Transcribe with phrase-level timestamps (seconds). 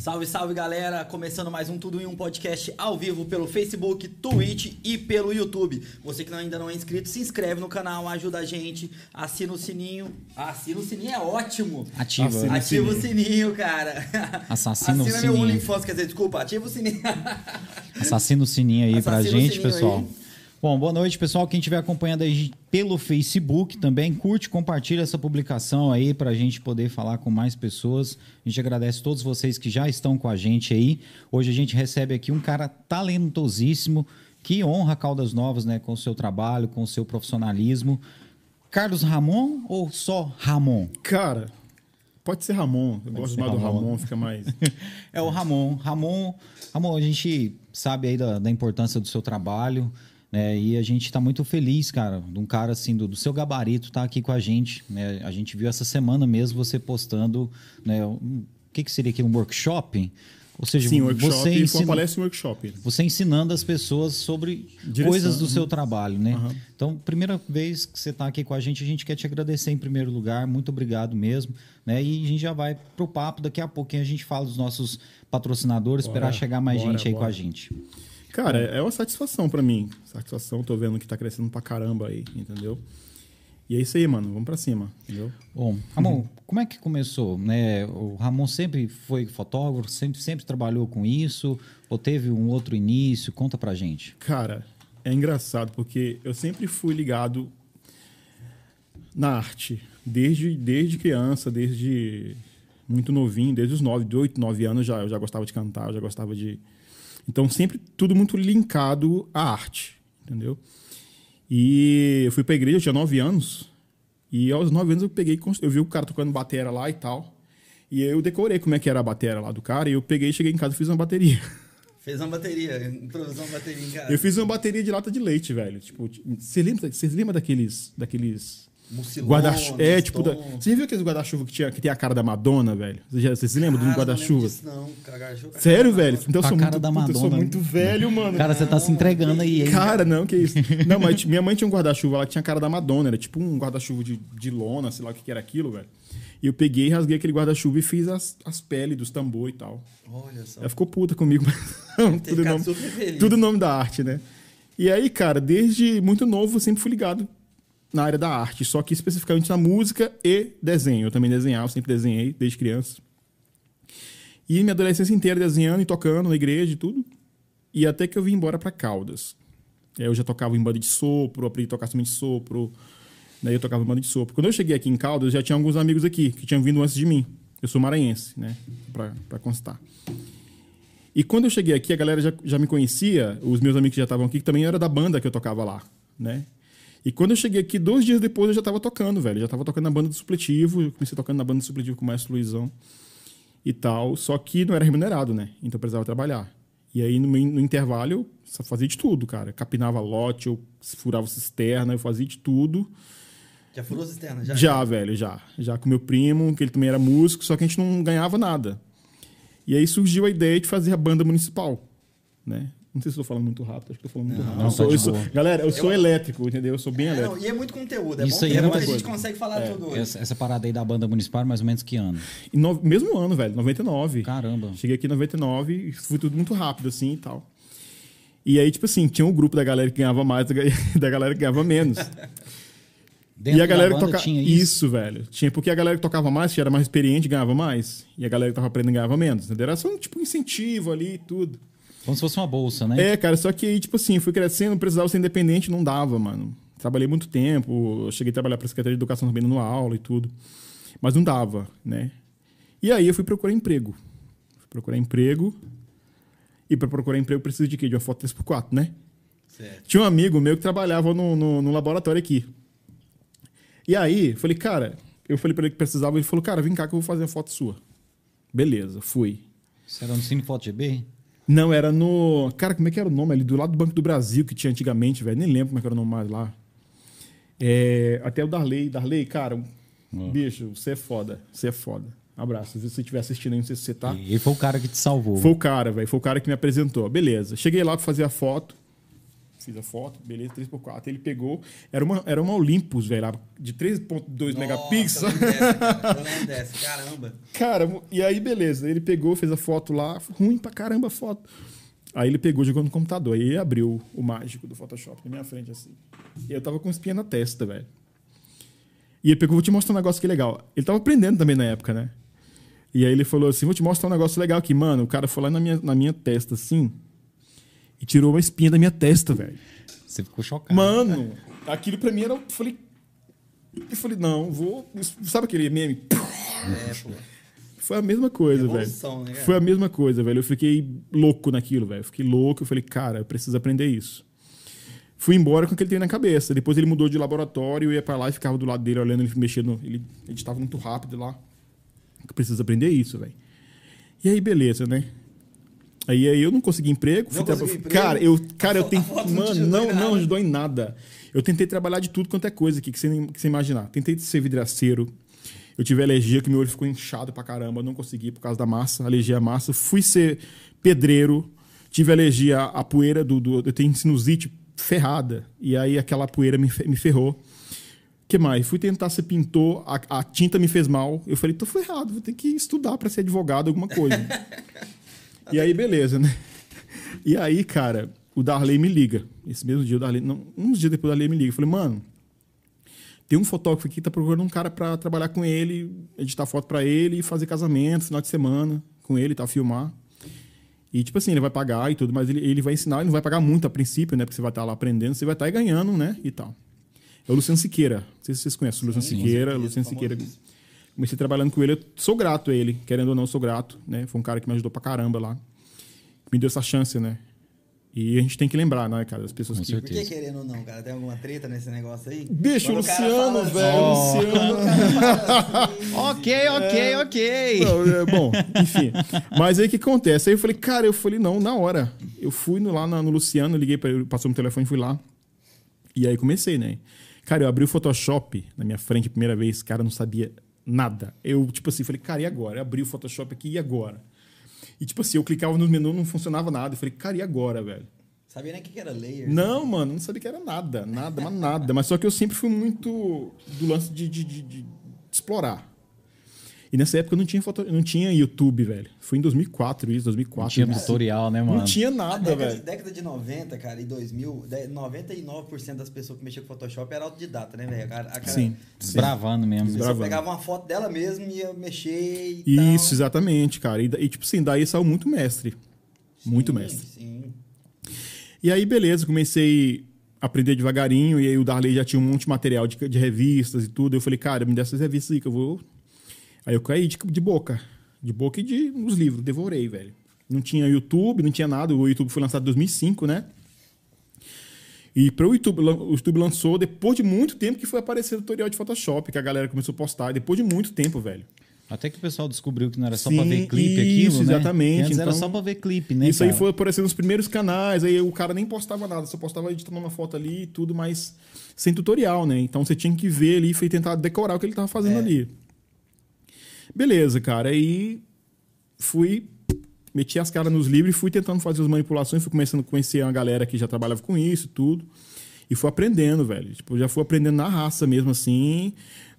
[0.00, 1.04] Salve, salve galera!
[1.04, 5.86] Começando mais um Tudo em um podcast ao vivo pelo Facebook, Twitch e pelo YouTube.
[6.02, 9.58] Você que ainda não é inscrito, se inscreve no canal, ajuda a gente, assina o
[9.58, 10.10] sininho.
[10.34, 11.86] Assina o sininho é ótimo!
[11.98, 12.28] Ativa.
[12.28, 14.46] Ativa, ativa o sininho, cara.
[14.48, 15.32] Assassina o Assina sininho.
[15.34, 17.02] meu OnlyFans, quer dizer, desculpa, ativa o sininho.
[18.00, 19.98] Assassina o sininho aí pra Assassina o gente, sininho pessoal.
[19.98, 20.19] aí.
[20.62, 21.48] Bom, boa noite, pessoal.
[21.48, 26.90] Quem estiver acompanhando aí pelo Facebook também, curte, compartilha essa publicação aí pra gente poder
[26.90, 28.18] falar com mais pessoas.
[28.44, 31.00] A gente agradece a todos vocês que já estão com a gente aí.
[31.32, 34.06] Hoje a gente recebe aqui um cara talentosíssimo
[34.42, 37.98] que honra Caldas Novas, né, com o seu trabalho, com o seu profissionalismo.
[38.70, 40.88] Carlos Ramon ou só Ramon?
[41.02, 41.46] Cara,
[42.22, 43.00] pode ser Ramon.
[43.06, 43.80] Eu gosto ser mais do Ramon.
[43.80, 44.44] Ramon, fica mais.
[45.10, 45.76] É o Ramon.
[45.76, 46.34] Ramon,
[46.74, 49.90] Ramon, a gente sabe aí da, da importância do seu trabalho,
[50.30, 50.58] né?
[50.58, 53.90] E a gente está muito feliz, cara, de um cara assim, do, do seu gabarito
[53.90, 54.84] tá aqui com a gente.
[54.88, 55.20] Né?
[55.24, 57.50] A gente viu essa semana mesmo você postando,
[57.84, 58.04] né?
[58.06, 59.22] um- o que, que seria aqui?
[59.22, 60.12] Um workshop?
[60.56, 61.32] Ou seja, Sim, workshop.
[61.32, 62.74] você, ensina, palestra e workshop.
[62.84, 65.50] você ensinando as pessoas sobre Direção, coisas do uhum.
[65.50, 66.34] seu trabalho, né?
[66.34, 66.54] Aham.
[66.76, 69.70] Então, primeira vez que você está aqui com a gente, a gente quer te agradecer
[69.70, 70.46] em primeiro lugar.
[70.46, 71.54] Muito obrigado mesmo.
[71.84, 72.02] Né?
[72.02, 73.40] E a gente já vai pro papo.
[73.40, 75.00] Daqui a pouquinho a gente fala dos nossos
[75.30, 77.24] patrocinadores, Bora, esperar chegar mais bora, gente aí bora.
[77.24, 77.70] com a gente.
[78.32, 79.90] Cara, é uma satisfação pra mim.
[80.04, 82.78] Satisfação, tô vendo que tá crescendo pra caramba aí, entendeu?
[83.68, 84.28] E é isso aí, mano.
[84.28, 85.30] Vamos pra cima, entendeu?
[85.54, 87.38] Bom, Ramon, como é que começou?
[87.38, 87.86] Né?
[87.86, 91.58] O Ramon sempre foi fotógrafo, sempre, sempre trabalhou com isso?
[91.88, 93.32] Ou teve um outro início?
[93.32, 94.16] Conta pra gente.
[94.18, 94.66] Cara,
[95.04, 97.50] é engraçado porque eu sempre fui ligado
[99.14, 99.82] na arte.
[100.04, 102.36] Desde, desde criança, desde
[102.88, 105.88] muito novinho, desde os 9, de 8, 9 anos já, eu já gostava de cantar,
[105.88, 106.58] eu já gostava de.
[107.28, 110.58] Então, sempre tudo muito linkado à arte, entendeu?
[111.50, 113.70] E eu fui pra igreja, eu tinha 9 anos.
[114.30, 117.36] E aos 9 anos eu peguei, eu vi o cara tocando batera lá e tal.
[117.90, 119.88] E eu decorei como é que era a batera lá do cara.
[119.88, 121.40] E eu peguei, cheguei em casa e fiz uma bateria.
[122.00, 124.10] Fez uma bateria, improvisou uma bateria em casa.
[124.10, 125.78] Eu fiz uma bateria de lata de leite, velho.
[125.80, 129.82] Tipo, você lembra, você lembra daqueles, daqueles Mucilona, guarda-chuva?
[129.82, 132.24] É, tipo, da, você já viu aqueles guarda-chuva que, tinha, que tem a cara da
[132.24, 132.98] Madonna, velho?
[133.08, 134.48] Você, já, você se lembra um Cara, guarda-chuva?
[134.64, 135.36] Não, cara.
[135.58, 136.18] Sério, velho?
[136.28, 138.36] Então eu sou cara muito, da puta, eu sou muito velho, mano.
[138.36, 139.70] Cara, você tá se entregando aí, hein?
[139.70, 140.56] Cara, não, que isso.
[140.88, 143.10] Não, mas minha mãe tinha um guarda-chuva lá que tinha a cara da Madonna.
[143.10, 145.86] Era tipo um guarda-chuva de, de lona, sei lá o que, que era aquilo, velho.
[146.42, 149.84] E eu peguei, rasguei aquele guarda-chuva e fiz as, as peles dos tambor e tal.
[150.10, 150.60] Olha só.
[150.60, 152.64] Ela ficou puta comigo, mas não, tudo, nome,
[153.20, 154.20] tudo nome da arte, né?
[154.76, 157.28] E aí, cara, desde muito novo eu sempre fui ligado
[157.92, 161.06] na área da arte, só que especificamente na música e desenho.
[161.06, 163.00] Eu também desenhava, sempre desenhei desde criança.
[164.48, 167.04] E minha adolescência inteira desenhando e tocando na igreja e tudo.
[167.72, 169.36] E até que eu vim embora pra Caldas.
[169.98, 172.72] Aí Eu já tocava em banda de sopro, aprendi a tocar de sopro.
[173.42, 174.34] Daí eu tocava em banda de sopro.
[174.34, 176.94] Quando eu cheguei aqui em Caldas, já tinha alguns amigos aqui que tinham vindo antes
[176.94, 177.24] de mim.
[177.62, 178.56] Eu sou maranhense, né?
[178.92, 179.80] Pra constar.
[181.14, 184.00] E quando eu cheguei aqui, a galera já, já me conhecia, os meus amigos que
[184.00, 185.82] já estavam aqui, que também era da banda que eu tocava lá,
[186.18, 186.44] né?
[187.04, 189.40] E quando eu cheguei aqui, dois dias depois eu já tava tocando, velho.
[189.40, 190.82] Já tava tocando na banda do supletivo.
[190.82, 192.70] Eu comecei tocando na banda do supletivo com o Maestro Luizão
[193.64, 194.16] e tal.
[194.16, 195.50] Só que não era remunerado, né?
[195.62, 196.52] Então eu precisava trabalhar.
[196.94, 198.30] E aí no, no intervalo eu
[198.64, 199.52] fazia de tudo, cara.
[199.52, 202.90] Capinava lote, eu furava cisterna, eu fazia de tudo.
[203.74, 204.44] Já furou cisterna?
[204.44, 204.54] Já?
[204.54, 205.40] Já, velho, já.
[205.58, 208.36] Já com meu primo, que ele também era músico, só que a gente não ganhava
[208.36, 208.80] nada.
[209.66, 211.88] E aí surgiu a ideia de fazer a banda municipal,
[212.44, 212.72] né?
[212.92, 214.56] Não sei se eu tô falando muito rápido, acho que eu tô falando muito rápido.
[214.58, 216.74] não, Eu tá sou- de eu sou- galera, eu sou elétrico, entendeu?
[216.74, 217.36] Eu sou bem É, elétrico.
[217.36, 218.20] não, e é muito conteúdo.
[218.22, 220.00] É Isso bom aí é muita a gente consegue falar tudo hoje.
[220.00, 222.18] Essa, essa parada aí da banda municipal, mais ou menos que ano?
[222.52, 224.22] E no- mesmo ano, velho, 99.
[224.22, 224.72] Caramba.
[224.74, 227.48] Cheguei aqui em 99 e foi tudo muito rápido, assim e tal.
[228.44, 230.62] E aí, tipo assim, tinha um grupo da galera que ganhava mais da ga-
[230.98, 231.98] da galera que ganhava menos.
[233.36, 234.28] Dentro e a galera que tocava.
[234.28, 234.40] Isso?
[234.40, 234.88] isso.
[234.90, 235.26] velho.
[235.30, 238.04] Tinha, porque a galera que tocava mais, que era mais experiente, ganhava mais.
[238.18, 239.46] E a galera que tava aprendendo ganhava menos.
[239.46, 239.64] Entendeu?
[239.64, 241.58] Era só um tipo um incentivo ali e tudo.
[242.04, 243.12] Como se fosse uma bolsa, né?
[243.12, 246.56] É, cara, só que aí, tipo assim, fui crescendo, precisava ser independente, não dava, mano.
[246.78, 249.98] Trabalhei muito tempo, eu cheguei a trabalhar pra Secretaria de Educação também dando aula e
[249.98, 250.30] tudo.
[251.00, 252.10] Mas não dava, né?
[252.82, 253.94] E aí eu fui procurar emprego.
[254.58, 255.54] Fui procurar emprego.
[256.68, 257.88] E pra procurar emprego precisa de quê?
[257.88, 258.92] De uma foto 3x4, né?
[259.46, 259.86] Certo.
[259.86, 262.46] Tinha um amigo meu que trabalhava no, no, no laboratório aqui.
[263.86, 264.96] E aí, falei, cara,
[265.28, 267.24] eu falei pra ele que precisava, ele falou, cara, vem cá que eu vou fazer
[267.24, 267.76] a foto sua.
[268.54, 269.40] Beleza, fui.
[269.86, 271.04] Você era no Cine Foto GB?
[271.52, 272.52] Não, era no.
[272.56, 273.42] Cara, como é que era o nome ali?
[273.42, 275.36] Do lado do Banco do Brasil que tinha antigamente, velho.
[275.36, 276.52] Nem lembro como é que era o nome mais lá.
[277.58, 278.88] É, até o Darley.
[278.88, 279.60] Darley, cara,
[280.12, 281.40] bicho, você é foda.
[281.52, 282.04] Você é foda.
[282.36, 282.78] Abraço.
[282.78, 284.14] Se você estiver assistindo aí, não sei se você tá.
[284.14, 285.36] E foi o cara que te salvou.
[285.38, 286.06] Foi o cara, velho.
[286.06, 287.08] Foi o cara que me apresentou.
[287.08, 287.56] Beleza.
[287.56, 288.76] Cheguei lá pra fazer a foto.
[289.64, 291.06] Fiz a foto, beleza, 3x4.
[291.06, 291.60] Ele pegou,
[291.92, 295.32] era uma, era uma Olympus, velho, de 3.2 megapixels.
[295.34, 297.34] Dessa, dessa, caramba.
[297.52, 301.48] Cara, e aí beleza, ele pegou, fez a foto lá, ruim pra caramba a foto.
[302.14, 305.44] Aí ele pegou, jogou no computador, aí ele abriu o mágico do Photoshop na minha
[305.44, 305.90] frente, assim.
[306.48, 307.86] E eu tava com espinha na testa, velho.
[309.22, 310.68] E ele pegou, vou te mostrar um negócio que legal.
[310.74, 312.10] Ele tava aprendendo também na época, né?
[312.92, 314.74] E aí ele falou assim, vou te mostrar um negócio legal aqui.
[314.74, 316.90] Mano, o cara foi lá na minha, na minha testa, assim,
[318.00, 319.58] e tirou uma espinha da minha testa, velho.
[320.06, 320.74] Você ficou chocado.
[320.74, 321.32] Mano,
[321.66, 322.34] aquilo pra mim era.
[322.34, 322.76] Eu falei.
[323.74, 324.90] Eu falei, não, vou.
[325.22, 326.02] Sabe aquele meme?
[326.10, 327.10] É, pô.
[327.78, 329.24] Foi a mesma coisa, velho.
[329.24, 329.34] Né?
[329.34, 330.38] Foi a mesma coisa, velho.
[330.38, 332.00] Eu fiquei louco naquilo, velho.
[332.00, 332.62] Eu Fiquei louco.
[332.62, 334.24] Eu falei, cara, eu preciso aprender isso.
[335.16, 336.54] Fui embora com o que ele tem na cabeça.
[336.54, 339.22] Depois ele mudou de laboratório, eu ia pra lá e ficava do lado dele olhando
[339.22, 339.78] ele mexendo.
[339.82, 341.38] Ele editava muito rápido lá.
[342.26, 343.34] Eu preciso aprender isso, velho.
[344.24, 345.04] E aí, beleza, né?
[346.10, 347.28] Aí, aí eu não consegui emprego.
[347.32, 347.94] Não fui conseguiu emprego?
[347.94, 349.04] Cara, eu, cara, eu tenho.
[349.28, 350.00] não Mano, não, em nada.
[350.00, 350.96] não ajudou em nada.
[351.32, 353.84] Eu tentei trabalhar de tudo quanto é coisa aqui que você, que você imaginar.
[353.90, 355.12] Tentei ser vidraceiro.
[355.78, 357.80] Eu tive alergia, que meu olho ficou inchado pra caramba.
[357.80, 359.72] Não consegui por causa da massa, alergia à massa.
[359.72, 360.40] Fui ser
[360.82, 361.48] pedreiro.
[361.92, 363.62] Tive alergia à poeira do, do.
[363.64, 365.44] Eu tenho sinusite ferrada.
[365.60, 367.30] E aí aquela poeira me, me ferrou.
[367.30, 368.66] O que mais?
[368.66, 371.22] Fui tentar ser pintor, a, a tinta me fez mal.
[371.24, 374.16] Eu falei, tô ferrado, vou ter que estudar pra ser advogado, alguma coisa.
[375.52, 376.34] e aí, beleza, né?
[377.24, 379.24] E aí, cara, o Darley me liga.
[379.46, 381.50] Esse mesmo dia, o Darley, não, uns dias depois, o Darley me liga.
[381.50, 382.02] Eu falei, mano,
[383.28, 386.66] tem um fotógrafo aqui que tá procurando um cara pra trabalhar com ele, editar foto
[386.66, 389.46] pra ele e fazer casamento, final de semana com ele, tá?
[389.46, 389.92] Filmar.
[390.92, 393.12] E, tipo assim, ele vai pagar e tudo, mas ele, ele vai ensinar, ele não
[393.12, 394.24] vai pagar muito a princípio, né?
[394.24, 396.16] Porque você vai estar lá aprendendo, você vai estar aí ganhando, né?
[396.24, 396.56] E tal.
[397.28, 397.98] É o Luciano Siqueira.
[397.98, 399.56] Não sei se vocês conhecem o Luciano Sim, Siqueira.
[399.56, 400.16] Luciano Siqueira.
[400.16, 400.42] famosíssimo.
[401.00, 404.06] Comecei trabalhando com ele, eu sou grato a ele, querendo ou não, sou grato, né?
[404.06, 405.34] Foi um cara que me ajudou pra caramba lá.
[406.30, 407.16] Me deu essa chance, né?
[407.94, 409.72] E a gente tem que lembrar, né, cara, as pessoas Com que.
[409.76, 410.82] Por que querendo ou não, cara?
[410.82, 412.28] Tem alguma treta nesse negócio aí?
[412.30, 414.56] Bicho, o Luciano, assim, velho, ó, Luciano.
[414.58, 417.60] assim, Ok, ok, ok.
[417.64, 418.92] Não, é, bom, enfim.
[419.38, 420.28] Mas aí o que acontece?
[420.28, 421.90] Aí eu falei, cara, eu falei, não, na hora.
[422.18, 425.00] Eu fui no- lá na- no Luciano, liguei para ele, passou meu telefone, fui lá.
[425.96, 426.76] E aí comecei, né?
[427.24, 430.30] Cara, eu abri o Photoshop na minha frente a primeira vez, cara, eu não sabia
[430.70, 431.14] nada.
[431.24, 432.58] Eu, tipo assim, falei, cara, e agora?
[432.58, 434.02] Eu abri o Photoshop aqui, e agora?
[434.80, 436.74] E tipo assim, eu clicava no menu, não funcionava nada.
[436.74, 437.86] Eu falei, cara, e agora, velho?
[438.28, 439.28] Sabia nem o que era layer.
[439.28, 441.74] Não, mano, não sabia que era nada, nada, mas nada.
[441.74, 444.66] Mas só que eu sempre fui muito do lance de, de- de- de
[445.10, 445.69] explorar.
[446.72, 448.88] E nessa época eu não tinha, foto, não tinha YouTube, velho.
[449.00, 450.54] Foi em 2004 isso, 2004.
[450.54, 451.64] Tinha Não tutorial, né, Não mano?
[451.64, 452.62] tinha A nada, década, velho.
[452.62, 457.04] década de 90, cara, e 2000, de- 99% das pessoas que mexiam com Photoshop era
[457.04, 457.84] autodidata, né, velho?
[457.84, 458.54] A cara- a cara- Sim.
[458.78, 459.64] Desbravando mesmo.
[459.64, 460.04] A pessoa Desbravando.
[460.04, 462.64] pegava uma foto dela mesmo e ia mexer e tal.
[462.66, 463.82] Isso, exatamente, cara.
[463.82, 465.56] E, e, tipo assim, daí saiu muito mestre.
[466.24, 466.86] Muito Sim, mestre.
[466.86, 467.24] Sim.
[468.42, 469.84] E aí, beleza, comecei
[470.20, 471.18] a aprender devagarinho.
[471.18, 473.96] E aí o Darley já tinha um monte de material de, de revistas e tudo.
[473.96, 475.60] Eu falei, cara, me dá essas revistas aí que eu vou.
[476.46, 477.60] Aí eu caí de, de boca.
[478.02, 479.22] De boca e de, nos livros.
[479.22, 479.92] Devorei, velho.
[480.28, 481.74] Não tinha YouTube, não tinha nada.
[481.74, 483.24] O YouTube foi lançado em 2005, né?
[484.94, 488.18] E para o YouTube, o YouTube lançou depois de muito tempo que foi aparecer o
[488.18, 490.12] tutorial de Photoshop, que a galera começou a postar.
[490.12, 491.24] Depois de muito tempo, velho.
[491.68, 494.34] Até que o pessoal descobriu que não era só pra ver clipe isso, aquilo, né?
[494.34, 494.82] exatamente.
[494.86, 496.08] Antes era Então, só pra ver clipe, né?
[496.08, 496.38] Isso aí cara?
[496.38, 499.88] foi aparecendo nos primeiros canais, aí o cara nem postava nada, só postava editando uma
[499.90, 501.14] foto ali e tudo, mas
[501.54, 502.40] sem tutorial, né?
[502.40, 504.98] Então você tinha que ver ali e tentar decorar o que ele tava fazendo É.
[504.98, 505.28] ali.
[506.74, 507.50] Beleza, cara.
[507.50, 508.02] Aí
[508.78, 509.28] fui,
[509.94, 513.02] meti as caras nos livros e fui tentando fazer as manipulações, fui começando a conhecer
[513.02, 514.84] uma galera que já trabalhava com isso tudo.
[515.50, 516.54] E fui aprendendo, velho.
[516.54, 518.72] Tipo, já fui aprendendo na raça mesmo, assim.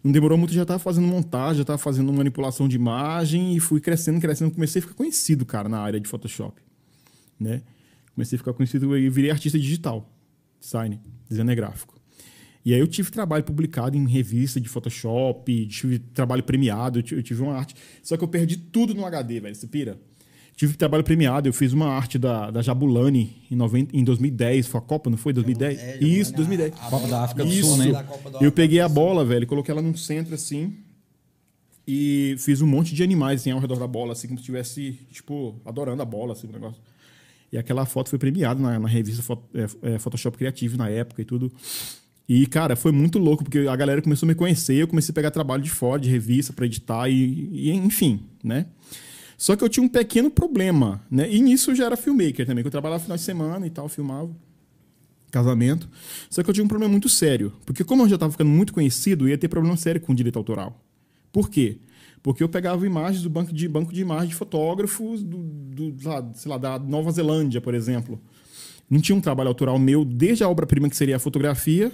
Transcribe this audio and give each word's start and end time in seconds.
Não 0.03 0.11
demorou 0.11 0.37
muito, 0.37 0.53
já 0.53 0.65
tava 0.65 0.79
fazendo 0.79 1.05
montagem, 1.05 1.57
já 1.57 1.65
tava 1.65 1.77
fazendo 1.77 2.11
manipulação 2.11 2.67
de 2.67 2.75
imagem 2.75 3.55
e 3.55 3.59
fui 3.59 3.81
crescendo, 3.81 4.19
crescendo. 4.19 4.51
Comecei 4.51 4.79
a 4.79 4.81
ficar 4.81 4.95
conhecido, 4.95 5.45
cara, 5.45 5.67
na 5.67 5.79
área 5.79 5.99
de 5.99 6.07
Photoshop. 6.07 6.61
Né? 7.39 7.61
Comecei 8.15 8.37
a 8.37 8.39
ficar 8.39 8.53
conhecido 8.53 8.97
e 8.97 9.09
virei 9.09 9.29
artista 9.29 9.59
digital. 9.59 10.09
Design, 10.59 10.99
designer 11.29 11.55
gráfico. 11.55 12.00
E 12.63 12.73
aí 12.73 12.79
eu 12.79 12.87
tive 12.87 13.09
trabalho 13.11 13.43
publicado 13.43 13.97
em 13.97 14.07
revista 14.07 14.59
de 14.61 14.69
Photoshop, 14.69 15.65
tive 15.67 15.97
trabalho 15.99 16.43
premiado, 16.43 16.99
eu 16.99 17.03
ti- 17.03 17.15
eu 17.15 17.23
tive 17.23 17.41
uma 17.41 17.55
arte. 17.55 17.75
Só 18.03 18.15
que 18.15 18.23
eu 18.23 18.27
perdi 18.27 18.55
tudo 18.57 18.93
no 18.93 19.05
HD, 19.05 19.39
velho. 19.39 19.55
Você 19.55 19.65
pira? 19.67 19.99
Tive 20.55 20.77
trabalho 20.77 21.03
premiado, 21.03 21.49
eu 21.49 21.53
fiz 21.53 21.73
uma 21.73 21.87
arte 21.87 22.19
da, 22.19 22.51
da 22.51 22.61
Jabulani 22.61 23.35
em, 23.49 23.55
90, 23.55 23.97
em 23.97 24.03
2010, 24.03 24.67
foi 24.67 24.79
a 24.79 24.83
Copa, 24.83 25.09
não 25.09 25.17
foi? 25.17 25.33
2010? 25.33 25.79
É, 25.79 25.97
Isso, 26.03 26.33
a- 26.33 26.35
2010. 26.35 26.73
a 26.73 26.75
Copa 26.75 26.89
bola- 26.97 27.07
da 27.07 27.23
África 27.23 27.43
do 27.45 27.51
Isso. 27.51 27.67
Sul, 27.75 27.77
né? 27.77 28.03
Copa 28.03 28.37
Eu 28.43 28.51
peguei 28.51 28.79
a 28.79 28.87
bola, 28.89 29.25
velho, 29.25 29.47
coloquei 29.47 29.71
ela 29.71 29.81
num 29.81 29.95
centro 29.97 30.35
assim 30.35 30.75
e 31.87 32.35
fiz 32.37 32.61
um 32.61 32.67
monte 32.67 32.93
de 32.93 33.01
animais 33.01 33.41
assim, 33.41 33.49
ao 33.51 33.59
redor 33.59 33.79
da 33.79 33.87
bola, 33.87 34.11
assim, 34.13 34.27
como 34.27 34.37
se 34.37 34.43
estivesse, 34.43 34.99
tipo, 35.11 35.59
adorando 35.65 36.01
a 36.01 36.05
bola, 36.05 36.33
assim, 36.33 36.47
o 36.47 36.51
negócio. 36.51 36.79
E 37.51 37.57
aquela 37.57 37.85
foto 37.85 38.09
foi 38.09 38.19
premiada 38.19 38.61
na, 38.61 38.77
na 38.79 38.87
revista 38.87 39.23
é, 39.81 39.97
Photoshop 39.97 40.37
Criativo 40.37 40.77
na 40.77 40.89
época 40.89 41.21
e 41.21 41.25
tudo. 41.25 41.51
E, 42.27 42.45
cara, 42.45 42.75
foi 42.75 42.91
muito 42.91 43.19
louco, 43.19 43.43
porque 43.43 43.59
a 43.59 43.75
galera 43.75 44.01
começou 44.01 44.25
a 44.25 44.29
me 44.29 44.35
conhecer, 44.35 44.75
eu 44.75 44.87
comecei 44.87 45.11
a 45.11 45.15
pegar 45.15 45.31
trabalho 45.31 45.61
de 45.61 45.69
fora, 45.69 45.99
de 45.99 46.09
revista, 46.09 46.53
pra 46.53 46.65
editar 46.65 47.09
e, 47.09 47.49
e, 47.51 47.71
enfim, 47.71 48.21
né? 48.43 48.67
Só 49.37 49.55
que 49.55 49.63
eu 49.63 49.69
tinha 49.69 49.83
um 49.83 49.89
pequeno 49.89 50.29
problema, 50.29 51.01
né? 51.09 51.29
E 51.29 51.41
nisso 51.41 51.71
eu 51.71 51.75
já 51.75 51.85
era 51.85 51.97
filmmaker 51.97 52.45
também, 52.45 52.63
que 52.63 52.67
eu 52.67 52.71
trabalhava 52.71 53.01
final 53.01 53.17
de 53.17 53.23
semana 53.23 53.65
e 53.65 53.69
tal, 53.69 53.89
filmava 53.89 54.29
casamento. 55.31 55.89
Só 56.29 56.43
que 56.43 56.49
eu 56.49 56.53
tinha 56.53 56.63
um 56.63 56.67
problema 56.67 56.91
muito 56.91 57.09
sério. 57.09 57.53
Porque 57.65 57.83
como 57.83 58.03
eu 58.03 58.09
já 58.09 58.15
estava 58.15 58.31
ficando 58.31 58.49
muito 58.49 58.73
conhecido, 58.73 59.27
ia 59.27 59.37
ter 59.37 59.47
problema 59.47 59.75
sério 59.77 59.99
com 60.01 60.11
o 60.11 60.15
direito 60.15 60.37
autoral. 60.37 60.79
Por 61.31 61.49
quê? 61.49 61.79
Porque 62.21 62.43
eu 62.43 62.49
pegava 62.49 62.85
imagens 62.85 63.23
do 63.23 63.29
banco 63.29 63.51
de, 63.51 63.67
banco 63.67 63.91
de 63.91 64.01
imagens 64.01 64.29
de 64.29 64.35
fotógrafos 64.35 65.23
do, 65.23 65.37
do, 65.37 65.95
lá, 66.07 66.29
sei 66.35 66.51
lá, 66.51 66.57
da 66.57 66.77
Nova 66.77 67.11
Zelândia, 67.11 67.59
por 67.59 67.73
exemplo. 67.73 68.21
Não 68.89 68.99
tinha 68.99 69.15
um 69.15 69.21
trabalho 69.21 69.47
autoral 69.47 69.79
meu, 69.79 70.05
desde 70.05 70.43
a 70.43 70.49
obra-prima, 70.49 70.89
que 70.89 70.95
seria 70.95 71.15
a 71.15 71.19
fotografia, 71.19 71.91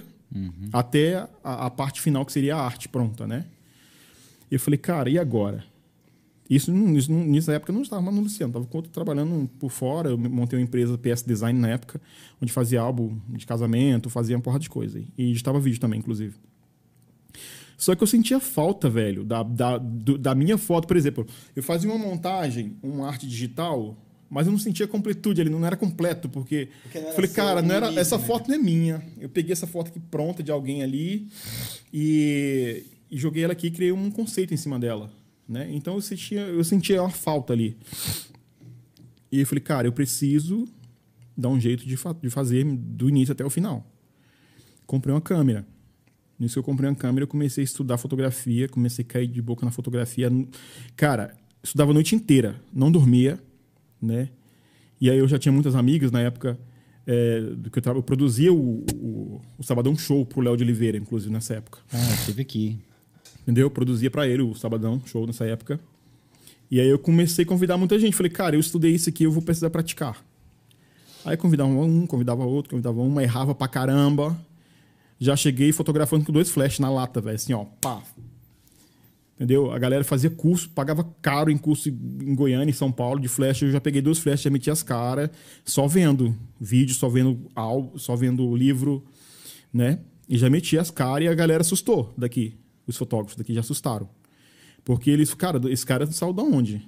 até 0.72 1.16
a, 1.42 1.66
a 1.66 1.70
parte 1.70 2.00
final, 2.00 2.24
que 2.24 2.32
seria 2.32 2.56
a 2.56 2.64
arte 2.64 2.88
pronta, 2.88 3.26
né? 3.26 3.44
E 4.50 4.54
eu 4.54 4.60
falei, 4.60 4.78
cara, 4.78 5.08
e 5.10 5.18
agora? 5.18 5.64
Isso, 6.48 6.72
isso 6.96 7.12
nessa 7.12 7.52
época 7.52 7.70
eu 7.70 7.74
não 7.74 7.82
estava 7.82 8.00
mais 8.00 8.16
no 8.16 8.22
Luciano, 8.22 8.58
estava 8.62 8.82
trabalhando 8.88 9.48
por 9.58 9.70
fora. 9.70 10.08
Eu 10.10 10.16
montei 10.16 10.58
uma 10.58 10.62
empresa 10.64 10.96
PS 10.96 11.22
Design 11.22 11.58
na 11.60 11.68
época, 11.68 12.00
onde 12.40 12.50
fazia 12.52 12.80
álbum 12.80 13.18
de 13.28 13.44
casamento, 13.46 14.08
fazia 14.08 14.34
uma 14.36 14.42
porra 14.42 14.58
de 14.58 14.70
coisa. 14.70 14.98
E 15.18 15.30
editava 15.30 15.60
vídeo 15.60 15.78
também, 15.78 15.98
inclusive. 15.98 16.34
Só 17.76 17.94
que 17.94 18.02
eu 18.02 18.06
sentia 18.06 18.40
falta, 18.40 18.88
velho, 18.88 19.24
da, 19.24 19.42
da, 19.42 19.78
do- 19.78 20.18
da 20.18 20.34
minha 20.34 20.56
foto. 20.58 20.88
Por 20.88 20.96
exemplo, 20.96 21.26
eu 21.54 21.62
fazia 21.62 21.90
uma 21.90 21.98
montagem, 21.98 22.76
uma 22.82 23.06
arte 23.06 23.26
digital, 23.28 23.96
mas 24.30 24.46
eu 24.46 24.52
não 24.52 24.58
sentia 24.58 24.86
completude 24.86 25.40
ali, 25.40 25.50
não 25.50 25.64
era 25.64 25.76
completo, 25.76 26.28
porque. 26.28 26.68
Porque 26.82 27.00
não 27.00 27.12
falei, 27.12 27.30
cara, 27.30 27.62
não 27.62 27.74
era, 27.74 27.92
essa 27.94 28.18
né? 28.18 28.24
foto 28.24 28.48
não 28.48 28.54
é 28.54 28.58
minha. 28.58 29.02
Eu 29.18 29.28
peguei 29.28 29.52
essa 29.52 29.66
foto 29.66 29.88
aqui 29.88 29.98
pronta 30.00 30.42
de 30.42 30.50
alguém 30.50 30.82
ali 30.82 31.28
e, 31.92 32.84
e 33.10 33.16
joguei 33.16 33.44
ela 33.44 33.52
aqui 33.52 33.68
e 33.68 33.70
criei 33.70 33.92
um 33.92 34.10
conceito 34.10 34.52
em 34.52 34.56
cima 34.56 34.78
dela. 34.78 35.10
Né? 35.48 35.68
Então 35.72 35.94
eu 35.94 36.00
sentia, 36.02 36.40
eu 36.42 36.62
sentia 36.62 37.00
uma 37.02 37.10
falta 37.10 37.52
ali. 37.54 37.76
E 39.32 39.40
eu 39.40 39.46
falei, 39.46 39.62
cara, 39.62 39.86
eu 39.86 39.92
preciso 39.92 40.66
dar 41.36 41.48
um 41.48 41.58
jeito 41.60 41.86
de, 41.86 41.96
fa- 41.96 42.12
de 42.20 42.28
fazer 42.30 42.64
do 42.64 43.08
início 43.08 43.32
até 43.32 43.44
o 43.44 43.50
final. 43.50 43.86
Comprei 44.86 45.14
uma 45.14 45.20
câmera. 45.20 45.66
Nisso 46.38 46.54
que 46.54 46.58
eu 46.58 46.62
comprei 46.62 46.88
uma 46.88 46.94
câmera, 46.94 47.24
eu 47.24 47.28
comecei 47.28 47.62
a 47.62 47.64
estudar 47.64 47.98
fotografia, 47.98 48.68
comecei 48.68 49.04
a 49.04 49.08
cair 49.08 49.26
de 49.26 49.42
boca 49.42 49.64
na 49.64 49.72
fotografia. 49.72 50.30
Cara, 50.96 51.36
estudava 51.62 51.90
a 51.90 51.94
noite 51.94 52.14
inteira, 52.14 52.60
não 52.72 52.90
dormia, 52.92 53.40
né? 54.00 54.28
E 55.00 55.10
aí 55.10 55.18
eu 55.18 55.28
já 55.28 55.38
tinha 55.38 55.52
muitas 55.52 55.74
amigas 55.74 56.10
na 56.10 56.20
época 56.20 56.58
é, 57.06 57.40
do 57.40 57.70
que 57.70 57.78
eu, 57.78 57.94
eu 57.94 58.02
produzia 58.02 58.52
o, 58.52 58.84
o, 58.94 59.40
o 59.56 59.62
Sabadão 59.62 59.96
Show 59.96 60.26
pro 60.26 60.40
Léo 60.42 60.56
de 60.56 60.64
Oliveira, 60.64 60.98
inclusive, 60.98 61.32
nessa 61.32 61.54
época. 61.54 61.78
Ah, 61.92 62.14
esteve 62.14 62.42
aqui. 62.42 62.78
Entendeu? 63.42 63.66
Eu 63.66 63.70
produzia 63.70 64.10
pra 64.10 64.28
ele 64.28 64.42
o 64.42 64.54
Sabadão 64.54 65.00
Show 65.06 65.26
nessa 65.26 65.46
época. 65.46 65.80
E 66.70 66.78
aí 66.78 66.88
eu 66.88 66.98
comecei 66.98 67.44
a 67.44 67.48
convidar 67.48 67.78
muita 67.78 67.98
gente. 67.98 68.14
Falei, 68.14 68.30
cara, 68.30 68.56
eu 68.56 68.60
estudei 68.60 68.94
isso 68.94 69.08
aqui, 69.08 69.24
eu 69.24 69.32
vou 69.32 69.42
precisar 69.42 69.70
praticar. 69.70 70.22
Aí 71.24 71.36
convidava 71.36 71.70
um, 71.70 72.06
convidava 72.06 72.44
outro, 72.44 72.70
convidava 72.70 73.00
um, 73.00 73.20
errava 73.20 73.54
pra 73.54 73.66
caramba. 73.66 74.38
Já 75.18 75.34
cheguei 75.34 75.72
fotografando 75.72 76.26
com 76.26 76.32
dois 76.32 76.50
flash 76.50 76.78
na 76.78 76.90
lata, 76.90 77.20
velho. 77.22 77.36
Assim, 77.36 77.54
ó, 77.54 77.64
pá. 77.80 78.02
Entendeu? 79.38 79.70
A 79.70 79.78
galera 79.78 80.02
fazia 80.02 80.28
curso, 80.28 80.68
pagava 80.70 81.04
caro 81.22 81.48
em 81.48 81.56
curso 81.56 81.88
em 81.88 82.34
Goiânia, 82.34 82.68
em 82.68 82.74
São 82.74 82.90
Paulo, 82.90 83.20
de 83.20 83.28
flash. 83.28 83.62
Eu 83.62 83.70
já 83.70 83.80
peguei 83.80 84.02
dois 84.02 84.18
flash, 84.18 84.42
já 84.42 84.50
meti 84.50 84.68
as 84.68 84.82
caras, 84.82 85.30
só 85.64 85.86
vendo 85.86 86.36
vídeo, 86.60 86.92
só 86.92 87.08
vendo 87.08 87.48
álbum, 87.54 87.96
só 87.96 88.16
vendo 88.16 88.52
livro, 88.56 89.04
né? 89.72 90.00
E 90.28 90.36
já 90.36 90.50
meti 90.50 90.76
as 90.76 90.90
caras 90.90 91.24
e 91.24 91.28
a 91.28 91.34
galera 91.34 91.60
assustou 91.60 92.12
daqui. 92.18 92.56
Os 92.84 92.96
fotógrafos 92.96 93.36
daqui 93.36 93.54
já 93.54 93.60
assustaram. 93.60 94.08
Porque 94.84 95.08
eles, 95.08 95.32
cara, 95.34 95.60
esse 95.70 95.86
cara 95.86 96.04
saiu 96.10 96.32
da 96.32 96.42
onde? 96.42 96.82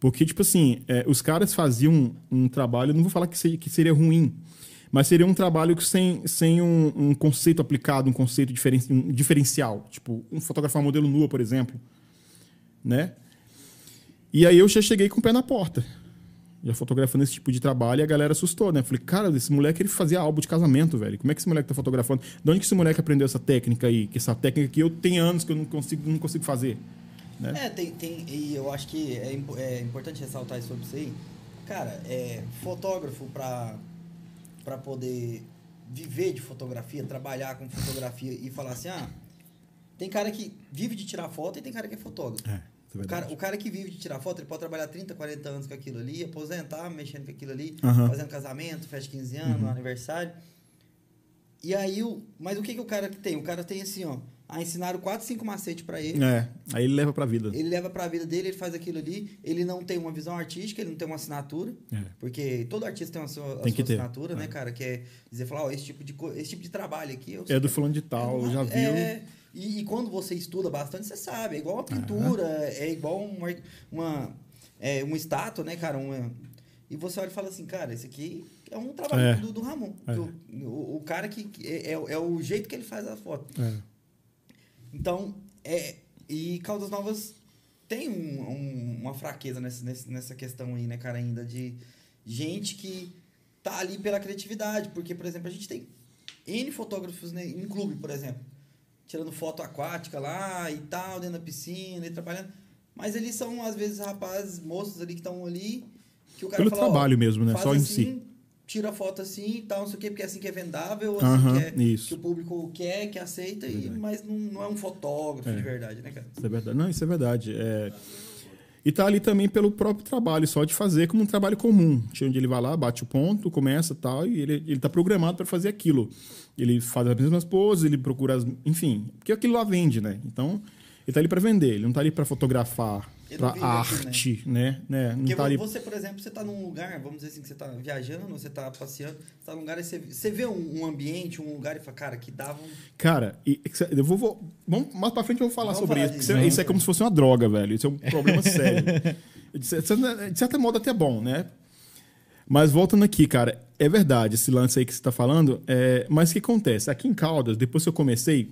Porque, 0.00 0.24
tipo 0.24 0.40
assim, 0.40 0.78
é, 0.88 1.04
os 1.06 1.20
caras 1.20 1.52
faziam 1.52 2.16
um 2.30 2.48
trabalho, 2.48 2.94
não 2.94 3.02
vou 3.02 3.10
falar 3.10 3.26
que, 3.26 3.36
se- 3.36 3.58
que 3.58 3.68
seria 3.68 3.92
ruim, 3.92 4.34
mas 4.92 5.06
seria 5.06 5.26
um 5.26 5.32
trabalho 5.32 5.74
que 5.74 5.82
sem, 5.82 6.24
sem 6.26 6.60
um, 6.60 6.92
um 6.94 7.14
conceito 7.14 7.62
aplicado, 7.62 8.10
um 8.10 8.12
conceito 8.12 8.52
diferen, 8.52 8.78
um 8.90 9.10
diferencial. 9.10 9.88
Tipo, 9.90 10.22
um 10.30 10.38
fotografar 10.38 10.82
modelo 10.82 11.08
nua, 11.08 11.26
por 11.26 11.40
exemplo. 11.40 11.80
Né? 12.84 13.12
E 14.30 14.46
aí 14.46 14.58
eu 14.58 14.68
já 14.68 14.82
cheguei 14.82 15.08
com 15.08 15.18
o 15.18 15.22
pé 15.22 15.32
na 15.32 15.42
porta. 15.42 15.82
Já 16.62 16.74
fotografando 16.74 17.24
esse 17.24 17.32
tipo 17.32 17.50
de 17.50 17.58
trabalho 17.58 18.00
e 18.00 18.02
a 18.02 18.06
galera 18.06 18.32
assustou, 18.32 18.70
né? 18.70 18.82
Falei, 18.82 19.02
cara, 19.04 19.34
esse 19.34 19.50
moleque 19.50 19.80
ele 19.80 19.88
fazia 19.88 20.20
álbum 20.20 20.42
de 20.42 20.46
casamento, 20.46 20.98
velho. 20.98 21.18
Como 21.18 21.32
é 21.32 21.34
que 21.34 21.40
esse 21.40 21.48
moleque 21.48 21.68
tá 21.68 21.74
fotografando? 21.74 22.22
De 22.44 22.50
onde 22.50 22.60
que 22.60 22.66
esse 22.66 22.74
moleque 22.74 23.00
aprendeu 23.00 23.24
essa 23.24 23.38
técnica 23.38 23.86
aí? 23.86 24.06
Que 24.06 24.18
essa 24.18 24.34
técnica 24.34 24.68
que 24.68 24.80
eu 24.80 24.90
tenho 24.90 25.24
anos 25.24 25.42
que 25.42 25.52
eu 25.52 25.56
não 25.56 25.64
consigo, 25.64 26.08
não 26.08 26.18
consigo 26.18 26.44
fazer. 26.44 26.76
Né? 27.40 27.52
É, 27.64 27.68
tem, 27.70 27.90
tem, 27.92 28.26
e 28.28 28.54
eu 28.54 28.70
acho 28.70 28.86
que 28.88 29.16
é, 29.16 29.40
é 29.56 29.80
importante 29.80 30.20
ressaltar 30.20 30.58
isso 30.58 30.68
sobre 30.68 30.84
isso 30.84 30.96
aí. 30.96 31.12
Cara, 31.66 32.00
é, 32.04 32.42
fotógrafo 32.62 33.24
pra, 33.32 33.74
pra 34.64 34.78
poder 34.78 35.42
viver 35.88 36.32
de 36.32 36.40
fotografia, 36.40 37.04
trabalhar 37.04 37.56
com 37.56 37.68
fotografia 37.68 38.32
e 38.32 38.50
falar 38.50 38.72
assim, 38.72 38.88
ah, 38.88 39.08
tem 39.98 40.08
cara 40.08 40.30
que 40.30 40.52
vive 40.70 40.96
de 40.96 41.04
tirar 41.04 41.28
foto 41.28 41.58
e 41.58 41.62
tem 41.62 41.72
cara 41.72 41.86
que 41.86 41.94
é 41.94 41.98
fotógrafo. 41.98 42.48
É, 42.48 42.54
é 42.54 43.02
o, 43.02 43.06
cara, 43.06 43.32
o 43.32 43.36
cara 43.36 43.56
que 43.56 43.70
vive 43.70 43.90
de 43.90 43.98
tirar 43.98 44.20
foto, 44.20 44.40
ele 44.40 44.46
pode 44.46 44.60
trabalhar 44.60 44.88
30, 44.88 45.14
40 45.14 45.48
anos 45.48 45.66
com 45.66 45.74
aquilo 45.74 45.98
ali, 45.98 46.24
aposentar, 46.24 46.88
mexendo 46.90 47.24
com 47.26 47.30
aquilo 47.30 47.52
ali, 47.52 47.76
Aham. 47.82 48.08
fazendo 48.08 48.28
casamento, 48.28 48.88
festa 48.88 49.10
de 49.10 49.18
15 49.18 49.36
anos, 49.36 49.68
aniversário. 49.68 50.32
E 51.62 51.74
aí, 51.74 52.02
o, 52.02 52.22
mas 52.38 52.58
o 52.58 52.62
que, 52.62 52.74
que 52.74 52.80
o 52.80 52.84
cara 52.84 53.08
tem? 53.08 53.36
O 53.36 53.42
cara 53.42 53.62
tem 53.62 53.80
assim, 53.82 54.04
ó, 54.04 54.18
ah, 54.54 54.60
ensinaram 54.60 55.00
4, 55.00 55.26
5 55.26 55.44
macetes 55.46 55.82
pra 55.82 55.98
ele. 55.98 56.22
É, 56.22 56.46
aí 56.74 56.84
ele 56.84 56.94
leva 56.94 57.10
pra 57.10 57.24
vida. 57.24 57.48
Ele 57.54 57.68
leva 57.70 57.88
pra 57.88 58.06
vida 58.06 58.26
dele, 58.26 58.48
ele 58.48 58.56
faz 58.56 58.74
aquilo 58.74 58.98
ali. 58.98 59.38
Ele 59.42 59.64
não 59.64 59.82
tem 59.82 59.96
uma 59.96 60.12
visão 60.12 60.36
artística, 60.36 60.82
ele 60.82 60.90
não 60.90 60.96
tem 60.98 61.06
uma 61.06 61.16
assinatura. 61.16 61.72
É. 61.90 62.02
Porque 62.20 62.66
todo 62.68 62.84
artista 62.84 63.12
tem 63.14 63.22
uma 63.22 63.28
sua, 63.28 63.56
Tem 63.60 63.72
sua 63.74 63.84
ter. 63.84 63.94
assinatura, 63.94 64.36
né, 64.36 64.46
cara? 64.46 64.70
Que 64.70 64.84
é 64.84 65.02
dizer, 65.30 65.46
falar, 65.46 65.64
ó, 65.64 65.70
esse 65.70 65.84
tipo 65.84 66.04
de, 66.04 66.14
esse 66.36 66.50
tipo 66.50 66.62
de 66.62 66.68
trabalho 66.68 67.14
aqui... 67.14 67.38
É 67.48 67.58
do 67.58 67.68
fulano 67.68 67.94
de 67.94 68.02
tal, 68.02 68.50
já 68.50 68.62
viu. 68.62 68.74
É, 68.74 69.22
e, 69.54 69.80
e 69.80 69.84
quando 69.84 70.10
você 70.10 70.34
estuda 70.34 70.68
bastante, 70.68 71.06
você 71.06 71.16
sabe. 71.16 71.56
É 71.56 71.58
igual 71.58 71.76
uma 71.76 71.84
pintura, 71.84 72.42
é 72.74 72.90
igual 72.92 73.24
uma, 73.24 73.54
uma, 73.90 74.36
é, 74.78 75.02
uma 75.02 75.16
estátua, 75.16 75.64
né, 75.64 75.76
cara? 75.76 75.96
Uma, 75.96 76.30
e 76.90 76.96
você 76.96 77.20
olha 77.20 77.28
e 77.28 77.32
fala 77.32 77.48
assim, 77.48 77.64
cara, 77.64 77.94
esse 77.94 78.04
aqui 78.06 78.44
é 78.70 78.76
um 78.76 78.92
trabalho 78.92 79.22
É. 79.22 79.34
do, 79.36 79.50
do 79.50 79.62
Ramon. 79.62 79.94
É. 80.06 80.14
Do- 80.14 80.34
o, 80.66 80.96
o 80.96 81.02
cara 81.06 81.26
que... 81.26 81.44
que 81.44 81.66
é, 81.66 81.88
é, 81.88 81.92
é 81.92 82.18
o 82.18 82.42
jeito 82.42 82.68
que 82.68 82.74
ele 82.74 82.84
faz 82.84 83.06
a 83.08 83.16
foto. 83.16 83.46
Então, 84.92 85.34
é, 85.64 85.96
e 86.28 86.58
Caldas 86.60 86.90
Novas 86.90 87.34
tem 87.88 88.08
um- 88.08 88.40
um- 88.48 88.98
uma 89.00 89.14
fraqueza 89.14 89.60
nessa, 89.60 89.84
nessa, 90.08 90.34
questão 90.34 90.74
aí, 90.74 90.86
né, 90.86 90.96
cara, 90.96 91.18
ainda 91.18 91.44
de 91.44 91.74
gente 92.24 92.74
que 92.76 93.14
tá 93.62 93.78
ali 93.78 93.98
pela 93.98 94.18
criatividade. 94.20 94.90
Porque, 94.90 95.14
por 95.14 95.26
exemplo, 95.26 95.48
a 95.48 95.50
gente 95.50 95.68
tem 95.68 95.88
N 96.46 96.70
fotógrafos 96.72 97.32
né, 97.32 97.46
em 97.46 97.66
clube, 97.68 97.96
por 97.96 98.10
exemplo, 98.10 98.44
tirando 99.06 99.30
foto 99.30 99.62
aquática 99.62 100.18
lá 100.18 100.70
e 100.70 100.78
tal, 100.78 101.20
dentro 101.20 101.38
da 101.38 101.44
piscina 101.44 102.06
e 102.06 102.10
trabalhando. 102.10 102.52
Mas 102.94 103.14
eles 103.14 103.34
são, 103.34 103.62
às 103.62 103.74
vezes, 103.74 103.98
rapazes, 103.98 104.58
moços 104.58 105.00
ali 105.00 105.14
que 105.14 105.20
estão 105.20 105.44
ali, 105.46 105.84
que 106.36 106.44
o 106.44 106.48
cara 106.48 106.62
Pelo 106.62 106.70
fala, 106.70 106.82
ó, 106.82 106.90
trabalho 106.90 107.16
mesmo, 107.16 107.44
né? 107.44 107.52
Só 107.56 107.74
em 107.74 107.78
assim, 107.78 107.84
si. 107.94 108.22
Tira 108.72 108.90
foto 108.90 109.20
assim 109.20 109.58
e 109.58 109.60
tal, 109.60 109.80
não 109.80 109.86
sei 109.86 109.96
o 109.96 109.98
quê, 109.98 110.08
porque 110.08 110.22
é 110.22 110.24
assim 110.24 110.40
que 110.40 110.48
é 110.48 110.50
vendável, 110.50 111.18
assim 111.20 111.74
que, 111.74 111.82
é, 111.82 111.84
isso. 111.84 112.08
que 112.08 112.14
o 112.14 112.18
público 112.18 112.70
quer, 112.72 113.08
que 113.08 113.18
aceita, 113.18 113.66
e, 113.66 113.90
mas 113.90 114.24
não, 114.24 114.34
não 114.34 114.62
é 114.62 114.68
um 114.68 114.76
fotógrafo 114.78 115.46
É. 115.46 115.54
de 115.54 115.60
verdade, 115.60 116.00
né, 116.00 116.10
cara? 116.10 116.26
Isso 116.34 116.46
é 116.46 116.48
verdade. 116.48 116.78
Não, 116.78 116.88
isso 116.88 117.04
é 117.04 117.06
verdade. 117.06 117.54
É... 117.54 117.92
E 118.82 118.90
tá 118.90 119.04
ali 119.04 119.20
também 119.20 119.46
pelo 119.46 119.70
próprio 119.70 120.06
trabalho, 120.06 120.48
só 120.48 120.64
de 120.64 120.72
fazer 120.72 121.06
como 121.06 121.22
um 121.22 121.26
trabalho 121.26 121.54
comum. 121.54 122.02
Onde 122.22 122.38
ele 122.38 122.46
vai 122.46 122.62
lá, 122.62 122.74
bate 122.74 123.02
o 123.02 123.06
ponto, 123.06 123.50
começa 123.50 123.94
tal, 123.94 124.26
e 124.26 124.40
ele, 124.40 124.64
ele 124.66 124.80
tá 124.80 124.88
programado 124.88 125.36
para 125.36 125.44
fazer 125.44 125.68
aquilo. 125.68 126.08
Ele 126.56 126.80
faz 126.80 127.06
as 127.06 127.14
mesmas 127.14 127.44
poses, 127.44 127.84
ele 127.84 127.98
procura 127.98 128.36
as. 128.36 128.46
Enfim, 128.64 129.04
porque 129.18 129.32
aquilo 129.32 129.52
lá 129.52 129.64
vende, 129.64 130.00
né? 130.00 130.18
Então, 130.24 130.62
ele 131.06 131.12
tá 131.12 131.20
ali 131.20 131.28
para 131.28 131.42
vender, 131.42 131.74
ele 131.74 131.84
não 131.84 131.92
tá 131.92 132.00
ali 132.00 132.10
para 132.10 132.24
fotografar, 132.24 133.06
para 133.38 133.48
aquilo, 133.50 133.64
arte, 133.64 134.42
né? 134.46 134.80
né? 134.88 135.10
Não 135.10 135.18
Porque 135.18 135.36
tá 135.36 135.44
ali... 135.44 135.56
você, 135.56 135.80
por 135.80 135.92
exemplo, 135.92 136.20
você 136.20 136.30
tá 136.30 136.42
num 136.44 136.64
lugar, 136.64 136.98
vamos 137.00 137.16
dizer 137.16 137.28
assim, 137.28 137.42
que 137.42 137.48
você 137.48 137.54
tá 137.54 137.66
viajando, 137.66 138.26
você 138.28 138.48
tá 138.50 138.70
passeando, 138.70 139.16
você 139.38 139.46
tá 139.46 139.54
num 139.54 139.60
lugar 139.60 139.78
e 139.78 139.84
você, 139.84 139.98
você 139.98 140.30
vê 140.30 140.46
um, 140.46 140.80
um 140.80 140.86
ambiente, 140.86 141.40
um 141.40 141.52
lugar 141.54 141.76
e 141.76 141.80
fala, 141.80 141.96
cara, 141.96 142.16
que 142.16 142.30
dava 142.30 142.62
um. 142.62 142.68
Cara, 142.98 143.38
e- 143.46 143.60
eu 143.90 144.04
vou, 144.04 144.16
vou- 144.18 144.52
vamos, 144.66 144.94
mais 144.94 145.12
pra 145.12 145.22
frente 145.24 145.40
eu 145.40 145.48
vou 145.48 145.54
falar 145.54 145.72
Vamos 145.72 145.88
sobre 145.88 146.00
falar 146.00 146.16
isso. 146.16 146.32
disso. 146.34 146.46
Isso, 146.46 146.60
é 146.60 146.64
como 146.64 146.78
se 146.80 146.86
fosse 146.86 147.02
uma 147.02 147.10
droga, 147.10 147.48
velho. 147.48 147.74
Isso 147.74 147.86
é 147.86 147.90
um 147.90 147.98
problema 147.98 148.40
sério. 148.42 148.84
De 149.54 149.66
certa 150.38 150.58
modo 150.58 150.78
até 150.78 150.92
bom, 150.92 151.20
né? 151.20 151.46
Mas 152.48 152.70
voltando 152.72 153.04
aqui, 153.04 153.26
cara, 153.26 153.60
é 153.78 153.88
verdade 153.88 154.34
esse 154.34 154.50
lance 154.50 154.78
aí 154.78 154.84
que 154.84 154.92
você 154.92 155.00
tá 155.00 155.12
falando. 155.12 155.62
é, 155.66 156.06
mas 156.10 156.30
o 156.30 156.32
que 156.34 156.38
acontece? 156.38 156.90
Aqui 156.90 157.08
em 157.08 157.14
Caldas, 157.14 157.56
depois 157.56 157.82
que 157.84 157.88
eu 157.88 157.92
comecei. 157.92 158.50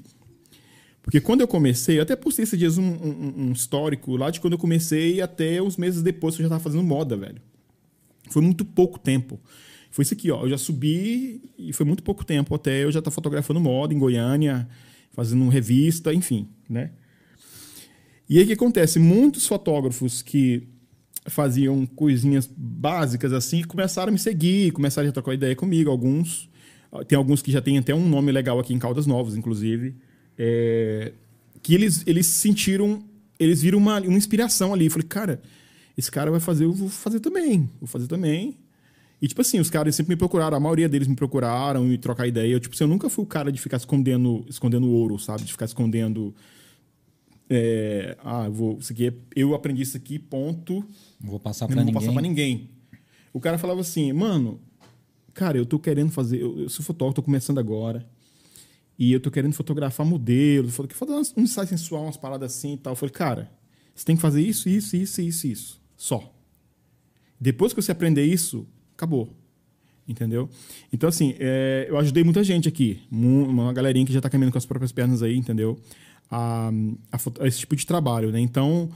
Porque 1.03 1.21
quando 1.21 1.41
eu 1.41 1.49
comecei, 1.49 1.99
eu 1.99 2.03
até 2.03 2.15
postei 2.15 2.43
esses 2.43 2.59
dias 2.59 2.77
um, 2.79 2.85
um- 2.85 3.35
um 3.49 3.53
histórico 3.53 4.17
lá 4.17 4.31
de 4.31 4.39
quando 4.41 4.53
eu 4.53 4.59
comecei 4.59 5.21
até 5.21 5.61
uns 5.63 5.77
meses 5.77 6.03
depois 6.03 6.37
que 6.37 6.43
eu 6.43 6.45
já 6.45 6.51
tava 6.51 6.63
fazendo 6.63 6.83
moda, 6.83 7.17
velho. 7.17 7.41
Foi 8.31 8.43
muito 8.43 8.65
pouco 8.65 8.99
tempo. 8.99 9.41
Foi 9.91 10.03
isso 10.03 10.15
aqui, 10.15 10.31
ó. 10.31 10.43
Eu 10.45 10.51
já 10.51 10.59
subi 10.59 11.43
e 11.59 11.73
foi 11.73 11.85
muito 11.87 12.03
pouco 12.03 12.25
tempo 12.25 12.55
até 12.55 12.85
eu 12.85 12.93
já 12.93 12.99
estar 13.01 13.11
fotografando 13.11 13.59
moda 13.59 13.93
em 13.95 13.99
Goiânia, 13.99 14.69
fazendo 15.13 15.49
revista, 15.49 16.13
enfim, 16.15 16.49
né? 16.69 16.91
E 18.29 18.39
aí 18.39 18.45
o 18.45 18.47
que 18.47 18.53
acontece? 18.53 18.99
Muitos 19.01 19.47
fotógrafos 19.47 20.23
que 20.23 20.69
faziam 21.27 21.85
coisinhas 21.87 22.49
básicas 22.57 23.33
assim 23.33 23.63
começaram 23.63 24.11
a 24.11 24.13
me 24.13 24.19
seguir, 24.19 24.71
começaram 24.73 25.09
a 25.09 25.13
trocar 25.13 25.35
ideia 25.35 25.57
comigo. 25.57 25.91
Alguns, 25.91 26.49
tem 27.09 27.17
alguns 27.19 27.43
que 27.43 27.51
já 27.51 27.61
têm 27.61 27.79
até 27.79 27.93
um 27.95 28.09
nome 28.09 28.31
legal 28.31 28.61
aqui 28.61 28.73
em 28.73 28.79
Caldas 28.79 29.07
Novas, 29.07 29.35
inclusive, 29.37 29.97
é, 30.43 31.13
que 31.63 31.75
eles, 31.75 32.03
eles 32.07 32.27
sentiram, 32.27 33.05
eles 33.39 33.61
viram 33.61 33.77
uma, 33.77 34.01
uma 34.01 34.17
inspiração 34.17 34.73
ali. 34.73 34.87
Eu 34.87 34.91
falei, 34.91 35.07
cara, 35.07 35.43
esse 35.99 36.11
cara 36.11 36.31
vai 36.31 36.41
fazer, 36.41 36.65
eu 36.65 36.73
vou 36.73 36.89
fazer 36.89 37.21
também, 37.21 37.69
vou 37.79 37.87
fazer 37.87 38.07
também. 38.07 38.57
E, 39.21 39.29
tipo 39.29 39.43
assim, 39.43 39.61
os 39.61 39.69
caras 39.69 39.95
sempre 39.95 40.15
me 40.15 40.17
procuraram, 40.17 40.57
a 40.57 40.61
maioria 40.61 40.89
deles 40.89 41.07
me 41.07 41.15
procuraram 41.15 41.93
e 41.93 41.99
trocar 41.99 42.27
ideia. 42.27 42.51
Eu, 42.51 42.59
tipo 42.59 42.75
assim, 42.75 42.85
eu 42.85 42.89
nunca 42.89 43.11
fui 43.11 43.23
o 43.23 43.27
cara 43.27 43.53
de 43.53 43.61
ficar 43.61 43.77
escondendo, 43.77 44.47
escondendo 44.49 44.89
ouro, 44.89 45.19
sabe? 45.19 45.45
De 45.45 45.53
ficar 45.53 45.67
escondendo. 45.67 46.35
É, 47.51 48.17
ah, 48.25 48.47
eu 48.47 48.53
vou. 48.53 48.79
Isso 48.79 48.95
aqui 48.95 49.09
é, 49.09 49.15
eu 49.37 49.55
aprendi 49.55 49.83
isso 49.83 49.95
aqui, 49.95 50.19
ponto. 50.19 50.83
Não 51.23 51.31
vou 51.31 51.39
passar 51.39 51.67
pra 51.67 51.77
não 51.77 51.83
vou 51.83 51.93
ninguém. 51.93 52.01
passar 52.01 52.13
pra 52.15 52.23
ninguém. 52.23 52.71
O 53.31 53.41
cara 53.41 53.59
falava 53.59 53.83
assim, 53.83 54.11
mano, 54.11 54.59
cara, 55.35 55.59
eu 55.59 55.67
tô 55.67 55.79
querendo 55.79 56.11
fazer. 56.11 56.41
Eu, 56.41 56.61
eu 56.61 56.69
sou 56.71 56.83
fotógrafo, 56.83 57.17
tô 57.17 57.23
começando 57.23 57.59
agora. 57.59 58.09
E 59.01 59.13
eu 59.13 59.19
tô 59.19 59.31
querendo 59.31 59.55
fotografar 59.55 60.05
modelos, 60.05 60.75
foto- 60.77 60.95
fazer 60.95 61.13
umas- 61.13 61.35
um 61.35 61.41
ensaio 61.41 61.67
sensual, 61.67 62.03
umas 62.05 62.19
paradas 62.19 62.55
assim 62.55 62.75
e 62.75 62.77
tal. 62.77 62.93
Eu 62.93 62.97
falei, 62.97 63.13
cara, 63.13 63.51
você 63.95 64.05
tem 64.05 64.15
que 64.15 64.21
fazer 64.21 64.43
isso, 64.43 64.69
isso, 64.69 64.95
isso, 64.95 65.23
isso, 65.23 65.47
isso. 65.47 65.81
Só. 65.97 66.31
Depois 67.41 67.73
que 67.73 67.81
você 67.81 67.93
aprender 67.93 68.25
isso, 68.25 68.67
acabou. 68.95 69.35
Entendeu? 70.07 70.51
Então, 70.93 71.09
assim, 71.09 71.35
é, 71.39 71.87
eu 71.89 71.97
ajudei 71.97 72.23
muita 72.25 72.43
gente 72.45 72.69
aqui. 72.69 73.01
Uma 73.11 73.73
galerinha 73.73 74.05
que 74.05 74.13
já 74.13 74.21
tá 74.21 74.29
caminhando 74.29 74.53
com 74.53 74.59
as 74.59 74.67
próprias 74.67 74.93
pernas 74.93 75.23
aí, 75.23 75.37
entendeu? 75.37 75.79
A, 76.31 76.71
a 77.13 77.43
a 77.43 77.47
esse 77.47 77.61
tipo 77.61 77.75
de 77.77 77.87
trabalho, 77.87 78.31
né? 78.33 78.41
Então, 78.41 78.91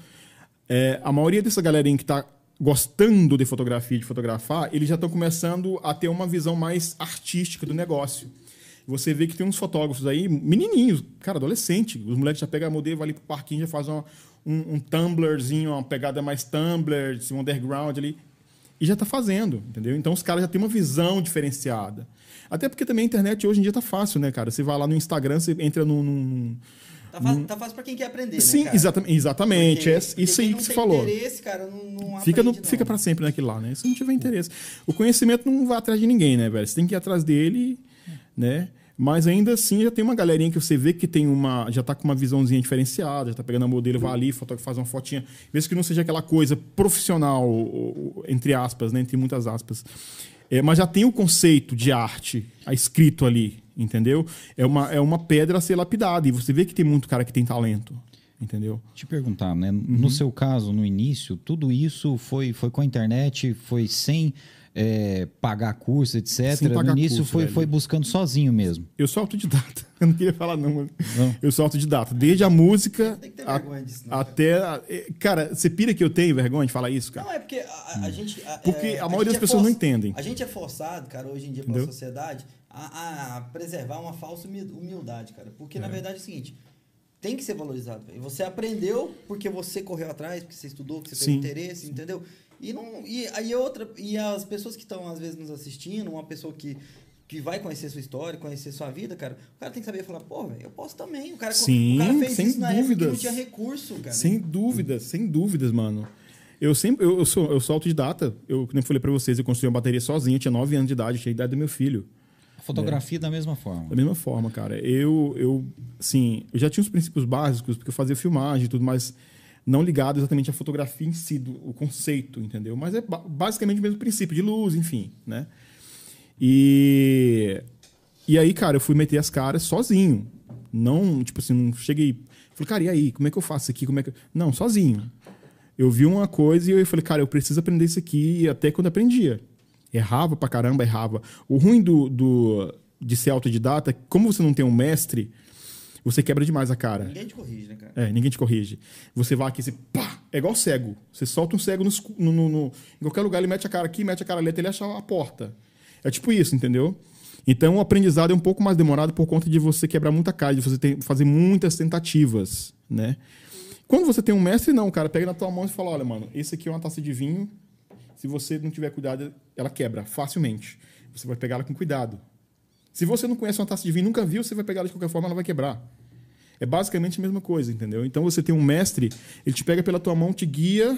é, 0.68 1.00
a 1.02 1.12
maioria 1.12 1.40
dessa 1.40 1.62
galerinha 1.62 1.96
que 1.96 2.04
tá 2.04 2.26
gostando 2.60 3.38
de 3.38 3.44
fotografia, 3.44 3.98
de 3.98 4.04
fotografar, 4.04 4.68
eles 4.74 4.88
já 4.88 4.96
estão 4.96 5.08
começando 5.08 5.80
a 5.82 5.94
ter 5.94 6.08
uma 6.08 6.26
visão 6.26 6.54
mais 6.56 6.94
artística 6.98 7.64
do 7.64 7.72
negócio. 7.74 8.28
Você 8.86 9.14
vê 9.14 9.26
que 9.26 9.34
tem 9.36 9.46
uns 9.46 9.56
fotógrafos 9.56 10.06
aí, 10.06 10.28
menininhos, 10.28 11.02
cara, 11.20 11.38
adolescente. 11.38 11.98
Os 11.98 12.16
moleques 12.18 12.40
já 12.40 12.46
pegam 12.46 12.68
a 12.68 12.70
modelo, 12.70 12.98
vai 12.98 13.06
ali 13.06 13.12
pro 13.14 13.22
parquinho, 13.22 13.62
já 13.62 13.66
faz 13.66 13.88
uma- 13.88 14.04
um, 14.44 14.74
um 14.74 14.78
tumblerzinho, 14.80 15.70
uma 15.70 15.82
pegada 15.82 16.20
mais 16.20 16.44
tumbler, 16.44 17.18
um 17.32 17.40
underground 17.40 17.96
ali. 17.96 18.16
E 18.80 18.84
já 18.84 18.94
tá 18.94 19.06
fazendo, 19.06 19.62
entendeu? 19.68 19.96
Então 19.96 20.12
os 20.12 20.22
caras 20.22 20.42
já 20.42 20.48
têm 20.48 20.60
uma 20.60 20.68
visão 20.68 21.22
diferenciada. 21.22 22.06
Até 22.50 22.68
porque 22.68 22.84
também 22.84 23.04
a 23.04 23.06
internet 23.06 23.46
hoje 23.46 23.60
em 23.60 23.62
dia 23.62 23.72
tá 23.72 23.80
fácil, 23.80 24.20
né, 24.20 24.30
cara? 24.30 24.50
Você 24.50 24.62
vai 24.62 24.76
lá 24.76 24.86
no 24.86 24.94
Instagram, 24.94 25.40
você 25.40 25.56
entra 25.58 25.84
num. 25.84 26.02
num- 26.02 26.56
Tá, 27.10 27.20
fácil, 27.20 27.44
tá 27.44 27.56
fácil 27.56 27.74
pra 27.76 27.84
quem 27.84 27.94
quer 27.96 28.06
aprender, 28.06 28.40
Sim, 28.40 28.64
né, 28.64 28.72
exatamente. 28.74 29.12
exatamente. 29.14 29.76
Porque- 29.76 29.90
é 29.90 30.00
porque 30.00 30.22
isso 30.22 30.40
aí 30.40 30.52
que 30.52 30.62
você 30.64 30.74
falou. 30.74 31.02
interesse, 31.04 31.40
cara, 31.40 31.66
não, 31.68 31.84
não 32.10 32.20
Fica, 32.20 32.42
no, 32.42 32.50
aprende, 32.50 32.68
fica 32.68 32.82
não. 32.82 32.86
para 32.88 32.98
sempre 32.98 33.24
naquilo 33.24 33.46
lá, 33.46 33.60
né? 33.60 33.72
Se 33.76 33.86
não 33.86 33.94
tiver 33.94 34.12
interesse. 34.12 34.50
O 34.84 34.92
conhecimento 34.92 35.48
não 35.48 35.64
vai 35.66 35.78
atrás 35.78 35.98
de 36.00 36.06
ninguém, 36.08 36.36
né, 36.36 36.50
velho? 36.50 36.66
Você 36.66 36.74
tem 36.74 36.86
que 36.88 36.92
ir 36.94 36.96
atrás 36.96 37.22
dele, 37.22 37.78
né? 38.36 38.68
Mas 38.96 39.26
ainda 39.26 39.54
assim 39.54 39.82
já 39.82 39.90
tem 39.90 40.04
uma 40.04 40.14
galerinha 40.14 40.50
que 40.50 40.60
você 40.60 40.76
vê 40.76 40.92
que 40.92 41.08
tem 41.08 41.26
uma. 41.26 41.68
Já 41.70 41.82
tá 41.82 41.94
com 41.94 42.04
uma 42.04 42.14
visãozinha 42.14 42.60
diferenciada, 42.60 43.30
já 43.30 43.34
tá 43.34 43.42
pegando 43.42 43.64
a 43.64 43.68
modelo, 43.68 43.98
vai 43.98 44.12
ali, 44.12 44.32
faz 44.32 44.78
uma 44.78 44.86
fotinha. 44.86 45.24
Mesmo 45.52 45.68
que 45.68 45.74
não 45.74 45.82
seja 45.82 46.02
aquela 46.02 46.22
coisa 46.22 46.56
profissional, 46.56 47.48
entre 48.28 48.54
aspas, 48.54 48.92
né? 48.92 49.00
Entre 49.00 49.16
muitas 49.16 49.48
aspas. 49.48 49.84
É, 50.48 50.62
mas 50.62 50.78
já 50.78 50.86
tem 50.86 51.04
o 51.04 51.10
conceito 51.10 51.74
de 51.74 51.90
arte 51.90 52.46
ah, 52.64 52.72
escrito 52.72 53.26
ali, 53.26 53.58
entendeu? 53.76 54.24
É 54.56 54.64
uma, 54.64 54.92
é 54.92 55.00
uma 55.00 55.18
pedra 55.18 55.58
a 55.58 55.60
ser 55.60 55.74
lapidada. 55.74 56.28
E 56.28 56.30
você 56.30 56.52
vê 56.52 56.64
que 56.64 56.74
tem 56.74 56.84
muito 56.84 57.08
cara 57.08 57.24
que 57.24 57.32
tem 57.32 57.44
talento, 57.44 57.92
entendeu? 58.40 58.80
Te 58.94 59.06
perguntar, 59.06 59.56
né? 59.56 59.72
Uhum. 59.72 59.84
No 59.88 60.10
seu 60.10 60.30
caso, 60.30 60.72
no 60.72 60.84
início, 60.84 61.36
tudo 61.36 61.72
isso 61.72 62.16
foi, 62.16 62.52
foi 62.52 62.70
com 62.70 62.80
a 62.80 62.84
internet, 62.84 63.54
foi 63.54 63.88
sem 63.88 64.32
é, 64.74 65.26
pagar 65.40 65.72
curso, 65.74 66.18
etc. 66.18 66.56
Sem 66.56 66.68
pagar 66.70 66.92
no 66.92 66.98
início 66.98 67.18
curso, 67.18 67.32
foi, 67.32 67.42
velho. 67.44 67.54
foi 67.54 67.66
buscando 67.66 68.04
sozinho 68.06 68.52
mesmo. 68.52 68.88
Eu 68.98 69.06
sou 69.06 69.20
autodidata. 69.20 69.86
Eu 70.00 70.08
não 70.08 70.14
queria 70.14 70.32
falar, 70.34 70.56
não. 70.56 70.74
mano. 70.74 70.90
Não. 71.16 71.36
Eu 71.40 71.52
sou 71.52 71.64
autodidata. 71.64 72.12
Desde 72.12 72.42
a 72.42 72.50
música 72.50 73.16
Tem 73.20 73.30
que 73.30 73.36
ter 73.36 73.48
a- 73.48 73.52
vergonha 73.58 73.82
disso, 73.84 74.02
não, 74.06 74.18
até. 74.18 74.54
a- 74.58 74.82
eh, 74.88 75.06
Cara, 75.20 75.54
você 75.54 75.70
pira 75.70 75.94
que 75.94 76.02
eu 76.02 76.10
tenho 76.10 76.34
vergonha 76.34 76.66
de 76.66 76.72
falar 76.72 76.90
isso, 76.90 77.12
cara? 77.12 77.26
Não, 77.26 77.32
é 77.34 77.38
porque 77.38 77.60
a, 77.60 78.00
a 78.04 78.10
gente. 78.10 78.42
a- 78.46 78.58
Porque 78.58 78.86
é, 78.88 78.98
a 79.00 79.08
maioria 79.08 79.32
das 79.32 79.40
pessoas 79.40 79.62
não 79.62 79.70
entendem. 79.70 80.12
A 80.16 80.22
gente 80.22 80.42
é 80.42 80.46
forçado, 80.46 81.08
cara, 81.08 81.28
hoje 81.28 81.46
em 81.46 81.52
dia, 81.52 81.62
Entendeu? 81.62 81.82
pela 81.82 81.92
sociedade, 81.92 82.44
a, 82.68 83.36
a 83.36 83.40
preservar 83.42 84.00
uma 84.00 84.12
falsa 84.12 84.48
humi- 84.48 84.62
humildade, 84.62 85.32
cara. 85.32 85.52
Porque, 85.56 85.78
na 85.78 85.86
verdade, 85.88 86.16
é 86.16 86.18
o 86.18 86.22
seguinte. 86.22 86.54
Tem 87.20 87.36
que 87.36 87.42
ser 87.44 87.54
valorizado. 87.54 88.04
velho. 88.04 88.20
Você 88.20 88.42
aprendeu 88.42 89.14
porque 89.26 89.48
você 89.48 89.80
correu 89.80 90.10
atrás, 90.10 90.42
porque 90.42 90.54
você 90.54 90.66
estudou, 90.66 91.00
porque 91.00 91.14
você 91.14 91.24
Sim. 91.24 91.40
teve 91.40 91.52
interesse, 91.60 91.86
entendeu? 91.88 92.22
E, 92.60 92.72
não, 92.72 93.06
e 93.06 93.26
aí 93.28 93.54
outra. 93.54 93.88
E 93.96 94.16
as 94.16 94.44
pessoas 94.44 94.76
que 94.76 94.82
estão, 94.82 95.08
às 95.08 95.18
vezes, 95.18 95.36
nos 95.36 95.50
assistindo, 95.50 96.10
uma 96.10 96.24
pessoa 96.24 96.52
que, 96.52 96.76
que 97.26 97.40
vai 97.40 97.58
conhecer 97.58 97.88
sua 97.90 98.00
história, 98.00 98.38
conhecer 98.38 98.72
sua 98.72 98.90
vida, 98.90 99.16
cara, 99.16 99.36
o 99.56 99.60
cara 99.60 99.72
tem 99.72 99.80
que 99.82 99.86
saber 99.86 100.04
falar, 100.04 100.20
pô, 100.20 100.46
velho, 100.46 100.62
eu 100.62 100.70
posso 100.70 100.96
também. 100.96 101.32
O 101.32 101.36
cara, 101.36 101.52
Sim, 101.52 101.96
o 101.96 101.98
cara 101.98 102.18
fez 102.18 102.32
sem 102.32 102.46
isso 102.46 102.60
na 102.60 102.72
época 102.72 102.82
que 102.82 102.90
não 102.90 102.98
dúvidas. 102.98 103.20
tinha 103.20 103.32
recurso, 103.32 103.94
cara. 103.96 104.14
Sem 104.14 104.38
dúvidas, 104.38 105.02
sem 105.04 105.26
dúvidas, 105.26 105.72
mano. 105.72 106.06
Eu 106.60 106.74
sempre. 106.74 107.04
Eu, 107.04 107.18
eu 107.18 107.26
sou, 107.26 107.50
eu 107.50 107.60
sou 107.60 107.74
autodidata. 107.74 108.34
Eu, 108.48 108.68
eu 108.72 108.82
falei 108.82 109.00
pra 109.00 109.10
vocês, 109.10 109.38
eu 109.38 109.44
construí 109.44 109.68
uma 109.68 109.74
bateria 109.74 110.00
sozinho. 110.00 110.36
Eu 110.36 110.40
tinha 110.40 110.52
9 110.52 110.76
anos 110.76 110.86
de 110.86 110.92
idade, 110.92 111.18
tinha 111.18 111.30
a 111.30 111.34
idade 111.34 111.50
do 111.50 111.56
meu 111.56 111.68
filho. 111.68 112.06
A 112.56 112.62
fotografia 112.62 113.18
da 113.18 113.30
mesma 113.30 113.54
forma. 113.54 113.90
Da 113.90 113.96
mesma 113.96 114.14
forma, 114.14 114.50
cara. 114.50 114.78
Eu, 114.78 115.34
eu, 115.36 115.64
sim, 116.00 116.44
eu 116.52 116.58
já 116.58 116.70
tinha 116.70 116.82
os 116.82 116.88
princípios 116.88 117.24
básicos, 117.26 117.76
porque 117.76 117.90
eu 117.90 117.94
fazia 117.94 118.16
filmagem 118.16 118.64
e 118.64 118.68
tudo, 118.68 118.82
mas 118.82 119.14
não 119.66 119.82
ligado 119.82 120.18
exatamente 120.18 120.50
à 120.50 120.52
fotografia 120.52 121.06
em 121.06 121.12
si, 121.12 121.38
do, 121.38 121.52
o 121.68 121.72
conceito, 121.72 122.40
entendeu? 122.40 122.76
Mas 122.76 122.94
é 122.94 123.00
ba- 123.00 123.24
basicamente 123.26 123.78
o 123.78 123.82
mesmo 123.82 123.98
princípio 123.98 124.34
de 124.34 124.42
luz, 124.42 124.74
enfim, 124.74 125.12
né? 125.26 125.46
E, 126.40 127.62
e 128.26 128.38
aí, 128.38 128.52
cara, 128.52 128.76
eu 128.76 128.80
fui 128.80 128.94
meter 128.94 129.18
as 129.18 129.30
caras 129.30 129.62
sozinho. 129.62 130.26
Não, 130.72 131.22
tipo 131.22 131.40
assim, 131.40 131.54
não 131.54 131.72
cheguei. 131.72 132.20
Falei, 132.54 132.68
cara, 132.68 132.84
e 132.84 132.88
aí? 132.88 133.12
Como 133.12 133.26
é 133.28 133.30
que 133.30 133.38
eu 133.38 133.42
faço 133.42 133.70
aqui? 133.70 133.86
Como 133.86 134.00
é 134.00 134.02
que... 134.02 134.10
eu-" 134.10 134.14
Não, 134.34 134.52
sozinho. 134.52 135.10
Eu 135.78 135.90
vi 135.90 136.06
uma 136.06 136.28
coisa 136.28 136.70
e 136.70 136.74
eu 136.74 136.86
falei, 136.86 137.02
cara, 137.02 137.22
eu 137.22 137.26
preciso 137.26 137.58
aprender 137.60 137.84
isso 137.84 137.98
aqui. 137.98 138.42
E 138.42 138.48
até 138.48 138.70
quando 138.70 138.88
aprendia. 138.88 139.40
Errava 139.92 140.36
pra 140.36 140.48
caramba, 140.48 140.82
errava. 140.82 141.22
O 141.48 141.56
ruim 141.56 141.80
do, 141.80 142.08
do, 142.08 142.74
de 143.00 143.16
ser 143.16 143.30
autodidata, 143.30 143.92
como 144.08 144.32
você 144.32 144.42
não 144.42 144.52
tem 144.52 144.64
um 144.64 144.72
mestre, 144.72 145.30
você 146.04 146.22
quebra 146.22 146.44
demais 146.44 146.70
a 146.70 146.76
cara. 146.76 147.04
Ninguém 147.04 147.26
te 147.26 147.34
corrige, 147.34 147.66
né, 147.68 147.76
cara? 147.76 147.92
É, 147.96 148.12
ninguém 148.12 148.30
te 148.30 148.38
corrige. 148.38 148.78
Você 149.14 149.34
vai 149.34 149.48
aqui, 149.48 149.62
você 149.62 149.72
pá, 149.92 150.18
é 150.30 150.38
igual 150.38 150.54
cego. 150.54 150.96
Você 151.12 151.24
solta 151.26 151.56
um 151.56 151.58
cego 151.58 151.82
no 151.84 151.90
no- 152.32 152.48
no- 152.48 152.66
em 153.00 153.04
qualquer 153.04 153.22
lugar, 153.22 153.38
ele 153.38 153.46
mete 153.46 153.66
a 153.66 153.70
cara 153.70 153.86
aqui, 153.86 154.04
mete 154.04 154.22
a 154.22 154.26
cara 154.26 154.40
ali, 154.40 154.50
até 154.50 154.60
ele 154.60 154.68
achar 154.68 154.86
a 154.96 155.02
porta. 155.02 155.54
É 156.02 156.10
tipo 156.10 156.30
isso, 156.32 156.54
entendeu? 156.54 156.96
Então 157.46 157.76
o 157.76 157.80
aprendizado 157.80 158.30
é 158.32 158.34
um 158.34 158.38
pouco 158.40 158.62
mais 158.62 158.76
demorado 158.76 159.12
por 159.12 159.26
conta 159.26 159.48
de 159.48 159.58
você 159.58 159.86
quebrar 159.88 160.10
muita 160.10 160.32
cara, 160.32 160.54
de 160.54 160.60
você 160.60 160.78
ter- 160.78 161.02
fazer 161.02 161.24
muitas 161.24 161.76
tentativas, 161.76 162.74
né? 162.88 163.16
Quando 163.86 164.06
você 164.06 164.22
tem 164.22 164.34
um 164.34 164.40
mestre, 164.40 164.72
não, 164.72 164.90
cara, 164.90 165.08
pega 165.10 165.26
na 165.26 165.34
tua 165.34 165.50
mão 165.50 165.64
e 165.66 165.68
fala, 165.68 165.90
olha, 165.90 166.04
mano, 166.04 166.28
esse 166.34 166.54
aqui 166.54 166.68
é 166.68 166.72
uma 166.72 166.80
taça 166.80 167.00
de 167.02 167.12
vinho, 167.12 167.50
se 168.16 168.26
você 168.26 168.58
não 168.58 168.70
tiver 168.70 168.90
cuidado, 168.90 169.32
ela 169.56 169.68
quebra 169.68 170.04
facilmente. 170.06 170.78
Você 171.14 171.26
vai 171.26 171.36
pegar 171.36 171.56
ela 171.56 171.64
com 171.64 171.74
cuidado. 171.74 172.18
Se 172.94 173.04
você 173.04 173.26
não 173.26 173.34
conhece 173.34 173.60
uma 173.60 173.66
taça 173.66 173.82
de 173.82 173.90
vinho, 173.90 174.04
nunca 174.04 174.24
viu, 174.24 174.44
você 174.44 174.54
vai 174.54 174.62
pegar 174.62 174.80
ela 174.80 174.88
de 174.88 174.94
qualquer 174.94 175.08
forma, 175.08 175.26
ela 175.26 175.34
vai 175.34 175.42
quebrar. 175.42 175.82
É 176.60 176.64
basicamente 176.64 177.18
a 177.18 177.22
mesma 177.22 177.40
coisa, 177.40 177.72
entendeu? 177.72 178.06
Então 178.06 178.22
você 178.22 178.40
tem 178.40 178.54
um 178.54 178.62
mestre, 178.62 179.10
ele 179.44 179.54
te 179.54 179.64
pega 179.64 179.82
pela 179.82 179.98
tua 179.98 180.14
mão, 180.14 180.32
te 180.32 180.46
guia 180.46 180.96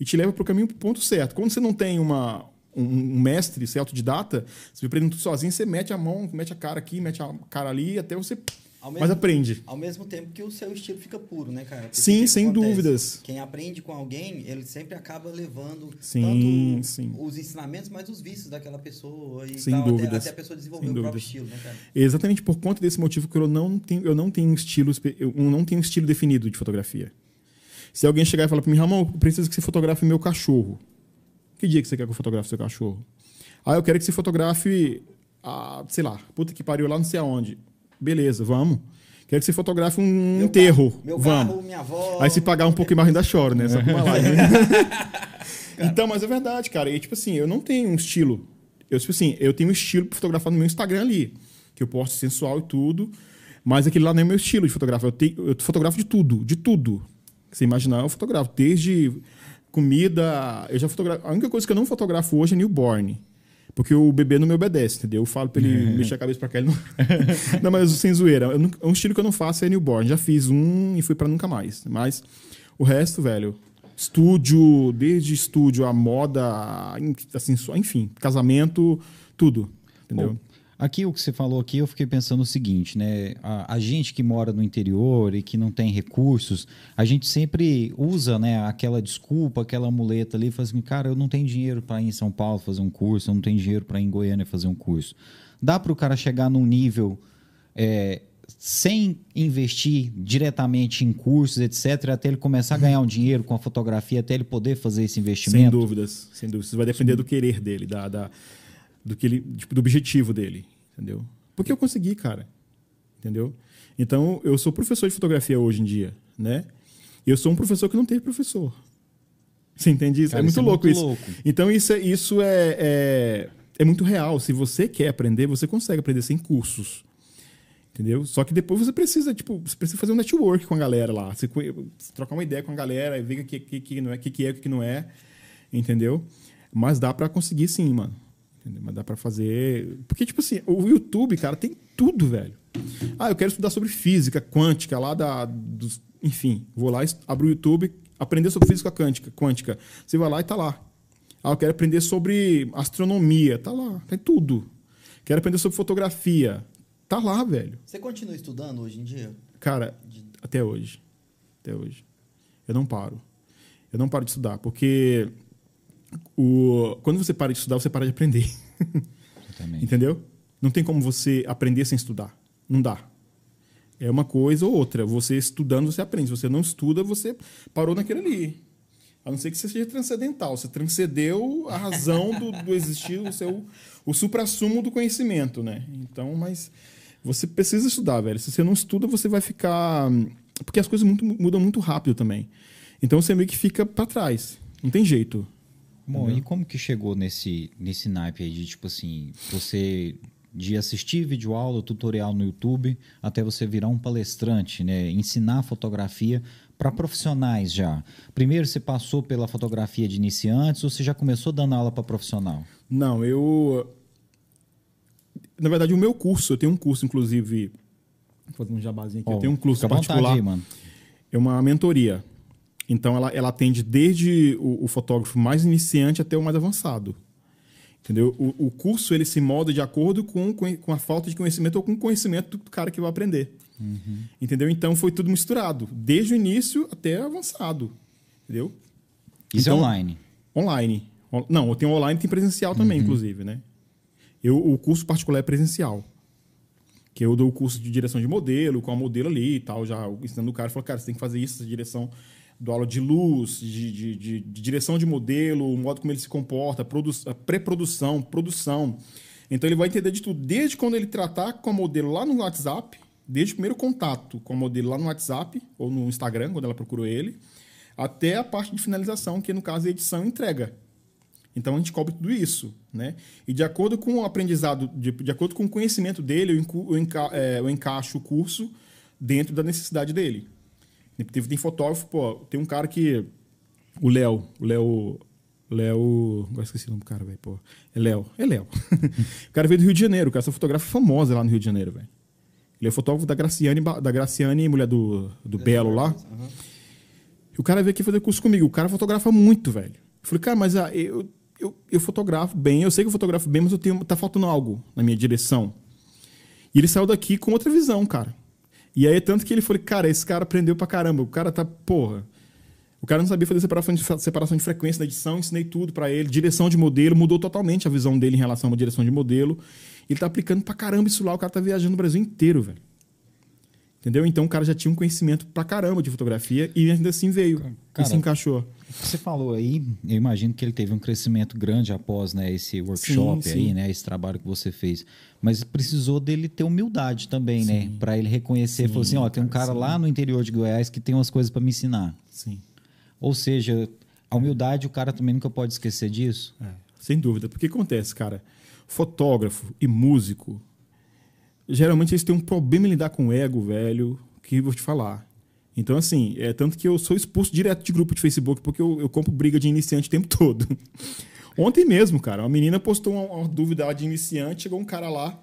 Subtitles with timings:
[0.00, 1.32] e te leva para o caminho pro ponto certo.
[1.36, 5.22] Quando você não tem uma, um, um mestre, você é autodidata, você vai aprendendo tudo
[5.22, 8.36] sozinho, você mete a mão, mete a cara aqui, mete a cara ali, até você.
[8.86, 9.62] Ao Mas mesmo- aprende.
[9.66, 11.82] Ao mesmo tempo que o seu estilo fica puro, né, cara?
[11.88, 12.68] Porque Sim, sem acontece?
[12.76, 13.20] dúvidas.
[13.24, 17.12] Quem aprende com alguém, ele sempre acaba levando Sim, tanto sim.
[17.18, 20.20] os ensinamentos, mas os vícios daquela pessoa e Sem tal, até- dúvidas.
[20.20, 21.26] Até, a pessoa desenvolver Sem o próprio dúvidas.
[21.26, 21.76] estilo, né, cara?
[21.92, 25.32] Exatamente por conta desse motivo que eu não tenho, eu não tenho um estilo, eu
[25.34, 27.10] não tenho estilo definido de fotografia.
[27.92, 30.78] Se alguém chegar e falar para mim, Ramon, eu preciso que você fotografe meu cachorro.
[31.58, 33.04] Que dia que você quer que eu fotografe seu cachorro?
[33.64, 35.02] Ah, eu quero que você fotografe,
[35.42, 37.58] a, sei lá, puta que pariu lá não sei aonde.
[38.00, 38.78] Beleza, vamos.
[39.28, 40.90] Quero que você fotografe um Meu enterro.
[40.90, 41.52] carro- meu vamos.
[41.54, 42.18] carro, minha avó.
[42.20, 43.68] Aí se pagar um pouquinho mais ainda choro, né?
[43.68, 44.28] Só com uma live.
[45.78, 46.88] então, mas é verdade, cara.
[46.90, 48.46] E tipo assim, eu não tenho um estilo.
[48.90, 51.34] Eu, tipo assim, eu tenho um estilo pra fotografar no meu Instagram ali.
[51.74, 53.10] Que eu posto sensual e tudo.
[53.64, 55.08] Mas aquele lá não é meu estilo de fotografar.
[55.08, 57.02] Eu, tenho, eu fotografo de tudo, de tudo.
[57.50, 58.50] Que você imaginar, eu fotografo.
[58.54, 59.12] Desde
[59.72, 60.66] comida.
[60.70, 61.26] Eu já fotografo.
[61.26, 63.20] A única coisa que eu não fotografo hoje é newborn.
[63.74, 65.22] Porque o bebê não me obedece, entendeu?
[65.22, 66.58] Eu falo pra ele mexer a cabeça pra cá.
[66.58, 66.76] Ele não...
[67.62, 68.46] não, mas sem zoeira.
[68.46, 70.08] Eu nunca- um estilo que eu não faço é newborn.
[70.08, 71.84] Já fiz um e fui pra nunca mais.
[71.88, 72.22] Mas
[72.78, 73.54] o resto, velho.
[73.96, 76.42] Estúdio, desde estúdio a moda,
[77.34, 79.00] assim, só- enfim, casamento,
[79.36, 79.70] tudo.
[80.04, 80.30] Entendeu?
[80.34, 80.36] Bom,
[80.78, 83.34] aqui o que você falou aqui, eu fiquei pensando o seguinte, né?
[83.42, 87.94] A, a gente que mora no interior e que não tem recursos, a gente sempre
[87.96, 92.00] usa, né, aquela desculpa, aquela muleta ali, fala assim, cara, eu não tenho dinheiro para
[92.02, 94.44] ir em São Paulo fazer um curso, eu não tenho dinheiro para ir em Goiânia
[94.46, 95.14] fazer um curso.
[95.62, 97.18] Dá para o cara chegar num nível
[97.74, 98.22] é,
[98.58, 103.58] sem investir diretamente em cursos, etc., até ele começar a ganhar um dinheiro com a
[103.58, 105.70] fotografia, até ele poder fazer esse Sem investimento?
[105.70, 106.68] dúvidas, sem dúvidas.
[106.68, 108.30] Isso vai depender do querer dele, da, da-
[109.06, 111.24] do, que ele, tipo, do objetivo dele, entendeu?
[111.54, 112.46] Porque eu consegui, cara,
[113.18, 113.54] entendeu?
[113.96, 116.64] Então, eu sou professor de fotografia hoje em dia, né?
[117.24, 118.74] E eu sou um professor que não teve professor.
[119.76, 120.32] Você entende isso?
[120.32, 121.06] Cara, é muito isso é louco muito isso.
[121.06, 121.22] louco.
[121.44, 124.40] Então, isso, é, isso é, é, é muito real.
[124.40, 127.04] Se você quer aprender, você consegue aprender sem cursos.
[127.94, 128.26] Entendeu?
[128.26, 131.32] Só que depois você precisa, tipo, você precisa fazer um network com a galera lá.
[131.32, 131.48] Você
[132.12, 134.30] trocar uma ideia com a galera, ver o que, que, que não é, o que,
[134.30, 135.06] que é, o que que não é.
[135.72, 136.24] Entendeu?
[136.72, 138.14] Mas dá pra conseguir sim, mano.
[138.66, 138.82] Entendeu?
[138.84, 139.96] Mas dá pra fazer.
[140.08, 142.54] Porque, tipo assim, o YouTube, cara, tem tudo, velho.
[143.16, 145.44] Ah, eu quero estudar sobre física quântica lá da.
[145.44, 146.02] Dos...
[146.20, 149.78] Enfim, vou lá, abro o YouTube, aprender sobre física quântica, quântica.
[150.04, 150.82] Você vai lá e tá lá.
[151.44, 153.56] Ah, eu quero aprender sobre astronomia.
[153.56, 154.68] Tá lá, tem tudo.
[155.24, 156.66] Quero aprender sobre fotografia.
[157.08, 157.78] Tá lá, velho.
[157.86, 159.32] Você continua estudando hoje em dia?
[159.60, 159.96] Cara,
[160.42, 161.00] até hoje.
[161.60, 162.04] Até hoje.
[162.66, 163.22] Eu não paro.
[163.92, 165.28] Eu não paro de estudar, porque
[166.36, 166.96] o...
[167.02, 168.50] quando você para de estudar, você para de aprender.
[169.82, 170.22] Entendeu?
[170.60, 172.36] Não tem como você aprender sem estudar.
[172.68, 172.98] Não dá.
[173.98, 175.06] É uma coisa ou outra.
[175.06, 176.28] Você estudando, você aprende.
[176.28, 177.36] Se você não estuda, você
[177.72, 178.66] parou naquele ali.
[179.24, 180.56] A não ser que você seja transcendental.
[180.56, 183.64] Você transcendeu a razão do, do existir, o seu
[184.04, 185.84] o supra-sumo do conhecimento, né?
[185.94, 186.70] Então, mas
[187.24, 188.38] você precisa estudar, velho.
[188.38, 190.08] Se você não estuda, você vai ficar.
[190.64, 192.48] Porque as coisas muito- mudam muito rápido também.
[193.02, 194.58] Então você meio que fica para trás.
[194.82, 195.46] Não tem jeito.
[196.06, 200.14] Bom, e como que chegou nesse, nesse naipe aí de, tipo assim, você
[200.54, 205.10] de assistir videoaula, tutorial no YouTube, até você virar um palestrante, né?
[205.10, 206.42] Ensinar fotografia
[206.78, 208.02] para profissionais já.
[208.34, 212.64] Primeiro você passou pela fotografia de iniciantes ou você já começou dando aula para profissional?
[212.88, 213.92] Não, eu.
[215.60, 217.70] Na verdade, o meu curso, eu tenho um curso, inclusive.
[218.46, 219.32] Vou fazer um jabazinho aqui.
[219.32, 220.34] eu Ó, tenho um curso vontade particular.
[220.34, 220.62] aí, mano.
[221.30, 222.24] É uma mentoria.
[222.88, 227.14] Então, ela, ela atende desde o, o fotógrafo mais iniciante até o mais avançado.
[228.00, 228.34] Entendeu?
[228.38, 231.82] O, o curso ele se molda de acordo com, com a falta de conhecimento ou
[231.82, 233.52] com o conhecimento do cara que vai aprender.
[234.40, 234.70] Entendeu?
[234.70, 235.88] Então, foi tudo misturado.
[235.92, 237.90] Desde o início até avançado.
[238.44, 238.72] Entendeu?
[239.52, 240.18] Isso Então- é online.
[240.54, 241.10] Online.
[241.32, 243.60] On- Não, eu tenho online e tem presencial também, inclusive, né?
[244.42, 246.04] Eu, o curso particular é presencial.
[247.12, 249.84] Que eu dou o curso de direção de modelo, com a modelo ali e tal,
[249.84, 250.70] já ensinando o cara.
[250.70, 252.08] Falo, cara, você tem que fazer isso, essa direção
[252.58, 256.18] do aula de luz, de, de, de- de direção de modelo, o modo como ele
[256.20, 256.84] se comporta,
[257.46, 258.98] pré-produção, produção.
[259.50, 262.38] Então ele vai entender de tudo, desde quando ele tratar com a modelo lá no
[262.38, 266.64] WhatsApp, desde o primeiro contato com a modelo lá no WhatsApp ou no Instagram, quando
[266.64, 267.36] ela procurou ele,
[267.96, 270.74] até a parte de finalização, que no caso é edição e entrega.
[271.54, 273.14] Então a gente cobre tudo isso, né?
[273.48, 277.30] E de acordo com o aprendizado, de, de acordo com o conhecimento dele, eu, enca-
[277.32, 278.70] é, eu encaixo o curso
[279.18, 280.48] dentro da necessidade dele.
[281.24, 283.24] Teve tem fotógrafo, pô, tem um cara que
[284.00, 285.18] o Léo, o Léo,
[285.70, 287.58] Léo, agora esqueci o nome do cara, velho, pô.
[287.94, 288.66] É Léo, é Léo.
[289.48, 291.64] o cara veio do Rio de Janeiro, cara, essa fotógrafa famosa lá no Rio de
[291.64, 292.08] Janeiro, velho.
[292.80, 296.14] Ele é fotógrafo da Graciane, da Graciane, mulher do, do Belo lá.
[297.56, 298.66] E o cara veio aqui fazer curso comigo.
[298.66, 299.94] O cara fotografa muito, velho.
[299.94, 301.26] Eu falei, cara, mas ah, eu,
[301.58, 304.44] eu, eu fotografo bem, eu sei que eu fotografo bem, mas eu tenho, tá faltando
[304.44, 305.72] algo na minha direção.
[306.74, 308.34] E ele saiu daqui com outra visão, cara.
[308.96, 311.22] E aí, tanto que ele falou, cara, esse cara aprendeu pra caramba.
[311.22, 312.26] O cara tá, porra.
[313.00, 316.10] O cara não sabia fazer separação de, separação de frequência da edição, ensinei tudo pra
[316.10, 316.30] ele.
[316.30, 319.58] Direção de modelo, mudou totalmente a visão dele em relação a uma direção de modelo.
[320.08, 322.78] Ele tá aplicando pra caramba isso lá, o cara tá viajando no Brasil inteiro, velho.
[324.00, 324.24] Entendeu?
[324.24, 327.58] Então o cara já tinha um conhecimento pra caramba de fotografia e ainda assim veio
[327.92, 328.64] Cara, e se encaixou.
[328.88, 333.42] Você falou aí, eu imagino que ele teve um crescimento grande após né, esse workshop
[333.42, 333.74] Sim, aí, sim.
[333.74, 335.04] né, esse trabalho que você fez.
[335.40, 337.90] Mas precisou dele ter humildade também, né?
[337.98, 341.00] Para ele reconhecer, falou assim, ó, tem um cara lá no interior de Goiás que
[341.00, 342.16] tem umas coisas para me ensinar.
[342.30, 342.60] Sim.
[343.20, 343.88] Ou seja,
[344.30, 346.54] a humildade o cara também nunca pode esquecer disso.
[346.60, 346.68] É,
[347.00, 347.48] sem dúvida.
[347.48, 348.42] Porque acontece, cara?
[348.86, 350.60] Fotógrafo e músico,
[351.68, 355.25] geralmente eles têm um problema em lidar com o ego, velho, que vou te falar.
[355.76, 358.98] Então, assim, é tanto que eu sou expulso direto de grupo de Facebook porque eu,
[359.00, 360.66] eu compro briga de iniciante o tempo todo.
[361.58, 365.08] Ontem mesmo, cara, uma menina postou uma, uma dúvida lá de iniciante, chegou um cara
[365.08, 365.42] lá.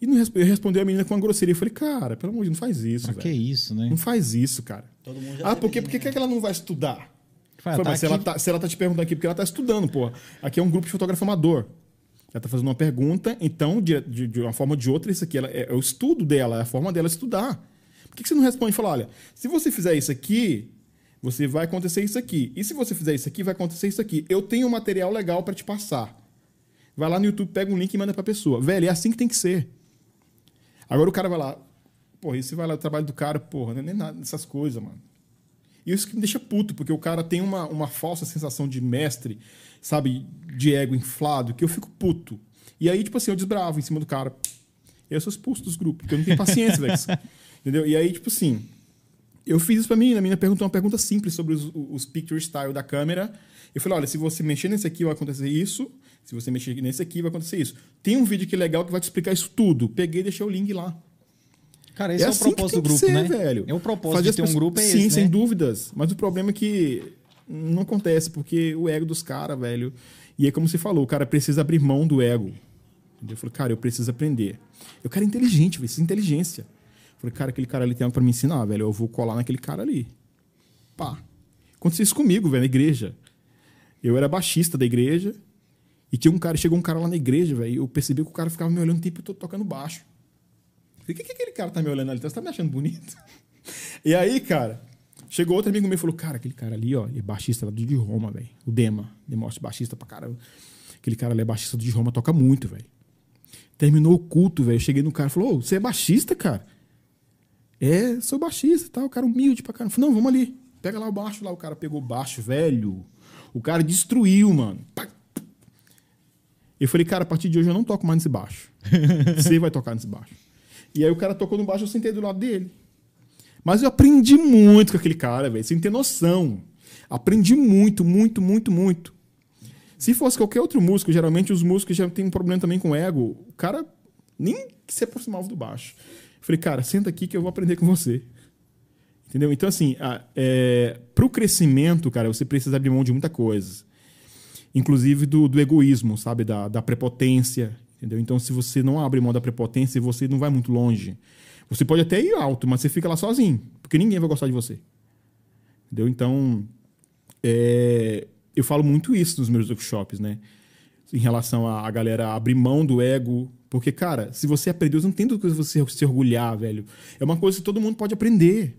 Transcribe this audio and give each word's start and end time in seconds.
E 0.00 0.06
não 0.06 0.14
resp- 0.16 0.36
respondeu 0.36 0.82
a 0.82 0.84
menina 0.84 1.04
com 1.04 1.14
uma 1.14 1.20
grosseria. 1.20 1.52
Eu 1.52 1.56
falei, 1.56 1.74
cara, 1.74 2.16
pelo 2.16 2.32
amor 2.32 2.44
de 2.44 2.50
Deus, 2.50 2.60
não 2.60 2.66
faz 2.68 2.84
isso, 2.84 3.06
Pra 3.12 3.14
que 3.22 3.28
isso, 3.28 3.74
né? 3.74 3.88
Não 3.90 3.96
faz 3.96 4.34
isso, 4.34 4.62
cara. 4.62 4.84
Todo 5.02 5.20
mundo 5.20 5.38
já 5.38 5.44
Ah, 5.46 5.48
teve 5.50 5.60
por 5.60 5.70
quê? 5.70 5.78
isso, 5.80 5.86
Por 5.86 5.90
que, 5.98 6.04
né? 6.06 6.12
que 6.12 6.18
ela 6.18 6.26
não 6.28 6.40
vai 6.40 6.52
estudar? 6.52 7.12
Fala, 7.58 7.74
Foi, 7.76 7.84
tá 7.84 7.90
mas 7.90 7.98
se 8.00 8.06
ela, 8.06 8.18
tá, 8.18 8.38
se 8.38 8.48
ela 8.50 8.60
tá 8.60 8.68
te 8.68 8.76
perguntando 8.76 9.02
aqui, 9.02 9.16
porque 9.16 9.26
ela 9.26 9.34
tá 9.34 9.42
estudando, 9.42 9.88
pô. 9.88 10.12
Aqui 10.40 10.60
é 10.60 10.62
um 10.62 10.70
grupo 10.70 10.86
de 10.86 10.92
fotógrafo 10.92 11.24
amador. 11.24 11.66
Ela 12.32 12.40
tá 12.40 12.48
fazendo 12.48 12.68
uma 12.68 12.74
pergunta, 12.76 13.36
então, 13.40 13.82
de, 13.82 14.00
de, 14.02 14.28
de 14.28 14.40
uma 14.40 14.52
forma 14.52 14.74
ou 14.74 14.76
de 14.76 14.88
outra, 14.88 15.10
isso 15.10 15.24
aqui 15.24 15.36
ela- 15.38 15.48
é, 15.48 15.66
é 15.68 15.74
o 15.74 15.80
estudo 15.80 16.24
dela, 16.24 16.58
é 16.58 16.62
a 16.62 16.64
forma 16.64 16.92
dela 16.92 17.08
estudar. 17.08 17.60
Por 18.08 18.16
que, 18.16 18.26
você 18.26 18.34
não 18.34 18.42
responde 18.42 18.72
e 18.72 18.74
fala, 18.74 18.90
olha, 18.90 19.08
se 19.34 19.48
você 19.48 19.70
fizer 19.70 19.94
isso 19.94 20.10
aqui, 20.10 20.70
você 21.22 21.46
vai 21.46 21.64
acontecer 21.64 22.02
isso 22.02 22.18
aqui. 22.18 22.52
E 22.56 22.64
se 22.64 22.74
você 22.74 22.94
fizer 22.94 23.14
isso 23.14 23.28
aqui, 23.28 23.42
vai 23.42 23.52
acontecer 23.52 23.88
isso 23.88 24.00
aqui. 24.00 24.24
Eu 24.28 24.42
tenho 24.42 24.66
um 24.66 24.70
material 24.70 25.12
legal 25.12 25.42
para 25.42 25.54
te 25.54 25.64
passar. 25.64 26.16
Vai 26.96 27.08
lá 27.08 27.18
no 27.18 27.26
YouTube, 27.26 27.50
pega 27.52 27.72
um 27.72 27.78
link 27.78 27.94
e 27.94 27.98
manda 27.98 28.12
pra 28.12 28.22
pessoa. 28.22 28.60
Velho, 28.60 28.86
é 28.86 28.88
assim 28.88 29.10
que 29.10 29.16
tem 29.16 29.28
que 29.28 29.36
ser. 29.36 29.68
Agora 30.88 31.08
o 31.08 31.12
cara 31.12 31.28
vai 31.28 31.38
lá, 31.38 31.58
porra, 32.20 32.38
e 32.38 32.42
você 32.42 32.54
vai 32.56 32.66
lá, 32.66 32.74
o 32.74 32.78
trabalho 32.78 33.04
do 33.04 33.12
cara, 33.12 33.38
porra, 33.38 33.74
não 33.74 33.80
é 33.80 33.82
nem 33.84 33.94
nada 33.94 34.18
dessas 34.18 34.44
coisas, 34.44 34.82
mano. 34.82 35.00
E 35.84 35.92
isso 35.92 36.06
que 36.06 36.14
me 36.14 36.20
deixa 36.20 36.40
puto, 36.40 36.74
porque 36.74 36.92
o 36.92 36.98
cara 36.98 37.22
tem 37.22 37.40
uma, 37.40 37.66
uma 37.68 37.86
falsa 37.86 38.26
sensação 38.26 38.66
de 38.68 38.80
mestre, 38.80 39.38
sabe, 39.80 40.26
de 40.56 40.74
ego 40.74 40.94
inflado, 40.94 41.54
que 41.54 41.64
eu 41.64 41.68
fico 41.68 41.88
puto. 41.90 42.38
E 42.80 42.90
aí, 42.90 43.02
tipo 43.02 43.16
assim, 43.16 43.30
eu 43.30 43.36
desbravo 43.36 43.78
em 43.78 43.82
cima 43.82 43.98
do 43.98 44.06
cara. 44.06 44.34
Eu 45.10 45.20
sou 45.20 45.30
expulso 45.30 45.62
dos 45.62 45.76
grupos, 45.76 46.02
porque 46.02 46.14
eu 46.14 46.18
não 46.18 46.24
tenho 46.24 46.36
paciência, 46.38 46.78
velho. 46.78 47.20
Entendeu? 47.68 47.86
E 47.86 47.94
aí, 47.94 48.10
tipo 48.10 48.30
assim, 48.30 48.62
eu 49.46 49.60
fiz 49.60 49.80
isso 49.80 49.88
pra 49.88 49.96
menina. 49.96 50.18
A 50.18 50.22
menina 50.22 50.38
perguntou 50.38 50.64
uma 50.64 50.70
pergunta 50.70 50.96
simples 50.96 51.34
sobre 51.34 51.52
os, 51.54 51.70
os 51.74 52.06
picture 52.06 52.40
style 52.40 52.72
da 52.72 52.82
câmera. 52.82 53.30
Eu 53.74 53.80
falei, 53.82 53.98
olha, 53.98 54.06
se 54.06 54.16
você 54.16 54.42
mexer 54.42 54.70
nesse 54.70 54.86
aqui 54.86 55.04
vai 55.04 55.12
acontecer 55.12 55.48
isso. 55.48 55.90
Se 56.24 56.34
você 56.34 56.50
mexer 56.50 56.74
nesse 56.80 57.02
aqui 57.02 57.20
vai 57.20 57.28
acontecer 57.28 57.58
isso. 57.58 57.74
Tem 58.02 58.16
um 58.16 58.24
vídeo 58.24 58.46
aqui 58.46 58.56
legal 58.56 58.86
que 58.86 58.90
vai 58.90 59.02
te 59.02 59.04
explicar 59.04 59.32
isso 59.32 59.50
tudo. 59.54 59.86
Peguei 59.86 60.22
e 60.22 60.24
deixei 60.24 60.46
o 60.46 60.48
link 60.48 60.72
lá. 60.72 60.96
Cara, 61.94 62.14
esse 62.14 62.24
é, 62.24 62.28
assim 62.28 62.44
o 62.44 62.48
que 62.48 62.54
propósito 62.54 62.76
do 62.76 62.82
que 62.82 62.88
grupo, 62.88 63.06
ser, 63.06 63.12
né? 63.12 63.22
velho. 63.24 63.64
É 63.66 63.74
o 63.74 63.80
propósito 63.80 64.16
Fazer 64.16 64.30
de 64.30 64.36
ter 64.36 64.42
um 64.42 64.54
grupo 64.54 64.80
é 64.80 64.82
Sim, 64.82 64.98
esse, 65.00 65.10
sem 65.10 65.24
né? 65.24 65.30
dúvidas. 65.30 65.92
Mas 65.94 66.10
o 66.10 66.16
problema 66.16 66.48
é 66.48 66.52
que 66.54 67.02
não 67.46 67.82
acontece, 67.82 68.30
porque 68.30 68.74
o 68.76 68.88
ego 68.88 69.04
dos 69.04 69.22
caras, 69.22 69.58
velho. 69.58 69.92
E 70.38 70.46
é 70.46 70.50
como 70.50 70.66
você 70.66 70.78
falou, 70.78 71.04
o 71.04 71.06
cara 71.06 71.26
precisa 71.26 71.60
abrir 71.60 71.80
mão 71.80 72.06
do 72.06 72.22
ego. 72.22 72.50
Eu 73.28 73.36
falei, 73.36 73.52
cara, 73.52 73.72
eu 73.74 73.76
preciso 73.76 74.10
aprender. 74.10 74.58
Eu 75.04 75.10
quero 75.10 75.24
inteligente, 75.24 75.78
velho, 75.78 75.86
isso 75.86 76.00
é 76.00 76.04
inteligência. 76.04 76.64
Falei, 77.18 77.32
cara, 77.32 77.50
aquele 77.50 77.66
cara 77.66 77.84
ali 77.84 77.94
tem 77.94 78.04
algo 78.04 78.14
pra 78.14 78.22
me 78.22 78.30
ensinar, 78.30 78.64
velho. 78.64 78.82
Eu 78.82 78.92
vou 78.92 79.08
colar 79.08 79.34
naquele 79.34 79.58
cara 79.58 79.82
ali. 79.82 80.06
Pá. 80.96 81.18
Aconteceu 81.76 82.04
isso 82.04 82.14
comigo, 82.14 82.48
velho, 82.48 82.60
na 82.62 82.66
igreja. 82.66 83.14
Eu 84.02 84.16
era 84.16 84.28
baixista 84.28 84.78
da 84.78 84.84
igreja. 84.84 85.34
E 86.12 86.16
tinha 86.16 86.32
um 86.32 86.38
cara, 86.38 86.56
chegou 86.56 86.78
um 86.78 86.82
cara 86.82 86.98
lá 86.98 87.08
na 87.08 87.16
igreja, 87.16 87.54
velho. 87.54 87.72
e 87.72 87.76
Eu 87.76 87.88
percebi 87.88 88.22
que 88.22 88.30
o 88.30 88.32
cara 88.32 88.48
ficava 88.48 88.70
me 88.70 88.80
olhando 88.80 88.98
o 88.98 89.00
tempo 89.00 89.22
todo 89.22 89.36
tocando 89.36 89.64
baixo. 89.64 90.04
Falei, 91.00 91.12
o 91.12 91.14
que, 91.14 91.24
que 91.24 91.32
aquele 91.32 91.52
cara 91.52 91.70
tá 91.70 91.82
me 91.82 91.88
olhando 91.90 92.10
ali? 92.10 92.20
Você 92.20 92.34
tá 92.34 92.40
me 92.40 92.48
achando 92.48 92.70
bonito? 92.70 93.16
E 94.02 94.14
aí, 94.14 94.40
cara, 94.40 94.80
chegou 95.28 95.54
outro 95.56 95.68
amigo 95.68 95.86
meu 95.86 95.96
e 95.96 95.98
falou: 95.98 96.16
Cara, 96.16 96.36
aquele 96.36 96.54
cara 96.54 96.74
ali, 96.74 96.94
ó, 96.96 97.06
ele 97.06 97.18
é 97.18 97.22
baixista 97.22 97.66
lá 97.66 97.72
de 97.72 97.94
Roma, 97.96 98.30
velho. 98.30 98.48
O 98.64 98.70
Dema. 98.70 99.12
Demorte 99.26 99.60
baixista 99.60 99.94
pra 99.94 100.06
caramba. 100.06 100.38
Aquele 100.96 101.16
cara 101.16 101.34
ali 101.34 101.42
é 101.42 101.44
baixista 101.44 101.76
de 101.76 101.90
Roma, 101.90 102.10
toca 102.10 102.32
muito, 102.32 102.66
velho. 102.68 102.86
Terminou 103.76 104.14
o 104.14 104.18
culto, 104.18 104.62
velho. 104.62 104.76
Eu 104.76 104.80
Cheguei 104.80 105.02
no 105.02 105.12
cara 105.12 105.28
e 105.28 105.30
falou: 105.30 105.56
Ô, 105.56 105.60
você 105.60 105.74
é 105.74 105.80
baixista, 105.80 106.34
cara? 106.34 106.64
É, 107.80 108.20
sou 108.20 108.38
baixista 108.38 108.88
tal. 108.90 109.04
O 109.04 109.10
cara 109.10 109.26
humilde 109.26 109.62
pra 109.62 109.72
caramba. 109.72 109.94
Falei, 109.94 110.08
não, 110.08 110.14
vamos 110.14 110.34
ali. 110.34 110.58
Pega 110.82 110.98
lá 110.98 111.08
o 111.08 111.12
baixo 111.12 111.44
lá. 111.44 111.50
O 111.50 111.56
cara 111.56 111.76
pegou 111.76 111.98
o 112.00 112.04
baixo, 112.04 112.42
velho. 112.42 113.04
O 113.52 113.60
cara 113.60 113.82
destruiu, 113.82 114.52
mano. 114.52 114.80
Pá. 114.94 115.08
Eu 116.80 116.88
falei, 116.88 117.04
cara, 117.04 117.24
a 117.24 117.26
partir 117.26 117.48
de 117.48 117.58
hoje 117.58 117.68
eu 117.68 117.74
não 117.74 117.82
toco 117.82 118.06
mais 118.06 118.18
nesse 118.18 118.28
baixo. 118.28 118.70
Você 119.36 119.58
vai 119.58 119.70
tocar 119.70 119.94
nesse 119.94 120.06
baixo. 120.06 120.34
E 120.94 121.04
aí 121.04 121.10
o 121.10 121.16
cara 121.16 121.34
tocou 121.34 121.58
no 121.58 121.64
baixo, 121.64 121.84
eu 121.84 121.88
sentei 121.88 122.12
do 122.12 122.20
lado 122.20 122.38
dele. 122.38 122.70
Mas 123.64 123.82
eu 123.82 123.88
aprendi 123.88 124.36
muito 124.36 124.92
com 124.92 124.98
aquele 124.98 125.14
cara, 125.14 125.50
velho. 125.50 125.64
Sem 125.64 125.78
ter 125.78 125.90
noção. 125.90 126.60
Aprendi 127.10 127.54
muito, 127.54 128.04
muito, 128.04 128.40
muito, 128.40 128.70
muito. 128.70 129.14
Se 129.98 130.14
fosse 130.14 130.38
qualquer 130.38 130.60
outro 130.60 130.80
músico, 130.80 131.10
geralmente 131.10 131.52
os 131.52 131.62
músicos 131.62 131.96
já 131.96 132.08
têm 132.08 132.26
um 132.26 132.30
problema 132.30 132.60
também 132.60 132.78
com 132.78 132.94
ego. 132.94 133.36
O 133.48 133.52
cara 133.56 133.84
nem 134.38 134.68
se 134.86 135.02
aproximava 135.04 135.48
do 135.48 135.56
baixo. 135.56 135.96
Falei, 136.48 136.58
cara, 136.58 136.82
senta 136.82 137.10
aqui 137.10 137.26
que 137.26 137.36
eu 137.36 137.42
vou 137.42 137.50
aprender 137.50 137.76
com 137.76 137.84
você. 137.84 138.22
Entendeu? 139.28 139.52
Então, 139.52 139.68
assim, 139.68 139.96
é, 140.34 140.98
pro 141.14 141.28
crescimento, 141.28 142.10
cara, 142.10 142.26
você 142.26 142.42
precisa 142.42 142.74
abrir 142.74 142.88
mão 142.88 143.04
de 143.04 143.12
muita 143.12 143.28
coisa. 143.28 143.84
Inclusive 144.74 145.26
do, 145.26 145.46
do 145.46 145.60
egoísmo, 145.60 146.16
sabe? 146.16 146.44
Da, 146.44 146.66
da 146.66 146.80
prepotência. 146.80 147.76
Entendeu? 147.98 148.18
Então, 148.18 148.38
se 148.38 148.50
você 148.50 148.82
não 148.82 148.98
abre 148.98 149.20
mão 149.20 149.30
da 149.30 149.42
prepotência, 149.42 150.00
você 150.00 150.26
não 150.26 150.38
vai 150.38 150.48
muito 150.48 150.72
longe. 150.72 151.18
Você 151.68 151.84
pode 151.84 152.00
até 152.00 152.18
ir 152.18 152.32
alto, 152.32 152.66
mas 152.66 152.80
você 152.80 152.88
fica 152.88 153.10
lá 153.10 153.16
sozinho. 153.18 153.60
Porque 153.82 153.98
ninguém 153.98 154.18
vai 154.18 154.26
gostar 154.26 154.46
de 154.46 154.52
você. 154.52 154.80
Entendeu? 155.88 156.08
Então, 156.08 156.66
é, 157.42 158.26
eu 158.56 158.64
falo 158.64 158.82
muito 158.82 159.14
isso 159.14 159.38
nos 159.38 159.50
meus 159.50 159.68
workshops, 159.68 160.18
né? 160.18 160.38
Em 161.12 161.18
relação 161.18 161.68
a 161.68 161.90
galera 161.90 162.32
abrir 162.32 162.54
mão 162.54 162.86
do 162.86 163.02
ego. 163.02 163.52
Porque, 163.70 163.92
cara, 163.92 164.32
se 164.32 164.46
você 164.46 164.70
aprendeu, 164.70 165.00
não 165.02 165.12
tem 165.12 165.26
do 165.26 165.38
que 165.38 165.46
você 165.48 165.84
se 165.88 166.04
orgulhar, 166.04 166.56
velho. 166.56 166.86
É 167.20 167.24
uma 167.24 167.36
coisa 167.36 167.58
que 167.58 167.64
todo 167.64 167.80
mundo 167.80 167.96
pode 167.96 168.14
aprender. 168.14 168.76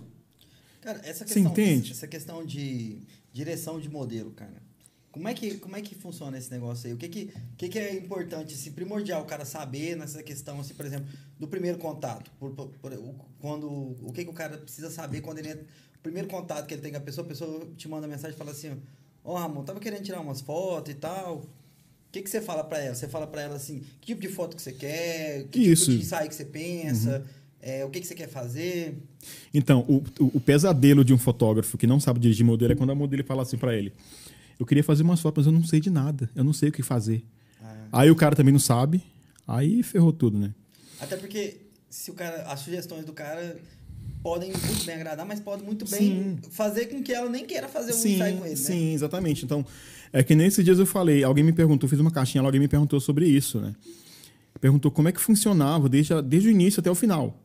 Cara, 0.82 0.99
essa 1.04 1.25
Você 1.28 1.34
questão, 1.36 1.52
entende? 1.52 1.91
essa 1.91 2.08
questão 2.08 2.45
de 2.45 3.02
direção 3.32 3.80
de 3.80 3.89
modelo, 3.89 4.32
cara. 4.32 4.67
Como 5.12 5.28
é 5.28 5.34
que, 5.34 5.58
como 5.58 5.75
é 5.75 5.82
que 5.82 5.95
funciona 5.95 6.38
esse 6.38 6.52
negócio 6.52 6.88
aí? 6.88 6.93
O 6.93 6.97
que 6.97 7.10
que, 7.10 7.34
que, 7.58 7.67
que 7.67 7.80
é 7.80 7.95
importante, 7.95 8.54
assim, 8.54 8.71
primordial 8.71 9.21
o 9.23 9.25
cara 9.25 9.43
saber 9.43 9.95
nessa 9.97 10.21
questão, 10.23 10.60
assim, 10.60 10.73
por 10.73 10.86
exemplo, 10.86 11.08
do 11.39 11.47
primeiro 11.47 11.78
contato? 11.80 12.32
Por, 12.39 12.52
por- 12.52 12.67
por- 12.80 12.93
o, 12.93 13.15
quando, 13.39 13.67
o 13.69 14.12
que, 14.13 14.23
que 14.23 14.30
o 14.30 14.34
cara 14.34 14.58
precisa 14.58 14.89
saber 14.89 15.21
quando 15.21 15.39
ele 15.39 15.49
entra, 15.49 15.65
o 15.95 15.99
primeiro 16.02 16.28
contato 16.28 16.65
que 16.67 16.73
ele 16.73 16.82
tem 16.82 16.91
com 16.91 16.97
a 16.97 17.02
pessoa, 17.02 17.25
a 17.25 17.28
pessoa 17.28 17.67
te 17.75 17.88
manda 17.88 18.08
mensagem 18.08 18.36
e 18.36 18.38
fala 18.38 18.52
assim, 18.52 18.78
ó, 19.23 19.36
Ramon, 19.38 19.63
tava 19.63 19.80
querendo 19.80 20.04
tirar 20.04 20.21
umas 20.21 20.41
fotos 20.41 20.91
e 20.91 20.95
tal. 20.95 21.43
O 22.10 22.12
que, 22.12 22.24
que 22.24 22.30
você 22.30 22.41
fala 22.41 22.63
pra 22.63 22.80
ela? 22.80 22.95
Você 22.95 23.08
fala 23.08 23.28
pra 23.28 23.43
ela 23.43 23.56
assim, 23.56 23.84
que 24.02 24.08
tipo 24.08 24.22
de 24.22 24.28
foto 24.28 24.56
que 24.56 24.62
você 24.62 24.72
quer, 24.72 25.43
que 25.52 25.60
Isso. 25.60 25.86
tipo 25.86 25.98
de 25.98 26.04
ensaio 26.04 26.28
que 26.28 26.34
você 26.34 26.45
pensa, 26.45 27.24
é, 27.62 27.86
o 27.86 27.89
que, 27.89 28.00
que 28.02 28.08
você 28.08 28.15
quer 28.15 28.28
fazer. 28.28 28.98
Então, 29.54 29.86
o, 29.88 30.04
o, 30.19 30.38
o 30.38 30.39
pesadelo 30.39 31.06
de 31.06 31.13
um 31.13 31.19
fotógrafo 31.19 31.78
que 31.78 31.86
não 31.86 32.00
sabe 32.00 32.19
dirigir 32.19 32.43
modelo 32.43 32.74
é 32.74 32.76
quando 32.76 32.91
a 32.91 32.95
modelo 32.95 33.24
fala 33.24 33.43
assim 33.43 33.60
pra 33.60 33.76
ele: 33.76 33.93
Eu 34.60 34.65
queria 34.65 34.84
fazer 34.84 35.04
umas 35.04 35.19
fotos, 35.22 35.45
mas 35.45 35.54
eu 35.54 35.60
não 35.60 35.67
sei 35.67 35.80
de 35.80 35.91
nada. 35.91 36.28
Eu 36.36 36.43
não 36.43 36.52
sei 36.54 36.69
o 36.69 36.72
que 36.72 36.82
fazer. 36.82 37.24
Aí 37.91 38.10
o 38.10 38.15
cara 38.15 38.36
também 38.36 38.52
não 38.52 38.60
sabe. 38.60 39.04
Aí 39.48 39.84
ferrou 39.84 40.12
tudo, 40.12 40.39
né? 40.39 40.54
Até 41.00 41.15
porque 41.15 41.58
se 41.89 42.10
o 42.10 42.13
cara, 42.13 42.43
as 42.43 42.60
sugestões 42.60 43.06
do 43.06 43.13
cara 43.13 43.58
podem 44.22 44.52
muito 44.52 44.86
bem 44.86 44.95
agradar, 44.95 45.26
mas 45.26 45.39
podem 45.39 45.65
muito 45.65 45.89
bem 45.89 46.00
Sim. 46.00 46.39
fazer 46.52 46.88
com 46.88 47.02
que 47.02 47.13
ela 47.13 47.30
nem 47.30 47.45
queira 47.45 47.67
fazer 47.67 47.93
um 47.93 47.95
sim, 47.95 48.15
ensaio 48.15 48.38
com 48.38 48.45
ele, 48.45 48.56
né? 48.56 48.62
sim, 48.62 48.93
exatamente. 48.93 49.45
Então, 49.45 49.65
é 50.12 50.24
que 50.24 50.36
nesses 50.36 50.63
dias 50.63 50.80
eu 50.80 50.86
falei, 50.86 51.24
alguém 51.24 51.43
me 51.43 51.54
perguntou, 51.54 51.89
fiz 51.89 52.00
uma 52.00 52.12
caixinha 52.12 52.43
alguém 52.43 52.60
me 52.60 52.67
perguntou 52.67 53.00
sobre 53.00 53.28
isso, 53.28 53.60
né? 53.60 53.76
Perguntou 54.60 54.91
como 54.91 55.08
é 55.08 55.12
que 55.12 55.22
funcionava 55.22 55.88
desde, 55.88 56.22
desde 56.22 56.50
o 56.50 56.52
início 56.52 56.80
até 56.80 56.91
o 56.91 56.95
final. 56.95 57.41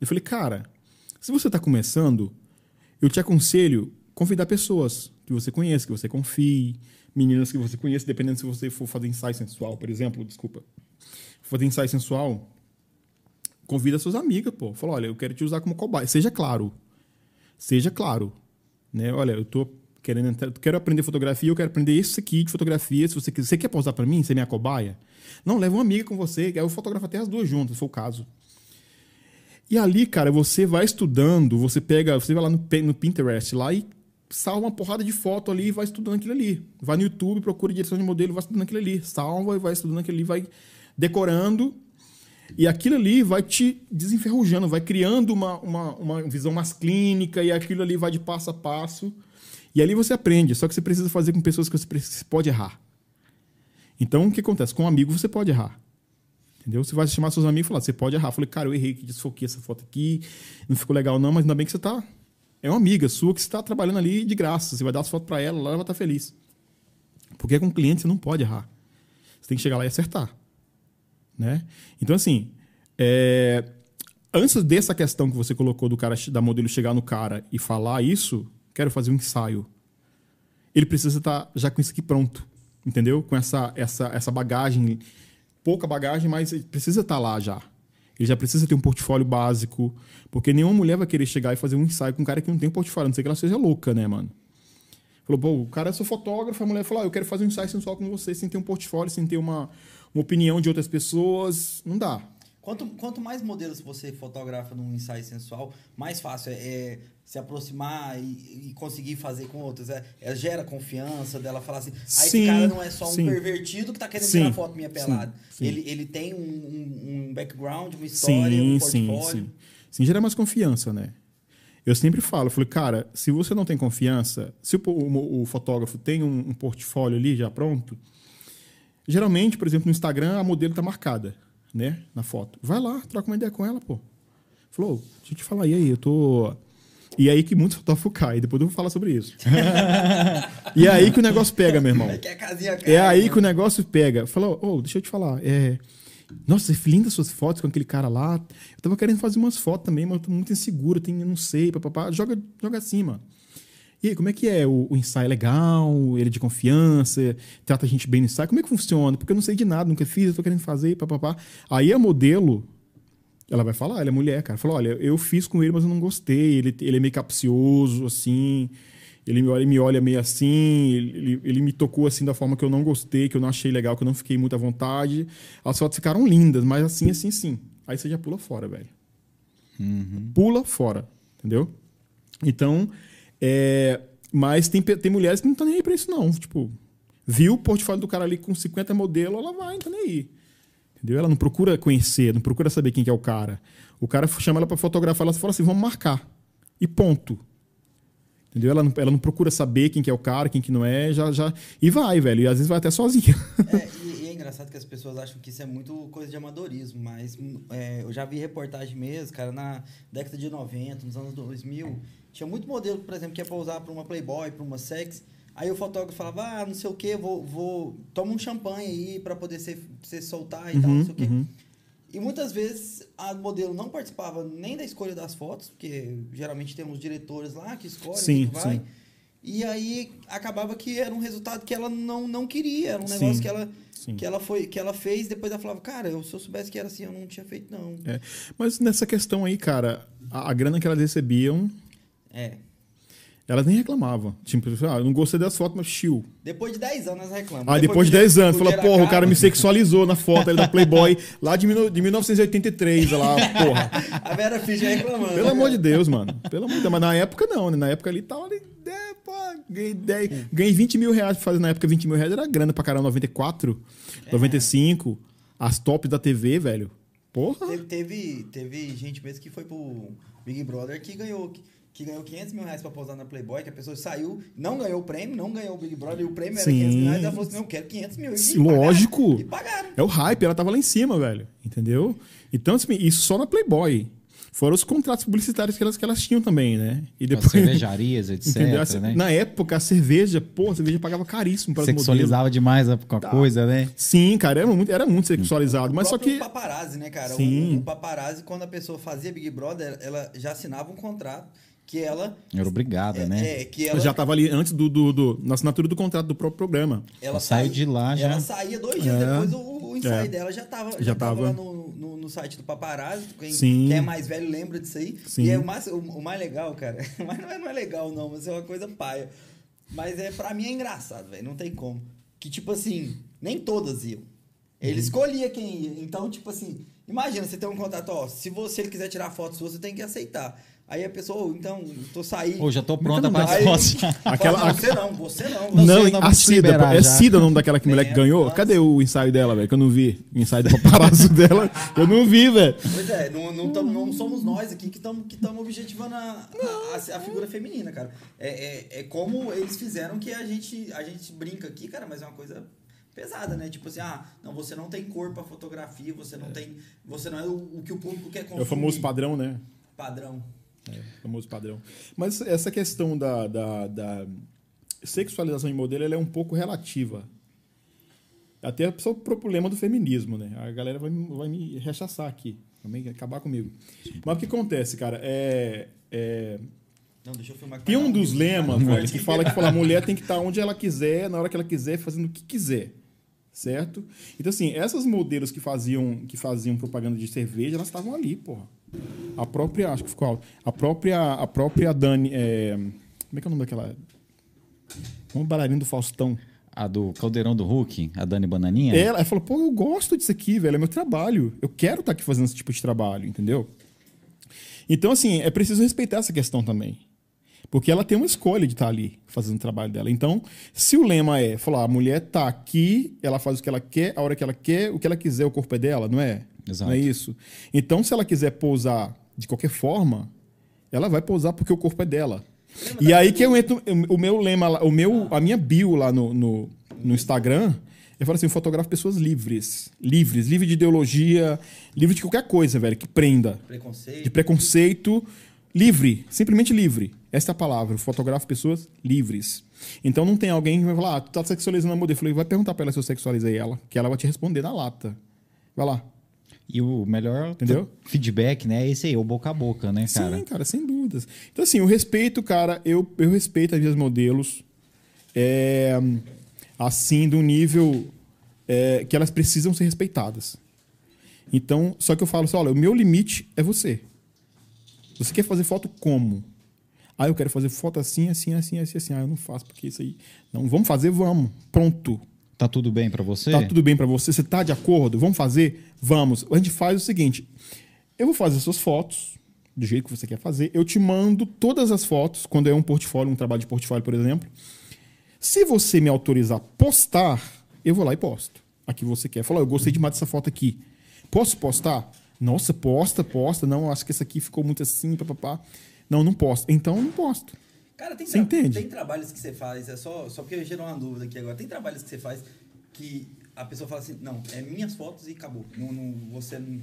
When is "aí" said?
26.42-26.56, 135.74-135.88, 137.28-137.42, 140.90-141.10, 143.00-143.28, 154.08-154.16, 161.70-161.92, 177.86-177.96, 185.76-185.82, 190.00-190.30, 215.54-215.70, 218.86-219.20, 229.64-230.12, 239.44-239.56, 314.98-315.18, 330.92-331.06, 423.12-423.32, 449.06-449.16, 470.00-470.16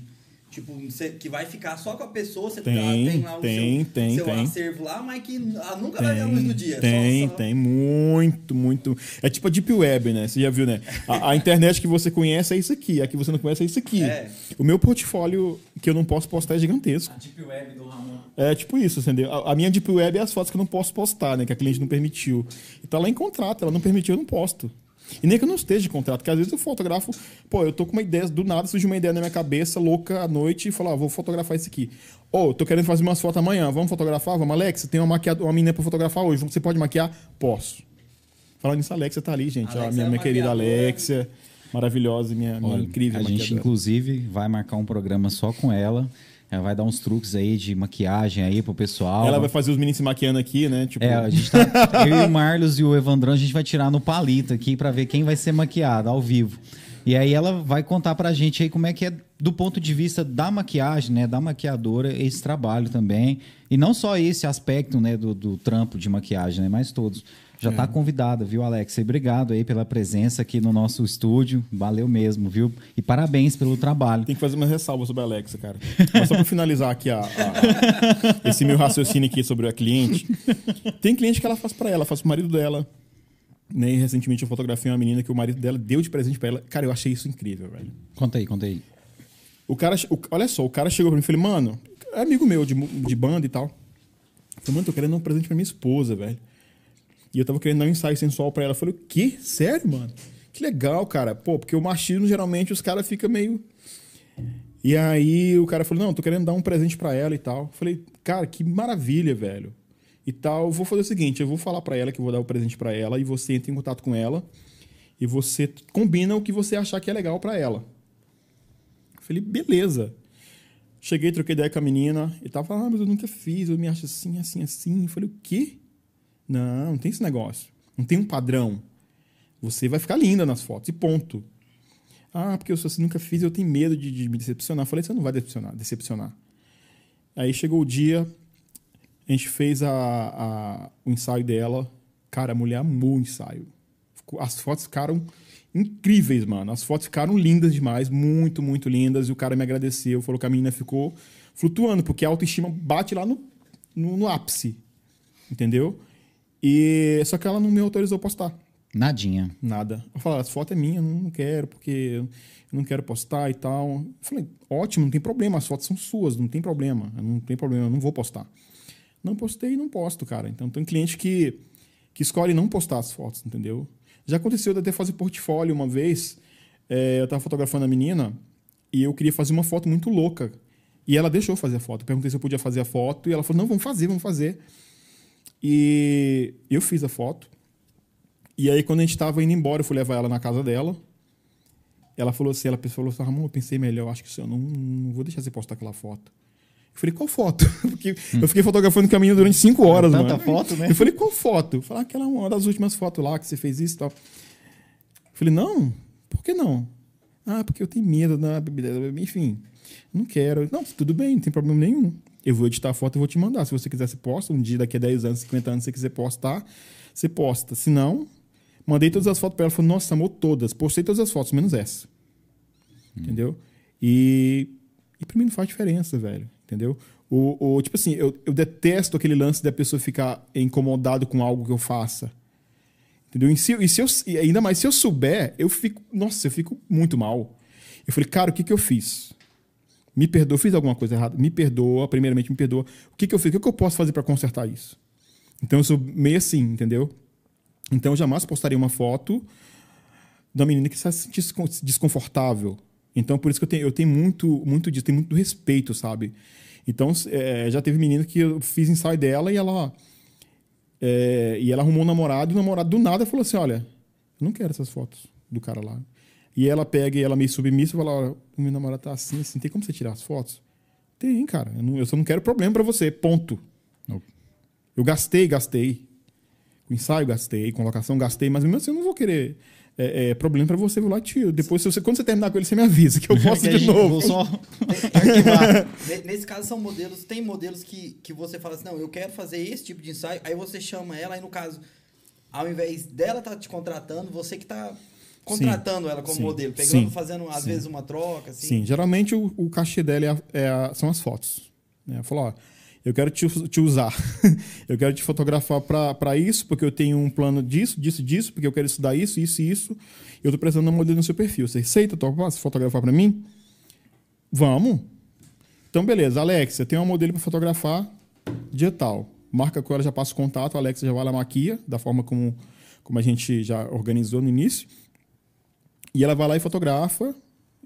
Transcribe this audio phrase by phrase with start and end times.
[0.52, 3.42] Tipo, você, que vai ficar só com a pessoa, você Tem, tá- tem lá o
[3.42, 4.40] tem, seu, tem, seu tem.
[4.42, 6.80] acervo lá, mas que ah, nunca vai ver a luz do dia.
[6.82, 7.54] Tem, só, só- tem.
[7.54, 8.98] Muito, muito.
[9.22, 10.28] É tipo a Deep Web, né?
[10.28, 10.82] Você já viu, né?
[11.08, 13.00] A, a internet que você conhece é isso aqui.
[13.00, 14.02] A que você não conhece é isso aqui.
[14.04, 14.30] É.
[14.58, 17.14] O meu portfólio que eu não posso postar é gigantesco.
[17.22, 18.18] Deep Web do Ramon.
[18.36, 19.32] É tipo isso, entendeu?
[19.32, 21.46] A, a minha Deep Web é as fotos que eu não posso postar, né?
[21.46, 22.44] Que a cliente não permitiu.
[22.84, 23.62] E tá lá em contrato.
[23.64, 24.70] Ela não permitiu, eu não posto.
[25.22, 27.12] E nem que eu não esteja de contrato, porque às vezes eu fotografo,
[27.50, 30.22] pô, eu tô com uma ideia, do nada surge uma ideia na minha cabeça, louca,
[30.22, 31.90] à noite, e falo, ah, vou fotografar isso aqui.
[32.32, 34.38] Ô, tô querendo fazer umas fotos amanhã, vamos fotografar?
[34.38, 37.12] Vamos, Alex, tem uma, maquiado, uma menina pra fotografar hoje, você pode maquiar?
[37.40, 37.82] Posso.
[38.60, 39.70] Falando nisso, a Alexia tá ali, gente.
[39.70, 40.50] ó, Alexia minha, é minha querida.
[40.50, 41.30] Alexia,
[41.74, 43.60] maravilhosa, minha, minha Olha, incrível A gente, maquiadora.
[43.60, 46.10] inclusive, vai marcar um programa só com ela.
[46.52, 49.28] Ela vai dar uns truques aí de maquiagem aí pro pessoal.
[49.28, 50.88] Ela vai fazer os meninos se maquiando aqui, né?
[50.88, 51.60] Tipo, É, a gente tá.
[52.08, 54.90] eu e o Marlos e o Evandrão, a gente vai tirar no palito aqui pra
[54.90, 56.60] ver quem vai ser maquiado ao vivo.
[57.06, 59.94] E aí ela vai contar pra gente aí como é que é do ponto de
[59.94, 63.40] vista da maquiagem, né, da maquiadora, esse trabalho também.
[63.72, 67.24] E não só esse aspecto, né, do, do trampo de maquiagem, né, mas todos.
[67.62, 68.98] Já tá convidada, viu, Alex?
[68.98, 71.64] E Obrigado aí pela presença aqui no nosso estúdio.
[71.72, 72.72] Valeu mesmo, viu?
[72.96, 74.24] E parabéns pelo trabalho.
[74.26, 75.78] Tem que fazer uma ressalva sobre a Alexa, cara.
[76.14, 80.26] Mas só pra finalizar aqui a- a- esse meu raciocínio aqui sobre a cliente.
[81.02, 82.88] Tem cliente que ela faz pra ela, faz pro marido dela.
[83.74, 83.92] Né?
[83.92, 86.64] E recentemente eu fotografei uma menina que o marido dela deu de presente pra ela.
[86.70, 87.92] Cara, eu achei isso incrível, velho.
[88.16, 88.82] Conta aí, conta aí.
[89.68, 91.78] O cara, o- olha só, o cara chegou pra mim e falou, mano,
[92.14, 93.66] é amigo meu de, de banda e tal.
[93.66, 96.38] Eu falei, mano, tô querendo dar um presente pra minha esposa, velho.
[97.34, 98.72] E eu tava querendo dar um ensaio sensual pra ela.
[98.72, 99.38] Eu falei, o quê?
[99.40, 100.12] Sério, mano?
[100.52, 101.36] Que legal, cara.
[101.36, 103.64] Pô, porque o machismo, geralmente, os caras ficam meio...
[104.82, 107.64] E aí o cara falou, não, tô querendo dar um presente pra ela e tal.
[107.64, 109.74] Eu falei, cara, que maravilha, velho.
[110.26, 112.32] E tal, eu vou fazer o seguinte, eu vou falar pra ela que eu vou
[112.32, 114.44] dar o presente pra ela e você entra em contato com ela
[115.20, 117.84] e você combina o que você achar que é legal pra ela.
[119.16, 120.16] Eu falei, beleza.
[121.02, 123.88] Cheguei, troquei ideia com a menina e tava, ah, mas eu nunca fiz, eu me
[123.88, 125.04] acho assim, assim, assim.
[125.04, 125.78] Eu falei, o quê?
[126.50, 127.72] Não, não tem esse negócio.
[127.96, 128.82] Não tem um padrão.
[129.62, 131.44] Você vai ficar linda nas fotos e ponto.
[132.34, 134.84] Ah, porque eu assim, nunca fiz, eu tenho medo de, de me decepcionar.
[134.84, 136.36] Eu falei, você não vai decepcionar, decepcionar.
[137.36, 138.28] Aí chegou o dia,
[139.28, 141.92] a gente fez a, a- o ensaio dela.
[142.32, 143.68] Cara, a mulher amou o ensaio.
[144.40, 145.26] As fotos ficaram
[145.74, 146.72] incríveis, mano.
[146.72, 149.28] As fotos ficaram lindas demais, muito, muito lindas.
[149.28, 151.14] E o cara me agradeceu, falou que a menina ficou
[151.56, 153.40] flutuando, porque a autoestima bate lá no,
[153.96, 154.78] no, no ápice.
[155.52, 156.00] Entendeu?
[156.62, 158.54] E só que ela não me autorizou a postar.
[158.94, 159.52] Nadinha.
[159.62, 160.04] Nada.
[160.14, 162.28] Eu falei, as fotos é minha, não quero, porque eu
[162.72, 163.88] não quero postar e tal.
[163.90, 167.56] Eu falei, ótimo, não tem problema, as fotos são suas, não tem problema, não tem
[167.56, 168.50] problema, eu não vou postar.
[169.24, 170.50] Não postei e não posto, cara.
[170.50, 171.60] Então tem cliente que,
[172.14, 173.88] que escolhe não postar as fotos, entendeu?
[174.26, 176.38] Já aconteceu de até fazer portfólio uma vez,
[176.90, 178.34] é, eu tava fotografando a menina
[178.92, 180.52] e eu queria fazer uma foto muito louca.
[181.08, 182.02] E ela deixou fazer a foto.
[182.02, 184.22] Eu perguntei se eu podia fazer a foto e ela falou, não, vamos fazer, vamos
[184.22, 184.60] fazer.
[185.62, 187.50] E eu fiz a foto.
[188.58, 190.96] E aí, quando a gente tava indo embora, eu fui levar ela na casa dela.
[192.18, 195.12] Ela falou assim, ela falou assim, Ramon, eu pensei melhor, acho que eu não, não
[195.14, 196.32] vou deixar você postar aquela foto.
[196.94, 197.66] Eu falei, qual foto?
[197.82, 200.44] Porque eu fiquei fotografando a menina durante cinco horas, Tanta mano.
[200.44, 200.90] foto, né?
[200.90, 201.78] Eu falei, qual foto?
[201.78, 204.10] Eu falei, aquela uma das últimas fotos lá que você fez isso e tal.
[204.10, 205.94] Eu falei, não,
[206.30, 206.86] por que não?
[207.46, 208.90] Ah, porque eu tenho medo da bebida.
[209.22, 209.58] Enfim,
[210.14, 210.68] não quero.
[210.72, 212.14] Não, tudo bem, não tem problema nenhum.
[212.50, 213.64] Eu vou editar a foto e vou te mandar.
[213.64, 214.52] Se você quiser, você posta.
[214.52, 216.66] Um dia, daqui a 10 anos, 50 anos, se você quiser postar,
[217.14, 217.76] você posta.
[217.76, 218.28] Se não,
[218.88, 219.70] mandei todas as fotos para ela.
[219.70, 220.74] Falou, nossa, amou todas.
[220.74, 222.08] Postei todas as fotos, menos essa.
[223.16, 223.56] Entendeu?
[224.02, 224.68] E,
[225.22, 226.50] e pra mim não faz diferença, velho.
[226.64, 226.98] Entendeu?
[227.30, 231.64] O, o, tipo assim, eu, eu detesto aquele lance da pessoa ficar incomodado com algo
[231.64, 232.32] que eu faça.
[233.28, 233.52] Entendeu?
[233.52, 236.02] E, se, e, se eu, e ainda mais se eu souber, eu fico.
[236.12, 237.56] Nossa, eu fico muito mal.
[238.08, 239.38] Eu falei, cara, o que, que eu fiz?
[240.20, 241.38] Me perdoa, fiz alguma coisa errada?
[241.38, 242.86] Me perdoa, primeiramente me perdoa.
[243.10, 243.48] O que, que eu fiz?
[243.48, 245.00] O que, que eu posso fazer para consertar isso?
[245.64, 247.10] Então eu sou meio assim, entendeu?
[247.90, 249.42] Então eu jamais postaria uma foto
[250.54, 252.78] da menina que se sentisse desconfortável.
[253.16, 256.34] Então por isso que eu tenho, eu tenho muito, muito disso, tenho muito respeito, sabe?
[256.86, 259.94] Então é, já teve menina que eu fiz ensaio dela e ela.
[261.00, 263.88] É, e ela arrumou um namorado, e o namorado do nada falou assim: Olha,
[264.42, 265.98] eu não quero essas fotos do cara lá.
[266.60, 269.40] E ela pega e ela meio submissa e fala: Olha, o meu namorado tá assim,
[269.40, 270.62] assim, tem como você tirar as fotos?
[271.18, 271.72] Tem, cara.
[271.74, 273.58] Eu, não, eu só não quero problema para você, ponto.
[274.06, 274.22] Não.
[274.94, 276.06] Eu gastei, gastei.
[276.86, 277.72] Com ensaio, gastei.
[277.72, 278.50] Com locação, gastei.
[278.50, 279.56] Mas mesmo assim, eu não vou querer
[279.98, 281.54] é, é, problema para você, vou lá tiro.
[281.54, 284.20] Depois, você, quando você terminar com ele, você me avisa que eu posso de novo.
[284.20, 284.46] vou só-
[286.26, 287.24] Nesse caso, são modelos.
[287.24, 290.42] Tem modelos que, que você fala assim: não, eu quero fazer esse tipo de ensaio.
[290.44, 291.80] Aí você chama ela, aí no caso,
[292.52, 294.94] ao invés dela estar te contratando, você que tá
[295.58, 296.42] contratando ela como Sim.
[296.44, 297.10] modelo, pegando, Sim.
[297.10, 297.70] fazendo às Sim.
[297.70, 298.68] vezes uma troca, assim.
[298.68, 301.70] Sim, geralmente o, o cachê dela é a- é a- são as fotos.
[302.06, 302.22] Né?
[302.24, 302.54] Falou, ó,
[303.06, 304.14] eu quero te, te usar.
[304.88, 308.68] eu quero te fotografar para isso, porque eu tenho um plano disso, disso, disso, porque
[308.68, 309.94] eu quero estudar isso, isso e isso.
[310.44, 311.68] E eu tô precisando de um modelo no seu perfil.
[311.68, 313.44] Você aceita topa, se fotografar para mim?
[314.52, 315.00] Vamos.
[315.90, 316.42] Então, beleza.
[316.42, 318.08] Alexa, tem um modelo para fotografar
[318.72, 319.30] dia tal.
[319.52, 320.76] Marca com ela, já passa o contato.
[320.76, 322.56] A Alexa já vai lá, maquia, da forma como,
[323.04, 324.88] como a gente já organizou no início.
[326.14, 327.36] E ela vai lá e fotografa,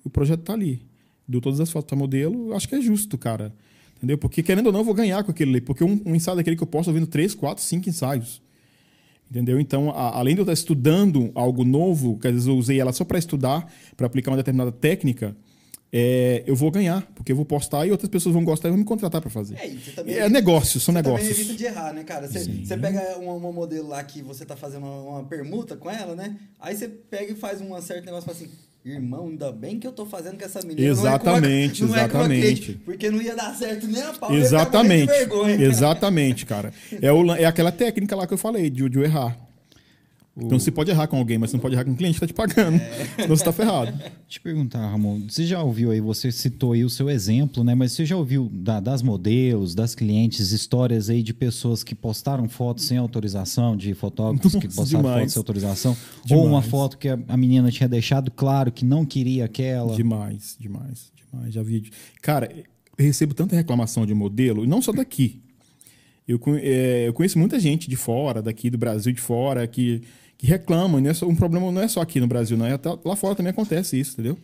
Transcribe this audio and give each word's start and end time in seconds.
o 0.03 0.09
projeto 0.09 0.41
tá 0.41 0.53
ali. 0.53 0.81
Deu 1.27 1.39
todas 1.41 1.59
as 1.59 1.69
fotos 1.71 1.87
para 1.87 1.97
modelo, 1.97 2.53
acho 2.53 2.67
que 2.67 2.75
é 2.75 2.81
justo, 2.81 3.17
cara. 3.17 3.53
Entendeu? 3.97 4.17
Porque 4.17 4.43
querendo 4.43 4.67
ou 4.67 4.71
não, 4.73 4.79
eu 4.81 4.85
vou 4.85 4.93
ganhar 4.93 5.23
com 5.23 5.31
aquele 5.31 5.51
ali. 5.51 5.61
Porque 5.61 5.83
um, 5.83 6.01
um 6.05 6.15
ensaio 6.15 6.35
daquele 6.37 6.55
que 6.55 6.63
eu 6.63 6.67
posto, 6.67 6.89
eu 6.89 6.93
vendo 6.93 7.07
três, 7.07 7.33
quatro, 7.33 7.63
cinco 7.63 7.87
ensaios. 7.89 8.41
Entendeu? 9.31 9.59
Então, 9.59 9.89
a- 9.91 10.17
além 10.17 10.35
de 10.35 10.41
eu 10.41 10.43
estar 10.43 10.53
estudando 10.53 11.31
algo 11.33 11.63
novo, 11.63 12.19
que 12.19 12.27
às 12.27 12.33
vezes 12.33 12.47
eu 12.47 12.55
usei 12.57 12.79
ela 12.79 12.91
só 12.91 13.03
para 13.05 13.17
estudar, 13.17 13.71
para 13.95 14.05
aplicar 14.05 14.31
uma 14.31 14.37
determinada 14.37 14.71
técnica, 14.71 15.35
é, 15.95 16.43
eu 16.47 16.55
vou 16.55 16.71
ganhar, 16.71 17.03
porque 17.13 17.31
eu 17.31 17.35
vou 17.35 17.45
postar 17.45 17.85
e 17.85 17.91
outras 17.91 18.09
pessoas 18.09 18.33
vão 18.33 18.43
gostar 18.43 18.67
e 18.69 18.71
vão 18.71 18.79
me 18.79 18.83
contratar 18.83 19.21
para 19.21 19.29
fazer. 19.29 19.55
É, 19.55 19.69
também 19.95 20.15
É 20.15 20.27
negócio, 20.27 20.79
são 20.79 20.91
Você 20.91 21.03
também 21.03 21.13
negócios. 21.19 21.39
evita 21.39 21.53
de 21.53 21.65
errar, 21.65 21.93
né, 21.93 22.03
cara? 22.03 22.27
Você, 22.27 22.77
pega 22.77 23.19
uma, 23.19 23.33
uma 23.33 23.51
modelo 23.51 23.89
lá 23.89 24.03
que 24.03 24.21
você 24.23 24.43
tá 24.43 24.55
fazendo 24.55 24.87
uma, 24.87 25.01
uma 25.19 25.23
permuta 25.25 25.77
com 25.77 25.91
ela, 25.91 26.15
né? 26.15 26.35
Aí 26.59 26.75
você 26.75 26.87
pega 26.87 27.33
e 27.33 27.35
faz 27.35 27.61
um 27.61 27.79
certo 27.79 28.05
negócio 28.05 28.31
e 28.31 28.33
fala 28.33 28.37
assim. 28.45 28.49
Irmão, 28.85 29.27
ainda 29.29 29.49
bem 29.49 29.79
que 29.79 29.87
eu 29.87 29.93
tô 29.93 30.05
fazendo 30.05 30.37
com 30.37 30.43
essa 30.43 30.59
menina. 30.61 30.85
Exatamente, 30.85 31.85
não 31.85 31.95
é 31.95 32.01
a, 32.01 32.01
não 32.01 32.01
É 32.01 32.01
a 32.01 32.05
exatamente. 32.07 32.41
cliente, 32.41 32.81
porque 32.83 33.09
não 33.09 33.21
ia 33.21 33.33
dar 33.33 33.55
certo 33.55 33.87
nem 33.87 34.01
a 34.01 34.11
pau. 34.11 34.33
Exatamente. 34.33 35.07
vergonha. 35.07 35.55
Exatamente, 35.55 36.45
cara. 36.45 36.73
É, 37.01 37.09
o 37.09 37.33
é 37.33 37.45
aquela 37.45 37.71
técnica 37.71 38.13
lá 38.13 38.27
que 38.27 38.33
eu 38.33 38.37
falei, 38.37 38.69
de, 38.69 38.89
de 38.89 38.97
eu 38.97 39.03
errar. 39.05 39.37
Então 40.35 40.57
você 40.59 40.71
pode 40.71 40.89
errar 40.89 41.05
com 41.05 41.15
alguém, 41.17 41.37
mas 41.37 41.51
você 41.51 41.57
não 41.57 41.61
pode 41.61 41.75
errar 41.75 41.85
com 41.85 41.91
o 41.91 41.95
cliente 41.95 42.15
que 42.15 42.21
tá 42.21 42.25
te 42.25 42.33
pagando. 42.33 42.79
Senão 43.21 43.35
você 43.37 43.43
tá 43.43 43.53
ferrado. 43.53 43.93
Te 44.27 44.41
perguntar, 44.41 44.79
Ramon, 44.89 45.21
você 45.29 45.45
já 45.45 45.61
ouviu 45.61 45.91
aí, 45.91 46.01
você 46.01 46.31
citou 46.31 46.71
aí 46.73 46.83
o 46.83 46.89
seu 46.89 47.07
exemplo, 47.07 47.63
né? 47.63 47.75
Mas 47.75 47.91
você 47.91 48.03
já 48.03 48.17
ouviu 48.17 48.49
da- 48.51 48.79
das 48.79 49.03
modelos, 49.03 49.75
das 49.75 49.93
clientes, 49.93 50.51
histórias 50.51 51.07
aí 51.07 51.21
de 51.21 51.35
pessoas 51.35 51.83
que 51.83 51.93
postaram 51.93 52.49
fotos 52.49 52.85
sem 52.85 52.97
autorização, 52.97 53.77
de 53.77 53.93
fotógrafos 53.93 54.55
que 54.55 54.65
Nossa, 54.65 54.75
postaram 54.75 55.03
demais. 55.03 55.19
fotos 55.19 55.33
sem 55.33 55.39
autorização? 55.39 55.97
Ou 56.31 56.37
uma 56.39 56.45
Demais. 56.47 56.65
foto 56.65 56.97
que 56.97 57.09
a, 57.09 57.19
a 57.27 57.37
menina 57.37 57.69
tinha 57.69 57.87
deixado 57.87 58.31
claro 58.31 58.71
que 58.71 58.83
não 58.83 59.05
queria 59.05 59.45
aquela? 59.45 59.95
Demais, 59.95 60.57
demais, 60.59 61.11
demais. 61.15 61.53
Já 61.53 61.61
vi. 61.61 61.91
Cara, 62.23 62.49
eu 62.97 63.05
recebo 63.05 63.35
tanta 63.35 63.55
reclamação 63.55 64.03
de 64.03 64.15
modelo, 64.15 64.63
e 64.63 64.67
não 64.67 64.81
só 64.81 64.91
daqui. 64.91 65.41
Eu, 66.27 66.39
é, 66.59 67.07
eu 67.07 67.13
conheço 67.13 67.37
muita 67.37 67.59
gente 67.59 67.87
de 67.89 67.95
fora, 67.95 68.41
daqui 68.41 68.69
do 68.69 68.77
Brasil 68.77 69.11
de 69.11 69.19
fora, 69.21 69.67
que, 69.67 70.01
que 70.37 70.47
reclama. 70.47 70.99
Não 70.99 71.09
é 71.09 71.25
um 71.25 71.35
problema 71.35 71.71
não 71.71 71.81
é 71.81 71.87
só 71.87 72.01
aqui 72.01 72.19
no 72.19 72.27
Brasil, 72.27 72.57
não. 72.57 72.65
É 72.65 72.73
até 72.73 72.89
lá 73.03 73.15
fora 73.15 73.35
também 73.35 73.51
acontece 73.51 73.99
isso, 73.99 74.13
entendeu? 74.13 74.37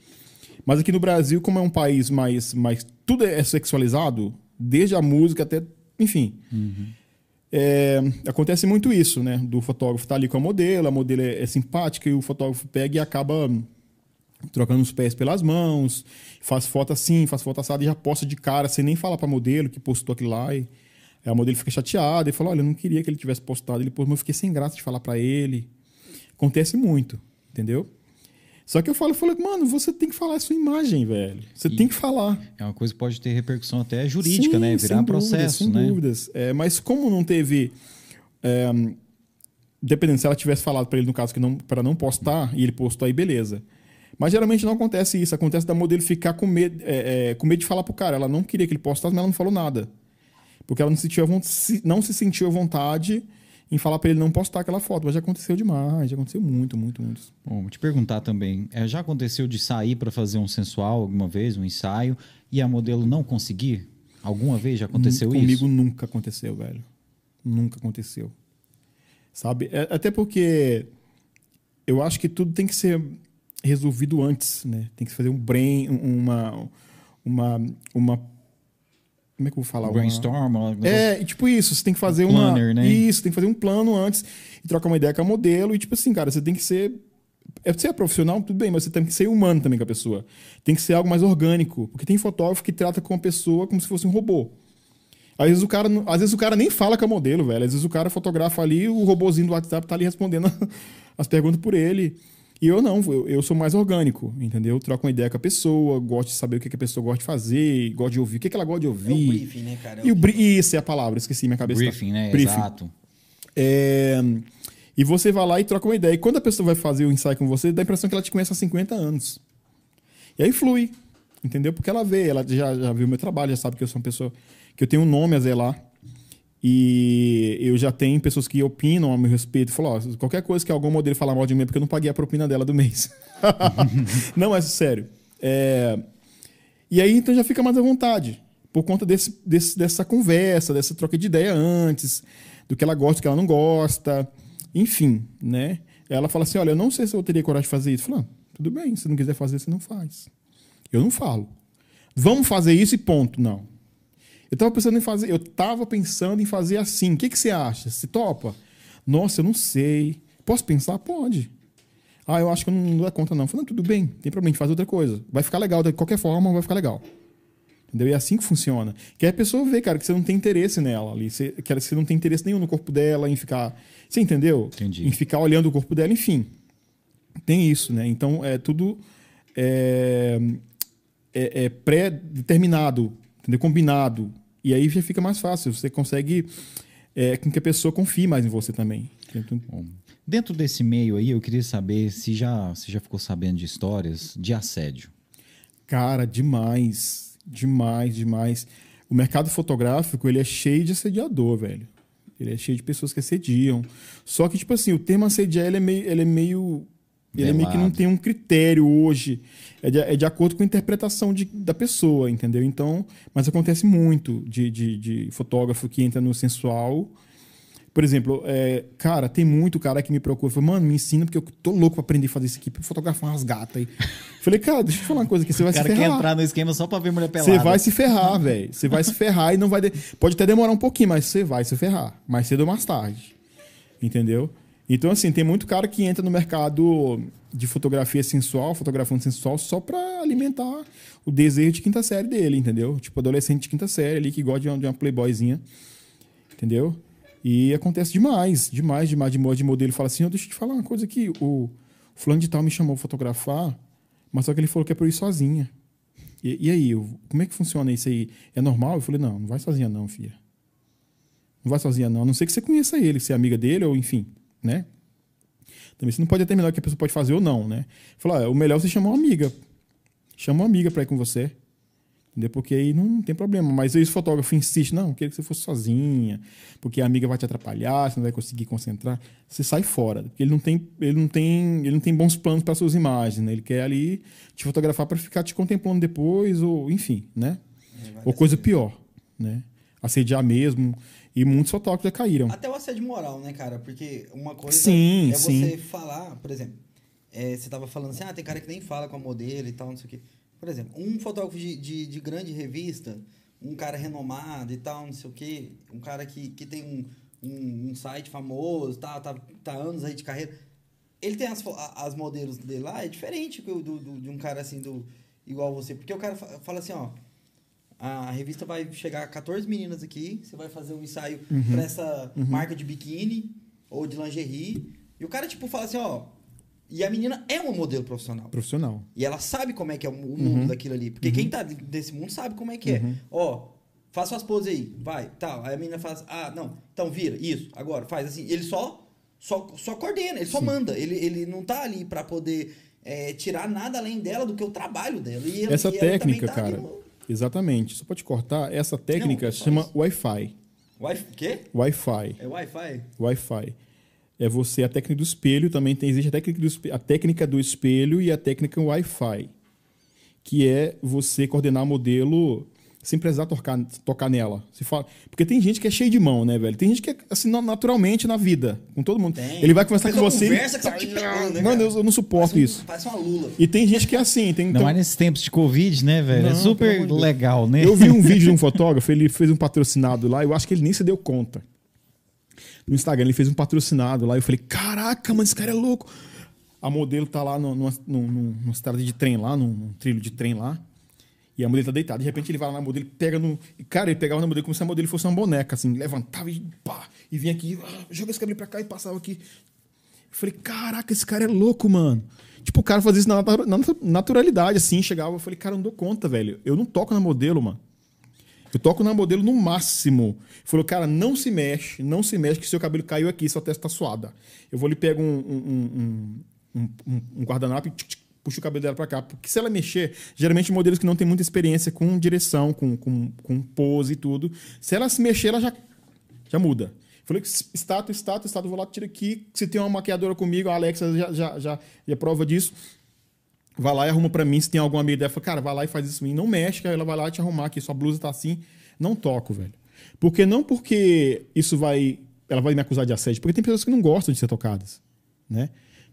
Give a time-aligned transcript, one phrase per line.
[0.65, 2.53] Mas aqui no Brasil, como é um país mais.
[2.53, 5.63] mais tudo é sexualizado, desde a música até.
[5.99, 6.35] Enfim.
[7.51, 9.37] É, acontece muito isso, né?
[9.37, 12.67] Do fotógrafo estar ali com a modelo, a modelo é, é simpática e o fotógrafo
[12.67, 13.49] pega e acaba
[14.51, 16.05] trocando os pés pelas mãos,
[16.41, 19.27] faz foto assim, faz foto assada e já posta de cara, sem nem falar pra
[19.27, 20.55] modelo que postou aquilo lá.
[20.55, 20.67] E
[21.25, 23.81] a modelo fica chateada e fala: Olha, eu não queria que ele tivesse postado.
[23.81, 25.67] Ele pôs, mas eu fiquei sem graça de falar pra ele.
[26.39, 27.19] Acontece muito,
[27.51, 27.85] entendeu?
[28.65, 31.41] Só que eu falo, eu falo, mano, você tem que falar a sua imagem, velho.
[31.53, 32.39] Você E- tem que falar.
[32.57, 34.77] É uma coisa que pode ter repercussão até jurídica, Sim, né?
[34.77, 35.85] sem Virar dúvidas, processo, sem né?
[35.87, 36.29] dúvidas.
[36.33, 37.73] É, mas como não teve.
[38.41, 38.71] é,
[39.81, 42.63] dependendo se ela tivesse falado para ele, no caso, que não para não postar, e
[42.63, 43.61] ele postou aí, beleza.
[44.17, 45.33] Mas geralmente não acontece isso.
[45.35, 48.15] Acontece da modelo ficar com medo, é, é, com medo de falar pro cara.
[48.15, 49.89] Ela não queria que ele postasse, mas ela não falou nada.
[50.67, 51.25] Porque ela não se, sentiu
[51.83, 53.23] não se sentiu à vontade
[53.71, 56.75] em falar para ele não postar aquela foto, mas já aconteceu demais, já aconteceu muito,
[56.77, 57.21] muito, muito.
[57.45, 61.27] Bom, vou te perguntar também, é, já aconteceu de sair para fazer um sensual alguma
[61.27, 62.17] vez, um ensaio,
[62.51, 63.87] e a modelo não conseguir?
[64.23, 65.67] Alguma vez já aconteceu Comigo isso?
[65.67, 66.83] nunca aconteceu, velho.
[67.45, 68.31] Nunca aconteceu.
[69.31, 69.69] Sabe?
[69.71, 70.87] É- até porque
[71.87, 73.01] eu acho que tudo tem que ser
[73.63, 74.89] resolvido antes, né?
[74.95, 76.69] Tem que fazer um brain, um- uma
[77.23, 77.61] uma
[77.93, 78.21] uma
[79.39, 79.87] como é que eu vou falar?
[79.87, 80.35] Uma- Brainstorm?
[80.55, 82.51] uma- É, tipo isso, você tem que fazer uma.
[82.51, 82.85] planner, né?
[82.85, 84.23] Isso, tem que fazer um plano antes
[84.63, 85.73] e trocar uma ideia com a modelo.
[85.73, 86.91] E, tipo assim, cara, você tem que ser.
[87.63, 89.87] É, você é profissional, tudo bem, mas você tem que ser humano também com a
[89.87, 90.25] pessoa.
[90.63, 91.87] Tem que ser algo mais orgânico.
[91.87, 94.51] Porque tem fotógrafo que trata com a pessoa como se fosse um robô.
[95.37, 97.63] Às vezes o cara, às vezes o cara nem fala com a modelo, velho.
[97.63, 100.51] Às vezes o cara fotografa ali, o robozinho do WhatsApp tá ali respondendo
[101.17, 102.17] as perguntas por ele.
[102.61, 104.75] E eu não, eu, eu sou mais orgânico, entendeu?
[104.75, 107.01] Eu troco uma ideia com a pessoa, gosto de saber o que, que a pessoa
[107.03, 109.13] gosta de fazer, gosto de ouvir, o que, que ela gosta de É ouvir.
[109.13, 110.01] o briefing, né, cara?
[110.01, 110.57] É E o bri...
[110.57, 111.79] Isso é a palavra, esqueci minha cabeça.
[111.79, 112.29] tá- Briefing, né?
[112.31, 112.51] Briefing.
[112.53, 112.91] Exato.
[113.55, 114.21] É,
[114.97, 116.13] E você vai lá e troca uma ideia.
[116.13, 118.21] E quando a pessoa vai fazer o ensaio com você, dá a impressão que ela
[118.21, 119.39] te conhece há 50 anos.
[120.37, 120.91] E aí flui,
[121.41, 121.71] entendeu?
[121.71, 124.03] Porque ela vê, ela já, já viu meu trabalho, já sabe que eu sou uma
[124.03, 124.33] pessoa
[124.75, 125.81] que eu tenho um nome a zelar.
[126.61, 129.71] E eu já tenho pessoas que opinam a meu respeito.
[129.71, 131.87] Falam, ó, qualquer coisa que algum modelo falar mal de mim é porque eu não
[131.87, 133.09] paguei a propina dela do mês.
[134.35, 135.07] não, é sério.
[135.41, 135.97] É,
[136.91, 138.41] E aí, então, já fica mais à vontade.
[138.73, 142.21] Por conta desse, desse- dessa conversa, dessa troca de ideia antes,
[142.67, 144.27] do que ela gosta, do que ela não gosta.
[144.75, 145.79] Enfim, né?
[146.09, 148.03] Ela fala assim, olha, eu não sei se eu teria coragem de fazer isso.
[148.03, 150.27] Falo, ah, tudo bem, se não quiser fazer, você não faz.
[150.91, 151.47] Eu não falo.
[152.15, 153.39] Vamos fazer isso e ponto.
[153.39, 153.63] Não.
[154.51, 157.13] Eu tava pensando em fazer, eu tava pensando em fazer assim.
[157.13, 157.89] O que, que você acha?
[157.89, 158.55] Se topa?
[159.05, 160.21] Nossa, eu não sei.
[160.45, 160.97] Posso pensar?
[160.99, 161.51] Pode.
[162.25, 163.47] Ah, eu acho que eu não, dou conta, não.
[163.47, 165.19] Falei, não, tudo bem, tem problema, a gente faz outra coisa.
[165.31, 167.01] Vai ficar legal, de qualquer forma, vai ficar legal.
[167.87, 168.07] Entendeu?
[168.07, 168.93] E é assim que funciona.
[169.17, 171.29] Que a pessoa vê, cara, que você não tem interesse nela ali.
[171.29, 173.75] Você, que você não tem interesse nenhum no corpo dela, em ficar.
[174.07, 174.69] Você entendeu?
[174.71, 175.07] Entendi.
[175.07, 176.45] Em ficar olhando o corpo dela, enfim.
[177.47, 178.05] Tem isso, né?
[178.05, 178.99] Então é tudo.
[179.57, 180.39] É,
[181.33, 183.11] é, é pré-determinado,
[183.49, 183.59] entendeu?
[183.59, 184.31] Combinado.
[184.63, 185.73] E aí já fica mais fácil.
[185.73, 186.45] Você consegue
[187.15, 189.09] é, com que a pessoa confie mais em você também.
[189.67, 189.85] Bom,
[190.25, 194.35] dentro desse meio aí, eu queria saber se já, se já ficou sabendo de histórias
[194.39, 195.09] de assédio.
[195.87, 197.37] Cara, demais.
[197.45, 198.67] Demais, demais.
[199.09, 201.87] O mercado fotográfico, ele é cheio de assediador, velho.
[202.39, 203.83] Ele é cheio de pessoas que assediam.
[204.23, 206.07] Só que, tipo assim, o termo assediar, ele é meio...
[206.07, 206.87] Ele é meio
[207.35, 209.41] ele é meio que não tem um critério hoje.
[209.81, 212.63] É de, é de acordo com a interpretação de- da pessoa, entendeu?
[212.63, 217.09] Então, mas acontece muito de, de, de fotógrafo que entra no sensual.
[217.93, 220.53] Por exemplo, é, cara, tem muito cara que me procura.
[220.53, 222.83] Fala, mano, me ensina, porque eu tô louco pra aprender a fazer isso aqui, pra
[222.83, 223.87] fotografar umas gatas aí.
[224.41, 226.01] Falei, cara, deixa eu te falar uma coisa aqui, você vai O cara se quer
[226.01, 226.17] ferrar.
[226.17, 227.51] entrar no esquema só pra ver mulher pelada.
[227.51, 228.69] Você vai se ferrar, velho.
[228.71, 229.81] Você vai se ferrar e não vai.
[229.81, 232.13] de- Pode até demorar um pouquinho, mas você vai se ferrar.
[232.27, 233.35] Mais cedo ou mais tarde.
[234.01, 234.49] Entendeu?
[234.89, 237.21] Então, assim, tem muito cara que entra no mercado
[237.53, 240.83] de fotografia sensual, fotografando sensual, só pra alimentar
[241.23, 242.99] o desejo de quinta série dele, entendeu?
[242.99, 245.61] Tipo, adolescente de quinta série ali que gosta de uma, de uma playboyzinha.
[246.51, 246.95] Entendeu?
[247.43, 249.93] E acontece demais, demais, demais de de modelo.
[249.93, 251.31] Fala assim: "Ó, deixa eu te falar uma coisa aqui.
[251.39, 251.69] O
[252.15, 253.77] fulano de tal me chamou fotografar,
[254.31, 255.69] mas só que ele falou que é pra eu ir sozinha.
[256.43, 256.93] E, e aí,
[257.27, 258.29] como é que funciona isso aí?
[258.55, 258.95] É normal?
[258.95, 260.33] Eu falei, não, não vai sozinha não, filha.
[261.63, 262.23] Não vai sozinha não.
[262.23, 264.25] A não ser que você conheça ele, que você é amiga dele, ou enfim,
[264.61, 264.85] né?
[265.97, 267.85] Também você não pode determinar o que a pessoa pode fazer ou não, né?
[268.17, 269.51] Falar, ah, o melhor é você chamar uma amiga.
[270.37, 271.51] Chama uma amiga pra ir com você.
[272.31, 272.49] Entendeu?
[272.51, 273.69] Porque aí não tem problema.
[273.69, 276.39] Mas aí o fotógrafo insiste, não, eu queria que você fosse sozinha,
[276.79, 279.19] porque a amiga vai te atrapalhar, você não vai conseguir concentrar.
[279.47, 280.23] Você sai fora.
[280.23, 283.43] Porque ele não tem, ele não tem, ele não tem bons planos para suas imagens,
[283.45, 283.51] né?
[283.51, 284.21] Ele quer ali
[284.55, 287.57] te fotografar para ficar te contemplando depois, ou enfim, né?
[288.23, 288.97] Ou coisa pior,
[289.37, 289.61] né?
[290.01, 290.97] Assediar mesmo.
[291.35, 292.49] E muitos fotógrafos caíram.
[292.51, 293.79] Até o assédio moral, né, cara?
[293.79, 295.61] Porque uma coisa Sim, é sim.
[295.61, 296.75] você falar, por exemplo,
[297.31, 299.71] é, você tava falando assim, ah, tem cara que nem fala com a modelo e
[299.71, 300.21] tal, não sei o quê.
[300.59, 303.19] Por exemplo, um fotógrafo de, de, de grande revista,
[303.61, 307.05] um cara renomado e tal, não sei o quê, um cara que, que tem um,
[307.47, 310.51] um, um site famoso, tá, tá, tá anos aí de carreira,
[311.21, 311.63] ele tem as,
[311.95, 315.05] as modelos dele lá, é diferente do, do- do- de um cara assim, do
[315.45, 315.93] igual você.
[315.95, 317.11] Porque o cara fa- fala assim, ó,
[317.99, 321.39] a revista vai chegar a 14 meninas aqui, você vai fazer um ensaio
[321.71, 323.51] pra essa marca de biquíni
[323.89, 324.93] ou de lingerie.
[325.19, 326.23] E o cara, tipo, fala assim, ó.
[326.89, 328.47] E a menina é uma modelo profissional.
[328.49, 329.03] Profissional.
[329.15, 331.11] E ela sabe como é que é o mundo daquilo ali.
[331.11, 333.01] Porque quem tá desse mundo sabe como é que é.
[333.29, 333.67] Ó,
[334.11, 335.63] faz suas poses aí, vai, tal.
[335.65, 338.47] Aí a menina faz, ah, não, então vira, isso, agora, faz assim.
[338.49, 340.97] Ele só, só, só coordena, ele só manda.
[340.97, 344.71] Ele, ele não tá ali pra poder é, tirar nada além dela do que o
[344.71, 345.45] trabalho dela.
[345.45, 346.81] E ele- Essa e ela técnica, tá ali cara.
[346.81, 346.98] no-
[347.29, 347.95] Exatamente.
[347.95, 348.73] Só pode cortar.
[348.73, 349.89] Essa técnica Não, se chama.
[349.95, 350.55] Wi-Fi.
[350.99, 351.59] Wi quê?
[351.73, 352.35] Wi-Fi.
[352.39, 353.01] É Wi-Fi?
[353.19, 353.73] Wi-Fi.
[354.39, 357.45] É você, a técnica do espelho, também tem, existe a técnica, do, espe- a técnica
[357.45, 359.49] do espelho e a técnica Wi-Fi.
[360.43, 362.67] Que é você coordenar modelo
[363.09, 364.63] sem precisar tocar, tocar nela.
[364.71, 366.77] Você fala, porque tem gente que é cheio de mão, né, velho?
[366.77, 369.35] Tem gente que é assim, na- naturalmente na vida, com todo mundo.
[369.35, 369.63] Tem.
[369.63, 370.47] Ele vai conversar com você.
[370.47, 371.89] conversa que você tá te pegando, né, Mano, cara?
[371.91, 372.83] eu, eu não suporto Parece um- isso.
[372.85, 373.49] Parece uma lula.
[373.57, 374.53] E tem gente que é assim.
[374.53, 376.43] Tem, Ainda então- mais nesses tempos de Covid, né, velho?
[376.43, 377.19] Não, é super Deus.
[377.21, 377.83] legal, né?
[377.83, 380.73] Eu vi um vídeo de um fotógrafo, ele fez um patrocinado lá, eu acho que
[380.75, 381.63] ele nem se deu conta.
[382.87, 386.07] No Instagram, ele fez um patrocinado lá, eu falei, caraca, mano, esse cara é louco.
[386.81, 389.93] A modelo tá lá no- numa, num- num- numa estrada de trem lá, num, num
[389.99, 390.79] trilho de trem lá,
[391.59, 392.19] e a modelo tá deitada.
[392.19, 393.59] De repente ele vai lá na modelo, pega no...
[393.89, 396.63] Cara, ele pegava na modelo como se a modelo fosse uma boneca, assim, levantava e
[396.81, 399.37] pá, e vinha aqui, ah, joga esse cabelo pra cá e passava aqui.
[399.41, 399.47] Eu
[400.31, 402.23] falei, caraca, esse cara é louco, mano.
[402.63, 405.35] Tipo, o cara fazia isso na, na naturalidade, assim, chegava.
[405.35, 406.61] Eu falei, cara, não dou conta, velho.
[406.63, 407.79] Eu não toco na modelo, mano.
[408.73, 410.37] Eu toco na modelo no máximo.
[410.63, 413.83] Falou, cara, não se mexe, não se mexe, que seu cabelo caiu aqui, sua testa
[413.83, 414.33] tá suada.
[414.71, 416.39] Eu vou lhe pego um, um,
[416.75, 417.91] um, um, guardanapo e
[418.43, 419.21] puxo o cabelo dela pra cá.
[419.21, 423.31] Porque se ela mexer, geralmente modelos que não têm muita experiência com direção, com, com,
[423.43, 425.73] com pose e tudo, se ela se mexer, ela já,
[426.49, 426.93] já muda.
[427.25, 429.47] Falei que estátua, estátua, estátua, vou lá, tira aqui.
[429.53, 432.73] Se tem uma maquiadora comigo, a Alexa já, já, já, já prova disso.
[433.77, 434.59] Vai lá e arruma pra mim.
[434.59, 436.33] Se tem alguma amiga dela, fala, cara, vai lá e faz isso pra mim.
[436.33, 437.79] Não mexe, ela vai lá te arrumar aqui.
[437.79, 438.59] Sua blusa tá assim.
[438.99, 439.73] Não toco, velho.
[440.19, 442.17] Porque não porque isso vai.
[442.49, 444.99] Ela vai me acusar de assédio, porque tem pessoas que não gostam de ser tocadas,
[445.47, 445.69] né?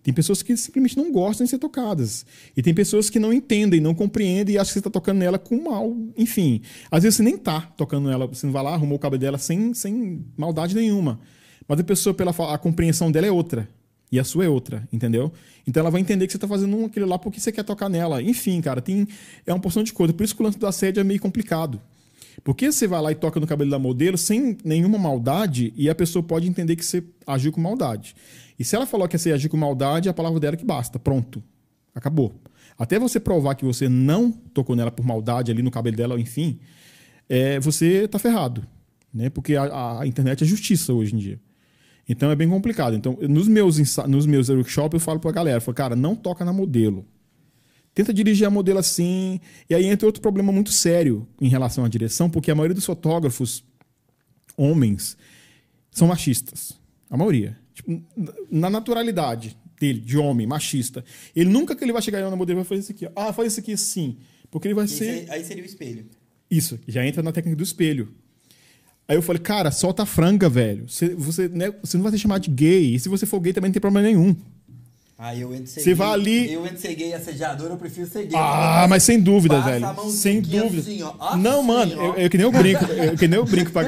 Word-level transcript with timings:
Tem 0.07 0.15
pessoas 0.15 0.41
que 0.41 0.57
simplesmente 0.57 0.97
não 0.97 1.11
gostam 1.11 1.45
de 1.45 1.51
ser 1.51 1.59
tocadas. 1.59 2.25
E 2.57 2.63
tem 2.63 2.73
pessoas 2.73 3.11
que 3.11 3.19
não 3.19 3.33
entendem, 3.33 3.81
não 3.81 3.93
compreendem 3.93 4.55
e 4.55 4.57
acham 4.57 4.69
que 4.69 4.73
você 4.75 4.79
está 4.79 4.89
tocando 4.89 5.19
nela 5.19 5.37
com 5.37 5.61
mal. 5.61 5.97
Enfim, 6.17 6.63
às 6.89 7.03
vezes 7.03 7.17
você 7.17 7.25
nem 7.25 7.37
tá 7.37 7.63
tocando 7.77 8.09
nela, 8.09 8.25
você 8.25 8.47
não 8.47 8.53
vai 8.53 8.63
lá, 8.63 8.75
arrumou 8.75 8.99
o 8.99 9.01
cabelo 9.01 9.19
dela 9.19 9.37
sem, 9.37 9.75
sem 9.75 10.25
maldade 10.37 10.77
nenhuma. 10.77 11.19
Mas 11.67 11.81
a 11.81 11.83
pessoa, 11.83 12.15
pela 12.15 12.31
a 12.31 12.57
compreensão 12.57 13.11
dela 13.11 13.27
é 13.27 13.33
outra. 13.33 13.69
E 14.13 14.21
a 14.21 14.23
sua 14.23 14.45
é 14.45 14.49
outra, 14.49 14.89
entendeu? 14.93 15.33
Então 15.67 15.81
ela 15.81 15.91
vai 15.91 16.01
entender 16.01 16.29
que 16.29 16.33
você 16.33 16.39
tá 16.39 16.47
fazendo 16.47 16.85
aquilo 16.85 17.09
lá 17.09 17.19
porque 17.19 17.41
você 17.41 17.51
quer 17.51 17.65
tocar 17.65 17.89
nela. 17.89 18.23
Enfim, 18.23 18.61
cara, 18.61 18.81
tem 18.81 19.09
é 19.45 19.53
uma 19.53 19.59
porção 19.59 19.83
de 19.83 19.93
coisa. 19.93 20.13
Por 20.13 20.23
isso 20.23 20.37
que 20.37 20.41
o 20.41 20.45
lance 20.45 20.57
do 20.57 20.69
assédio 20.69 21.01
é 21.01 21.05
meio 21.05 21.19
complicado. 21.19 21.81
Porque 22.45 22.71
você 22.71 22.87
vai 22.87 23.03
lá 23.03 23.11
e 23.11 23.17
toca 23.17 23.41
no 23.41 23.47
cabelo 23.47 23.73
da 23.73 23.79
modelo 23.81 24.17
sem 24.17 24.57
nenhuma 24.65 24.99
maldade 24.99 25.73
e 25.77 25.91
a 25.91 25.95
pessoa 25.97 26.23
pode 26.23 26.47
entender 26.47 26.77
que 26.77 26.85
você 26.85 27.03
agiu 27.27 27.51
com 27.51 27.61
maldade. 27.61 28.15
E 28.59 28.65
se 28.65 28.75
ela 28.75 28.87
falou 28.87 29.07
que 29.07 29.19
você 29.19 29.33
agiu 29.33 29.51
com 29.51 29.57
maldade, 29.57 30.09
é 30.09 30.11
a 30.11 30.15
palavra 30.15 30.41
dela 30.41 30.57
que 30.57 30.65
basta. 30.65 30.99
Pronto. 30.99 31.43
Acabou. 31.95 32.35
Até 32.79 32.99
você 32.99 33.19
provar 33.19 33.55
que 33.55 33.65
você 33.65 33.89
não 33.89 34.31
tocou 34.31 34.77
nela 34.77 34.91
por 34.91 35.05
maldade 35.05 35.51
ali 35.51 35.63
no 35.63 35.71
cabelo 35.71 35.97
dela, 35.97 36.21
enfim, 36.21 36.59
é, 37.29 37.59
você 37.59 38.07
tá 38.07 38.19
ferrado. 38.19 38.67
Né? 39.13 39.31
Porque 39.31 39.57
a, 39.57 40.01
a 40.01 40.07
internet 40.07 40.45
é 40.45 40.47
justiça 40.47 40.93
hoje 40.93 41.15
em 41.15 41.19
dia. 41.19 41.41
Então 42.09 42.31
é 42.31 42.37
bem 42.37 42.49
complicado. 42.49 42.95
Então, 42.95 43.19
nos 43.23 43.49
meus, 43.49 43.79
nos 44.07 44.27
meus 44.27 44.49
workshops, 44.49 44.95
eu 44.95 45.01
falo 45.01 45.19
pra 45.19 45.33
galera, 45.33 45.57
eu 45.57 45.61
falo, 45.61 45.75
cara, 45.75 45.97
não 45.97 46.15
toca 46.15 46.45
na 46.45 46.53
modelo. 46.53 47.05
Tenta 47.95 48.13
dirigir 48.13 48.47
a 48.47 48.51
modelo 48.51 48.79
assim. 48.79 49.41
E 49.69 49.75
aí 49.75 49.87
entra 49.87 50.07
outro 50.07 50.21
problema 50.21 50.53
muito 50.53 50.71
sério 50.71 51.27
em 51.41 51.49
relação 51.49 51.85
à 51.85 51.89
direção, 51.89 52.29
porque 52.29 52.51
a 52.51 52.55
maioria 52.55 52.75
dos 52.75 52.85
fotógrafos, 52.85 53.65
homens, 54.57 55.17
são 55.91 56.07
machistas. 56.07 56.79
A 57.09 57.17
maioria. 57.17 57.57
Tipo, 57.77 58.03
na 58.51 58.71
naturalidade 58.71 59.55
dele, 59.79 60.01
de 60.01 60.17
homem, 60.17 60.47
machista. 60.47 61.05
Ele 61.35 61.51
nunca 61.51 61.77
que 61.77 61.85
ele 61.85 61.93
vai 61.93 62.01
chegar 62.01 62.23
na 62.29 62.35
modelo 62.35 62.59
e 62.59 62.63
vai 62.63 62.65
fazer 62.65 62.81
isso 62.81 62.93
aqui. 62.93 63.07
ó. 63.07 63.11
Ah, 63.15 63.33
faz 63.35 63.53
isso 63.53 63.61
aqui 63.61 63.75
assim. 63.75 64.17
Porque 64.51 64.67
ele 64.67 64.75
vai 64.75 64.89
ser. 64.89 65.11
aí, 65.11 65.27
aí 65.31 65.45
seria 65.45 65.63
o 65.63 65.67
espelho. 65.67 66.07
Isso, 66.51 66.79
já 66.89 67.07
entra 67.07 67.23
na 67.23 67.33
técnica 67.33 67.57
do 67.57 67.63
espelho. 67.63 68.15
Aí 69.07 69.17
eu 69.17 69.23
falei, 69.23 69.41
cara, 69.41 69.71
solta 69.71 70.05
a 70.05 70.07
franga, 70.07 70.49
velho. 70.49 70.89
Você, 70.89 71.15
você, 71.15 71.49
né, 71.49 71.71
você 71.83 71.97
não 71.97 72.03
vai 72.03 72.13
ser 72.13 72.19
chamado 72.19 72.43
de 72.43 72.51
gay. 72.51 72.95
E 72.95 72.99
se 72.99 73.09
você 73.09 73.27
for 73.27 73.39
gay 73.41 73.53
também 73.53 73.69
não 73.69 73.73
tem 73.75 73.81
problema 73.81 74.07
nenhum. 74.07 74.35
Aí 75.19 75.41
eu 75.41 75.55
entro 75.55 75.67
Você 75.67 75.83
gay. 75.83 75.95
vai 75.95 76.11
ali- 76.11 76.53
Eu 76.53 76.67
entro 76.67 76.79
ser 76.79 76.95
gay 76.95 77.15
assediador, 77.15 77.71
eu 77.71 77.77
prefiro 77.79 78.07
ser 78.07 78.27
gay. 78.27 78.39
Ah, 78.39 78.87
mas 78.87 79.03
sem 79.03 79.19
dúvida, 79.19 79.57
Passa 79.57 79.71
velho. 79.71 79.87
a 79.87 80.11
Sem 80.11 80.43
dúvida. 80.43 80.81
assim, 80.83 81.03
ó. 81.03 81.15
Assim, 81.19 81.41
não, 81.41 81.63
mano, 81.63 81.93
ó. 81.99 82.05
eu, 82.09 82.15
eu 82.17 82.31
que 82.31 82.37
nem 82.37 82.45
eu 82.45 82.53
brinco. 82.53 82.85
Eu 82.93 83.17
que 83.17 83.27
nem 83.27 83.39
eu 83.39 83.47
brinco 83.47 83.71
pra... 83.73 83.85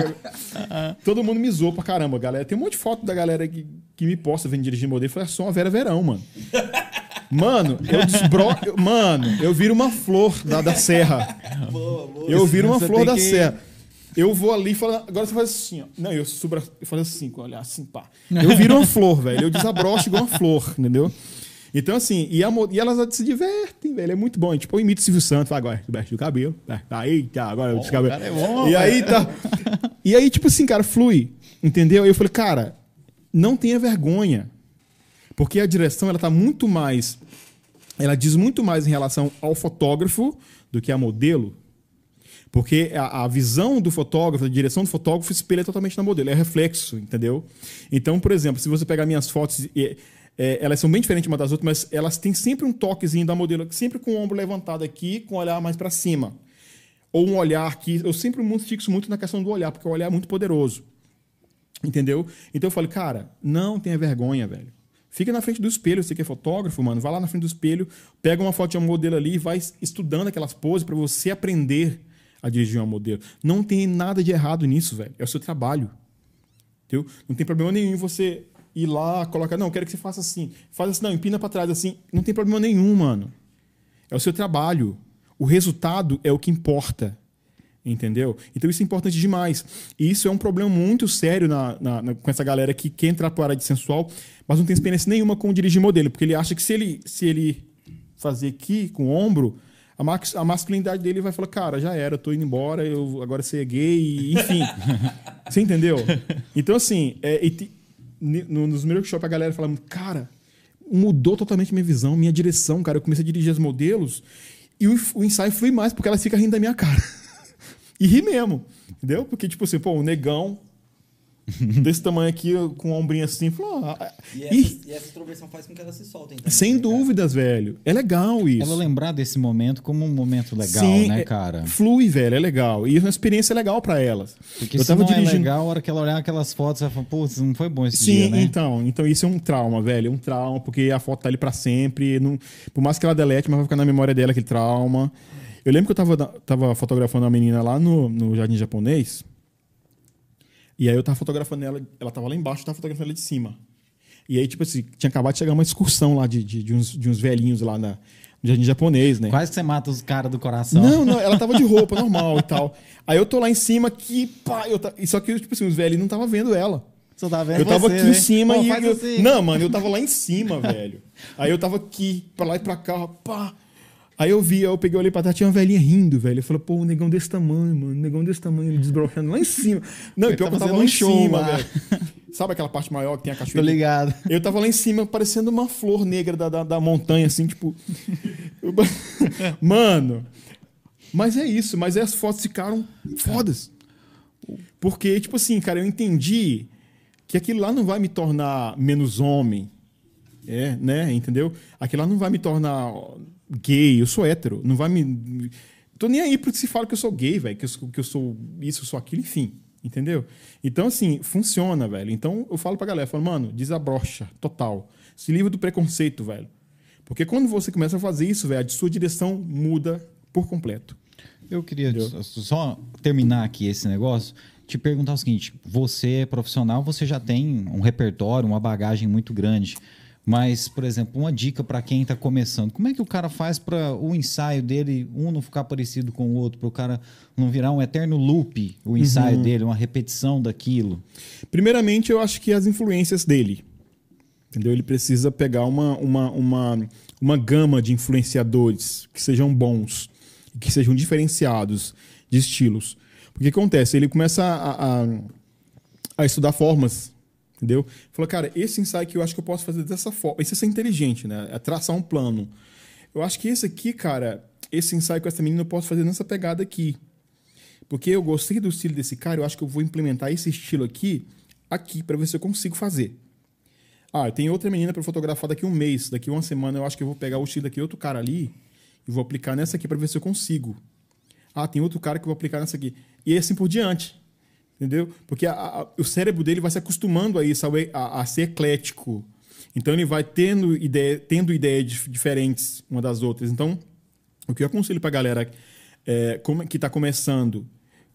Todo 1.05 1.23
mundo 1.23 1.39
me 1.39 1.51
zoou 1.51 1.73
pra 1.73 1.85
caramba, 1.85 2.19
galera. 2.19 2.45
Tem 2.47 2.57
um 2.57 2.61
monte 2.63 2.73
de 2.73 2.79
foto 2.79 3.05
da 3.05 3.13
galera 3.13 3.47
que, 3.47 3.67
que 3.95 4.07
me 4.07 4.17
posta 4.17 4.49
vendo 4.49 4.63
dirigir 4.63 4.89
modelo. 4.89 5.13
Foi 5.13 5.27
só 5.27 5.43
uma 5.43 5.53
Vera 5.53 5.69
Verão, 5.69 6.03
mano. 6.03 6.23
Mano, 7.31 7.79
eu 7.91 8.07
desbro... 8.07 8.47
Mano, 8.79 9.27
eu 9.43 9.53
viro 9.53 9.75
uma 9.75 9.91
flor 9.91 10.35
da, 10.45 10.63
da 10.63 10.75
serra. 10.75 11.37
Boa, 11.71 12.07
boa. 12.07 12.31
Eu 12.31 12.47
viro 12.47 12.69
uma 12.69 12.79
Você 12.79 12.87
flor 12.87 13.05
da 13.05 13.15
que- 13.15 13.21
serra. 13.21 13.55
Eu 14.19 14.35
vou 14.35 14.53
ali 14.53 14.73
e 14.73 14.75
falo, 14.75 14.97
agora 14.97 15.25
você 15.25 15.33
faz 15.33 15.49
assim, 15.49 15.83
ó. 15.83 15.85
Não, 15.97 16.13
eu 16.13 16.25
subra, 16.25 16.61
eu 16.81 16.87
faço 16.89 17.03
assim, 17.03 17.31
com 17.31 17.41
o 17.41 17.45
olhar 17.45 17.61
assim, 17.61 17.85
pá. 17.85 18.03
Eu 18.29 18.57
viro 18.57 18.75
uma 18.75 18.85
flor, 18.85 19.23
velho. 19.23 19.45
Eu 19.45 19.51
desabrocho 19.51 20.09
igual 20.09 20.25
uma 20.25 20.39
flor, 20.39 20.75
entendeu? 20.77 21.13
Então, 21.73 21.95
assim, 21.95 22.27
e, 22.29 22.43
a 22.43 22.51
e 22.69 22.81
elas 22.81 23.15
se 23.15 23.25
divertem, 23.25 23.95
velho. 23.95 24.11
É 24.11 24.15
muito 24.17 24.37
bom. 24.37 24.59
Tipo, 24.59 24.75
eu 24.75 24.81
imito 24.81 25.01
o 25.01 25.05
Silvio 25.05 25.21
Santos, 25.21 25.51
fala, 25.51 25.59
agora, 25.61 25.85
veste 25.89 26.17
o 26.17 26.19
cabelo. 26.19 26.53
Tá, 26.67 26.83
tá, 26.89 27.07
eita, 27.07 27.45
agora 27.45 27.71
eu 27.71 27.81
cabelo. 27.83 28.09
cara 28.09 28.25
é 28.27 28.31
bom, 28.33 28.69
e 28.69 28.75
aí 28.75 29.05
tá. 29.05 29.25
E 30.05 30.17
aí, 30.17 30.29
tipo 30.29 30.49
assim, 30.49 30.67
cara, 30.67 30.83
flui. 30.83 31.31
Entendeu? 31.63 32.03
Aí 32.03 32.11
eu 32.11 32.15
falei, 32.15 32.31
cara, 32.31 32.77
não 33.33 33.57
tenha 33.57 33.79
vergonha. 33.79 34.51
Porque 35.37 35.61
a 35.61 35.67
direção, 35.67 36.09
ela 36.09 36.19
tá 36.19 36.29
muito 36.29 36.67
mais. 36.67 37.21
Ela 37.97 38.17
diz 38.17 38.35
muito 38.35 38.65
mais 38.65 38.85
em 38.85 38.91
relação 38.91 39.31
ao 39.41 39.55
fotógrafo 39.55 40.37
do 40.73 40.81
que 40.81 40.91
a 40.91 40.99
modelo. 40.99 41.55
Porque 42.59 42.91
a, 42.93 43.23
a 43.23 43.29
visão 43.29 43.81
do 43.81 43.89
fotógrafo, 43.89 44.45
a 44.45 44.49
direção 44.49 44.83
do 44.83 44.89
fotógrafo 44.89 45.31
espelha 45.31 45.65
totalmente 45.65 45.97
na 45.97 46.03
modelo, 46.03 46.29
é 46.29 46.35
reflexo, 46.35 46.97
entendeu? 46.99 47.45
Então, 47.93 48.19
por 48.19 48.33
exemplo, 48.33 48.61
se 48.61 48.69
você 48.69 48.85
pegar 48.85 49.07
minhas 49.07 49.31
fotos, 49.31 49.69
e- 49.77 49.97
é, 50.37 50.59
elas 50.61 50.81
são 50.81 50.91
bem 50.91 51.01
diferentes 51.01 51.29
uma 51.29 51.37
das 51.37 51.53
outras, 51.53 51.65
mas 51.65 51.93
elas 51.93 52.19
têm 52.19 52.35
sempre 52.35 52.67
um 52.67 52.73
toquezinho 52.73 53.25
da 53.25 53.33
modelo, 53.33 53.69
sempre 53.71 54.01
com 54.01 54.11
o 54.11 54.17
ombro 54.17 54.37
levantado 54.37 54.83
aqui, 54.83 55.21
com 55.21 55.37
o 55.37 55.39
olhar 55.39 55.61
mais 55.61 55.77
para 55.77 55.89
cima. 55.89 56.33
Ou 57.13 57.29
um 57.29 57.37
olhar 57.37 57.79
que. 57.79 58.01
Eu 58.05 58.13
sempre 58.13 58.43
fixo 58.59 58.91
muito 58.91 59.09
na 59.09 59.17
questão 59.17 59.41
do 59.41 59.51
olhar, 59.51 59.71
porque 59.71 59.87
o 59.87 59.93
olhar 59.93 60.07
é 60.07 60.11
muito 60.11 60.27
poderoso. 60.27 60.83
Entendeu? 61.85 62.27
Então 62.53 62.67
eu 62.67 62.73
falei, 62.73 62.91
cara, 62.91 63.31
não 63.41 63.79
tenha 63.79 63.97
vergonha, 63.97 64.49
velho. 64.49 64.73
Fica 65.09 65.33
na 65.33 65.41
frente 65.41 65.63
do 65.63 65.69
espelho, 65.69 66.03
você 66.03 66.13
que 66.13 66.23
é 66.23 66.25
fotógrafo, 66.25 66.83
mano, 66.83 67.01
vai 67.01 67.13
lá 67.13 67.21
na 67.21 67.29
frente 67.29 67.43
do 67.43 67.47
espelho, 67.47 67.87
pega 68.21 68.43
uma 68.43 68.53
foto 68.53 68.73
de 68.73 68.79
uma 68.79 68.87
modelo 68.89 69.15
ali 69.15 69.35
e 69.35 69.39
vai 69.39 69.63
estudando 69.81 70.27
aquelas 70.27 70.53
poses 70.53 70.83
para 70.83 70.97
você 70.97 71.31
aprender 71.31 72.01
a 72.43 72.49
dirigir 72.49 72.81
uma 72.81 72.87
modelo. 72.87 73.21
Não 73.43 73.63
tem 73.63 73.87
nada 73.87 74.23
de 74.23 74.31
errado 74.31 74.65
nisso, 74.67 74.95
velho. 74.97 75.15
É 75.19 75.25
o 75.25 75.27
seu 75.27 75.41
trabalho. 75.41 75.91
Entendeu? 76.87 77.07
Não 77.29 77.35
tem 77.37 77.45
problema 77.45 77.73
nenhum 77.73 77.97
você 77.97 78.45
ir 78.75 78.87
lá, 78.87 79.27
colocar, 79.27 79.57
não, 79.57 79.71
quero 79.71 79.85
que 79.85 79.91
você 79.93 79.97
faça 79.99 80.21
assim. 80.21 80.53
Faz 80.71 80.91
assim, 80.91 81.03
não, 81.03 81.13
empina 81.13 81.39
para 81.39 81.49
trás 81.49 81.69
assim. 81.71 81.97
Não 82.13 82.23
tem 82.23 82.33
problema 82.35 82.61
nenhum, 82.61 82.95
mano. 82.95 83.33
É 84.11 84.17
o 84.17 84.21
seu 84.21 84.33
trabalho. 84.33 84.97
O 85.39 85.45
resultado 85.45 86.19
é 86.25 86.33
o 86.33 86.39
que 86.39 86.51
importa. 86.51 87.17
Entendeu? 87.85 88.37
Então 88.55 88.69
isso 88.69 88.83
é 88.83 88.85
importante 88.85 89.19
demais. 89.19 89.65
E 89.99 90.11
isso 90.11 90.29
é 90.29 90.31
um 90.31 90.37
problema 90.39 90.69
muito 90.69 91.09
sério 91.09 91.49
na, 91.49 91.77
na- 91.81 92.03
na- 92.03 92.15
com 92.15 92.31
essa 92.31 92.45
galera 92.45 92.75
que 92.75 92.91
quer 92.91 93.07
entrar 93.09 93.31
para 93.31 93.45
a 93.45 93.47
área 93.47 93.57
de 93.57 93.65
sensual, 93.65 94.11
mas 94.47 94.59
não 94.59 94.67
tem 94.67 94.75
experiência 94.75 95.09
nenhuma 95.09 95.35
com 95.37 95.53
dirigir 95.53 95.81
modelo, 95.81 96.11
porque 96.11 96.25
ele 96.25 96.35
acha 96.35 96.55
que 96.55 96.63
se 96.63 96.73
ele, 96.75 97.01
se 97.07 97.27
ele 97.27 97.63
fazer 98.17 98.49
aqui 98.49 98.89
com 98.91 99.07
o 99.07 99.11
ombro, 99.11 99.57
a, 99.99 100.05
max- 100.05 100.37
a 100.37 100.45
masculinidade 100.45 101.03
dele 101.03 101.21
vai 101.21 101.33
falar, 101.33 101.49
cara, 101.49 101.81
já 101.81 101.93
era, 101.93 102.15
eu 102.15 102.19
tô 102.19 102.33
indo 102.33 102.45
embora, 102.45 102.87
eu 102.87 103.21
agora 103.21 103.43
ser 103.43 103.65
gay, 103.65 104.33
enfim. 104.33 104.61
Você 105.51 105.61
entendeu? 105.61 105.97
Então, 106.55 106.77
assim, 106.77 107.17
é, 107.21 107.51
te- 107.51 107.73
nos 108.21 108.85
meus 108.85 108.99
workshops 108.99 109.25
a 109.25 109.29
galera 109.29 109.53
fala, 109.53 109.73
cara, 109.89 110.31
mudou 110.91 111.37
totalmente 111.37 111.75
minha 111.75 111.85
visão, 111.85 112.17
minha 112.17 112.33
direção, 112.33 112.83
cara. 112.83 112.99
Eu 112.99 113.03
comecei 113.03 113.23
a 113.23 113.27
dirigir 113.27 113.51
as 113.51 113.59
modelos 113.59 114.23
e 114.81 114.87
o, 114.87 114.99
o 115.15 115.25
ensaio 115.25 115.51
flui 115.51 115.71
mais 115.73 115.93
porque 115.93 116.09
elas 116.09 116.23
ficam 116.23 116.39
rindo 116.39 116.53
da 116.53 116.61
minha 116.61 116.75
cara. 116.75 117.03
e 117.99 118.07
ri 118.07 118.23
mesmo, 118.23 118.65
entendeu? 118.91 119.25
Porque, 119.25 119.49
tipo 119.49 119.65
assim, 119.65 119.79
pô, 119.81 119.93
o 119.93 120.03
negão, 120.03 120.59
desse 121.83 122.03
tamanho 122.03 122.29
aqui, 122.29 122.53
com 122.77 122.93
a 122.93 122.97
ombrinha 122.97 123.25
assim. 123.25 123.51
Falou, 123.51 123.85
ah, 123.85 124.13
E 124.35 124.39
e- 124.41 124.45
essa, 124.47 124.77
e 124.89 124.93
essa 124.93 125.07
extroversão 125.07 125.49
faz 125.49 125.67
com 125.67 125.75
que 125.75 125.81
elas 125.81 125.95
se 125.95 126.05
soltem. 126.05 126.37
também, 126.39 126.51
sem 126.53 126.75
né, 126.75 126.81
cara? 126.81 126.95
dúvidas, 126.95 127.33
velho. 127.33 127.79
É 127.85 127.93
legal 127.93 128.49
isso. 128.49 128.63
Ela 128.63 128.77
lembrar 128.77 129.13
desse 129.13 129.39
momento 129.39 129.83
como 129.83 130.05
um 130.05 130.09
momento 130.09 130.55
legal, 130.57 130.85
Sim, 130.85 131.09
né, 131.09 131.21
é- 131.21 131.25
cara? 131.25 131.65
Flui, 131.67 132.09
velho, 132.09 132.35
é 132.37 132.39
legal. 132.39 132.87
E 132.87 132.97
é 132.97 133.01
uma 133.01 133.09
experiência 133.09 133.55
legal 133.55 133.81
pra 133.81 134.01
elas. 134.01 134.37
Porque 134.59 134.77
eu 134.77 134.81
se 134.83 134.87
tava 134.87 135.03
não 135.03 135.11
é 135.11 135.15
dirigindo. 135.15 135.39
legal, 135.39 135.61
a 135.61 135.65
hora 135.65 135.83
que 135.83 135.89
ela 135.91 136.03
olhar 136.03 136.17
aquelas 136.19 136.53
fotos, 136.53 136.83
ela 136.83 136.91
fala, 136.91 137.07
putz, 137.09 137.39
não 137.39 137.55
foi 137.55 137.69
bom 137.69 137.87
esse 137.87 137.97
Sim, 137.99 138.13
dia, 138.15 138.31
né? 138.31 138.43
então, 138.43 138.83
então 138.87 139.07
isso 139.07 139.25
é 139.25 139.29
um 139.29 139.39
trauma, 139.39 139.81
velho. 139.81 140.09
É 140.09 140.11
um 140.11 140.19
trauma, 140.19 140.61
porque 140.61 140.91
a 140.95 140.99
foto 140.99 141.23
tá 141.23 141.29
ali 141.29 141.37
pra 141.37 141.53
sempre. 141.53 142.21
Não, 142.21 142.39
por 142.75 142.81
mais 142.83 142.99
que 142.99 143.07
ela 143.07 143.15
delete, 143.15 143.49
mas 143.51 143.57
vai 143.59 143.65
ficar 143.65 143.77
na 143.77 143.85
memória 143.85 144.15
dela 144.15 144.31
aquele 144.33 144.47
trauma. 144.47 145.11
Eu 145.65 145.73
lembro 145.73 145.87
que 145.87 145.93
eu 145.93 146.07
tava, 146.07 146.17
tava 146.47 146.75
fotografando 146.75 147.25
uma 147.25 147.31
menina 147.31 147.61
lá 147.63 147.79
no, 147.79 148.09
no 148.09 148.35
Jardim 148.37 148.57
Japonês. 148.57 149.23
E 150.79 150.89
aí 150.89 150.95
eu 150.95 151.03
tava 151.03 151.17
fotografando 151.17 151.65
ela, 151.65 151.81
ela 151.99 152.11
tava 152.11 152.29
lá 152.29 152.35
embaixo, 152.35 152.63
eu 152.63 152.67
tava 152.67 152.77
fotografando 152.77 153.09
ela 153.09 153.15
de 153.15 153.21
cima. 153.21 153.59
E 154.29 154.39
aí, 154.39 154.47
tipo 154.47 154.63
assim, 154.63 154.85
tinha 154.97 155.09
acabado 155.09 155.33
de 155.33 155.39
chegar 155.39 155.53
uma 155.53 155.63
excursão 155.63 156.15
lá 156.17 156.27
de, 156.27 156.45
de, 156.45 156.63
de 156.63 156.75
uns, 156.75 156.91
de 156.93 157.09
uns 157.09 157.19
velhinhos 157.19 157.63
lá 157.63 157.79
na, 157.79 157.91
no 158.43 158.49
Jardim 158.49 158.63
Japonês, 158.63 159.19
né? 159.19 159.31
Quase 159.31 159.51
que 159.51 159.55
você 159.55 159.63
mata 159.63 159.91
os 159.91 160.03
caras 160.03 160.31
do 160.31 160.39
coração. 160.39 160.83
Não, 160.83 161.05
não, 161.05 161.19
ela 161.19 161.39
tava 161.39 161.55
de 161.55 161.65
roupa 161.65 161.97
normal 161.97 162.39
e 162.39 162.43
tal. 162.43 162.77
Aí 163.07 163.17
eu 163.17 163.25
tô 163.25 163.39
lá 163.41 163.49
em 163.49 163.55
cima 163.55 163.91
que, 163.91 164.27
pá, 164.27 164.69
eu 164.69 164.79
e 164.99 165.07
só 165.07 165.19
que, 165.19 165.35
tipo 165.41 165.55
assim, 165.55 165.67
os 165.67 165.75
velhos 165.75 165.99
não 165.99 166.07
tava 166.07 166.27
vendo 166.27 166.55
ela. 166.55 166.85
Você 167.17 167.29
tá 167.29 167.43
vendo 167.43 167.59
Eu 167.61 167.67
tava 167.67 167.89
você, 167.89 167.95
aqui 167.97 168.05
né? 168.05 168.11
em 168.11 168.15
cima 168.15 168.55
Pô, 168.55 168.63
e. 168.63 168.69
eu- 168.69 168.93
assim. 168.93 169.23
Não, 169.23 169.43
mano, 169.43 169.65
eu 169.65 169.71
tava 169.71 169.89
lá 169.89 169.99
em 169.99 170.07
cima, 170.07 170.61
velho. 170.61 171.03
Aí 171.37 171.51
eu 171.51 171.59
tava 171.59 171.77
aqui, 171.77 172.31
pra 172.37 172.47
lá 172.47 172.57
e 172.57 172.61
pra 172.61 172.77
cá, 172.77 173.09
pá. 173.09 173.55
Aí 174.19 174.31
eu 174.31 174.43
vi, 174.43 174.57
aí 174.57 174.63
eu 174.65 174.77
peguei, 174.77 174.99
olhei 174.99 175.11
pra 175.13 175.23
trás, 175.23 175.37
tinha 175.37 175.47
uma 175.47 175.53
velhinha 175.53 175.79
rindo, 175.79 176.19
velho. 176.19 176.41
Eu 176.41 176.43
falei, 176.43 176.61
pô, 176.61 176.75
um 176.75 176.85
negão 176.85 177.09
desse 177.09 177.29
tamanho, 177.31 177.75
mano, 177.77 177.93
um 177.93 177.95
negão 178.01 178.25
desse 178.25 178.41
tamanho, 178.41 178.71
ele 178.73 178.79
desbrochando 178.79 179.31
lá 179.31 179.39
em 179.39 179.45
cima. 179.45 179.81
Não, 180.17 180.29
e 180.29 180.31
Ele 180.33 180.37
pior 180.37 180.49
que 180.49 180.57
eu 180.57 180.59
tava 180.59 180.73
lá 180.73 180.79
um 180.79 180.83
em 180.83 180.89
show 180.89 181.23
cima, 181.23 181.39
lá. 181.41 181.57
velho. 181.57 181.67
Sabe 182.33 182.53
aquela 182.53 182.69
parte 182.69 182.93
maior 182.93 183.17
que 183.17 183.23
tem 183.25 183.33
a 183.33 183.37
Tô 183.37 183.45
cachoeira? 183.45 183.71
ligado. 183.71 184.13
Eu 184.29 184.41
tava 184.41 184.59
lá 184.59 184.67
em 184.67 184.73
cima, 184.73 185.07
parecendo 185.07 185.51
uma 185.51 185.69
flor 185.69 186.05
negra 186.05 186.37
da, 186.37 186.49
da, 186.49 186.65
da 186.65 186.81
montanha, 186.81 187.27
assim, 187.27 187.47
tipo. 187.47 187.75
eu- 188.61 188.75
Mano. 189.63 190.27
Mas 191.15 191.37
é 191.37 191.45
isso, 191.45 191.79
mas 191.79 191.97
as 191.97 192.13
fotos 192.15 192.43
ficaram 192.43 192.85
fodas. 193.19 193.71
Porque, 194.81 195.21
tipo 195.21 195.37
assim, 195.37 195.61
cara, 195.61 195.79
eu 195.81 195.87
entendi 195.87 196.67
que 197.27 197.37
aquilo 197.37 197.61
lá 197.61 197.73
não 197.73 197.85
vai 197.85 197.99
me 197.99 198.09
tornar 198.09 198.77
menos 198.77 199.21
homem. 199.21 199.71
É, 200.47 200.77
né? 200.77 201.13
Entendeu? 201.13 201.53
Aquilo 201.79 202.03
lá 202.03 202.09
não 202.09 202.19
vai 202.19 202.31
me 202.31 202.39
tornar 202.39 202.93
gay, 203.51 204.01
eu 204.01 204.07
sou 204.07 204.25
hétero. 204.27 204.61
Não 204.65 204.77
vai 204.77 204.89
me. 204.89 205.51
Tô 205.99 206.09
nem 206.09 206.21
aí 206.21 206.39
porque 206.39 206.57
se 206.59 206.67
fala 206.67 206.87
que 206.87 206.95
eu 206.95 206.99
sou 206.99 207.11
gay, 207.11 207.39
velho, 207.39 207.57
que, 207.57 207.65
eu 207.65 207.69
sou- 207.69 207.89
que 207.89 207.99
eu 208.01 208.05
sou 208.05 208.37
isso, 208.61 208.83
eu 208.83 208.87
sou 208.87 208.99
aquilo, 208.99 209.21
enfim. 209.23 209.55
Entendeu? 209.83 210.25
Então, 210.63 210.89
assim, 210.89 211.21
funciona, 211.23 211.87
velho. 211.89 212.11
Então, 212.11 212.47
eu 212.51 212.57
falo 212.59 212.77
pra 212.77 212.87
galera, 212.87 213.07
falo, 213.07 213.25
mano, 213.25 213.53
desabrocha, 213.53 214.29
total. 214.41 214.89
Se 215.17 215.33
livra 215.33 215.49
do 215.51 215.59
preconceito, 215.59 216.25
velho. 216.25 216.49
Porque 217.05 217.25
quando 217.25 217.49
você 217.49 217.71
começa 217.73 217.97
a 217.97 218.01
fazer 218.01 218.29
isso, 218.29 218.47
velho, 218.49 218.67
a 218.67 218.69
sua 218.69 218.91
direção 218.91 219.37
muda 219.37 220.05
por 220.33 220.47
completo. 220.49 220.97
Eu 221.51 221.63
queria 221.63 221.99
só- 222.01 222.23
só 222.23 222.81
terminar 223.01 223.45
aqui 223.45 223.67
esse 223.67 223.89
negócio, 223.89 224.35
te 224.67 224.77
perguntar 224.77 225.15
o 225.15 225.17
seguinte: 225.17 225.55
você 225.65 226.09
é 226.23 226.27
profissional, 226.27 226.83
você 226.83 227.07
já 227.07 227.19
tem 227.19 227.65
um 227.73 227.81
repertório, 227.81 228.47
uma 228.49 228.61
bagagem 228.61 229.09
muito 229.09 229.33
grande. 229.33 229.77
Mas, 230.29 230.69
por 230.69 230.85
exemplo, 230.85 231.23
uma 231.23 231.33
dica 231.33 231.65
para 231.65 231.81
quem 231.81 232.03
está 232.03 232.15
começando: 232.15 232.71
como 232.71 232.87
é 232.87 232.93
que 232.93 233.01
o 233.01 233.07
cara 233.07 233.31
faz 233.31 233.59
para 233.59 233.95
o 233.95 234.15
ensaio 234.15 234.63
dele, 234.63 235.09
um 235.15 235.31
não 235.31 235.41
ficar 235.41 235.65
parecido 235.65 236.13
com 236.13 236.29
o 236.29 236.35
outro, 236.35 236.59
para 236.59 236.69
o 236.69 236.71
cara 236.71 237.01
não 237.35 237.51
virar 237.51 237.73
um 237.73 237.81
eterno 237.81 238.19
loop, 238.19 238.77
o 238.85 238.95
ensaio 238.95 239.43
dele, 239.43 239.65
uma 239.65 239.75
repetição 239.75 240.43
daquilo? 240.43 241.03
Primeiramente, 241.51 242.13
eu 242.13 242.21
acho 242.21 242.43
que 242.43 242.53
as 242.53 242.67
influências 242.67 243.25
dele. 243.25 243.65
Entendeu? 244.51 244.71
Ele 244.71 244.83
precisa 244.83 245.31
pegar 245.31 245.65
uma, 245.65 245.97
uma, 245.97 246.31
uma, 246.31 246.89
uma 247.23 247.37
gama 247.39 247.81
de 247.81 247.95
influenciadores 247.95 249.09
que 249.15 249.23
sejam 249.23 249.55
bons, 249.55 250.11
que 250.61 250.71
sejam 250.71 250.95
diferenciados 250.95 251.95
de 252.29 252.37
estilos. 252.37 252.99
Porque 253.33 253.49
o 253.49 253.51
que 253.51 253.59
acontece? 253.59 253.97
Ele 253.97 254.09
começa 254.09 254.45
a, 254.45 255.01
a, 255.01 255.07
a 256.19 256.27
estudar 256.27 256.53
formas, 256.53 257.15
entendeu? 257.59 257.85
Fala, 258.13 258.27
cara, 258.27 258.53
esse 258.55 258.81
ensaio 258.81 259.07
que 259.07 259.19
eu 259.19 259.23
acho 259.23 259.35
que 259.35 259.41
eu 259.41 259.45
posso 259.45 259.65
fazer 259.65 259.83
dessa 259.83 260.11
forma. 260.11 260.41
Isso 260.41 260.55
é 260.55 260.57
ser 260.57 260.67
inteligente, 260.67 261.27
né? 261.29 261.49
É 261.53 261.59
traçar 261.59 261.95
um 261.95 262.03
plano. 262.03 262.49
Eu 263.15 263.23
acho 263.23 263.39
que 263.39 263.49
esse 263.49 263.67
aqui, 263.67 263.93
cara, 263.93 264.49
esse 264.71 264.95
ensaio 264.95 265.21
com 265.21 265.29
essa 265.29 265.43
menina 265.43 265.63
eu 265.63 265.67
posso 265.67 265.89
fazer 265.89 266.05
nessa 266.05 266.25
pegada 266.25 266.63
aqui. 266.63 266.97
Porque 267.89 268.11
eu 268.11 268.23
gostei 268.23 268.61
do 268.61 268.69
estilo 268.69 268.95
desse 268.95 269.17
cara, 269.17 269.41
eu 269.41 269.45
acho 269.45 269.57
que 269.57 269.65
eu 269.65 269.69
vou 269.69 269.83
implementar 269.83 270.31
esse 270.31 270.51
estilo 270.51 270.85
aqui, 270.85 271.27
aqui, 271.71 272.03
para 272.03 272.17
ver 272.17 272.27
se 272.27 272.37
eu 272.37 272.41
consigo 272.41 272.77
fazer. 272.77 273.19
Ah, 274.13 274.31
tem 274.31 274.49
outra 274.51 274.71
menina 274.71 274.93
para 274.93 275.03
fotografar 275.03 275.49
daqui 275.49 275.67
um 275.67 275.71
mês, 275.71 276.09
daqui 276.09 276.31
uma 276.31 276.43
semana 276.43 276.79
eu 276.79 276.85
acho 276.85 276.97
que 276.97 277.03
eu 277.03 277.07
vou 277.07 277.17
pegar 277.17 277.39
o 277.39 277.45
estilo 277.45 277.65
daqui 277.65 277.81
outro 277.81 277.97
cara 277.97 278.19
ali 278.19 278.51
e 279.07 279.11
vou 279.11 279.23
aplicar 279.23 279.55
nessa 279.57 279.77
aqui 279.77 279.87
para 279.89 279.97
ver 279.97 280.09
se 280.09 280.17
eu 280.17 280.21
consigo. 280.21 280.77
Ah, 281.55 281.67
tem 281.67 281.81
outro 281.83 281.99
cara 281.99 282.19
que 282.19 282.25
eu 282.25 282.27
vou 282.27 282.35
aplicar 282.35 282.61
nessa 282.61 282.77
aqui. 282.77 282.95
E 283.25 283.37
assim 283.37 283.55
por 283.55 283.69
diante. 283.69 284.18
Entendeu? 284.81 285.13
Porque 285.27 285.45
a- 285.45 285.53
a- 285.53 285.89
o 285.99 286.05
cérebro 286.05 286.45
dele 286.45 286.61
vai 286.61 286.71
se 286.71 286.79
acostumando 286.79 287.39
a 287.39 287.45
isso, 287.45 287.67
a, 287.67 288.21
a- 288.21 288.27
ser 288.27 288.43
eclético. 288.43 289.25
Então 289.75 289.93
ele 289.93 290.05
vai 290.05 290.23
tendo, 290.23 290.77
ideia, 290.77 291.19
tendo 291.19 291.53
ideias 291.53 291.85
dif- 291.87 292.09
diferentes 292.09 292.83
uma 292.89 293.03
das 293.03 293.23
outras. 293.23 293.51
Então, 293.51 293.79
o 294.47 294.55
que 294.55 294.63
eu 294.63 294.67
aconselho 294.67 295.01
para 295.01 295.09
a 295.09 295.13
galera 295.13 295.51
é, 296.07 296.41
que 296.69 296.77
está 296.77 296.89
começando, 296.89 297.67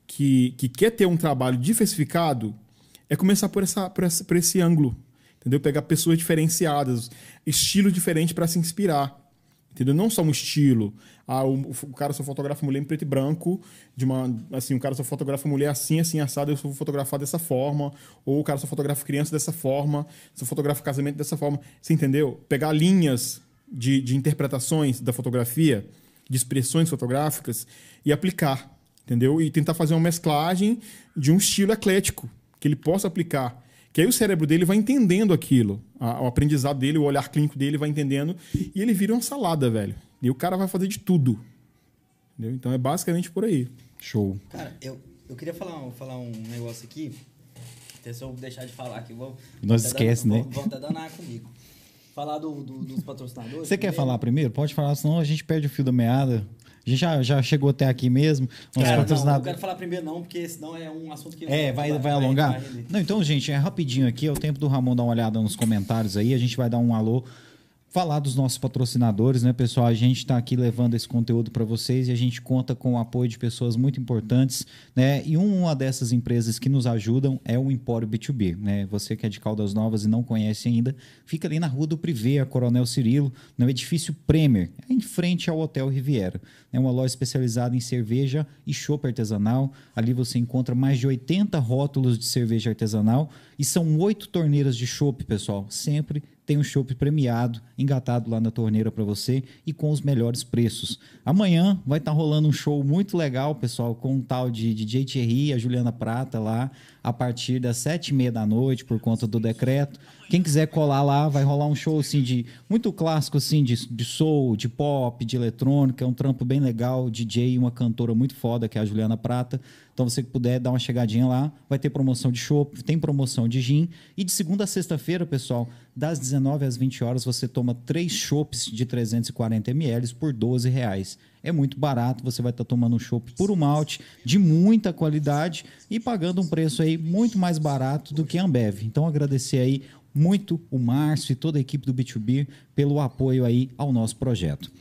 que, 0.08 0.52
que 0.58 0.68
quer 0.70 0.92
ter 0.92 1.06
um 1.06 1.18
trabalho 1.18 1.58
diversificado, 1.58 2.56
é 3.10 3.16
começar 3.16 3.50
por, 3.50 3.62
essa, 3.62 3.90
por, 3.90 4.04
essa, 4.06 4.24
por 4.24 4.38
esse 4.38 4.62
ângulo. 4.62 4.96
Entendeu? 5.40 5.60
Pegar 5.60 5.82
pessoas 5.82 6.18
diferenciadas, 6.18 7.12
estilo 7.46 7.92
diferente 7.92 8.34
para 8.34 8.48
se 8.48 8.58
inspirar. 8.58 9.20
Entendeu? 9.74 9.94
Não 9.94 10.08
só 10.08 10.22
um 10.22 10.30
estilo. 10.30 10.94
Ah, 11.28 11.44
o, 11.44 11.72
o 11.72 11.94
cara 11.94 12.14
só 12.14 12.24
fotografa 12.24 12.64
mulher 12.64 12.80
em 12.80 12.84
preto 12.84 13.02
e 13.02 13.06
branco, 13.06 13.60
de 13.96 14.06
uma, 14.06 14.32
assim, 14.52 14.76
o 14.76 14.80
cara 14.80 14.94
só 14.94 15.04
fotografa 15.04 15.50
mulher 15.50 15.70
assim, 15.70 16.00
assim, 16.00 16.20
assado, 16.20 16.52
eu 16.52 16.58
só 16.58 16.68
vou 16.68 16.76
fotografar 16.76 17.20
dessa 17.20 17.40
forma. 17.40 17.92
Ou 18.24 18.40
o 18.40 18.44
cara 18.44 18.60
só 18.60 18.68
fotografa 18.68 19.04
criança 19.04 19.32
dessa 19.32 19.52
forma, 19.52 20.06
só 20.36 20.46
fotografa 20.46 20.84
casamento 20.84 21.16
dessa 21.16 21.36
forma. 21.36 21.60
Você 21.82 21.92
entendeu? 21.92 22.40
Pegar 22.48 22.72
linhas 22.72 23.42
de, 23.68 24.00
de 24.00 24.16
interpretações 24.16 25.02
da 25.02 25.12
fotografia, 25.12 25.88
de 26.30 26.38
expressões 26.38 26.88
fotográficas, 26.88 27.66
e 28.06 28.14
aplicar. 28.14 28.72
Entendeu? 29.04 29.42
E 29.42 29.50
tentar 29.50 29.74
fazer 29.74 29.96
uma 29.96 30.00
mesclagem 30.02 30.80
de 31.18 31.32
um 31.32 31.38
estilo 31.38 31.74
eclético, 31.74 32.30
que 32.60 32.68
ele 32.68 32.76
possa 32.76 33.08
aplicar. 33.08 33.63
Que 33.94 34.02
aí 34.02 34.08
o 34.08 34.12
cérebro 34.12 34.48
dele 34.48 34.66
vai 34.66 34.76
entendendo 34.76 35.32
aquilo. 35.34 35.80
A- 36.00 36.22
o 36.24 36.26
aprendizado 36.28 36.80
dele, 36.80 36.98
o 36.98 37.04
olhar 37.04 37.30
clínico 37.30 37.58
dele 37.58 37.78
vai 37.78 37.88
entendendo. 37.88 38.36
E 38.76 38.82
ele 38.82 38.92
vira 38.94 39.14
uma 39.14 39.22
salada, 39.22 39.70
velho. 39.70 39.96
E 40.22 40.30
o 40.32 40.36
cara 40.36 40.58
vai 40.58 40.68
fazer 40.68 40.88
de 40.88 40.98
tudo. 41.00 41.40
Entendeu? 42.38 42.56
Então 42.56 42.72
é 42.74 42.78
basicamente 42.78 43.30
por 43.32 43.46
aí. 43.46 43.68
Show. 44.02 44.38
Cara, 44.50 44.76
eu, 44.82 45.00
eu 45.30 45.36
queria 45.36 45.54
falar, 45.54 45.82
um- 45.86 45.92
falar 45.92 46.18
um 46.18 46.32
negócio 46.50 46.86
aqui. 46.86 47.14
Até 48.02 48.12
se 48.12 48.24
eu 48.24 48.34
deixar 48.34 48.66
de 48.66 48.74
falar 48.74 48.98
aqui, 48.98 49.14
vão. 49.14 49.38
Nós 49.62 49.86
esquece, 49.86 50.28
dar- 50.28 50.36
né? 50.38 50.46
Vão, 50.50 50.66
até 50.66 50.80
danar 50.80 51.10
comigo. 51.12 51.50
Falar 52.16 52.38
do, 52.40 52.52
do- 52.64 52.80
dos 52.84 53.04
patrocinadores. 53.04 53.68
Você 53.68 53.78
quer 53.78 53.88
primeiro. 53.88 53.96
falar 53.96 54.18
primeiro? 54.18 54.50
Pode 54.52 54.74
falar, 54.74 54.94
senão 54.96 55.20
a 55.20 55.24
gente 55.24 55.44
perde 55.44 55.68
o 55.68 55.70
fio 55.70 55.84
da 55.86 55.92
meada. 55.92 56.46
A 56.86 56.90
gente 56.90 57.00
já, 57.00 57.24
já 57.24 57.42
chegou 57.42 57.70
até 57.70 57.88
aqui 57.88 58.10
mesmo. 58.10 58.48
Nosso 58.76 58.86
Cara, 58.86 58.98
não, 58.98 59.04
patrocinador- 59.04 59.44
quero 59.44 59.58
falar 59.58 59.76
primeiro 59.76 60.06
não, 60.06 60.22
porque 60.22 60.48
senão 60.50 60.76
é 60.76 60.90
um 60.92 61.12
assunto 61.14 61.38
que... 61.38 61.46
É, 61.46 61.72
vai, 61.72 61.92
vai 61.98 62.12
alongar? 62.12 62.60
render. 62.62 62.86
Não, 62.90 63.00
então, 63.00 63.24
gente, 63.24 63.52
é 63.52 63.56
rapidinho 63.56 64.08
aqui. 64.08 64.28
É 64.28 64.32
o 64.32 64.36
tempo 64.36 64.60
do 64.60 64.68
Ramon 64.68 64.94
dar 64.96 65.04
uma 65.04 65.12
olhada 65.14 65.40
nos 65.40 65.56
comentários 65.56 66.18
aí. 66.18 66.34
A 66.34 66.38
gente 66.38 66.58
vai 66.58 66.70
dar 66.70 66.78
um 66.80 66.94
alô. 66.94 67.24
Falar 67.94 68.18
dos 68.18 68.36
nossos 68.36 68.58
patrocinadores, 68.58 69.44
né, 69.44 69.54
pessoal? 69.54 69.86
A 69.86 69.94
gente 69.94 70.18
está 70.18 70.36
aqui 70.36 70.56
levando 70.56 70.96
esse 70.96 71.08
conteúdo 71.08 71.52
para 71.52 71.64
vocês 71.64 72.08
e 72.08 72.12
a 72.12 72.16
gente 72.16 72.42
conta 72.42 72.74
com 72.74 72.94
o 72.94 72.98
apoio 72.98 73.30
de 73.30 73.38
pessoas 73.38 73.76
muito 73.76 74.00
importantes, 74.00 74.66
né? 74.96 75.22
E 75.24 75.38
uma 75.38 75.76
dessas 75.76 76.12
empresas 76.12 76.58
que 76.58 76.68
nos 76.68 76.88
ajudam 76.88 77.40
é 77.46 77.56
o 77.56 77.70
Empório 77.70 78.08
B2B, 78.08 78.58
né? 78.58 78.88
Você 78.88 79.16
que 79.16 79.28
é 79.28 79.30
de 79.30 79.40
Caldas 79.40 79.76
Novas 79.76 80.06
e 80.06 80.08
não 80.08 80.24
conhece 80.24 80.68
ainda, 80.68 80.96
fica 81.24 81.48
ali 81.48 81.60
na 81.60 81.68
Rua 81.68 81.86
do 81.86 81.96
Privé, 81.96 82.40
a 82.40 82.48
Coronel 82.48 82.88
Cirilo, 82.88 83.32
no 83.56 83.70
edifício 83.70 84.12
Premier, 84.26 84.72
em 84.90 85.00
frente 85.00 85.48
ao 85.52 85.60
Hotel 85.60 85.88
Riviera. 85.88 86.42
É 86.72 86.80
uma 86.80 86.90
loja 86.90 87.14
especializada 87.14 87.76
em 87.76 87.80
cerveja 87.80 88.48
e 88.66 88.74
chopp 88.74 89.06
artesanal. 89.06 89.72
Ali 89.96 90.14
você 90.14 90.40
encontra 90.40 90.74
mais 90.74 90.98
de 90.98 91.06
80 91.06 91.60
rótulos 91.60 92.18
de 92.18 92.26
cerveja 92.26 92.72
artesanal 92.72 93.30
e 93.58 93.66
são 93.66 93.98
oito 94.00 94.28
torneiras 94.28 94.76
de 94.76 94.88
chopp, 94.88 95.24
pessoal. 95.24 95.66
Sempre 95.70 96.24
tem 96.46 96.58
um 96.58 96.64
chopp 96.64 96.94
premiado, 96.96 97.62
engatado 97.78 98.30
lá 98.30 98.40
na 98.40 98.52
torneira 98.52 98.92
para 98.92 99.04
você 99.04 99.44
e 99.66 99.72
com 99.72 99.92
os 99.92 100.02
melhores 100.02 100.44
preços. 100.44 101.00
Amanhã 101.26 101.80
vai 101.86 102.00
estar 102.00 102.12
rolando 102.12 102.48
um 102.48 102.52
show 102.52 102.84
muito 102.84 103.18
legal, 103.18 103.56
pessoal, 103.56 103.96
com 103.96 104.16
um 104.16 104.22
tal 104.22 104.52
de 104.52 104.74
DJ 104.74 105.06
Thierry, 105.06 105.54
a 105.54 105.58
Juliana 105.58 105.92
Prata 105.92 106.40
lá. 106.40 106.70
A 107.04 107.12
partir 107.12 107.60
das 107.60 107.78
sete 107.78 108.10
e 108.10 108.14
meia 108.14 108.32
da 108.32 108.46
noite, 108.46 108.86
por 108.86 109.00
conta 109.00 109.28
do 109.28 109.40
decreto. 109.40 110.00
Quem 110.30 110.42
quiser 110.42 110.68
colar 110.68 111.04
lá, 111.04 111.28
vai 111.28 111.44
rolar 111.44 111.68
um 111.68 111.76
show 111.76 112.00
assim 112.00 112.24
de 112.24 112.46
muito 112.70 112.92
clássico 112.94 113.38
assim 113.38 113.62
de, 113.64 113.88
de 113.88 114.06
soul, 114.06 114.56
de 114.56 114.70
pop, 114.70 115.24
de 115.26 115.36
eletrônica, 115.36 116.04
é 116.04 116.08
um 116.08 116.14
trampo 116.14 116.46
bem 116.46 116.62
legal, 116.62 117.10
DJ, 117.10 117.58
uma 117.60 117.70
cantora 117.70 118.16
muito 118.16 118.34
foda 118.34 118.70
que 118.70 118.78
é 118.78 118.82
a 118.82 118.86
Juliana 118.86 119.18
Prata. 119.18 119.60
Então 119.94 120.10
você 120.10 120.24
que 120.24 120.30
puder 120.30 120.60
dar 120.60 120.72
uma 120.72 120.80
chegadinha 120.80 121.28
lá, 121.28 121.52
vai 121.70 121.78
ter 121.78 121.90
promoção 121.90 122.32
de 122.32 122.40
chopp, 122.40 122.82
tem 122.84 122.98
promoção 122.98 123.48
de 123.48 123.60
gin 123.60 123.90
e 124.18 124.24
de 124.24 124.32
segunda 124.32 124.64
a 124.64 124.68
sexta-feira, 124.68 125.26
pessoal, 125.26 125.70
das 125.96 126.18
19 126.18 126.66
às 126.66 126.78
20 126.78 127.04
horas 127.04 127.26
você 127.26 127.48
toma 127.48 127.76
três 127.86 128.14
chopps 128.14 128.66
de 128.66 128.86
340 128.86 129.70
ml 129.72 130.16
por 130.16 130.32
12 130.32 130.70
reais. 130.70 131.18
É 131.44 131.52
muito 131.52 131.78
barato, 131.78 132.24
você 132.24 132.42
vai 132.42 132.52
estar 132.52 132.64
tomando 132.64 132.96
um 132.96 133.00
chopp 133.00 133.34
puro 133.34 133.54
malte 133.56 134.00
de 134.24 134.40
muita 134.40 134.94
qualidade 134.94 135.66
e 135.92 136.00
pagando 136.00 136.42
um 136.42 136.48
preço 136.48 136.82
aí 136.82 136.98
muito 136.98 137.38
mais 137.38 137.58
barato 137.58 138.14
do 138.14 138.24
que 138.24 138.38
a 138.38 138.46
Ambev. 138.46 138.84
Então 138.84 139.06
agradecer 139.06 139.58
aí 139.58 139.84
muito 140.16 140.62
o 140.72 140.80
Márcio 140.80 141.34
e 141.34 141.36
toda 141.36 141.58
a 141.58 141.62
equipe 141.62 141.86
do 141.86 141.94
B2B 141.94 142.48
pelo 142.74 143.02
apoio 143.02 143.44
aí 143.44 143.70
ao 143.78 143.92
nosso 143.92 144.16
projeto. 144.16 144.72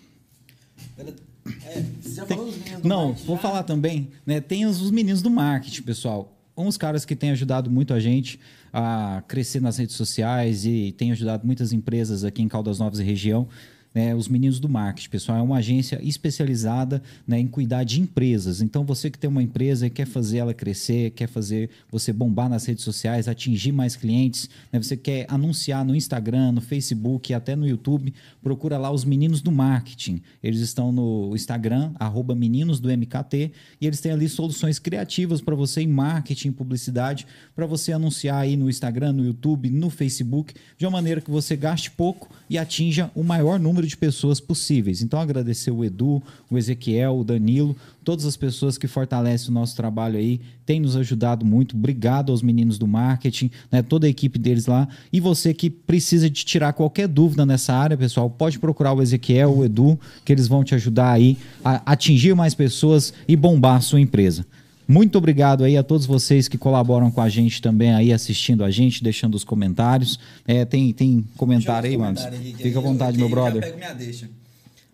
É, 1.64 1.82
você 2.00 2.14
já 2.14 2.26
falou 2.26 2.46
dos 2.46 2.56
meninos 2.56 2.82
do 2.82 2.88
Não, 2.88 3.06
marketing 3.06 3.26
vou 3.26 3.36
já? 3.36 3.42
falar 3.42 3.62
também, 3.64 4.08
né? 4.24 4.40
Tem 4.40 4.64
os, 4.64 4.80
os 4.80 4.90
meninos 4.90 5.22
do 5.22 5.30
marketing, 5.30 5.82
pessoal. 5.82 6.32
Uns 6.56 6.76
caras 6.76 7.04
que 7.04 7.16
têm 7.16 7.30
ajudado 7.30 7.70
muito 7.70 7.92
a 7.94 7.98
gente 7.98 8.38
a 8.72 9.22
crescer 9.26 9.60
nas 9.60 9.78
redes 9.78 9.96
sociais 9.96 10.64
e 10.64 10.94
têm 10.96 11.10
ajudado 11.12 11.44
muitas 11.46 11.72
empresas 11.72 12.24
aqui 12.24 12.42
em 12.42 12.48
Caldas 12.48 12.78
Novas 12.78 13.00
e 13.00 13.02
região. 13.02 13.48
Né? 13.94 14.14
os 14.14 14.28
meninos 14.28 14.58
do 14.58 14.68
marketing, 14.68 15.08
pessoal, 15.08 15.38
é 15.38 15.42
uma 15.42 15.58
agência 15.58 16.00
especializada 16.02 17.02
né, 17.26 17.38
em 17.38 17.46
cuidar 17.46 17.84
de 17.84 18.00
empresas. 18.00 18.60
Então, 18.60 18.84
você 18.84 19.10
que 19.10 19.18
tem 19.18 19.28
uma 19.28 19.42
empresa 19.42 19.86
e 19.86 19.90
quer 19.90 20.06
fazer 20.06 20.38
ela 20.38 20.54
crescer, 20.54 21.10
quer 21.10 21.28
fazer 21.28 21.70
você 21.90 22.12
bombar 22.12 22.48
nas 22.48 22.64
redes 22.64 22.84
sociais, 22.84 23.28
atingir 23.28 23.72
mais 23.72 23.96
clientes, 23.96 24.48
né, 24.72 24.80
você 24.80 24.96
quer 24.96 25.26
anunciar 25.28 25.84
no 25.84 25.94
Instagram, 25.94 26.52
no 26.52 26.60
Facebook 26.60 27.32
e 27.32 27.34
até 27.34 27.54
no 27.54 27.66
YouTube, 27.66 28.12
procura 28.42 28.78
lá 28.78 28.90
os 28.90 29.04
meninos 29.04 29.40
do 29.40 29.52
marketing. 29.52 30.20
Eles 30.42 30.60
estão 30.60 30.92
no 30.92 31.32
Instagram, 31.34 31.92
arroba 31.96 32.34
meninos 32.34 32.80
do 32.80 32.88
MKT, 32.88 33.52
e 33.80 33.86
eles 33.86 34.00
têm 34.00 34.12
ali 34.12 34.28
soluções 34.28 34.78
criativas 34.78 35.40
para 35.40 35.54
você 35.54 35.82
em 35.82 35.86
marketing, 35.86 36.52
publicidade, 36.52 37.26
para 37.54 37.66
você 37.66 37.92
anunciar 37.92 38.42
aí 38.42 38.56
no 38.56 38.68
Instagram, 38.68 39.12
no 39.12 39.24
YouTube, 39.24 39.70
no 39.70 39.90
Facebook, 39.90 40.54
de 40.76 40.84
uma 40.86 40.92
maneira 40.92 41.20
que 41.20 41.30
você 41.30 41.56
gaste 41.56 41.90
pouco 41.90 42.28
e 42.48 42.58
atinja 42.58 43.10
o 43.14 43.22
maior 43.22 43.58
número 43.58 43.81
de 43.86 43.96
pessoas 43.96 44.40
possíveis. 44.40 45.02
Então, 45.02 45.20
agradecer 45.20 45.70
o 45.70 45.84
Edu, 45.84 46.22
o 46.50 46.58
Ezequiel, 46.58 47.18
o 47.18 47.24
Danilo, 47.24 47.76
todas 48.04 48.24
as 48.24 48.36
pessoas 48.36 48.76
que 48.76 48.86
fortalecem 48.86 49.50
o 49.50 49.52
nosso 49.52 49.76
trabalho 49.76 50.18
aí, 50.18 50.40
têm 50.64 50.80
nos 50.80 50.96
ajudado 50.96 51.44
muito. 51.44 51.76
Obrigado 51.76 52.32
aos 52.32 52.42
meninos 52.42 52.78
do 52.78 52.86
marketing, 52.86 53.50
né, 53.70 53.82
toda 53.82 54.06
a 54.06 54.10
equipe 54.10 54.38
deles 54.38 54.66
lá. 54.66 54.88
E 55.12 55.20
você 55.20 55.52
que 55.52 55.70
precisa 55.70 56.28
de 56.28 56.44
tirar 56.44 56.72
qualquer 56.72 57.08
dúvida 57.08 57.44
nessa 57.44 57.74
área, 57.74 57.96
pessoal, 57.96 58.28
pode 58.30 58.58
procurar 58.58 58.92
o 58.92 59.02
Ezequiel, 59.02 59.56
o 59.56 59.64
Edu, 59.64 59.98
que 60.24 60.32
eles 60.32 60.48
vão 60.48 60.64
te 60.64 60.74
ajudar 60.74 61.12
aí 61.12 61.36
a 61.64 61.92
atingir 61.92 62.34
mais 62.34 62.54
pessoas 62.54 63.12
e 63.26 63.36
bombar 63.36 63.76
a 63.76 63.80
sua 63.80 64.00
empresa. 64.00 64.46
Muito 64.92 65.16
obrigado 65.16 65.64
aí 65.64 65.76
a 65.76 65.82
todos 65.82 66.04
vocês 66.06 66.48
que 66.48 66.58
colaboram 66.58 67.10
com 67.10 67.20
a 67.22 67.28
gente 67.28 67.62
também 67.62 67.94
aí, 67.94 68.12
assistindo 68.12 68.62
a 68.62 68.70
gente, 68.70 69.02
deixando 69.02 69.34
os 69.34 69.42
comentários. 69.44 70.18
É, 70.46 70.64
tem, 70.66 70.92
tem 70.92 71.24
comentário 71.36 71.88
aí, 71.88 71.96
mano? 71.96 72.18
Fica 72.58 72.78
à 72.78 72.82
vontade, 72.82 73.16
meu 73.16 73.28
brother. 73.28 73.62
Já 73.62 73.66
pego 73.68 73.78
minha 73.78 73.94
deixa. 73.94 74.28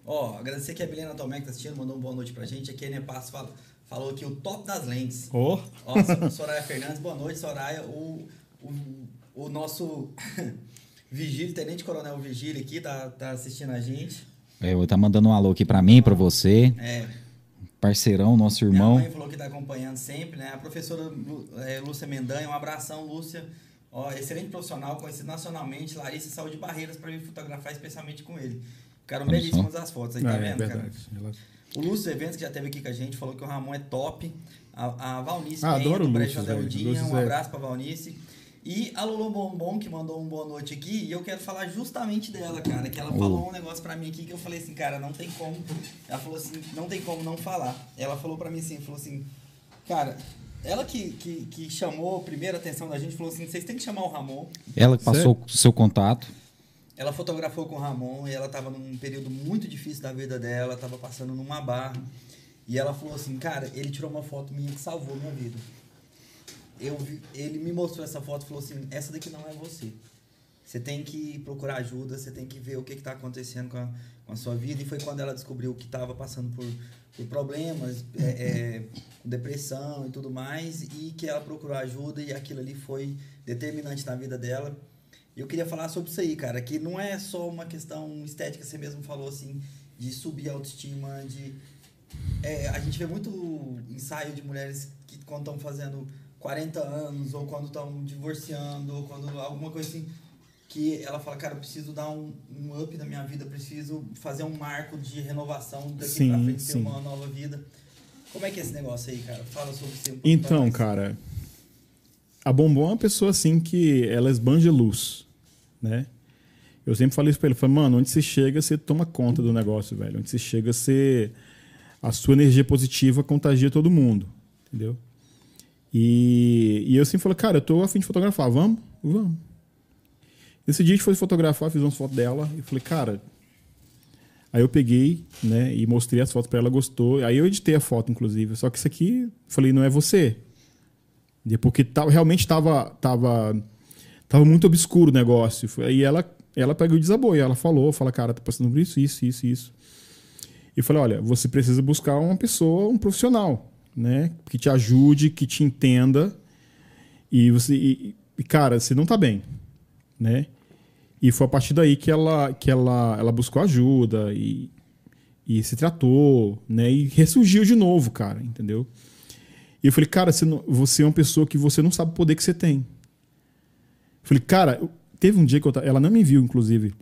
Ó, 0.06 0.38
agradecer 0.38 0.72
que 0.74 0.82
a 0.82 0.86
Milena 0.86 1.14
Tomé 1.14 1.38
que 1.40 1.46
tá 1.46 1.50
assistindo, 1.50 1.76
mandou 1.76 1.96
uma 1.96 2.02
boa 2.02 2.14
noite 2.14 2.32
pra 2.32 2.46
gente. 2.46 2.70
Aqui 2.70 2.84
a 2.84 2.88
Enepasso 2.88 3.32
fala, 3.32 3.52
falou 3.88 4.10
aqui 4.10 4.24
o 4.24 4.30
top 4.36 4.66
das 4.66 4.86
lentes. 4.86 5.28
Ó, 5.32 5.60
Ó, 5.84 6.02
Sor- 6.04 6.30
Soraya 6.30 6.62
Fernandes, 6.62 6.98
boa 7.00 7.14
noite, 7.16 7.38
Soraya. 7.40 7.82
O, 7.82 8.26
o, 8.62 8.72
o 9.34 9.48
nosso 9.48 10.08
Vigílio, 11.10 11.52
Tenente 11.54 11.82
Coronel 11.84 12.18
Vigílio 12.18 12.60
aqui, 12.60 12.80
tá, 12.80 13.10
tá 13.10 13.30
assistindo 13.32 13.70
a 13.70 13.80
gente. 13.80 14.26
É, 14.60 14.74
eu 14.74 14.86
tá 14.86 14.96
mandando 14.96 15.28
um 15.28 15.32
alô 15.32 15.50
aqui 15.50 15.64
pra 15.64 15.82
mim, 15.82 16.00
pra 16.02 16.14
você, 16.14 16.72
É, 16.78 17.06
parceirão, 17.80 18.36
nosso 18.36 18.64
minha 18.64 18.76
irmão. 18.76 18.94
mãe 18.94 19.10
falou 19.10 19.28
que 19.28 19.36
tá 19.36 19.46
acompanhando 19.46 19.96
sempre, 19.96 20.38
né? 20.38 20.50
A 20.54 20.58
professora 20.58 21.12
é, 21.66 21.80
Lúcia 21.80 22.06
Mendanha, 22.06 22.48
um 22.48 22.52
abração, 22.52 23.04
Lúcia. 23.06 23.44
Ó, 23.90 24.10
excelente 24.12 24.48
profissional, 24.50 24.96
conhecido 24.96 25.26
nacionalmente, 25.26 25.96
Larissa 25.96 26.28
saiu 26.28 26.50
de 26.50 26.56
barreiras 26.58 26.96
para 26.96 27.10
vir 27.10 27.20
fotografar 27.22 27.72
especialmente 27.72 28.22
com 28.22 28.38
ele. 28.38 28.62
Ficaram 29.02 29.26
Olha 29.26 29.36
só. 29.36 29.40
belíssimas 29.40 29.74
as 29.76 29.90
fotos 29.90 30.16
aí, 30.16 30.22
tá 30.22 30.30
Ah, 30.30 30.34
é 30.36 30.38
vendo, 30.40 30.58
cara? 30.58 30.80
verdade. 30.80 30.96
Ela- 31.16 31.32
O 31.76 31.80
Lúcio 31.80 32.10
Eventos, 32.10 32.36
que 32.36 32.42
já 32.42 32.48
esteve 32.48 32.66
aqui 32.68 32.80
com 32.82 32.88
a 32.88 32.92
gente, 32.92 33.16
falou 33.16 33.34
que 33.34 33.42
o 33.42 33.46
Ramon 33.46 33.74
é 33.74 33.78
top. 33.78 34.32
A, 34.72 35.18
a 35.18 35.22
Valnice 35.22 35.64
Ah, 35.64 35.74
adoro 35.74 36.04
do 36.06 36.10
o 36.10 36.12
Lúcio, 36.90 37.06
um 37.06 37.18
é- 37.18 37.22
abraço 37.22 37.50
pra 37.50 37.58
Valnice. 37.58 38.16
E 38.70 38.92
a 38.94 39.02
Lulu 39.02 39.30
Bombom, 39.30 39.78
que 39.78 39.88
mandou 39.88 40.20
um 40.20 40.26
boa 40.26 40.46
noite 40.46 40.74
aqui, 40.74 41.06
e 41.06 41.10
eu 41.10 41.22
quero 41.24 41.40
falar 41.40 41.68
justamente 41.68 42.30
dela, 42.30 42.60
cara, 42.60 42.90
que 42.90 43.00
ela 43.00 43.10
Oh. 43.14 43.18
falou 43.18 43.48
um 43.48 43.50
negócio 43.50 43.82
pra 43.82 43.96
mim 43.96 44.10
aqui 44.10 44.26
que 44.26 44.30
eu 44.30 44.36
falei 44.36 44.58
assim, 44.58 44.74
cara, 44.74 44.98
não 44.98 45.10
tem 45.10 45.30
como. 45.30 45.56
Ela 46.06 46.18
falou 46.18 46.36
assim, 46.36 46.62
não 46.74 46.86
tem 46.86 47.00
como 47.00 47.22
não 47.22 47.34
falar. 47.34 47.74
Ela 47.96 48.14
falou 48.18 48.36
pra 48.36 48.50
mim 48.50 48.58
assim, 48.58 48.76
falou 48.78 49.00
assim, 49.00 49.24
cara, 49.86 50.18
ela 50.62 50.84
que, 50.84 51.12
que, 51.12 51.46
que 51.46 51.70
chamou 51.70 52.18
a 52.18 52.20
primeira 52.20 52.58
atenção 52.58 52.90
da 52.90 52.98
gente, 52.98 53.16
falou 53.16 53.32
assim, 53.32 53.46
vocês 53.46 53.64
têm 53.64 53.74
que 53.74 53.82
chamar 53.82 54.02
o 54.02 54.08
Ramon. 54.08 54.44
Ela 54.76 54.98
que 54.98 55.04
passou 55.04 55.40
o 55.46 55.48
seu 55.48 55.72
contato. 55.72 56.28
Ela 56.94 57.10
fotografou 57.10 57.64
com 57.64 57.76
o 57.76 57.78
Ramon 57.78 58.28
e 58.28 58.34
ela 58.34 58.44
estava 58.44 58.68
num 58.68 58.98
período 58.98 59.30
muito 59.30 59.66
difícil 59.66 60.02
da 60.02 60.12
vida 60.12 60.38
dela, 60.38 60.74
estava 60.74 60.98
passando 60.98 61.34
numa 61.34 61.58
barra. 61.62 61.96
E 62.66 62.78
ela 62.78 62.92
falou 62.92 63.14
assim, 63.14 63.38
cara, 63.38 63.70
ele 63.74 63.88
tirou 63.88 64.10
uma 64.10 64.22
foto 64.22 64.52
minha 64.52 64.70
que 64.70 64.78
salvou 64.78 65.16
minha 65.16 65.32
vida. 65.32 65.56
Eu 66.80 66.96
vi- 66.98 67.20
ele 67.34 67.58
me 67.58 67.72
mostrou 67.72 68.04
essa 68.04 68.20
foto 68.20 68.44
e 68.44 68.48
falou 68.48 68.62
assim, 68.62 68.86
essa 68.90 69.12
daqui 69.12 69.30
não 69.30 69.40
é 69.48 69.52
você. 69.52 69.90
Você 70.64 70.78
tem 70.78 71.02
que 71.02 71.38
procurar 71.40 71.76
ajuda, 71.76 72.18
você 72.18 72.30
tem 72.30 72.46
que 72.46 72.58
ver 72.60 72.76
o 72.76 72.82
que 72.82 72.92
está 72.92 73.12
acontecendo 73.12 73.70
com 73.70 73.78
a, 73.78 73.88
com 74.26 74.32
a 74.32 74.36
sua 74.36 74.54
vida. 74.54 74.82
E 74.82 74.84
foi 74.84 74.98
quando 75.00 75.20
ela 75.20 75.32
descobriu 75.32 75.74
que 75.74 75.86
estava 75.86 76.14
passando 76.14 76.54
por, 76.54 76.66
por 77.16 77.26
problemas, 77.26 78.04
é, 78.18 78.22
é, 78.24 78.84
depressão 79.24 80.06
e 80.06 80.10
tudo 80.10 80.30
mais, 80.30 80.82
e 80.82 81.14
que 81.16 81.26
ela 81.26 81.40
procurou 81.40 81.76
ajuda 81.76 82.22
e 82.22 82.32
aquilo 82.32 82.60
ali 82.60 82.74
foi 82.74 83.16
determinante 83.46 84.04
na 84.04 84.14
vida 84.14 84.36
dela. 84.36 84.76
E 85.34 85.40
eu 85.40 85.46
queria 85.46 85.64
falar 85.64 85.88
sobre 85.88 86.10
isso 86.10 86.20
aí, 86.20 86.36
cara, 86.36 86.60
que 86.60 86.78
não 86.78 87.00
é 87.00 87.18
só 87.18 87.48
uma 87.48 87.64
questão 87.64 88.24
estética, 88.24 88.64
você 88.64 88.76
mesmo 88.76 89.02
falou 89.02 89.28
assim, 89.28 89.62
de 89.98 90.12
subir 90.12 90.50
a 90.50 90.52
autoestima, 90.52 91.24
de. 91.24 91.54
é, 92.42 92.68
a 92.68 92.78
gente 92.78 92.98
vê 92.98 93.06
muito 93.06 93.80
ensaio 93.88 94.34
de 94.34 94.42
mulheres 94.42 94.88
que 95.06 95.16
quando 95.24 95.42
estão 95.42 95.58
fazendo 95.58 96.06
40 96.40 96.80
anos, 96.80 97.34
ou 97.34 97.46
quando 97.46 97.66
estão 97.66 98.04
divorciando, 98.04 98.94
ou 98.94 99.02
quando 99.04 99.28
alguma 99.38 99.70
coisa 99.70 99.88
assim, 99.88 100.06
que 100.68 101.02
ela 101.02 101.18
fala, 101.18 101.36
cara, 101.36 101.54
eu 101.54 101.58
preciso 101.58 101.92
dar 101.92 102.10
um, 102.10 102.32
um 102.56 102.80
up 102.80 102.96
na 102.96 103.04
minha 103.04 103.24
vida, 103.24 103.44
preciso 103.46 104.04
fazer 104.14 104.44
um 104.44 104.56
marco 104.56 104.96
de 104.98 105.20
renovação 105.20 105.90
daqui 105.92 106.10
Sim, 106.10 106.28
pra 106.28 106.38
frente, 106.38 106.64
ter 106.64 106.72
sim. 106.72 106.80
uma 106.80 107.00
nova 107.00 107.26
vida. 107.26 107.60
Como 108.32 108.44
é 108.44 108.50
que 108.50 108.60
é 108.60 108.62
esse 108.62 108.72
negócio 108.72 109.10
aí, 109.10 109.18
cara? 109.18 109.42
Fala 109.44 109.72
sobre 109.72 109.94
isso. 109.94 110.12
um 110.12 110.20
Então, 110.22 110.70
cara, 110.70 111.16
a 112.44 112.52
Bombom 112.52 112.82
é 112.82 112.86
uma 112.88 112.96
pessoa 112.96 113.30
assim 113.30 113.58
que 113.58 114.06
ela 114.08 114.30
esbanja 114.30 114.70
luz, 114.70 115.26
né? 115.80 116.06
Eu 116.86 116.94
sempre 116.94 117.14
falei 117.14 117.30
isso 117.30 117.38
pra 117.38 117.48
ele, 117.48 117.54
falei, 117.54 117.74
mano, 117.74 117.98
onde 117.98 118.08
você 118.08 118.22
chega, 118.22 118.62
você 118.62 118.78
toma 118.78 119.04
conta 119.04 119.42
do 119.42 119.52
negócio, 119.52 119.96
velho. 119.96 120.18
Onde 120.18 120.30
você 120.30 120.38
chega, 120.38 120.72
você 120.72 121.30
a 122.00 122.12
sua 122.12 122.34
energia 122.34 122.64
positiva 122.64 123.22
contagia 123.22 123.70
todo 123.70 123.90
mundo, 123.90 124.26
entendeu? 124.66 124.96
E, 125.92 126.84
e 126.86 126.96
eu 126.96 127.04
sempre 127.04 127.22
falei, 127.22 127.36
cara, 127.36 127.56
eu 127.58 127.62
tô 127.62 127.82
afim 127.82 127.98
de 127.98 128.06
fotografar, 128.06 128.50
vamos? 128.50 128.78
Vamos. 129.02 129.36
Nesse 130.66 130.84
dia 130.84 130.94
a 130.94 130.96
gente 130.96 131.04
foi 131.04 131.14
fotografar, 131.14 131.70
fiz 131.70 131.80
umas 131.80 131.94
fotos 131.94 132.14
dela 132.14 132.48
e 132.56 132.62
falei, 132.62 132.82
cara. 132.82 133.22
Aí 134.52 134.62
eu 134.62 134.68
peguei, 134.68 135.24
né, 135.42 135.74
e 135.74 135.86
mostrei 135.86 136.22
as 136.22 136.32
fotos 136.32 136.48
pra 136.48 136.58
ela, 136.58 136.70
gostou. 136.70 137.24
Aí 137.24 137.36
eu 137.36 137.46
editei 137.46 137.74
a 137.74 137.80
foto, 137.80 138.10
inclusive. 138.10 138.56
Só 138.56 138.68
que 138.70 138.78
isso 138.78 138.86
aqui, 138.86 139.28
falei, 139.46 139.72
não 139.72 139.82
é 139.82 139.90
você. 139.90 140.36
Porque 141.60 141.84
tava, 141.84 142.10
realmente 142.10 142.46
tava, 142.46 142.90
tava, 143.00 143.56
tava 144.28 144.44
muito 144.44 144.66
obscuro 144.66 145.10
o 145.10 145.14
negócio. 145.14 145.68
Aí 145.84 146.02
ela, 146.02 146.24
ela 146.54 146.74
pegou 146.74 146.98
desabou. 146.98 147.34
E 147.36 147.38
ela 147.38 147.54
falou, 147.54 147.92
fala, 147.92 148.12
cara, 148.12 148.34
tá 148.34 148.42
passando 148.42 148.70
por 148.70 148.78
isso, 148.78 149.00
isso, 149.00 149.24
isso, 149.24 149.46
isso. 149.46 149.72
E 150.76 150.82
falei, 150.82 151.02
olha, 151.02 151.20
você 151.22 151.48
precisa 151.48 151.80
buscar 151.82 152.16
uma 152.18 152.36
pessoa, 152.36 152.88
um 152.88 152.96
profissional, 152.96 153.72
né? 153.98 154.30
Que 154.48 154.56
te 154.58 154.68
ajude, 154.70 155.30
que 155.30 155.46
te 155.46 155.64
entenda. 155.64 156.34
E 157.30 157.50
você, 157.50 157.74
e, 157.74 158.14
e, 158.38 158.44
cara, 158.44 158.78
você 158.80 158.94
não 158.94 159.04
tá 159.04 159.16
bem, 159.16 159.42
né? 160.18 160.46
E 161.20 161.32
foi 161.32 161.46
a 161.46 161.50
partir 161.50 161.74
daí 161.74 161.96
que 161.96 162.10
ela, 162.10 162.52
que 162.52 162.70
ela, 162.70 163.16
ela 163.18 163.32
buscou 163.32 163.60
ajuda 163.60 164.32
e, 164.32 164.70
e 165.46 165.62
se 165.62 165.74
tratou, 165.76 166.62
né? 166.68 166.90
E 166.90 167.08
ressurgiu 167.08 167.64
de 167.64 167.74
novo, 167.74 168.10
cara, 168.10 168.40
entendeu? 168.42 168.86
E 169.82 169.86
eu 169.88 169.92
falei, 169.92 170.08
cara, 170.08 170.32
você, 170.32 170.44
não- 170.44 170.62
você 170.66 171.02
é 171.02 171.06
uma 171.06 171.12
pessoa 171.12 171.46
que 171.46 171.58
você 171.58 171.82
não 171.82 171.90
sabe 171.90 172.12
o 172.12 172.14
poder 172.14 172.34
que 172.36 172.42
você 172.42 172.54
tem. 172.54 172.76
Eu 172.78 174.28
falei, 174.28 174.40
cara, 174.46 174.80
teve 175.18 175.38
um 175.38 175.44
dia 175.44 175.60
que 175.60 175.66
eu, 175.66 175.72
ela 175.82 175.98
não 176.00 176.10
me 176.10 176.22
viu, 176.22 176.40
inclusive. 176.40 176.94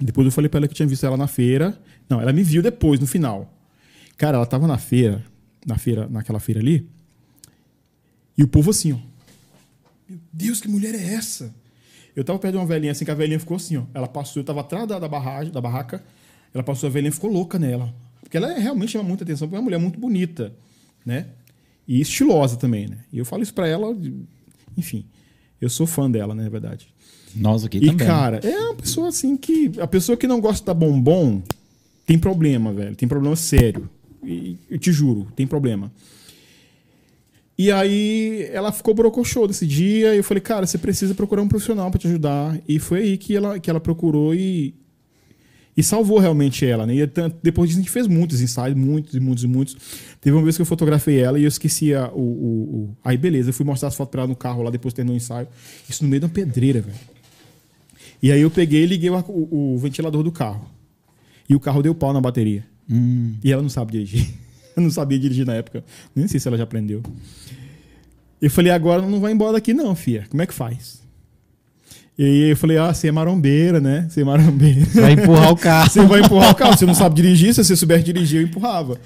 Depois 0.00 0.24
eu 0.26 0.32
falei 0.32 0.48
pra 0.48 0.58
ela 0.58 0.66
que 0.68 0.72
eu 0.72 0.76
tinha 0.76 0.88
visto 0.88 1.04
ela 1.06 1.16
na 1.16 1.26
feira. 1.26 1.78
Não, 2.08 2.20
ela 2.20 2.32
me 2.32 2.42
viu 2.42 2.62
depois, 2.62 2.98
no 3.00 3.06
final. 3.06 3.52
Cara, 4.16 4.36
ela 4.36 4.46
tava 4.46 4.66
na 4.66 4.78
feira, 4.78 5.24
na 5.66 5.78
feira, 5.78 6.08
naquela 6.08 6.40
feira 6.40 6.60
ali. 6.60 6.88
E 8.36 8.42
o 8.42 8.48
povo 8.48 8.70
assim, 8.70 8.92
ó. 8.92 8.96
Meu 10.08 10.18
Deus, 10.32 10.60
que 10.60 10.68
mulher 10.68 10.94
é 10.94 11.14
essa? 11.14 11.54
Eu 12.14 12.24
tava 12.24 12.38
perto 12.38 12.52
de 12.54 12.58
uma 12.58 12.66
velhinha 12.66 12.92
assim, 12.92 13.04
que 13.04 13.10
a 13.10 13.14
velhinha 13.14 13.40
ficou 13.40 13.56
assim, 13.56 13.76
ó. 13.76 13.84
Ela 13.94 14.08
passou, 14.08 14.40
eu 14.40 14.44
tava 14.44 14.60
atrás 14.60 14.86
da, 14.86 14.98
da, 14.98 15.08
barragem, 15.08 15.52
da 15.52 15.60
barraca, 15.60 16.02
ela 16.52 16.62
passou, 16.62 16.88
a 16.88 16.90
velhinha 16.90 17.12
ficou 17.12 17.30
louca 17.30 17.58
nela. 17.58 17.94
Porque 18.20 18.36
ela 18.36 18.52
é, 18.52 18.58
realmente 18.58 18.92
chama 18.92 19.04
muita 19.04 19.24
atenção, 19.24 19.48
porque 19.48 19.56
é 19.56 19.58
uma 19.58 19.64
mulher 19.64 19.78
muito 19.78 19.98
bonita, 19.98 20.52
né? 21.04 21.26
E 21.86 22.00
estilosa 22.00 22.56
também, 22.56 22.86
né? 22.88 22.98
E 23.12 23.18
eu 23.18 23.24
falo 23.24 23.42
isso 23.42 23.54
pra 23.54 23.66
ela, 23.66 23.96
enfim. 24.76 25.04
Eu 25.60 25.68
sou 25.70 25.86
fã 25.86 26.10
dela, 26.10 26.34
né, 26.34 26.44
na 26.44 26.48
verdade. 26.48 26.88
Nós 27.34 27.64
aqui 27.64 27.78
E, 27.78 27.86
também. 27.86 28.06
cara, 28.06 28.40
é 28.42 28.58
uma 28.66 28.74
pessoa 28.74 29.08
assim 29.08 29.36
que. 29.36 29.72
A 29.80 29.86
pessoa 29.86 30.16
que 30.16 30.26
não 30.26 30.40
gosta 30.40 30.66
da 30.66 30.74
bombom 30.74 31.42
tem 32.04 32.18
problema, 32.18 32.72
velho. 32.72 32.94
Tem 32.94 33.08
problema 33.08 33.34
sério. 33.36 33.88
Eu 34.70 34.78
te 34.78 34.92
juro, 34.92 35.26
tem 35.34 35.46
problema. 35.46 35.90
E 37.58 37.70
aí 37.70 38.48
ela 38.52 38.72
ficou 38.72 38.94
brocochô 38.94 39.46
desse 39.46 39.66
dia. 39.66 40.14
E 40.14 40.18
eu 40.18 40.24
falei, 40.24 40.40
cara, 40.40 40.66
você 40.66 40.78
precisa 40.78 41.14
procurar 41.14 41.42
um 41.42 41.48
profissional 41.48 41.90
pra 41.90 41.98
te 42.00 42.06
ajudar. 42.06 42.58
E 42.66 42.78
foi 42.78 43.00
aí 43.00 43.18
que 43.18 43.36
ela, 43.36 43.58
que 43.58 43.68
ela 43.70 43.80
procurou 43.80 44.34
e. 44.34 44.74
E 45.74 45.82
salvou 45.82 46.18
realmente 46.18 46.66
ela, 46.66 46.84
né? 46.86 46.94
E 46.96 47.06
tanto- 47.06 47.38
depois 47.42 47.70
disso 47.70 47.80
a 47.80 47.82
gente 47.82 47.90
fez 47.90 48.06
muitos 48.06 48.42
ensaios, 48.42 48.76
muitos 48.76 49.14
e 49.14 49.20
muitos 49.20 49.42
e 49.42 49.46
muitos. 49.46 49.74
Teve 50.20 50.36
uma 50.36 50.42
vez 50.42 50.54
que 50.56 50.60
eu 50.60 50.66
fotografei 50.66 51.18
ela 51.18 51.38
e 51.38 51.44
eu 51.44 51.48
esqueci 51.48 51.94
a, 51.94 52.10
o, 52.12 52.20
o, 52.20 52.74
o- 52.90 52.96
Aí 53.02 53.16
beleza, 53.16 53.48
eu 53.48 53.54
fui 53.54 53.64
mostrar 53.64 53.88
as 53.88 53.94
fotos 53.96 54.10
pra 54.10 54.20
ela 54.20 54.28
no 54.28 54.36
carro 54.36 54.62
lá 54.62 54.70
depois 54.70 54.92
terminou 54.92 55.14
o 55.14 55.16
ensaio. 55.16 55.48
Isso 55.88 56.04
no 56.04 56.10
meio 56.10 56.20
da 56.20 56.28
pedreira, 56.28 56.82
velho. 56.82 56.98
E 58.22 58.30
aí 58.30 58.42
eu 58.42 58.50
peguei 58.50 58.82
e 58.82 58.86
liguei 58.86 59.08
o, 59.08 59.16
o- 59.16 59.74
o 59.74 59.78
ventilador 59.78 60.22
do 60.22 60.30
carro. 60.30 60.68
E 61.48 61.54
o 61.56 61.60
carro 61.60 61.82
deu 61.82 61.94
pau 61.94 62.12
na 62.12 62.20
bateria. 62.20 62.66
Hum, 62.92 63.34
E 63.42 63.50
ela 63.50 63.62
não 63.62 63.70
sabe 63.70 63.92
dirigir. 63.92 64.28
Eu 64.76 64.82
não 64.82 64.90
sabia 64.90 65.18
dirigir 65.18 65.46
na 65.46 65.54
época. 65.54 65.84
Nem 66.14 66.26
sei 66.28 66.38
se 66.40 66.48
ela 66.48 66.56
já 66.56 66.64
aprendeu. 66.64 67.02
Eu 68.40 68.50
falei, 68.50 68.72
agora 68.72 69.02
não 69.02 69.20
vai 69.20 69.32
embora 69.32 69.52
daqui 69.52 69.72
não, 69.74 69.94
fia. 69.94 70.24
Como 70.30 70.42
é 70.42 70.46
que 70.46 70.54
faz? 70.54 71.02
E 72.18 72.24
aí 72.24 72.50
eu 72.50 72.56
falei, 72.56 72.76
ah, 72.78 72.92
você 72.92 73.08
é 73.08 73.12
marombeira, 73.12 73.80
né? 73.80 74.06
Você 74.08 74.20
é 74.20 74.24
marombeira. 74.24 74.80
vai 74.94 75.12
empurrar 75.12 75.50
o 75.52 75.56
carro. 75.56 75.90
Você 75.90 76.02
vai 76.04 76.20
empurrar 76.20 76.50
o 76.50 76.54
carro. 76.54 76.72
Você 76.76 76.86
não 76.86 76.94
sabe 76.94 77.14
dirigir, 77.16 77.54
se 77.54 77.62
você 77.64 77.74
soubesse 77.76 78.04
dirigir, 78.04 78.40
eu 78.40 78.46
empurrava. 78.46 78.98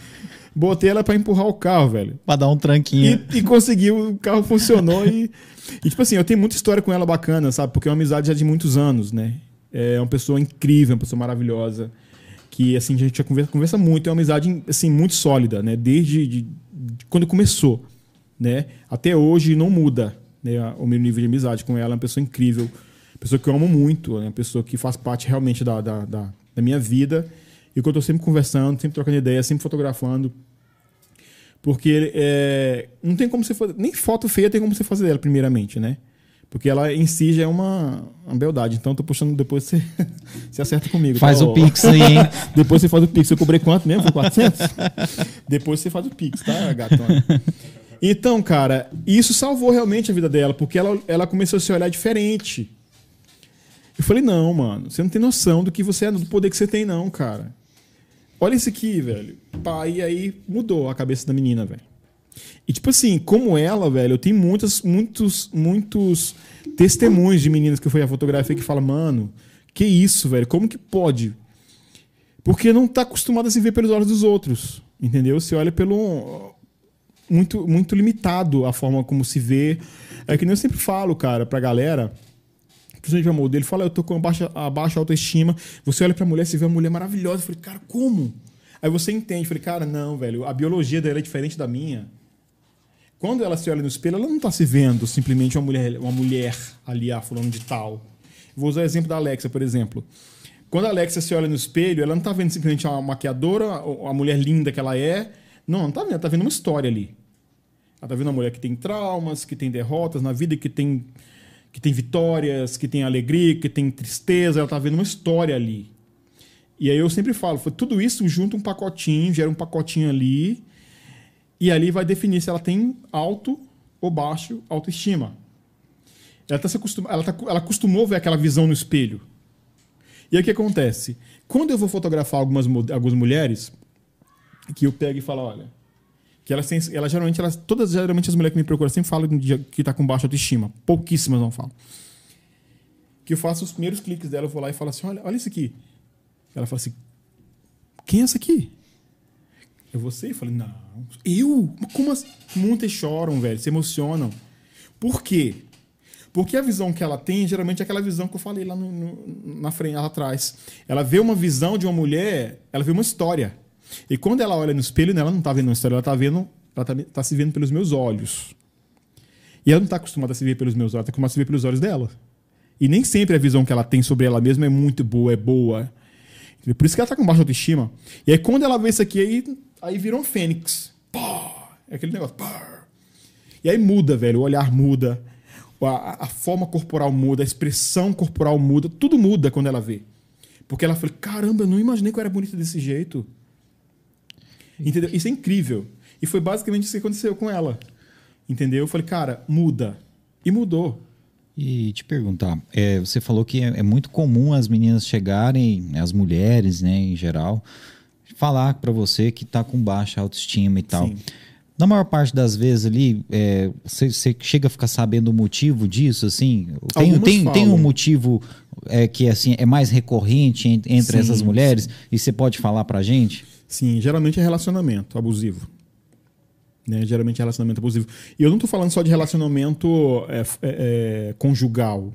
Botei 0.55 0.91
ela 0.91 1.05
pra 1.05 1.15
empurrar 1.15 1.47
o 1.47 1.53
carro, 1.55 1.91
velho. 1.91 2.19
pra 2.25 2.35
dar 2.37 2.49
um 2.49 2.57
tranquinho. 2.57 3.21
E, 3.33 3.39
e 3.39 3.43
conseguiu, 3.43 4.11
o 4.11 4.19
carro 4.19 4.43
funcionou 4.43 5.07
e, 5.07 5.31
e, 5.85 5.91
tipo 5.91 6.01
assim, 6.03 6.17
eu 6.17 6.25
tenho 6.25 6.41
muita 6.41 6.57
história 6.57 6.83
com 6.83 6.93
ela 6.93 7.05
bacana, 7.05 7.53
sabe? 7.53 7.73
Porque 7.73 7.89
é 7.89 7.91
uma 7.91 7.97
amizade 7.97 8.29
já 8.29 8.35
de 8.35 8.45
muitos 8.45 8.77
anos, 8.77 9.13
né? 9.13 9.35
É 9.73 10.01
uma 10.01 10.07
pessoa 10.07 10.41
incrível, 10.41 10.95
uma 10.95 11.01
pessoa 11.01 11.19
maravilhosa, 11.19 11.91
que, 12.57 12.75
assim, 12.75 12.95
a 12.95 12.97
gente 12.97 13.19
já 13.19 13.23
conversa, 13.23 13.51
conversa 13.51 13.77
muito, 13.77 14.09
é 14.09 14.11
uma 14.11 14.17
amizade, 14.17 14.63
assim, 14.67 14.91
muito 14.91 15.13
sólida, 15.15 15.63
né? 15.63 15.77
Desde 15.77 16.27
de- 16.27 16.43
de 16.73 17.05
quando 17.11 17.27
começou, 17.27 17.85
né? 18.41 18.65
Até 18.89 19.15
hoje 19.15 19.55
não 19.55 19.69
muda, 19.69 20.17
né? 20.43 20.75
O 20.79 20.87
meu 20.87 20.99
nível 20.99 21.21
de 21.21 21.27
amizade 21.27 21.67
com 21.67 21.77
ela, 21.77 21.93
é 21.93 21.95
uma 21.95 21.99
pessoa 22.01 22.23
incrível, 22.25 22.71
pessoa 23.21 23.39
que 23.39 23.47
eu 23.47 23.55
amo 23.55 23.69
muito, 23.69 24.17
é 24.17 24.23
uma 24.23 24.33
pessoa 24.33 24.65
que 24.65 24.79
faz 24.79 24.97
parte 24.97 25.29
realmente 25.29 25.63
da, 25.63 25.83
da, 25.83 26.07
da, 26.07 26.33
da 26.55 26.63
minha 26.63 26.79
vida 26.79 27.29
e 27.75 27.83
que 27.83 27.87
eu 27.87 27.93
tô 27.93 28.01
sempre 28.01 28.23
conversando, 28.25 28.81
sempre 28.81 28.95
trocando 28.95 29.19
ideia, 29.19 29.43
sempre 29.43 29.63
fotografando, 29.63 30.33
porque 31.61 32.11
é, 32.15 32.89
não 33.03 33.17
tem 33.17 33.29
como 33.29 33.45
você 33.45 33.53
fazer. 33.53 33.75
Nem 33.77 33.93
foto 33.93 34.31
feia 34.31 34.49
tem 34.49 34.63
como 34.63 34.75
você 34.75 34.83
fazer 34.85 35.05
dela, 35.05 35.19
primeiramente, 35.19 35.79
né? 35.79 35.99
Porque 36.57 36.71
ela 36.71 36.91
em 36.91 37.07
si 37.07 37.35
já 37.35 37.43
é 37.43 37.47
uma, 37.47 38.03
uma 38.27 38.35
beldade. 38.35 38.77
Então 38.77 38.93
eu 38.93 38.97
tô 38.97 39.05
puxando 39.05 39.37
depois 39.37 39.65
você, 39.65 39.83
você 40.51 40.63
acerta 40.63 40.89
comigo. 40.89 41.19
Faz 41.19 41.41
tá? 41.41 41.45
o 41.45 41.53
pix 41.53 41.85
aí, 41.85 42.01
hein? 42.01 42.19
Depois 42.57 42.81
você 42.81 42.89
faz 42.89 43.05
o 43.05 43.07
Pix. 43.07 43.31
Eu 43.31 43.37
cobrei 43.37 43.61
quanto 43.61 43.87
mesmo? 43.87 44.05
Foi 44.05 44.13
400? 44.13 44.61
Depois 45.47 45.81
você 45.81 45.91
faz 45.91 46.07
o 46.07 46.11
Pix, 46.11 46.41
tá, 46.41 46.73
gatona? 46.73 47.23
Então, 48.01 48.41
cara, 48.41 48.91
isso 49.07 49.35
salvou 49.35 49.71
realmente 49.71 50.11
a 50.11 50.15
vida 50.15 50.31
dela, 50.31 50.55
porque 50.55 50.79
ela, 50.79 50.99
ela 51.07 51.27
começou 51.27 51.59
a 51.59 51.61
se 51.61 51.71
olhar 51.75 51.91
diferente. 51.91 52.71
Eu 53.99 54.03
falei, 54.03 54.23
não, 54.23 54.55
mano, 54.55 54.91
você 54.91 55.03
não 55.03 55.11
tem 55.11 55.21
noção 55.21 55.63
do 55.63 55.71
que 55.71 55.83
você 55.83 56.07
é, 56.07 56.11
do 56.11 56.25
poder 56.25 56.49
que 56.49 56.57
você 56.57 56.67
tem, 56.67 56.87
não, 56.87 57.11
cara. 57.11 57.55
Olha 58.41 58.55
isso 58.55 58.71
aqui, 58.71 58.99
velho. 59.03 59.37
Pá, 59.63 59.87
e 59.87 60.01
aí 60.01 60.35
mudou 60.49 60.89
a 60.89 60.95
cabeça 60.95 61.27
da 61.27 61.35
menina, 61.35 61.67
velho. 61.67 61.83
E 62.67 62.73
tipo 62.73 62.91
assim, 62.91 63.19
como 63.19 63.57
ela, 63.57 63.91
velho, 63.91 64.15
eu 64.15 64.19
tenho 64.19 64.37
muitos, 64.37 64.83
muitos, 64.83 65.51
muitos 65.53 66.35
testemunhos 66.77 67.43
de 67.43 67.51
meninas 67.51 67.79
que 67.79 67.87
eu 67.87 67.91
fui 67.91 68.03
a 68.03 68.09
fotografia 68.09 68.57
que 68.57 68.63
falam, 68.63 68.83
mano, 68.83 69.33
que 69.73 69.85
isso, 69.85 70.29
velho? 70.29 70.47
Como 70.47 70.69
que 70.69 70.79
pode? 70.79 71.35
Porque 72.43 72.73
não 72.73 72.87
tá 72.87 73.03
acostumado 73.03 73.47
a 73.49 73.51
se 73.51 73.61
ver 73.61 73.73
pelos 73.73 73.91
olhos 73.91 74.07
dos 74.07 74.23
outros. 74.23 74.83
Entendeu? 75.01 75.39
Você 75.41 75.55
olha 75.55 75.71
pelo. 75.71 76.55
Muito, 77.29 77.67
muito 77.67 77.95
limitado 77.97 78.65
a 78.67 78.73
forma 78.73 79.03
como 79.03 79.25
se 79.25 79.41
vê. 79.41 79.79
É 80.27 80.37
que 80.39 80.45
nem 80.45 80.53
eu 80.53 80.57
sempre 80.57 80.79
falo, 80.79 81.15
cara, 81.15 81.45
pra 81.45 81.61
galera. 81.61 82.13
Principalmente 83.01 83.25
pra 83.25 83.33
modelo, 83.33 83.65
fala, 83.65 83.85
eu 83.85 83.91
tô 83.91 84.03
com 84.03 84.17
a 84.17 84.19
baixa, 84.19 84.51
a 84.55 84.71
baixa 84.71 84.99
autoestima. 84.99 85.55
Você 85.85 86.05
olha 86.05 86.15
pra 86.15 86.25
mulher, 86.25 86.47
você 86.47 86.57
vê 86.57 86.65
uma 86.65 86.75
mulher 86.75 86.89
maravilhosa. 86.89 87.43
Eu 87.43 87.47
falei, 87.47 87.61
cara, 87.61 87.81
como? 87.87 88.33
Aí 88.81 88.89
você 88.89 89.13
entende. 89.13 89.43
Eu 89.43 89.49
falei, 89.49 89.63
cara, 89.63 89.85
não, 89.85 90.17
velho, 90.17 90.45
a 90.45 90.55
biologia 90.55 91.03
dela 91.03 91.19
é 91.19 91.23
diferente 91.23 91.59
da 91.59 91.67
minha. 91.69 92.09
Quando 93.19 93.43
ela 93.43 93.57
se 93.57 93.71
olha 93.71 93.81
no 93.81 93.89
espelho, 93.89 94.17
ela 94.17 94.27
não 94.27 94.39
tá 94.39 94.51
se 94.51 94.65
vendo 94.65 95.07
simplesmente 95.07 95.57
uma 95.57 95.65
mulher, 95.65 95.99
uma 95.99 96.13
mulher 96.13 96.57
ali, 96.87 97.11
ah, 97.11 97.23
fulano 97.23 97.49
de 97.49 97.61
tal. 97.61 98.05
Vou 98.55 98.69
usar 98.69 98.83
o 98.83 98.85
exemplo 98.85 99.09
da 99.09 99.17
Alexa, 99.17 99.49
por 99.49 99.63
exemplo. 99.63 100.05
Quando 100.69 100.87
a 100.87 100.89
Alexa 100.89 101.21
se 101.21 101.35
olha 101.35 101.49
no 101.49 101.55
espelho, 101.55 102.03
ela 102.03 102.15
não 102.15 102.23
tá 102.23 102.33
vendo 102.33 102.51
simplesmente 102.51 102.87
uma 102.87 103.01
maquiadora, 103.01 103.67
a 103.67 104.13
mulher 104.13 104.39
linda 104.39 104.71
que 104.71 104.79
ela 104.79 104.99
é. 104.99 105.33
Não, 105.67 105.85
não 105.85 105.91
tá 105.91 106.03
vendo, 106.03 106.13
ela 106.13 106.19
tá 106.19 106.29
vendo 106.29 106.43
uma 106.43 106.49
história 106.49 106.91
ali. 106.91 107.15
Ela 108.01 108.09
tá 108.09 108.15
vendo 108.15 108.27
uma 108.27 108.33
mulher 108.35 108.51
que 108.51 108.61
tem 108.61 108.77
traumas, 108.77 109.45
que 109.45 109.57
tem 109.57 109.71
derrotas 109.71 110.21
na 110.21 110.33
vida, 110.33 110.57
que 110.57 110.69
tem, 110.69 111.07
que 111.73 111.81
tem 111.81 111.93
vitórias, 111.93 112.77
que 112.77 112.87
tem 112.87 113.03
alegria, 113.03 113.57
que 113.57 113.69
tem 113.69 113.91
tristeza. 113.91 114.61
Ela 114.61 114.69
tá 114.69 114.79
vendo 114.79 114.95
uma 114.95 115.03
história 115.03 115.55
ali. 115.55 115.91
E 116.79 116.91
aí 116.91 116.99
eu 116.99 117.09
sempre 117.09 117.33
falo, 117.33 117.57
foi 117.57 117.73
tudo 117.73 118.03
isso 118.03 118.29
junta 118.29 118.57
um 118.57 118.61
pacotinho, 118.61 119.33
gera 119.33 119.49
um 119.49 119.55
pacotinho 119.55 120.11
ali, 120.11 120.63
e 121.61 121.71
ali 121.71 121.91
vai 121.91 122.05
definir 122.05 122.41
se 122.41 122.51
ela 122.51 122.59
tem 122.59 122.97
alto 123.11 123.59
ou 124.01 124.11
baixo 124.11 124.63
autoestima. 124.69 125.37
Ela, 126.49 126.59
tá 126.59 126.69
se 126.69 126.77
acostum... 126.77 127.05
ela, 127.09 127.25
tá... 127.25 127.35
ela 127.49 127.59
acostumou 127.59 128.07
ver 128.07 128.17
aquela 128.17 128.37
visão 128.37 128.67
no 128.67 128.73
espelho. 128.73 129.21
E 130.31 130.37
aí 130.37 130.43
o 130.43 130.45
que 130.45 130.51
acontece? 130.51 131.17
Quando 131.49 131.71
eu 131.71 131.79
vou 131.79 131.89
fotografar 131.89 132.41
algumas, 132.41 132.67
algumas 132.67 133.15
mulheres, 133.15 133.73
que 134.75 134.87
eu 134.87 134.93
pego 134.93 135.19
e 135.19 135.23
falo, 135.23 135.43
olha, 135.43 135.71
que 136.45 136.53
elas 136.53 136.67
têm, 136.67 136.81
geralmente, 136.81 137.41
elas, 137.41 137.57
todas 137.57 137.91
geralmente 137.91 138.29
as 138.29 138.35
mulheres 138.35 138.53
que 138.53 138.59
me 138.59 138.65
procuram 138.65 138.89
sempre 138.89 139.09
falam 139.09 139.29
que 139.71 139.83
tá 139.83 139.93
com 139.93 140.07
baixa 140.07 140.27
autoestima. 140.27 140.73
Pouquíssimas 140.85 141.41
não 141.41 141.51
falam. 141.51 141.73
Que 143.25 143.33
eu 143.33 143.37
faço 143.37 143.65
os 143.65 143.73
primeiros 143.73 144.01
cliques 144.01 144.31
dela, 144.31 144.47
eu 144.47 144.51
vou 144.51 144.63
lá 144.63 144.71
e 144.71 144.73
falo 144.73 144.91
assim, 144.91 145.07
olha, 145.07 145.21
olha 145.25 145.37
isso 145.37 145.49
aqui. 145.49 145.75
Ela 146.55 146.67
fala 146.67 146.81
assim, 146.81 146.95
quem 148.05 148.21
é 148.21 148.25
essa 148.25 148.39
aqui? 148.39 148.71
É 149.93 149.99
você? 149.99 150.31
Eu 150.31 150.35
falei, 150.35 150.55
não. 150.55 150.86
Eu? 151.25 151.75
Mas 151.81 151.93
Como 151.93 152.11
assim? 152.11 152.27
Muitas 152.55 152.91
choram, 152.91 153.41
velho, 153.41 153.59
se 153.59 153.69
emocionam. 153.69 154.31
Por 154.99 155.23
quê? 155.23 155.55
Porque 156.33 156.57
a 156.57 156.63
visão 156.63 156.93
que 156.93 157.03
ela 157.03 157.17
tem, 157.17 157.47
geralmente, 157.49 157.81
é 157.81 157.83
aquela 157.83 158.03
visão 158.03 158.29
que 158.29 158.37
eu 158.37 158.41
falei 158.41 158.65
lá 158.65 158.77
no- 158.77 158.93
no- 158.93 159.61
na 159.61 159.71
frente, 159.71 159.95
lá 159.95 160.05
atrás. 160.07 160.57
Ela 160.87 161.03
vê 161.03 161.19
uma 161.19 161.35
visão 161.35 161.79
de 161.79 161.87
uma 161.87 161.93
mulher, 161.93 162.61
ela 162.73 162.85
vê 162.85 162.91
uma 162.93 163.01
história. 163.03 163.57
E 164.11 164.17
quando 164.19 164.41
ela 164.43 164.55
olha 164.57 164.75
no 164.75 164.81
espelho, 164.81 165.15
né, 165.15 165.21
ela 165.23 165.31
não 165.31 165.41
tá 165.41 165.53
vendo 165.53 165.69
uma 165.69 165.73
história, 165.73 165.95
ela 165.95 166.03
tá 166.03 166.15
vendo, 166.15 166.47
ela 166.75 166.85
tá, 166.85 166.95
tá 167.13 167.23
se 167.23 167.35
vendo 167.35 167.53
pelos 167.53 167.71
meus 167.71 167.93
olhos. 167.93 168.55
E 169.65 169.73
ela 169.73 169.81
não 169.81 169.87
tá 169.89 169.97
acostumada 169.97 170.33
a 170.33 170.35
se 170.35 170.45
ver 170.45 170.57
pelos 170.57 170.75
meus 170.75 170.93
olhos, 170.93 170.95
ela 170.97 171.05
tá 171.05 171.11
acostumada 171.11 171.31
a 171.31 171.35
se 171.35 171.39
ver 171.39 171.47
pelos 171.47 171.65
olhos 171.65 171.81
dela. 171.81 172.11
E 172.81 172.87
nem 172.89 173.03
sempre 173.03 173.35
a 173.35 173.39
visão 173.39 173.65
que 173.65 173.73
ela 173.73 173.83
tem 173.85 174.03
sobre 174.03 174.27
ela 174.27 174.41
mesma 174.41 174.67
é 174.67 174.69
muito 174.69 175.03
boa, 175.03 175.33
é 175.33 175.37
boa. 175.37 175.91
Por 176.77 176.85
isso 176.85 176.95
que 176.95 177.01
ela 177.01 177.09
tá 177.09 177.17
com 177.17 177.25
baixa 177.25 177.41
autoestima. 177.41 177.91
E 178.27 178.33
aí 178.33 178.39
quando 178.39 178.65
ela 178.65 178.77
vê 178.79 178.91
isso 178.91 179.01
aqui, 179.01 179.21
aí, 179.21 179.45
aí 179.87 179.99
vira 179.99 180.17
um 180.17 180.25
fênix. 180.25 180.93
Pá! 181.13 181.79
É 181.89 181.97
aquele 181.97 182.13
negócio. 182.13 182.35
Pá! 182.35 182.87
E 183.63 183.71
aí 183.71 183.79
muda, 183.79 184.17
velho. 184.17 184.41
O 184.41 184.43
olhar 184.43 184.73
muda. 184.73 185.23
A, 185.81 186.25
a 186.25 186.27
forma 186.27 186.67
corporal 186.67 187.13
muda, 187.13 187.43
a 187.43 187.45
expressão 187.45 188.13
corporal 188.13 188.59
muda. 188.59 188.89
Tudo 188.89 189.19
muda 189.19 189.51
quando 189.51 189.67
ela 189.67 189.81
vê. 189.81 190.03
Porque 190.67 190.85
ela 190.85 190.97
fala, 190.97 191.13
caramba, 191.21 191.65
eu 191.65 191.69
não 191.69 191.79
imaginei 191.79 192.13
que 192.13 192.19
eu 192.19 192.23
era 192.23 192.31
bonita 192.31 192.57
desse 192.57 192.81
jeito. 192.81 193.25
Entendeu? 194.79 195.11
Isso 195.13 195.29
é 195.29 195.31
incrível. 195.31 195.87
E 196.21 196.27
foi 196.27 196.41
basicamente 196.41 196.85
isso 196.85 196.93
que 196.93 196.99
aconteceu 196.99 197.35
com 197.37 197.51
ela. 197.51 197.79
Entendeu? 198.49 198.81
Eu 198.81 198.89
falei, 198.89 199.07
cara, 199.07 199.45
muda. 199.47 199.99
E 200.45 200.51
mudou. 200.51 201.03
E 201.57 201.93
te 201.93 202.05
perguntar, 202.05 202.61
é, 202.71 203.01
você 203.01 203.19
falou 203.19 203.43
que 203.43 203.63
é, 203.63 203.79
é 203.79 203.83
muito 203.83 204.11
comum 204.11 204.53
as 204.53 204.69
meninas 204.69 205.07
chegarem, 205.07 205.81
né, 205.81 206.03
as 206.03 206.13
mulheres, 206.13 206.83
né, 206.83 206.95
em 206.95 207.17
geral, 207.17 207.65
falar 208.37 208.75
pra 208.75 208.93
você 208.93 209.33
que 209.33 209.45
tá 209.45 209.65
com 209.65 209.79
baixa 209.83 210.21
autoestima 210.21 210.79
e 210.79 210.83
tal. 210.83 211.09
Sim. 211.09 211.17
Na 211.79 211.87
maior 211.87 212.05
parte 212.05 212.35
das 212.35 212.55
vezes 212.57 212.87
ali, 212.87 213.23
é, 213.31 213.71
você, 213.85 214.11
você 214.11 214.35
chega 214.41 214.67
a 214.67 214.71
ficar 214.71 214.87
sabendo 214.87 215.29
o 215.29 215.33
motivo 215.33 215.89
disso, 215.89 216.25
assim? 216.27 216.69
Tem, 216.95 217.11
Algumas 217.13 217.25
tem, 217.25 217.45
tem 217.53 217.69
um 217.69 217.77
motivo 217.79 218.41
é, 218.87 219.07
que 219.09 219.29
assim, 219.29 219.55
é 219.59 219.67
mais 219.67 219.91
recorrente 219.91 220.69
en- 220.69 220.83
entre 220.87 221.13
Sim, 221.17 221.19
essas 221.19 221.43
mulheres? 221.43 221.89
E 222.13 222.19
você 222.19 222.31
pode 222.33 222.59
falar 222.59 222.85
pra 222.85 223.03
gente? 223.03 223.45
Sim, 223.69 224.01
geralmente 224.01 224.39
é 224.39 224.43
relacionamento 224.43 225.19
abusivo. 225.19 225.69
Né? 226.87 227.05
Geralmente 227.05 227.41
é 227.41 227.43
relacionamento 227.43 227.81
abusivo. 227.81 228.07
E 228.39 228.43
eu 228.43 228.51
não 228.51 228.59
tô 228.59 228.67
falando 228.67 228.91
só 228.91 229.03
de 229.03 229.11
relacionamento 229.11 230.25
é, 230.29 230.41
é, 230.41 230.47
é, 230.63 231.35
conjugal, 231.39 232.13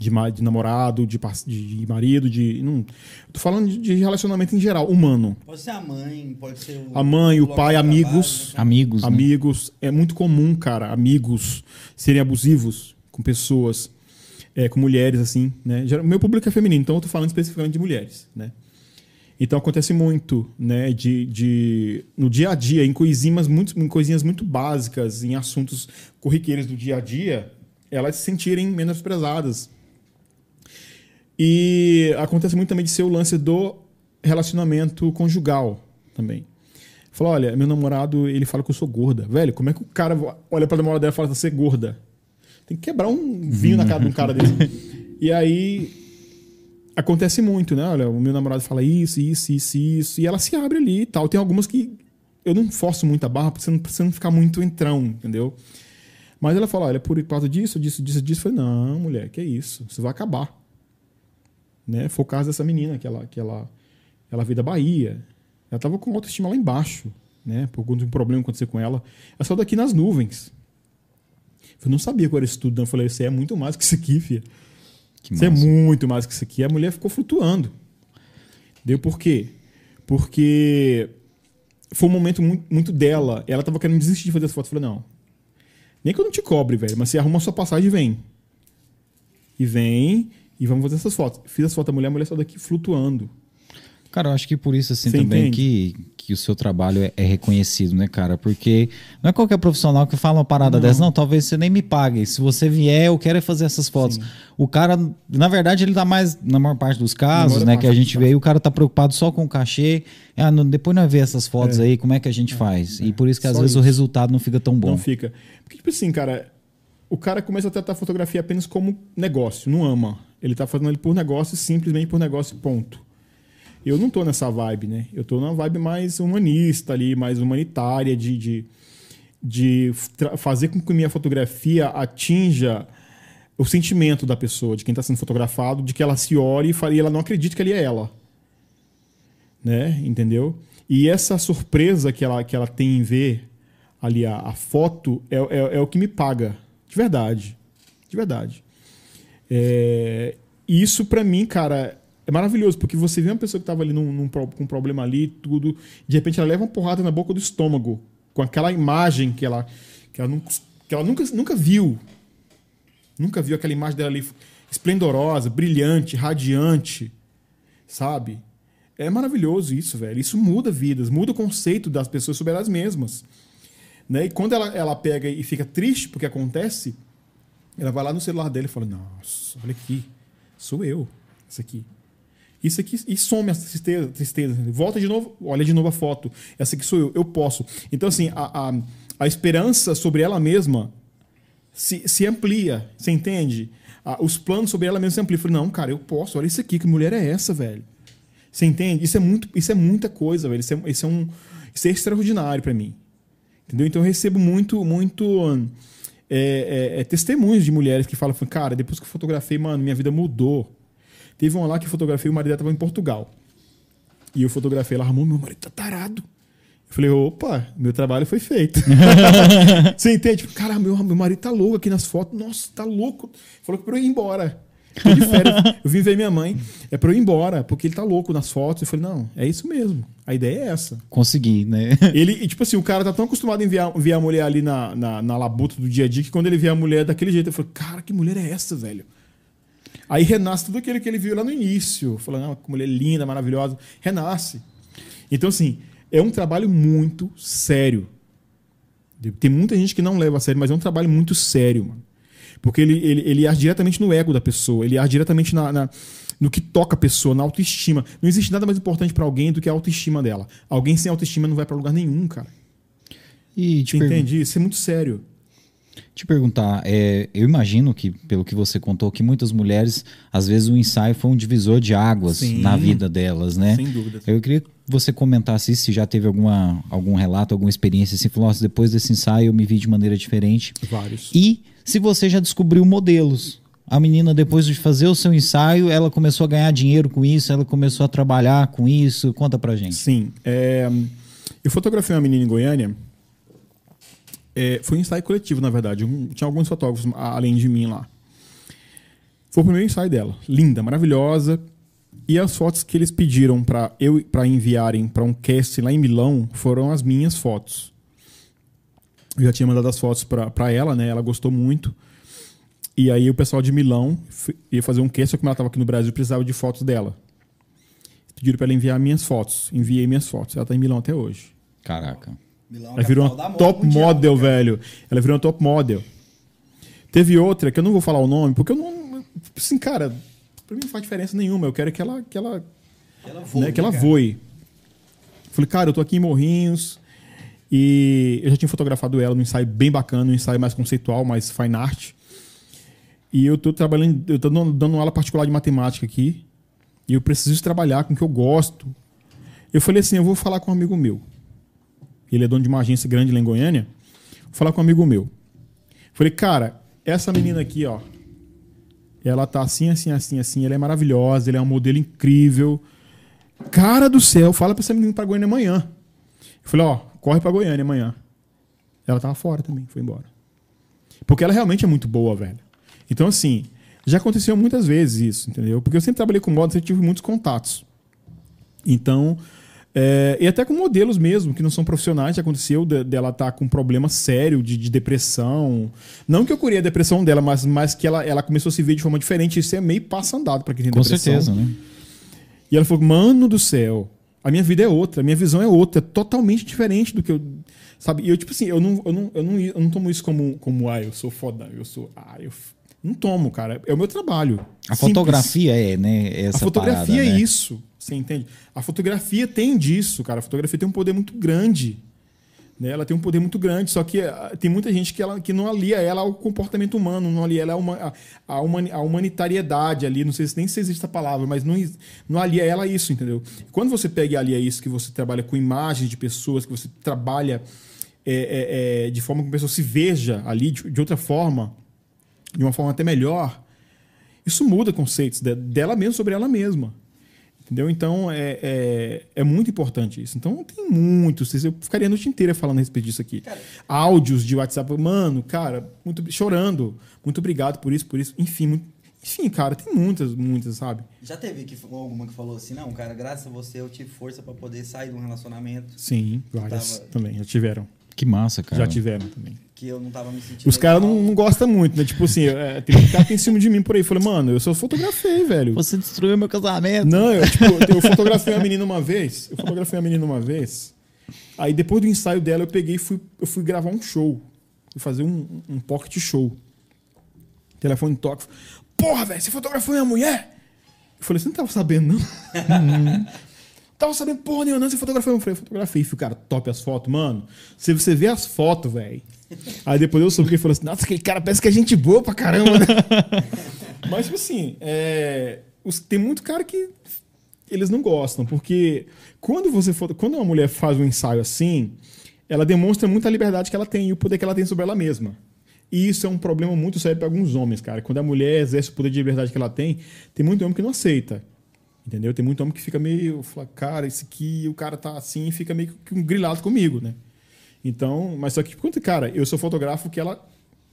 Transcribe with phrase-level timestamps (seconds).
[0.00, 2.62] de, de namorado, de, par- de- marido, de.
[2.62, 2.84] Não,
[3.30, 5.36] tô falando de, de relacionamento em geral, humano.
[5.44, 6.98] Pode ser a mãe, pode ser o.
[6.98, 8.46] A mãe, o local pai, amigos.
[8.52, 9.08] trabalho, Amigos, né?
[9.08, 9.72] Amigos.
[9.80, 11.62] É muito comum, cara, amigos
[11.94, 13.90] serem abusivos com pessoas,
[14.56, 15.84] é, com mulheres, assim, né?
[16.02, 18.52] Meu público é feminino, então eu tô falando especificamente de mulheres, né?
[19.38, 20.92] Então acontece muito, né?
[20.94, 25.88] De, de no dia a dia, em coisinhas muito, em coisinhas muito básicas, em assuntos
[26.20, 27.52] corriqueiros do dia a dia,
[27.90, 29.68] elas se sentirem menosprezadas.
[31.42, 33.74] E acontece muito também de ser o lance do
[34.22, 36.44] relacionamento conjugal também.
[37.10, 39.26] Falou, olha, meu namorado, ele fala que eu sou gorda.
[39.26, 40.14] Velho, como é que o cara
[40.50, 41.98] olha pra namorada dela e fala que você é gorda?
[42.66, 44.52] Tem que quebrar um vinho na cara de um cara desse.
[45.18, 45.90] E aí
[46.94, 47.88] acontece muito, né?
[47.88, 51.06] Olha, o meu namorado fala isso, isso, isso, isso, e ela se abre ali e
[51.06, 51.26] tal.
[51.26, 51.96] Tem algumas que
[52.44, 55.56] eu não forço muito a barra pra você não, pra não ficar muito entrão, entendeu?
[56.38, 58.46] Mas ela fala, olha, por causa disso, disso, disso, disso.
[58.46, 59.86] Eu falei, não, mulher, que é isso?
[59.88, 60.59] Você vai acabar.
[61.90, 62.08] Né?
[62.08, 63.68] Foi o caso dessa menina que ela, que ela,
[64.30, 65.20] ela veio da Bahia.
[65.68, 67.12] Ela tava com autoestima lá embaixo,
[67.44, 67.68] né?
[67.72, 69.02] Por conta de um problema que aconteceu com ela.
[69.36, 70.52] Ela saiu daqui nas nuvens.
[71.84, 72.76] Eu não sabia qual era isso tudo.
[72.76, 72.84] não.
[72.84, 74.42] Eu falei, você é muito mais que isso aqui, filha.
[75.20, 76.62] Que Você é muito mais que isso aqui.
[76.62, 77.72] A mulher ficou flutuando.
[78.84, 79.48] Deu por quê?
[80.06, 81.10] Porque
[81.92, 83.42] foi um momento muito, muito dela.
[83.48, 84.70] Ela tava querendo desistir de fazer as fotos.
[84.70, 85.04] Eu falei, não.
[86.04, 86.96] Nem que eu não te cobre, velho.
[86.96, 88.18] Mas você arruma a sua passagem e vem.
[89.58, 90.30] E vem
[90.60, 91.40] e vamos fazer essas fotos.
[91.46, 93.30] Fiz as fotos da mulher, a mulher saiu daqui flutuando.
[94.12, 95.56] Cara, eu acho que por isso, assim, Você também entende?
[95.56, 98.36] que, que o seu trabalho é, é reconhecido, né, cara?
[98.36, 98.88] Porque
[99.22, 102.26] não é qualquer profissional que fala uma parada dessa, não, talvez você nem me pague.
[102.26, 104.18] Se você vier, eu quero é fazer essas fotos.
[104.58, 107.92] O cara, na verdade, ele tá mais, na maior parte dos casos, né, que a
[107.94, 110.02] gente vê aí, o cara tá preocupado só com o cachê.
[110.36, 112.98] Ah, não, depois nós vê essas fotos aí, como é que a gente faz?
[112.98, 113.84] E por isso que às Só vezes o isso.
[113.86, 114.90] resultado não fica tão bom.
[114.90, 115.32] Não fica.
[115.62, 116.50] Porque, tipo assim, cara,
[117.10, 120.18] o cara começa a tratar a fotografia apenas como negócio, não ama.
[120.40, 123.00] Ele tá fazendo ele por negócio, simplesmente por negócio, ponto.
[123.84, 125.06] Eu não tô nessa vibe, né?
[125.12, 128.64] Eu tô numa vibe mais humanista ali, mais humanitária, de, de,
[129.42, 129.92] de
[130.36, 132.86] fazer com que minha fotografia atinja
[133.58, 136.72] o sentimento da pessoa, de quem está sendo fotografado, de que ela se olhe e
[136.72, 138.10] fale- ela não acredite que ali é ela.
[139.62, 140.00] Né?
[140.04, 140.56] Entendeu?
[140.88, 143.48] E essa surpresa que ela, que ela tem em ver
[144.00, 146.56] ali a, a foto é, é, é o que me paga.
[146.90, 147.56] De verdade.
[148.08, 148.64] De verdade.
[149.48, 150.36] É,
[150.66, 151.96] isso pra mim, cara,
[152.26, 155.02] é maravilhoso, porque você vê uma pessoa que tava ali num, num com um problema
[155.04, 155.76] ali, tudo,
[156.06, 158.00] de repente ela leva uma porrada na boca do estômago,
[158.34, 159.66] com aquela imagem que ela,
[160.12, 160.52] que ela, nunca,
[160.88, 161.98] que ela nunca, nunca viu.
[163.16, 164.26] Nunca viu aquela imagem dela ali
[164.70, 167.12] esplendorosa, brilhante, radiante,
[167.86, 168.38] sabe?
[168.98, 170.18] É maravilhoso isso, velho.
[170.18, 173.24] Isso muda vidas, muda o conceito das pessoas sobre elas mesmas.
[174.10, 174.24] Né?
[174.24, 176.96] E quando ela, ela pega e fica triste porque acontece,
[177.78, 180.04] ela vai lá no celular dele e fala: Nossa, olha aqui,
[180.58, 181.06] sou eu,
[181.48, 181.84] isso aqui.
[182.62, 184.54] Isso aqui, e some a tristeza, tristeza.
[184.68, 186.30] Volta de novo, olha de novo a foto.
[186.58, 187.64] Essa aqui sou eu, eu posso.
[187.90, 188.82] Então, assim, a, a,
[189.20, 190.92] a esperança sobre ela mesma
[191.72, 193.70] se, se amplia, você entende?
[194.18, 195.38] Os planos sobre ela mesma se ampliam.
[195.38, 197.84] Eu falei, não, cara, eu posso, olha isso aqui, que mulher é essa, velho?
[198.52, 199.04] Você entende?
[199.04, 200.60] Isso é, muito, isso é muita coisa, velho.
[200.60, 201.28] Isso é, isso é, um,
[201.74, 202.94] isso é extraordinário pra mim.
[203.70, 203.86] Entendeu?
[203.86, 205.68] Então eu recebo muito, muito
[206.28, 209.94] é, é, é, testemunhos de mulheres que falam, cara, depois que eu fotografei, mano, minha
[209.94, 210.68] vida mudou.
[211.38, 213.30] Teve uma lá que eu fotografei, o marido dela tava em Portugal.
[214.34, 216.20] E eu fotografei, ela arrumou, meu marido tá tarado.
[216.20, 218.80] Eu falei, opa, meu trabalho foi feito.
[219.96, 220.38] Você entende?
[220.38, 222.36] Tipo, Cara, meu, meu marido tá louco aqui nas fotos.
[222.36, 223.30] Nossa, tá louco.
[223.62, 224.60] Falou que pra eu ir embora.
[225.02, 225.76] Tô de férias.
[225.84, 226.56] eu vim ver minha mãe.
[226.90, 228.82] É pra eu ir embora, porque ele tá louco nas fotos.
[228.82, 230.04] Eu falei, não, é isso mesmo.
[230.26, 230.98] A ideia é essa.
[231.08, 231.96] Consegui, né?
[232.14, 234.42] Ele, e, tipo assim, o cara tá tão acostumado em ver a, ver a mulher
[234.42, 237.04] ali na, na, na labuta do dia a dia que quando ele vê a mulher
[237.04, 239.04] daquele jeito, eu falo, cara, que mulher é essa, velho?
[240.08, 242.18] Aí renasce tudo aquilo que ele viu lá no início.
[242.18, 243.78] Falando, ah, que mulher linda, maravilhosa.
[244.00, 244.60] Renasce.
[245.30, 245.78] Então, assim,
[246.10, 248.08] é um trabalho muito sério.
[249.38, 252.02] Tem muita gente que não leva a sério, mas é um trabalho muito sério, mano.
[252.62, 255.90] Porque ele, ele, ele age diretamente no ego da pessoa, ele age diretamente na, na-
[256.38, 258.04] no que toca a pessoa, na autoestima.
[258.20, 260.46] Não existe nada mais importante pra alguém do que a autoestima dela.
[260.68, 262.46] Alguém sem autoestima não vai pra lugar nenhum, cara.
[263.56, 264.40] E te entende?
[264.40, 265.22] Isso é muito sério.
[266.14, 270.68] te perguntar, é, eu imagino que, pelo que você contou, que muitas mulheres, às vezes
[270.68, 272.60] o ensaio foi um divisor de águas Sim.
[272.60, 273.76] na vida delas, né?
[273.76, 274.20] Sem dúvida.
[274.26, 278.28] Eu queria que você comentasse isso, se já teve alguma, algum relato, alguma experiência assim,
[278.28, 280.72] falou, depois desse ensaio eu me vi de maneira diferente.
[280.90, 281.30] Vários.
[281.34, 283.60] E se você já descobriu modelos.
[283.86, 287.52] A menina, depois de fazer o seu ensaio, ela começou a ganhar dinheiro com isso,
[287.52, 289.34] ela começou a trabalhar com isso.
[289.34, 289.96] Conta pra gente.
[289.96, 290.32] Sim.
[290.44, 290.88] é,
[291.64, 292.94] eu fotografei uma menina em Goiânia
[294.54, 296.06] É, foi um ensaio coletivo, na verdade.
[296.34, 298.06] Tinha alguns fotógrafos além de mim lá.
[299.50, 300.36] Foi o primeiro ensaio dela.
[300.48, 301.60] Linda, maravilhosa.
[302.28, 305.98] E as fotos que eles pediram para eu para enviarem para um cast lá em
[305.98, 307.89] Milão foram as minhas fotos.
[309.40, 311.08] Eu já tinha mandado as fotos para ela, né?
[311.08, 311.94] Ela gostou muito.
[312.96, 314.18] E aí o pessoal de Milão
[314.70, 316.82] ia fazer um cast, só que como ela estava aqui no Brasil, precisava de fotos
[316.82, 317.16] dela.
[318.34, 319.70] Pediram para ela enviar minhas fotos.
[319.72, 320.56] Enviei minhas fotos.
[320.56, 321.52] Ela está em Milão até hoje.
[321.82, 322.36] Caraca.
[322.70, 324.46] Milão, Ela virou uma top mundial, model, cara.
[324.48, 324.80] velho.
[325.10, 326.02] Ela virou uma top model.
[327.10, 329.24] Teve outra, que eu não vou falar o nome, porque eu não.
[329.56, 330.14] Assim, cara,
[330.66, 331.66] pra mim não faz diferença nenhuma.
[331.66, 332.62] Eu quero que ela, que ela,
[333.24, 334.02] Ela né, voa, que ela cara.
[334.02, 334.38] voe.
[335.50, 337.00] Falei, cara, eu tô aqui em Morrinhos.
[337.70, 341.50] E eu já tinha fotografado ela num ensaio bem bacana, um ensaio mais conceitual, mais
[341.50, 342.12] fine art.
[343.32, 346.44] E eu tô trabalhando, eu tô dando aula particular de matemática aqui.
[347.06, 348.86] E eu preciso trabalhar com o que eu gosto.
[349.72, 351.20] Eu falei assim, eu vou falar com um amigo meu.
[352.30, 353.86] Ele é dono de uma agência grande lá em Goiânia.
[354.44, 355.28] Vou falar com um amigo meu.
[356.12, 358.00] Falei, cara, essa menina aqui, ó.
[359.24, 360.64] Ela tá assim, assim, assim, assim.
[360.64, 362.82] Ela é maravilhosa, ela é um modelo incrível.
[363.70, 365.88] Cara do céu, fala pra essa menina pra Goiânia amanhã.
[366.64, 368.14] Eu falei, ó, corre pra Goiânia amanhã.
[369.06, 370.24] Ela tava fora também, foi embora.
[371.26, 372.58] Porque ela realmente é muito boa, velho.
[373.10, 373.64] Então, assim,
[374.06, 375.82] já aconteceu muitas vezes isso, entendeu?
[375.82, 377.84] Porque eu sempre trabalhei com moda, sempre tive muitos contatos.
[378.86, 379.36] Então,
[379.94, 383.52] é, e até com modelos mesmo, que não são profissionais, já aconteceu de- dela estar
[383.52, 385.90] com um problema sério de, de depressão.
[386.26, 388.82] Não que eu curei a depressão dela, mas, mas que ela, ela começou a se
[388.82, 389.58] ver de forma diferente.
[389.58, 391.32] Isso é meio passo andado pra quem tem Com depressão.
[391.42, 391.68] certeza, né?
[392.70, 394.08] E ela falou, mano do céu,
[394.42, 397.32] a minha vida é outra, a minha visão é outra, é totalmente diferente do que
[397.32, 397.40] eu.
[397.98, 398.22] Sabe?
[398.22, 400.58] E eu, tipo assim, eu não, eu não, eu não, eu não tomo isso como,
[400.58, 402.10] como, ah, eu sou foda, eu sou.
[402.16, 402.48] Ah, eu.
[402.50, 402.74] f-".
[403.02, 403.80] Não tomo, cara.
[403.86, 404.64] É o meu trabalho.
[404.88, 405.00] A Simples.
[405.00, 406.40] fotografia é, né?
[406.40, 407.40] Essa A fotografia parada, é né?
[407.40, 407.82] isso.
[407.98, 408.46] Você entende?
[408.74, 410.40] A fotografia tem disso, cara.
[410.40, 411.98] A fotografia tem um poder muito grande.
[412.80, 412.88] Né?
[412.88, 415.52] Ela tem um poder muito grande, só que ah, tem muita gente que, ela, que
[415.52, 418.12] não alia ela ao comportamento humano, não alia ela a, uma, a,
[418.48, 421.74] a, humani- a humanitariedade ali, não sei se nem se existe essa palavra, mas não,
[422.26, 423.42] não alia ela a isso, entendeu?
[423.70, 426.88] Quando você pega e alia isso, que você trabalha com imagens de pessoas, que você
[427.04, 427.60] trabalha
[428.24, 431.74] é, é, é, de forma que a pessoa se veja ali de, de outra forma,
[432.56, 433.62] de uma forma até melhor,
[434.46, 436.94] isso muda conceitos de- dela mesma sobre ela mesma.
[437.70, 437.88] Entendeu?
[437.88, 440.36] Então é, é, é muito importante isso.
[440.36, 441.52] Então tem muitos.
[441.64, 443.40] Eu ficaria a noite inteira falando a respeito disso aqui.
[443.42, 443.60] Cara.
[443.88, 444.90] Áudios de WhatsApp.
[444.98, 446.98] Mano, cara, muito, chorando.
[447.24, 448.34] Muito obrigado por isso, por isso.
[448.36, 448.84] Enfim, muito-
[449.22, 451.04] enfim, cara, tem muitas, muitas, sabe?
[451.22, 454.42] Já teve que, alguma que falou assim, não, cara, graças a você eu tive força
[454.42, 457.36] pra poder sair de um relacionamento Sim, várias Tava- também.
[457.38, 457.86] Já tiveram.
[458.16, 458.82] Que massa, cara.
[458.82, 459.56] Já tiveram também.
[459.80, 460.68] Que eu não tava me sentindo.
[460.68, 462.04] Os caras não, não gostam muito, né?
[462.04, 464.02] Tipo assim, é, tem um cara que tem em cima de mim por aí.
[464.02, 465.72] Falei, mano, eu só fotografei, velho.
[465.72, 467.06] Você destruiu meu casamento.
[467.06, 469.48] Não, eu, tipo, eu fotografei a menina uma vez.
[469.50, 470.92] Eu fotografei a menina uma vez.
[471.56, 474.42] Aí depois do ensaio dela, eu peguei e fui, eu fui gravar um show.
[474.92, 476.54] Fui fazer um, um pocket show.
[477.78, 478.44] Telefone toca.
[478.98, 480.58] Porra, velho, você fotografou minha mulher?
[481.18, 482.20] Eu falei, você não tava sabendo, não?
[484.00, 484.88] tava sabendo porra nenhuma.
[484.88, 485.34] Você fotografou?
[485.34, 486.02] Eu falei, fotografei.
[486.02, 487.46] Falei, cara, top as fotos, mano.
[487.76, 489.22] Se você vê as fotos, velho.
[489.84, 491.94] Aí depois eu soube que ele falou assim, nossa, aquele cara parece que é gente
[491.94, 492.86] boa pra caramba, né?
[494.08, 495.58] Mas, tipo assim, é,
[496.08, 496.88] tem muito cara que
[497.70, 499.06] eles não gostam, porque
[499.40, 501.92] quando você for, quando uma mulher faz um ensaio assim,
[502.48, 504.94] ela demonstra muita liberdade que ela tem e o poder que ela tem sobre ela
[504.94, 505.36] mesma.
[505.92, 508.00] E isso é um problema muito sério para alguns homens, cara.
[508.00, 509.98] Quando a mulher exerce o poder de liberdade que ela tem,
[510.34, 511.44] tem muito homem que não aceita.
[512.06, 512.32] Entendeu?
[512.32, 515.74] Tem muito homem que fica meio, fala, cara, esse aqui, o cara tá assim, fica
[515.74, 517.14] meio que um grilado comigo, né?
[517.84, 520.46] Então, mas só que, cara, eu sou fotógrafo que ela.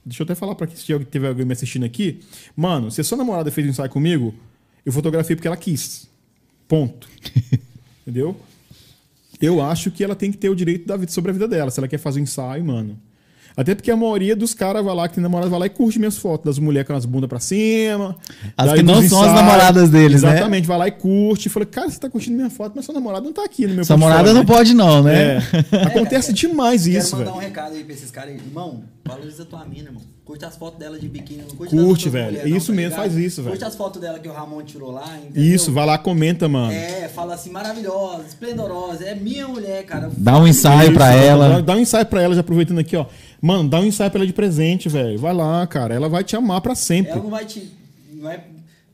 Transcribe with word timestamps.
Deixa 0.04 0.22
eu 0.22 0.24
até 0.24 0.34
falar 0.34 0.54
pra 0.54 0.66
que 0.66 0.78
se 0.78 0.98
teve 1.04 1.26
alguém 1.26 1.44
me 1.44 1.52
assistindo 1.52 1.84
aqui. 1.84 2.20
Mano, 2.56 2.90
se 2.90 3.00
a 3.00 3.04
sua 3.04 3.18
namorada 3.18 3.50
fez 3.50 3.66
um 3.66 3.70
ensaio 3.70 3.90
comigo, 3.90 4.34
eu 4.84 4.92
fotografei 4.92 5.36
porque 5.36 5.46
ela 5.46 5.56
quis. 5.56 6.08
Ponto. 6.66 7.08
Entendeu? 8.02 8.34
Eu 9.40 9.62
acho 9.62 9.90
que 9.90 10.02
ela 10.02 10.16
tem 10.16 10.32
que 10.32 10.38
ter 10.38 10.48
o 10.48 10.54
direito 10.54 10.86
da 10.86 10.96
vida 10.96 11.12
sobre 11.12 11.30
a 11.30 11.34
vida 11.34 11.46
dela. 11.46 11.70
Se 11.70 11.78
ela 11.78 11.88
quer 11.88 11.98
fazer 11.98 12.20
um 12.20 12.22
ensaio, 12.22 12.64
mano. 12.64 12.98
Até 13.60 13.74
porque 13.74 13.90
a 13.90 13.96
maioria 13.96 14.36
dos 14.36 14.54
caras 14.54 14.84
vai 14.84 14.94
lá, 14.94 15.08
que 15.08 15.14
tem 15.16 15.22
namorada, 15.22 15.50
vai 15.50 15.58
lá 15.58 15.66
e 15.66 15.68
curte 15.68 15.98
minhas 15.98 16.16
fotos 16.16 16.44
das 16.46 16.58
mulheres 16.60 16.86
com 16.86 16.94
as 16.94 17.04
bundas 17.04 17.28
pra 17.28 17.40
cima. 17.40 18.16
As 18.56 18.72
que 18.72 18.82
não 18.84 19.02
são 19.08 19.20
as 19.20 19.32
namoradas 19.34 19.90
deles, 19.90 20.22
né? 20.22 20.30
Exatamente, 20.34 20.64
vai 20.68 20.78
lá 20.78 20.86
e 20.86 20.92
curte. 20.92 21.48
Falei, 21.48 21.66
cara, 21.66 21.90
você 21.90 21.98
tá 21.98 22.08
curtindo 22.08 22.36
minha 22.36 22.50
foto, 22.50 22.74
mas 22.76 22.84
sua 22.84 22.94
namorada 22.94 23.24
não 23.24 23.32
tá 23.32 23.42
aqui 23.44 23.66
no 23.66 23.74
meu 23.74 23.84
Sua 23.84 23.96
namorada 23.96 24.32
não 24.32 24.42
né? 24.42 24.46
pode 24.46 24.74
não, 24.74 25.02
né? 25.02 25.38
É. 25.72 25.86
Acontece 25.86 26.32
demais 26.32 26.84
Quero 26.86 26.98
isso, 26.98 27.16
mandar 27.16 27.30
velho. 27.32 27.36
um 27.36 27.40
recado 27.40 27.74
aí 27.74 27.82
pra 27.82 27.94
esses 27.94 28.10
caras 28.12 28.30
aí. 28.30 28.36
Irmão, 28.36 28.84
valoriza 29.04 29.44
tua 29.44 29.64
mina, 29.64 29.88
irmão. 29.88 30.02
Curte 30.24 30.44
as 30.44 30.56
fotos 30.56 30.78
dela 30.78 30.98
de 30.98 31.08
biquíni. 31.08 31.42
Não 31.48 31.56
curte, 31.56 31.74
Curte, 31.74 32.08
velho. 32.10 32.26
mulheres, 32.26 32.46
É 32.46 32.50
não, 32.50 32.56
isso 32.58 32.66
tá 32.66 32.72
mesmo, 32.74 32.90
ligado? 32.90 33.00
faz 33.00 33.16
isso, 33.16 33.42
velho. 33.42 33.50
Curte 33.56 33.64
as 33.64 33.74
fotos 33.76 34.00
dela 34.00 34.18
que 34.18 34.28
o 34.28 34.32
Ramon 34.32 34.62
tirou 34.62 34.90
lá, 34.92 35.16
entendeu? 35.16 35.42
Isso, 35.42 35.72
vai 35.72 35.86
lá, 35.86 35.96
comenta, 35.98 36.46
mano. 36.46 36.70
É, 36.70 37.08
fala 37.08 37.32
assim, 37.34 37.50
maravilhosa, 37.50 38.24
esplendorosa. 38.28 39.04
É 39.04 39.14
minha 39.14 39.48
mulher, 39.48 39.84
cara. 39.86 40.10
Dá 40.16 40.38
um 40.38 40.46
ensaio 40.46 40.82
Isso, 40.90 40.92
pra 40.92 41.06
dá- 41.08 41.14
ela. 41.16 41.62
Dá 41.62 41.74
um 41.74 41.78
ensaio 41.80 42.04
pra 42.06 42.22
ela, 42.22 42.34
já 42.34 42.42
aproveitando 42.42 42.78
aqui, 42.78 42.94
ó. 42.94 43.06
Mano, 43.40 43.68
dá 43.68 43.80
um 43.80 43.84
ensaio 43.84 44.10
pra 44.10 44.18
ela 44.18 44.26
de 44.26 44.32
presente, 44.32 44.88
velho. 44.88 45.18
Vai 45.18 45.32
lá, 45.32 45.66
cara. 45.66 45.94
Ela 45.94 46.08
vai 46.08 46.24
te 46.24 46.34
amar 46.34 46.60
pra 46.60 46.74
sempre. 46.74 47.12
Ela 47.12 47.22
não 47.22 47.30
vai 47.30 47.44
te. 47.44 47.70
Não 48.12 48.30
é, 48.30 48.44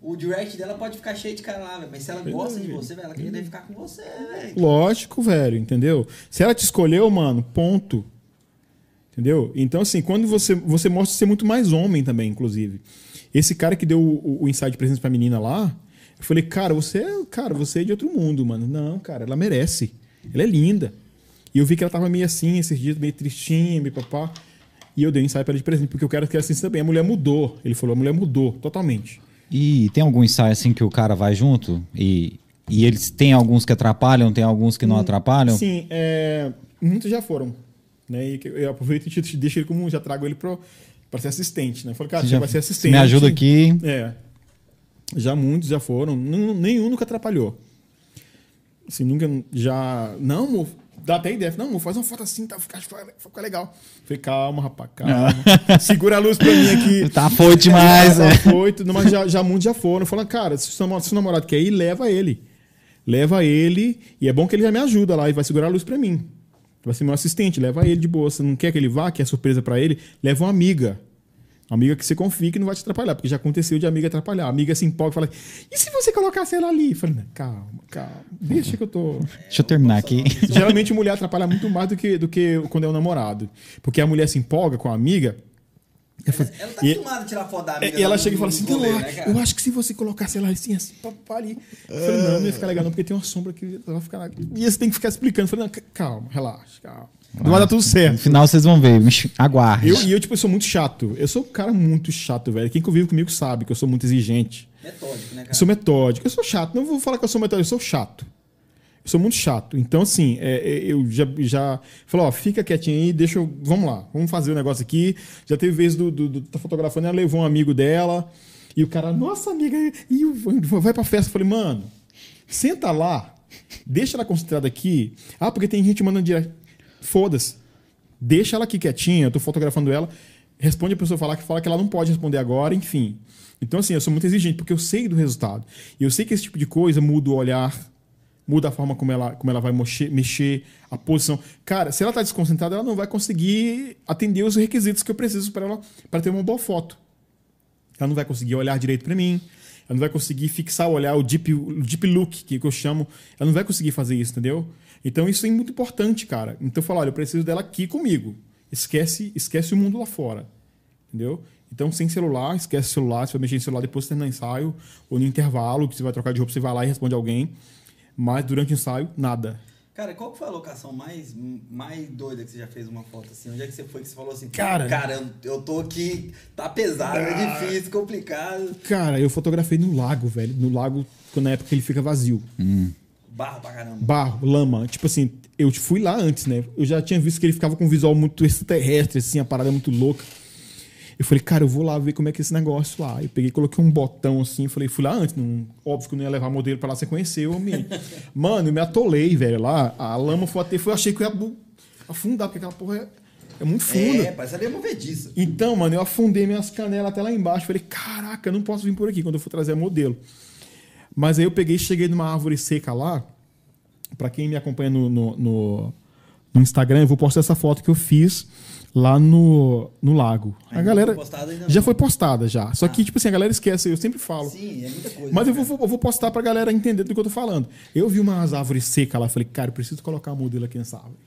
o 0.03 0.15
direct 0.17 0.57
dela 0.59 0.75
pode 0.75 0.97
ficar 0.99 1.15
cheio 1.15 1.35
de 1.35 1.43
cara 1.43 1.59
lá, 1.59 1.79
velho. 1.79 1.89
Mas 1.91 2.03
se 2.03 2.11
ela 2.11 2.21
gosta 2.21 2.61
de 2.61 2.71
você, 2.71 2.95
velho, 2.95 3.07
ela 3.07 3.15
queria 3.15 3.43
ficar 3.43 3.63
com 3.63 3.73
você, 3.73 4.03
velho. 4.03 4.61
Lógico, 4.61 5.23
velho, 5.23 5.57
entendeu? 5.57 6.07
Se 6.31 6.43
ela 6.43 6.55
te 6.55 6.63
escolheu, 6.63 7.09
mano, 7.11 7.43
ponto. 7.43 8.05
Entendeu? 9.13 9.51
Então, 9.55 9.81
assim, 9.81 10.03
quando 10.03 10.27
você, 10.27 10.55
você 10.55 10.89
mostra 10.89 11.17
ser 11.17 11.25
muito 11.25 11.47
mais 11.47 11.73
homem 11.73 12.05
também, 12.05 12.31
inclusive. 12.31 12.81
Esse 13.33 13.55
cara 13.55 13.77
que 13.77 13.87
deu 13.87 14.01
o, 14.01 14.43
o 14.43 14.49
ensaio 14.49 14.73
de 14.73 14.77
presente 14.77 15.01
pra 15.01 15.09
menina 15.09 15.39
lá, 15.39 15.75
eu 16.19 16.25
falei, 16.25 16.43
cara, 16.43 16.75
você 16.75 16.99
é, 16.99 17.25
cara, 17.31 17.55
você 17.55 17.81
é 17.81 17.85
de 17.85 17.93
outro 17.93 18.11
mundo, 18.11 18.45
mano. 18.45 18.67
Não, 18.67 18.99
cara, 18.99 19.25
ela 19.25 19.37
merece. 19.37 19.95
Ela 20.33 20.43
é 20.43 20.47
linda. 20.47 20.93
E 21.55 21.59
eu 21.59 21.67
vi 21.67 21.77
que 21.77 21.85
ela 21.85 21.91
tava 21.91 22.09
meio 22.09 22.25
assim 22.25 22.59
esses 22.59 22.79
dias, 22.79 22.99
meio 22.99 23.13
tristinha, 23.13 23.81
meio 23.81 23.95
papá. 23.95 24.33
E 24.97 25.03
eu 25.03 25.13
dei 25.13 25.23
um 25.23 25.27
ensaio 25.27 25.45
pra 25.45 25.53
ele 25.53 25.59
de 25.59 25.65
presente, 25.65 25.89
porque 25.89 26.05
eu 26.05 26.09
quero 26.09 26.27
que 26.27 26.37
ela 26.37 26.41
assista 26.41 26.67
também. 26.69 26.81
A 26.81 26.85
mulher 26.85 27.03
mudou. 27.05 27.59
Ele 27.65 27.75
falou, 27.75 27.95
a 27.95 27.97
mulher 27.97 28.13
mudou 28.13 28.53
totalmente. 28.55 29.21
E 29.51 29.89
tem 29.91 30.03
algum 30.03 30.25
ensaio 30.25 30.53
assim 30.53 30.73
que 30.73 30.83
o 30.83 30.91
cara 30.91 31.15
vai 31.15 31.35
junto? 31.35 31.83
E, 31.95 32.39
e 32.69 32.85
eles 32.85 33.11
têm 33.11 33.33
alguns 33.33 33.65
que 33.65 33.73
atrapalham, 33.73 34.33
tem 34.33 34.43
alguns 34.43 34.77
que 34.77 34.87
não 34.87 34.97
atrapalham? 34.97 35.57
Sim, 35.57 35.87
é, 35.91 36.53
muitos 36.81 37.11
já 37.11 37.21
foram. 37.23 37.55
Né? 38.09 38.31
E 38.35 38.41
eu 38.45 38.71
aproveito 38.71 39.07
e 39.07 39.11
te- 39.23 39.37
deixo 39.37 39.59
ele 39.61 39.67
como. 39.67 39.89
Já 39.91 40.01
trago 40.01 40.27
ele 40.27 40.35
pro, 40.35 40.59
pra 41.11 41.21
ser 41.21 41.29
assistente. 41.29 41.85
Né? 41.87 41.93
Eu 41.93 41.97
falei, 41.97 42.11
cara, 42.11 42.23
Você 42.25 42.31
já- 42.31 42.39
vai 42.39 42.49
ser 42.49 42.59
assistente. 42.59 42.93
me 42.93 42.99
ajuda 42.99 43.29
aqui. 43.29 43.77
É. 43.83 44.13
Já 45.17 45.35
muitos 45.37 45.69
já 45.69 45.79
foram. 45.81 46.17
Nenhum, 46.17 46.89
nunca 46.91 47.05
atrapalhou. 47.05 47.59
Assim, 48.89 49.05
nunca. 49.05 49.29
Já. 49.53 50.15
Não, 50.21 50.67
dá 51.05 51.17
até 51.17 51.33
ideia. 51.33 51.55
Não, 51.57 51.67
amor, 51.67 51.81
faz 51.81 51.97
uma 51.97 52.03
foto 52.05 52.23
assim, 52.23 52.47
tá? 52.47 52.59
Fica, 52.59 52.81
fica, 52.81 53.41
legal. 53.41 53.75
Falei, 54.05 54.19
calma, 54.19 54.63
rapaz, 54.63 54.91
calma. 54.97 55.35
Segura 55.81 56.17
a 56.17 56.19
luz 56.19 56.39
pra 56.39 56.47
mim 56.51 56.69
aqui. 56.71 57.09
Tá 57.11 57.29
foi 57.31 57.57
demais, 57.57 58.17
Tá 58.17 58.25
é. 58.27 58.37
Foi, 58.37 58.75
mas 58.93 59.11
já, 59.11 59.27
já 59.27 59.43
muitos 59.43 59.65
já 59.65 59.75
foram. 59.75 60.07
Falando, 60.07 60.29
cara, 60.29 60.57
se 60.57 60.69
o 60.69 60.73
seu 60.73 60.87
namorado- 61.15 61.47
quer 61.47 61.61
ir, 61.61 61.71
leva 61.71 62.11
ele. 62.11 62.43
Leva 63.07 63.45
ele. 63.45 64.01
E 64.21 64.29
é 64.29 64.33
bom 64.33 64.47
que 64.47 64.57
ele 64.57 64.63
já 64.63 64.73
me 64.73 64.79
ajuda 64.79 65.15
lá 65.15 65.29
e 65.29 65.33
vai 65.33 65.45
segurar 65.45 65.67
a 65.67 65.71
luz 65.71 65.85
pra 65.85 65.99
mim. 65.99 66.27
Vai 66.85 66.95
ser 66.95 67.05
meu 67.05 67.15
assistente, 67.15 67.61
leva 67.61 67.87
ele 67.87 67.97
de 67.97 68.09
boa. 68.09 68.31
Você 68.31 68.43
não 68.43 68.57
quer 68.57 68.73
que 68.73 68.79
ele 68.79 68.89
vá, 68.89 69.11
que 69.11 69.23
é 69.23 69.25
surpresa 69.25 69.63
pra 69.63 69.79
ele, 69.81 69.99
leva 70.23 70.45
uma 70.45 70.51
amiga. 70.51 71.01
Amiga 71.71 71.97
que 71.97 72.05
você 72.05 72.15
confie 72.15 72.53
que 72.53 72.59
não 72.59 72.67
vai 72.67 72.75
te 72.77 72.83
atrapalhar, 72.83 73.15
porque 73.15 73.27
já 73.27 73.37
aconteceu 73.37 73.79
de 73.79 73.87
amiga 73.87 74.07
atrapalhar. 74.09 74.45
A 74.45 74.49
amiga 74.49 74.75
se 74.75 74.85
empolga 74.85 75.13
e 75.13 75.15
fala: 75.15 75.31
e 75.71 75.79
se 75.79 75.91
você 75.91 76.13
colocasse 76.13 76.55
ela 76.55 76.69
ali? 76.69 76.91
Eu 76.91 76.97
falei, 76.97 77.17
"Não, 77.17 77.25
calma, 77.33 77.67
calma, 77.91 78.13
deixa 78.41 78.77
que 78.77 78.83
eu 78.83 78.87
tô. 78.87 79.19
Deixa 79.49 79.63
eu 79.63 79.65
terminar 79.65 79.97
aqui. 79.99 80.23
Geralmente 80.51 80.93
mulher 80.93 81.13
atrapalha 81.13 81.47
muito 81.47 81.69
mais 81.71 81.89
do 81.89 81.97
que, 81.97 82.19
do 82.19 82.29
que 82.29 82.61
quando 82.69 82.85
é 82.85 82.89
o 82.89 82.93
namorado. 82.93 83.49
Porque 83.83 84.01
a 84.01 84.07
mulher 84.07 84.29
se 84.29 84.39
empolga 84.39 84.77
com 84.77 84.91
a 84.91 84.95
amiga. 84.95 85.37
Ela 86.27 86.73
tá 86.73 86.87
E- 86.87 86.93
acostumada 86.93 87.23
a 87.23 87.25
tirar 87.27 87.45
foto 87.47 87.67
da 87.67 87.77
amiga. 87.77 87.99
E 87.99 88.03
ela 88.03 88.17
chega 88.19 88.37
e 88.37 88.39
fala 88.39 88.51
assim: 88.51 88.65
não, 88.71 88.85
eu- 88.85 88.99
né, 89.01 89.25
eu 89.27 89.39
acho 89.39 89.55
que 89.55 89.63
se 89.63 89.71
você 89.71 89.93
colocasse 89.95 90.37
ela 90.39 90.49
assim, 90.49 90.75
assim, 90.75 90.95
pá, 91.27 91.37
ali. 91.37 91.59
Eu 91.89 91.99
falei, 92.01 92.23
não, 92.23 92.41
não 92.41 92.47
ia 92.47 92.53
ficar 92.53 92.67
legal, 92.67 92.85
não, 92.85 92.91
porque 92.91 93.05
tem 93.05 93.17
uma 93.17 93.23
sombra 93.25 93.53
que 93.53 93.81
ela 93.87 93.99
vai 93.99 94.01
ficar. 94.03 94.31
E 94.55 94.71
você 94.71 94.79
tem 94.79 94.89
que 94.91 94.95
ficar 94.95 95.09
explicando. 95.09 95.45
Eu 95.45 95.49
falei, 95.49 95.65
não, 95.67 95.83
calma, 95.93 96.29
relaxa, 96.31 96.81
calma. 96.83 97.09
Não 97.43 97.51
vai 97.51 97.61
dar 97.61 97.67
tudo 97.67 97.79
No 97.79 97.83
certo. 97.83 98.19
final 98.19 98.47
vocês 98.47 98.63
vão 98.65 98.81
ver. 98.81 99.01
Aguarde. 99.39 99.89
Eu, 99.89 100.03
e 100.05 100.13
eu, 100.13 100.21
tipo, 100.21 100.35
eu 100.35 100.39
sou 100.39 100.49
muito 100.49 100.65
chato. 100.65 101.15
Eu 101.17 101.27
sou 101.27 101.43
um 101.43 101.47
cara 101.47 101.73
muito 101.73 102.13
chato, 102.13 102.53
velho. 102.53 102.71
Quem 102.71 102.81
convive 102.81 103.09
comigo 103.09 103.31
sabe 103.31 103.65
que 103.65 103.73
eu 103.73 103.77
sou 103.77 103.89
muito 103.89 104.07
exigente. 104.07 104.69
Metódico, 104.83 105.35
né, 105.35 105.43
cara? 105.43 105.51
Eu 105.51 105.55
sou 105.55 105.67
metódico. 105.69 106.27
Eu 106.27 106.31
sou 106.31 106.45
chato. 106.45 106.75
Não 106.75 106.85
vou 106.85 107.01
falar 107.01 107.19
que 107.19 107.25
eu 107.25 107.29
sou 107.29 107.41
metódico, 107.41 107.63
eu 107.63 107.69
sou 107.69 107.81
chato. 107.81 108.25
Eu 109.05 109.11
sou 109.11 109.19
muito 109.21 109.35
chato. 109.37 109.77
Então, 109.77 110.03
assim, 110.03 110.39
é, 110.41 110.57
é, 110.57 110.79
eu 110.87 111.05
já, 111.11 111.27
já 111.39 111.81
falei, 112.07 112.27
ó, 112.27 112.33
fica 112.33 112.63
quietinho 112.65 113.03
aí, 113.03 113.13
deixa 113.13 113.39
eu. 113.39 113.53
Vamos 113.63 113.87
lá, 113.87 114.07
vamos 114.15 114.31
fazer 114.31 114.53
o 114.53 114.55
negócio 114.55 114.83
aqui. 114.83 115.17
Já 115.45 115.57
teve 115.57 115.73
vez 115.73 115.95
do, 115.97 116.11
do, 116.11 116.29
do 116.29 116.41
tá 116.41 116.59
fotografando, 116.59 117.07
ela 117.09 117.17
levou 117.17 117.41
um 117.41 117.45
amigo 117.45 117.75
dela. 117.75 118.31
E 118.77 118.83
o 118.83 118.87
cara, 118.89 119.13
nossa, 119.13 119.51
amiga, 119.51 119.77
e 120.11 120.25
o- 120.25 120.35
vai 120.81 120.95
pra 120.95 121.05
festa. 121.05 121.29
Eu 121.29 121.33
falei, 121.33 121.47
mano, 121.49 121.85
senta 122.49 122.91
lá, 122.91 123.35
deixa 123.87 124.17
ela 124.17 124.25
concentrada 124.25 124.67
aqui. 124.67 125.13
Ah, 125.39 125.51
porque 125.51 125.69
tem 125.69 125.83
gente 125.85 126.03
mandando 126.03 126.25
direto. 126.25 126.51
Foda-se. 127.05 127.57
Deixa 128.21 128.57
ela 128.57 128.65
aqui 128.65 128.79
quietinha, 128.79 129.27
eu 129.27 129.31
tô 129.31 129.39
fotografando 129.39 129.93
ela. 129.93 130.09
Responde 130.59 130.95
a 130.95 130.97
pessoa 130.97 131.19
falar 131.19 131.37
que 131.37 131.43
fala 131.43 131.61
que 131.61 131.69
ela 131.69 131.77
não 131.77 131.87
pode 131.87 132.11
responder 132.11 132.39
agora, 132.39 132.75
enfim. 132.75 133.19
Então, 133.61 133.81
assim, 133.81 133.95
eu 133.95 134.01
sou 134.01 134.11
muito 134.11 134.27
exigente, 134.27 134.57
porque 134.57 134.73
eu 134.73 134.79
sei 134.79 135.09
do 135.09 135.17
resultado. 135.17 135.65
E 135.99 136.05
eu 136.05 136.11
sei 136.11 136.25
que 136.25 136.33
esse 136.33 136.45
tipo 136.45 136.59
de 136.59 136.67
coisa 136.67 137.01
muda 137.01 137.31
o 137.31 137.35
olhar, 137.35 137.75
muda 138.47 138.69
a 138.69 138.71
forma 138.71 138.95
como 138.95 139.13
ela, 139.13 139.33
como 139.33 139.51
ela 139.51 139.61
vai 139.61 139.73
mexer, 139.73 140.11
mexer, 140.11 140.65
a 140.91 140.97
posição. 140.97 141.39
Cara, 141.65 141.93
se 141.93 142.03
ela 142.03 142.13
tá 142.13 142.23
desconcentrada, 142.23 142.77
ela 142.77 142.85
não 142.85 142.97
vai 142.97 143.07
conseguir 143.07 143.97
atender 144.07 144.43
os 144.43 144.57
requisitos 144.57 145.03
que 145.03 145.11
eu 145.11 145.15
preciso 145.15 145.53
para 145.53 145.67
ela 145.67 145.81
para 146.11 146.21
ter 146.21 146.31
uma 146.31 146.43
boa 146.43 146.59
foto. 146.59 146.97
Ela 147.99 148.09
não 148.09 148.15
vai 148.15 148.25
conseguir 148.25 148.55
olhar 148.55 148.79
direito 148.79 149.05
para 149.05 149.15
mim. 149.15 149.41
Ela 149.89 149.97
não 149.97 150.01
vai 150.01 150.09
conseguir 150.09 150.49
fixar 150.49 150.89
o 150.89 150.93
olhar, 150.93 151.15
o 151.15 151.23
deep, 151.23 151.53
o 151.53 151.83
deep 151.83 152.07
look, 152.07 152.45
que, 152.45 152.59
que 152.59 152.67
eu 152.67 152.71
chamo. 152.71 153.07
Ela 153.39 153.47
não 153.47 153.53
vai 153.53 153.65
conseguir 153.65 153.91
fazer 153.91 154.17
isso, 154.17 154.33
entendeu? 154.33 154.67
Então 155.05 155.29
isso 155.29 155.47
é 155.47 155.51
muito 155.51 155.71
importante, 155.73 156.27
cara. 156.27 156.57
Então 156.61 156.81
eu 156.83 156.87
falo, 156.87 157.01
olha, 157.01 157.09
eu 157.11 157.13
preciso 157.13 157.45
dela 157.45 157.61
aqui 157.61 157.87
comigo. 157.87 158.35
Esquece, 158.73 159.31
esquece 159.35 159.75
o 159.75 159.77
mundo 159.77 159.99
lá 159.99 160.07
fora. 160.07 160.47
Entendeu? 161.09 161.43
Então, 161.73 161.91
sem 161.93 162.09
celular, 162.09 162.55
esquece 162.57 162.89
o 162.91 162.93
celular. 162.93 163.27
Você 163.27 163.33
vai 163.35 163.43
mexer 163.43 163.57
em 163.57 163.61
celular 163.61 163.81
depois 163.81 164.05
que 164.05 164.09
terminar 164.11 164.27
o 164.27 164.29
ensaio, 164.29 164.75
ou 165.11 165.19
no 165.19 165.25
intervalo, 165.25 165.89
que 165.89 165.97
você 165.97 166.03
vai 166.05 166.13
trocar 166.13 166.33
de 166.33 166.39
roupa, 166.39 166.53
você 166.53 166.61
vai 166.61 166.73
lá 166.73 166.85
e 166.85 166.89
responde 166.89 167.15
alguém. 167.15 167.51
Mas 168.17 168.45
durante 168.45 168.73
o 168.73 168.75
ensaio, 168.75 169.09
nada. 169.17 169.61
Cara, 169.93 170.13
qual 170.15 170.35
foi 170.35 170.47
a 170.49 170.51
locação 170.51 170.93
mais, 170.93 171.35
mais 171.71 172.09
doida 172.11 172.45
que 172.45 172.51
você 172.51 172.59
já 172.59 172.67
fez 172.67 172.89
uma 172.89 173.03
foto 173.05 173.29
assim? 173.31 173.51
Onde 173.51 173.63
é 173.63 173.67
que 173.67 173.73
você 173.73 173.85
foi 173.85 174.03
que 174.03 174.09
você 174.09 174.15
falou 174.15 174.33
assim? 174.33 174.49
Cara- 174.49 174.89
Cara, 174.89 175.15
eu, 175.15 175.53
eu 175.53 175.63
tô 175.63 175.81
aqui, 175.81 176.33
tá 176.57 176.69
pesado, 176.69 177.19
é 177.19 177.61
difícil, 177.61 177.91
complicado. 177.93 178.75
Cara, 178.89 179.21
eu 179.21 179.31
fotografei 179.31 179.79
no 179.79 179.95
lago, 179.97 180.27
velho. 180.29 180.53
No 180.55 180.73
lago, 180.73 181.07
quando 181.33 181.45
na 181.45 181.51
época 181.53 181.73
ele 181.75 181.83
fica 181.83 182.03
vazio. 182.03 182.43
Barro 183.35 183.61
pra 183.61 183.73
caramba. 183.73 183.97
barro, 184.01 184.47
lama. 184.47 184.87
Tipo 184.87 185.07
assim, 185.07 185.33
eu 185.59 185.71
fui 185.73 186.01
lá 186.01 186.17
antes, 186.17 186.47
né? 186.47 186.63
Eu 186.77 186.85
já 186.85 187.03
tinha 187.03 187.19
visto 187.19 187.41
que 187.41 187.47
ele 187.47 187.53
ficava 187.53 187.75
com 187.75 187.85
um 187.85 187.89
visual 187.89 188.15
muito 188.15 188.45
extraterrestre, 188.45 189.19
assim, 189.19 189.41
a 189.41 189.45
parada 189.45 189.73
muito 189.73 189.91
louca. 189.91 190.25
Eu 191.19 191.25
falei, 191.25 191.41
cara, 191.41 191.65
eu 191.65 191.69
vou 191.69 191.83
lá 191.83 191.99
ver 191.99 192.13
como 192.13 192.29
é 192.29 192.33
que 192.33 192.41
é 192.41 192.43
esse 192.43 192.53
negócio 192.53 193.03
lá. 193.03 193.21
Eu 193.21 193.29
peguei, 193.29 193.51
coloquei 193.51 193.85
um 193.85 193.91
botão 193.91 194.41
assim, 194.41 194.69
falei, 194.69 194.89
fui 194.89 195.03
lá 195.03 195.15
antes. 195.15 195.35
Não, 195.35 195.67
óbvio 195.85 196.09
que 196.09 196.15
eu 196.15 196.17
não 196.19 196.25
ia 196.25 196.31
levar 196.31 196.49
modelo 196.49 196.79
pra 196.79 196.89
lá 196.89 196.95
você 196.95 197.07
conhecer 197.07 197.47
o 197.49 197.55
ambiente. 197.55 197.89
Mano, 198.33 198.69
eu 198.69 198.73
me 198.73 198.81
atolei, 198.81 199.37
velho, 199.37 199.61
lá. 199.61 199.95
A 199.99 200.17
lama 200.17 200.47
foi 200.47 200.63
até, 200.63 200.79
foi, 200.79 200.93
eu 200.93 200.95
achei 200.95 201.13
que 201.13 201.23
eu 201.23 201.29
ia 201.29 201.53
afundar, 202.09 202.49
porque 202.49 202.59
aquela 202.59 202.73
porra 202.73 202.99
é, 202.99 203.09
é 203.61 203.65
muito 203.65 203.85
funda. 203.85 204.23
É, 204.23 204.31
parece 204.33 204.55
ali 204.55 204.69
movediça. 204.69 205.33
Então, 205.37 205.75
mano, 205.75 205.95
eu 205.95 206.01
afundei 206.01 206.47
minhas 206.47 206.71
canelas 206.71 207.11
até 207.11 207.23
lá 207.23 207.33
embaixo. 207.33 207.67
Falei, 207.67 207.83
caraca, 207.89 208.49
eu 208.49 208.53
não 208.53 208.63
posso 208.63 208.85
vir 208.85 208.95
por 208.95 209.09
aqui 209.09 209.23
quando 209.23 209.37
eu 209.37 209.41
for 209.41 209.51
trazer 209.51 209.73
a 209.73 209.77
modelo. 209.77 210.17
Mas 211.15 211.39
aí 211.39 211.45
eu 211.45 211.51
peguei 211.51 211.77
e 211.77 211.79
cheguei 211.79 212.09
numa 212.09 212.33
árvore 212.33 212.57
seca 212.59 212.93
lá. 212.93 213.25
Pra 214.19 214.31
quem 214.31 214.49
me 214.49 214.57
acompanha 214.57 214.91
no, 214.91 215.09
no, 215.09 215.37
no- 215.37 215.95
no 216.53 216.63
Instagram, 216.63 217.01
eu 217.01 217.07
vou 217.07 217.17
postar 217.17 217.41
essa 217.41 217.55
foto 217.57 217.83
que 217.83 217.91
eu 217.91 217.95
fiz 217.97 218.47
lá 218.95 219.19
no, 219.19 219.91
no 220.01 220.13
lago. 220.13 220.57
A 220.71 220.77
Ainda 220.79 220.83
galera 220.85 221.15
não 221.15 221.25
foi 221.25 221.25
já 221.69 221.83
foi 221.83 221.95
postada 221.95 222.47
já. 222.47 222.73
Só 222.75 222.87
que, 222.87 223.03
tipo 223.05 223.19
assim, 223.19 223.27
a 223.27 223.31
galera 223.33 223.51
esquece, 223.51 223.89
eu 223.91 223.97
sempre 223.97 224.21
falo. 224.21 224.49
Sim, 224.51 224.85
é 224.85 224.89
muita 224.89 225.11
coisa. 225.11 225.33
Mas 225.33 225.47
né, 225.49 225.53
eu 225.53 225.65
vou, 225.65 225.79
eu 225.81 225.89
vou 225.89 225.99
postar 225.99 226.31
pra 226.31 226.41
galera 226.43 226.73
entender 226.73 227.03
do 227.03 227.13
que 227.13 227.19
eu 227.19 227.25
tô 227.25 227.31
falando. 227.31 227.67
Eu 227.93 228.09
vi 228.09 228.21
umas 228.21 228.55
árvores 228.55 228.85
secas 228.85 229.21
lá, 229.21 229.29
falei, 229.29 229.49
cara, 229.53 229.71
eu 229.71 229.73
preciso 229.73 230.01
colocar 230.01 230.31
a 230.31 230.35
modelo 230.37 230.65
aqui 230.65 230.79
nessa 230.79 230.97
árvore. 230.97 231.19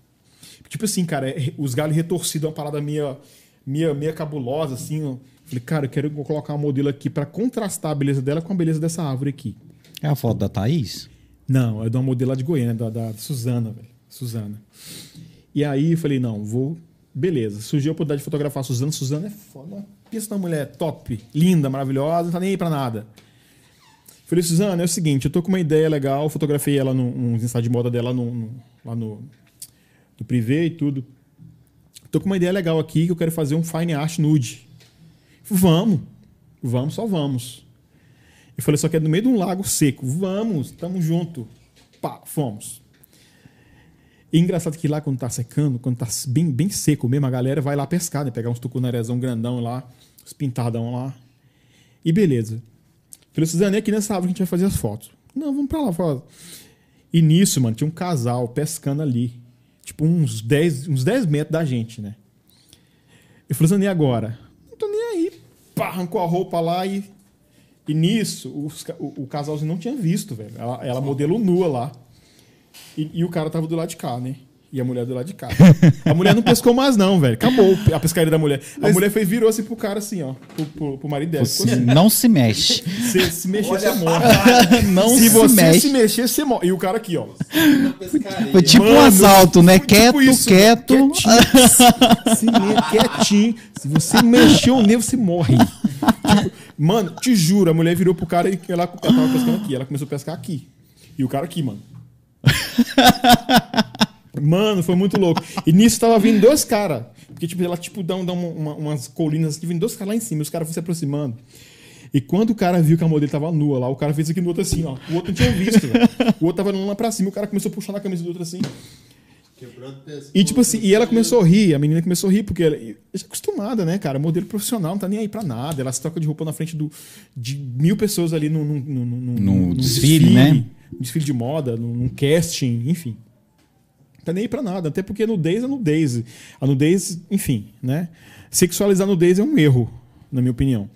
Tipo 0.70 0.86
assim, 0.86 1.04
cara, 1.06 1.30
é- 1.30 1.52
os 1.58 1.74
galhos 1.74 1.96
retorcidos, 1.96 2.48
uma 2.48 2.54
parada 2.56 2.80
meia, 2.82 3.18
meia, 3.66 3.94
meia 3.94 4.14
cabulosa, 4.14 4.76
assim. 4.76 5.04
ó. 5.04 5.16
Falei, 5.44 5.60
cara, 5.62 5.86
eu 5.86 5.90
quero 5.90 6.10
colocar 6.12 6.54
uma 6.54 6.60
modelo 6.60 6.88
aqui 6.88 7.10
pra 7.10 7.26
contrastar 7.26 7.92
a 7.92 7.96
beleza 7.96 8.22
dela 8.22 8.42
com 8.42 8.54
a 8.54 8.56
beleza 8.56 8.80
dessa 8.80 9.04
árvore 9.04 9.30
aqui. 9.30 9.56
É 10.02 10.08
a 10.08 10.16
foto 10.16 10.38
da 10.38 10.50
Thaís? 10.50 11.10
Não, 11.48 11.84
é 11.84 11.90
de 11.90 11.98
uma 11.98 12.16
lá 12.26 12.36
de 12.36 12.44
Goiânia, 12.44 12.74
da, 12.74 12.90
da 12.90 13.14
Suzana, 13.14 13.72
velho. 13.72 13.88
Suzana. 14.10 14.62
E 15.56 15.64
aí 15.64 15.92
eu 15.94 15.98
falei, 15.98 16.20
não, 16.20 16.44
vou. 16.44 16.78
Beleza. 17.14 17.62
Surgiu 17.62 17.92
a 17.92 17.94
oportunidade 17.94 18.20
de 18.20 18.26
fotografar 18.26 18.62
a 18.62 18.64
Suzana. 18.64 18.92
Suzana 18.92 19.28
é 19.28 19.30
foda. 19.30 19.86
Pensa 20.12 20.28
numa 20.30 20.42
mulher 20.48 20.76
top, 20.76 21.20
linda, 21.34 21.70
maravilhosa, 21.70 22.26
não 22.26 22.32
tá 22.32 22.40
nem 22.40 22.50
aí 22.50 22.58
pra 22.58 22.70
nada. 22.70 23.06
Falei, 24.26 24.44
Suzana, 24.44 24.82
é 24.82 24.86
o 24.86 24.88
seguinte, 24.88 25.26
eu 25.26 25.32
tô 25.32 25.42
com 25.42 25.48
uma 25.50 25.60
ideia 25.60 25.90
legal, 25.90 26.30
fotografei 26.30 26.78
ela 26.78 26.94
num, 26.94 27.36
ensaio 27.36 27.64
de 27.64 27.70
moda 27.70 27.90
dela 27.90 28.14
no, 28.14 28.34
no- 28.34 28.52
lá 28.86 28.96
no, 28.96 29.22
no 30.20 30.26
privê 30.26 30.66
e 30.66 30.70
tudo. 30.70 31.04
Tô 32.12 32.20
com 32.20 32.26
uma 32.26 32.38
ideia 32.38 32.52
legal 32.52 32.78
aqui 32.80 33.06
que 33.06 33.12
eu 33.12 33.16
quero 33.16 33.32
fazer 33.32 33.56
um 33.56 33.64
fine 33.64 33.94
art 33.94 34.18
nude. 34.20 34.68
Vamos, 35.50 36.02
vamos, 36.62 36.94
só 36.94 37.06
vamos. 37.06 37.66
Eu 38.58 38.64
falei, 38.64 38.78
só 38.78 38.90
que 38.90 38.98
é 38.98 39.00
no 39.00 39.10
meio 39.10 39.24
de 39.24 39.30
um 39.30 39.38
lago 39.38 39.64
seco. 39.64 40.06
Vamos, 40.06 40.72
tamo 40.72 41.00
junto. 41.00 41.48
Pá, 42.02 42.22
fomos. 42.26 42.82
E 44.34 44.40
engraçado 44.40 44.78
que 44.78 44.88
lá 44.88 45.00
quando 45.00 45.20
tá 45.20 45.30
secando, 45.30 45.80
quando 45.80 45.98
tá 45.98 46.08
bem, 46.28 46.52
bem 46.52 46.70
seco 46.70 47.08
mesmo, 47.08 47.28
a 47.28 47.30
galera 47.30 47.62
vai 47.62 47.76
lá 47.76 47.86
pescar, 47.86 48.26
né? 48.26 48.32
Pegar 48.32 48.50
uns 48.50 48.60
tucunarezão 48.60 49.20
grandão 49.20 49.60
lá, 49.60 49.88
os 50.26 50.34
pintadão 50.34 50.94
lá. 50.94 51.16
E 52.04 52.12
beleza. 52.12 52.62
Falei, 53.32 53.48
Suzane, 53.48 53.76
é 53.76 53.80
aqui 53.80 53.92
nessa 53.92 54.16
árvore 54.16 54.30
a 54.30 54.32
gente 54.32 54.40
vai 54.40 54.48
fazer 54.48 54.66
as 54.66 54.76
fotos. 54.76 55.12
Não, 55.36 55.54
vamos 55.54 55.68
pra 55.68 55.80
lá. 55.80 55.94
Fala. 55.94 56.26
E 57.14 57.22
nisso, 57.22 57.62
mano, 57.62 57.76
tinha 57.76 57.88
um 57.88 57.92
casal 57.92 58.48
pescando 58.50 59.02
ali. 59.02 59.40
Tipo, 59.84 60.04
uns 60.04 60.42
10, 60.42 60.88
uns 60.88 61.04
10 61.04 61.26
metros 61.28 61.52
da 61.52 61.64
gente, 61.64 62.02
né? 62.02 62.16
Eu 63.48 63.56
falei, 63.56 63.68
Suzane, 63.70 63.86
e 63.86 63.88
agora? 63.88 64.38
Não 64.70 64.78
tô 64.78 64.88
nem 64.88 65.02
aí. 65.02 65.42
Pá, 65.74 65.88
arrancou 65.88 66.20
a 66.20 66.26
roupa 66.26 66.60
lá 66.60 66.86
e 66.86 67.04
e 67.88 67.94
nisso, 67.94 68.50
os 68.50 68.84
o, 69.00 69.24
o 69.24 69.28
casalzinho 69.28 69.70
não 69.70 69.78
tinha 69.78 69.96
visto, 69.96 70.36
velho. 70.36 70.52
Ela, 70.58 70.80
ela 70.86 71.02
modelo 71.02 71.40
nua 71.40 71.68
lá. 71.68 71.92
E, 72.98 73.10
e 73.14 73.24
o 73.24 73.30
cara 73.30 73.50
tava 73.50 73.68
do 73.68 73.76
lado 73.76 73.90
de 73.90 73.96
cá, 73.98 74.20
né? 74.20 74.36
E 74.72 74.82
a 74.82 74.84
mulher 74.84 75.06
do 75.06 75.14
lado 75.14 75.26
de 75.26 75.34
cá. 75.34 75.48
A 76.04 76.14
mulher 76.14 76.36
não 76.36 76.42
pescou 76.42 76.74
mais, 76.74 76.98
não, 76.98 77.18
velho. 77.22 77.36
Acabou 77.36 77.78
a 77.94 78.00
pescaria 78.02 78.30
da 78.30 78.38
mulher. 78.38 78.62
A 78.82 78.90
mulher 78.90 79.10
fez, 79.10 79.26
virou 79.28 79.48
assim 79.48 79.64
pro 79.64 79.78
cara, 79.78 80.00
assim, 80.00 80.22
ó. 80.22 80.34
Pro, 80.34 80.66
pro, 80.66 80.98
pro 80.98 81.10
marido 81.10 81.30
dela. 81.30 81.44
Assim. 81.44 81.78
Não 81.78 82.10
se 82.10 82.28
mexe. 82.28 82.84
Se, 83.10 83.32
se 83.32 83.48
mexer, 83.48 83.72
Olha 83.72 83.94
você 83.94 84.00
morre. 84.04 84.82
Não 84.92 85.10
se 85.10 85.20
se 85.20 85.30
você 85.30 85.56
mexe. 85.56 85.80
se 85.80 85.90
mexer, 85.90 86.28
você 86.28 86.44
morre. 86.44 86.68
E 86.68 86.72
o 86.74 86.78
cara 86.78 86.98
aqui, 86.98 87.16
ó. 87.16 87.28
Foi 88.52 88.62
tipo 88.62 88.84
um 88.84 88.94
Mano, 88.94 89.08
assalto, 89.08 89.64
né? 89.64 89.80
foi 89.80 89.88
tipo 89.88 89.96
Quieto, 89.96 90.22
isso, 90.22 90.48
quieto. 90.48 91.12
Quietinho. 91.12 92.36
Se 92.36 92.46
quietinho. 92.92 93.56
Se 93.80 93.88
você 93.88 94.22
mexer 94.22 94.72
o 94.72 94.82
nervo, 94.82 95.02
você 95.02 95.16
morre. 95.16 95.56
Tipo, 95.58 96.52
mano, 96.78 97.12
te 97.22 97.36
juro, 97.36 97.72
a 97.72 97.74
mulher 97.74 97.96
virou 97.96 98.14
pro 98.16 98.26
cara 98.26 98.50
e 98.50 98.60
ela, 98.70 98.84
ela 98.84 98.88
tava 98.88 99.34
pescando 99.34 99.58
aqui. 99.64 99.76
Ela 99.76 99.86
começou 99.86 100.06
a 100.06 100.10
pescar 100.10 100.36
aqui. 100.36 100.68
E 101.18 101.24
o 101.24 101.28
cara 101.28 101.46
aqui, 101.46 101.62
mano. 101.64 101.80
Mano, 104.40 104.84
foi 104.84 104.96
muito 104.96 105.20
louco. 105.20 105.42
E 105.66 105.72
nisso 105.74 106.00
tava 106.00 106.20
vindo 106.20 106.40
dois 106.40 106.64
caras. 106.64 107.04
Porque, 107.28 107.48
tipo, 107.48 107.64
ela, 107.64 107.76
tipo, 107.76 108.04
dá, 108.04 108.16
um- 108.16 108.24
dá 108.24 108.34
uma- 108.34 108.48
uma- 108.50 108.76
umas 108.76 109.08
colinas 109.08 109.58
que 109.58 109.66
vindo 109.66 109.80
dois 109.80 109.94
caras 109.96 110.10
lá 110.10 110.16
em 110.16 110.20
cima. 110.20 110.42
E 110.42 110.44
os 110.44 110.50
caras 110.50 110.68
foram 110.68 110.74
se 110.74 110.80
aproximando. 110.80 111.38
E 112.14 112.22
quando 112.22 112.52
o 112.52 112.56
cara 112.56 112.80
viu 112.82 112.98
que 112.98 113.04
a 113.04 113.08
modelo 113.08 113.32
tava 113.32 113.52
nua 113.52 113.80
lá, 113.80 113.90
o 113.90 113.96
cara 113.96 114.14
fez 114.14 114.30
aqui 114.30 114.40
no 114.40 114.48
outro 114.50 114.62
assim, 114.62 114.84
ó. 114.86 114.96
O 115.10 115.16
outro 115.16 115.32
não 115.32 115.34
tinha 115.34 115.52
visto, 115.52 115.88
velho. 115.88 116.08
O 116.40 116.46
outro 116.46 116.58
tava 116.58 116.70
olhando 116.70 116.86
lá 116.88 116.96
pra 116.96 117.12
cima. 117.12 117.30
O 117.30 117.32
cara 117.32 117.48
começou 117.48 117.70
a 117.72 117.74
puxar 117.74 117.94
na 117.94 118.00
camisa 118.00 118.22
do 118.24 118.28
outro 118.30 118.44
assim. 118.44 118.62
E 120.34 120.44
tipo 120.44 120.62
assim, 120.62 120.80
e 120.82 120.94
ela 120.94 121.08
começou 121.08 121.42
a 121.42 121.46
rir, 121.46 121.74
a 121.74 121.80
menina 121.80 122.02
começou 122.02 122.30
a 122.30 122.34
rir, 122.34 122.44
porque 122.44 122.64
ela 122.64 122.78
já 122.78 122.86
é 122.92 123.26
acostumada, 123.26 123.84
né, 123.86 123.98
cara? 123.98 124.20
Modelo 124.20 124.46
profissional, 124.46 124.92
não 124.92 125.00
tá 125.00 125.08
nem 125.08 125.20
aí 125.20 125.28
pra 125.28 125.44
nada. 125.44 125.82
Ela 125.82 125.92
se 125.92 126.00
troca 126.02 126.20
de 126.20 126.28
roupa 126.28 126.46
na 126.46 126.54
frente 126.54 126.76
do, 126.76 126.92
de 127.36 127.56
mil 127.58 127.98
pessoas 127.98 128.34
ali 128.34 128.50
num, 128.50 128.64
num, 128.64 128.80
num, 128.80 129.06
num- 129.06 129.34
num 129.40 129.74
desfile, 129.74 130.30
né? 130.34 130.66
desfile 131.00 131.26
de 131.26 131.34
moda, 131.34 131.76
num, 131.76 132.08
casting, 132.10 132.84
enfim. 132.88 133.18
Tá 134.24 134.32
nem 134.34 134.44
aí 134.44 134.48
pra 134.48 134.62
nada. 134.62 134.90
Até 134.90 135.02
porque 135.02 135.26
nudez 135.26 135.64
é 135.64 135.68
nudez. 135.68 136.24
A 136.60 136.68
nudez, 136.68 137.20
enfim, 137.32 137.68
né? 137.82 138.10
Sexualizar 138.52 139.08
a 139.08 139.10
nudez 139.10 139.40
é 139.40 139.44
um 139.44 139.58
erro, 139.58 139.92
na 140.32 140.42
minha 140.42 140.52
opinião. 140.52 140.90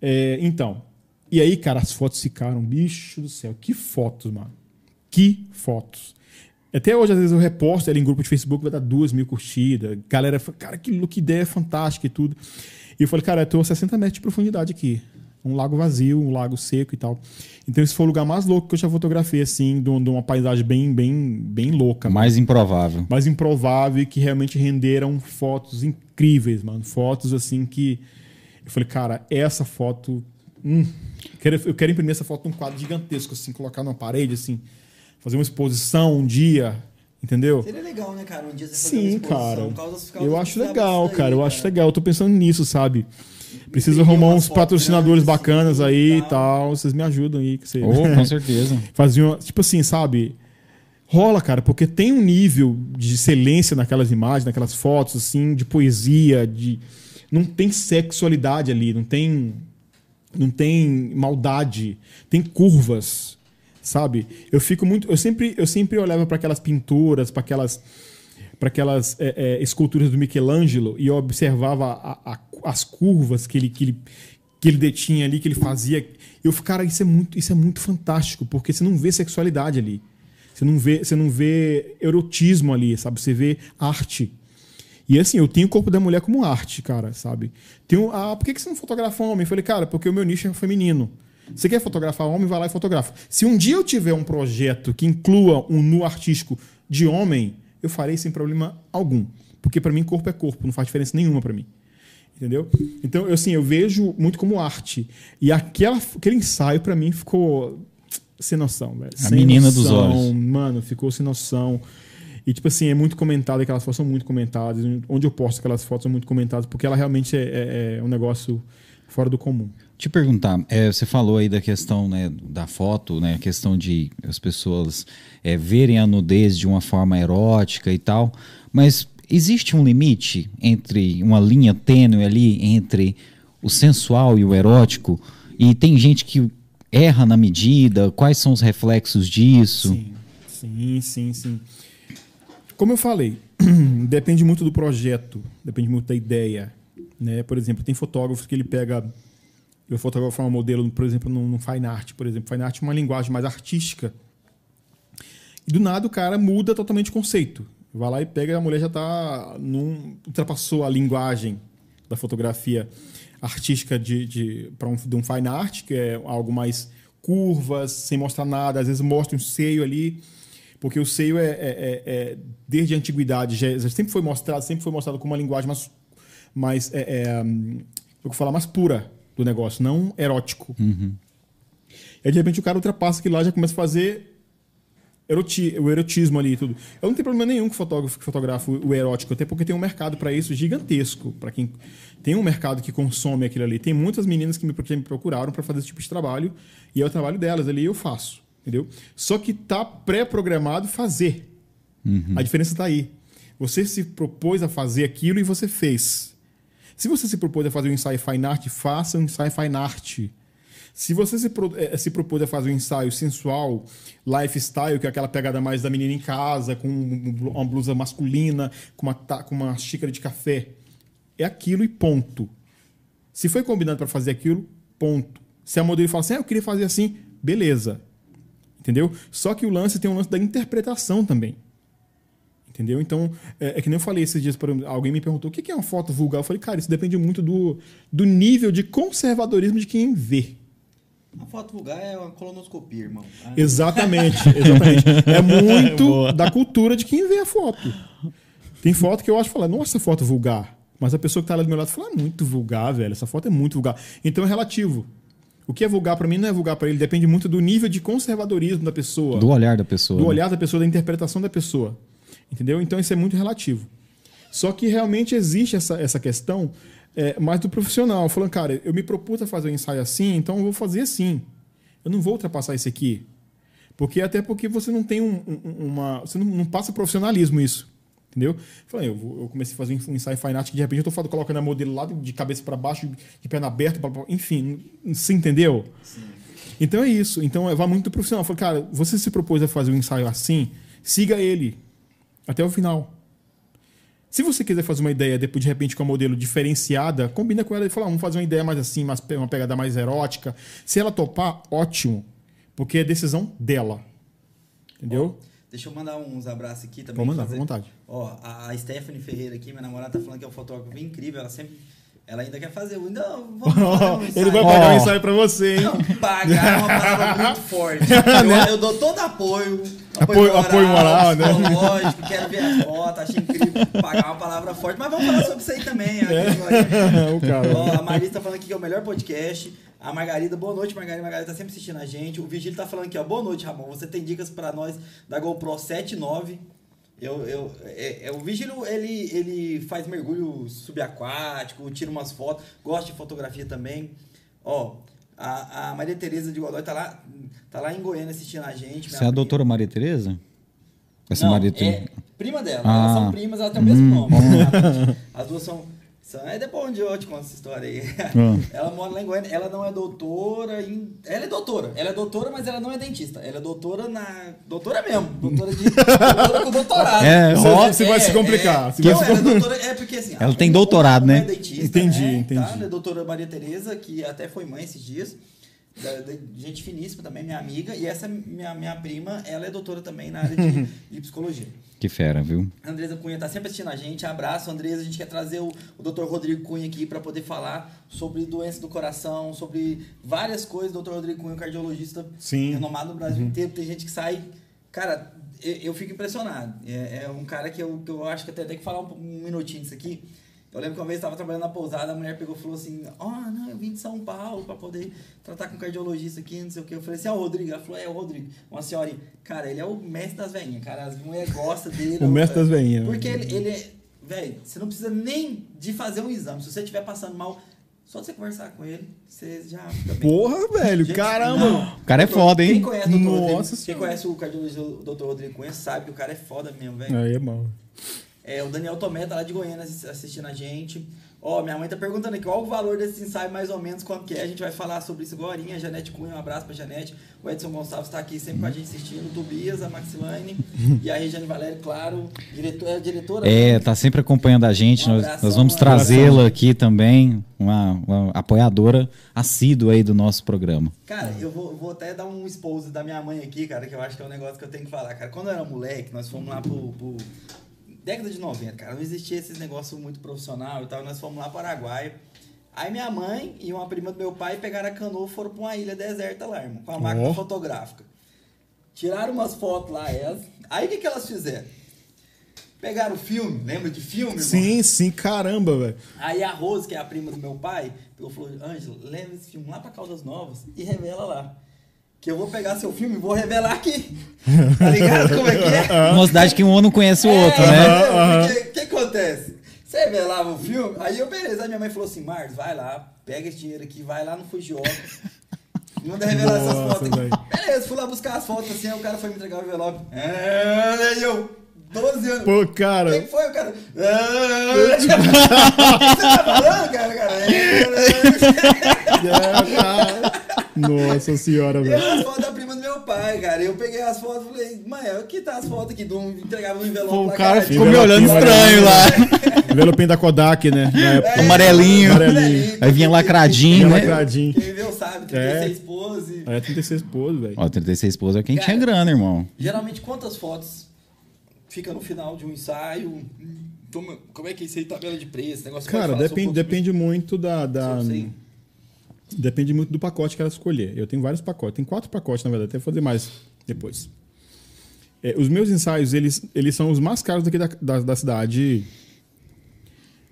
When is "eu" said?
7.32-7.38, 13.02-13.08, 13.42-13.46, 18.74-18.78, 28.64-28.70, 31.24-31.38, 31.64-31.74, 40.32-40.36, 41.34-41.44, 41.88-41.92, 64.52-64.60, 65.10-65.16, 65.58-65.66, 71.06-71.16, 76.44-76.52, 85.38-85.48, 89.44-89.48, 93.76-93.84, 97.82-97.88, 103.26-103.34, 103.52-103.62, 115.26-115.30, 142.94-142.96, 149.90-149.98, 178.22-178.30, 187.00-187.08, 197.84-197.94, 226.36-226.44, 233.96-234.00, 236.38-236.42, 249.30-249.38, 268.84-268.92, 270.58-270.64, 272.04-272.10, 279.08-279.38, 279.42-279.48, 280.98-281.04, 305.88-305.94, 318.12-318.66, 318.68-318.78, 337.20-337.46, 337.46-337.70, 357.00-357.16, 395.62-395.74, 395.74-395.94, 397.82-397.98, 398.10-398.24, 400.72-400.80, 401.16-401.18, 403.70-403.76, 406.94-407.02, 451.40-451.50, 453.94-454.02, 454.64-454.68, 455.46-455.54, 482.30-482.36, 491.18-491.28, 501.22-501.50, 513.62-513.74, 540.96-541.06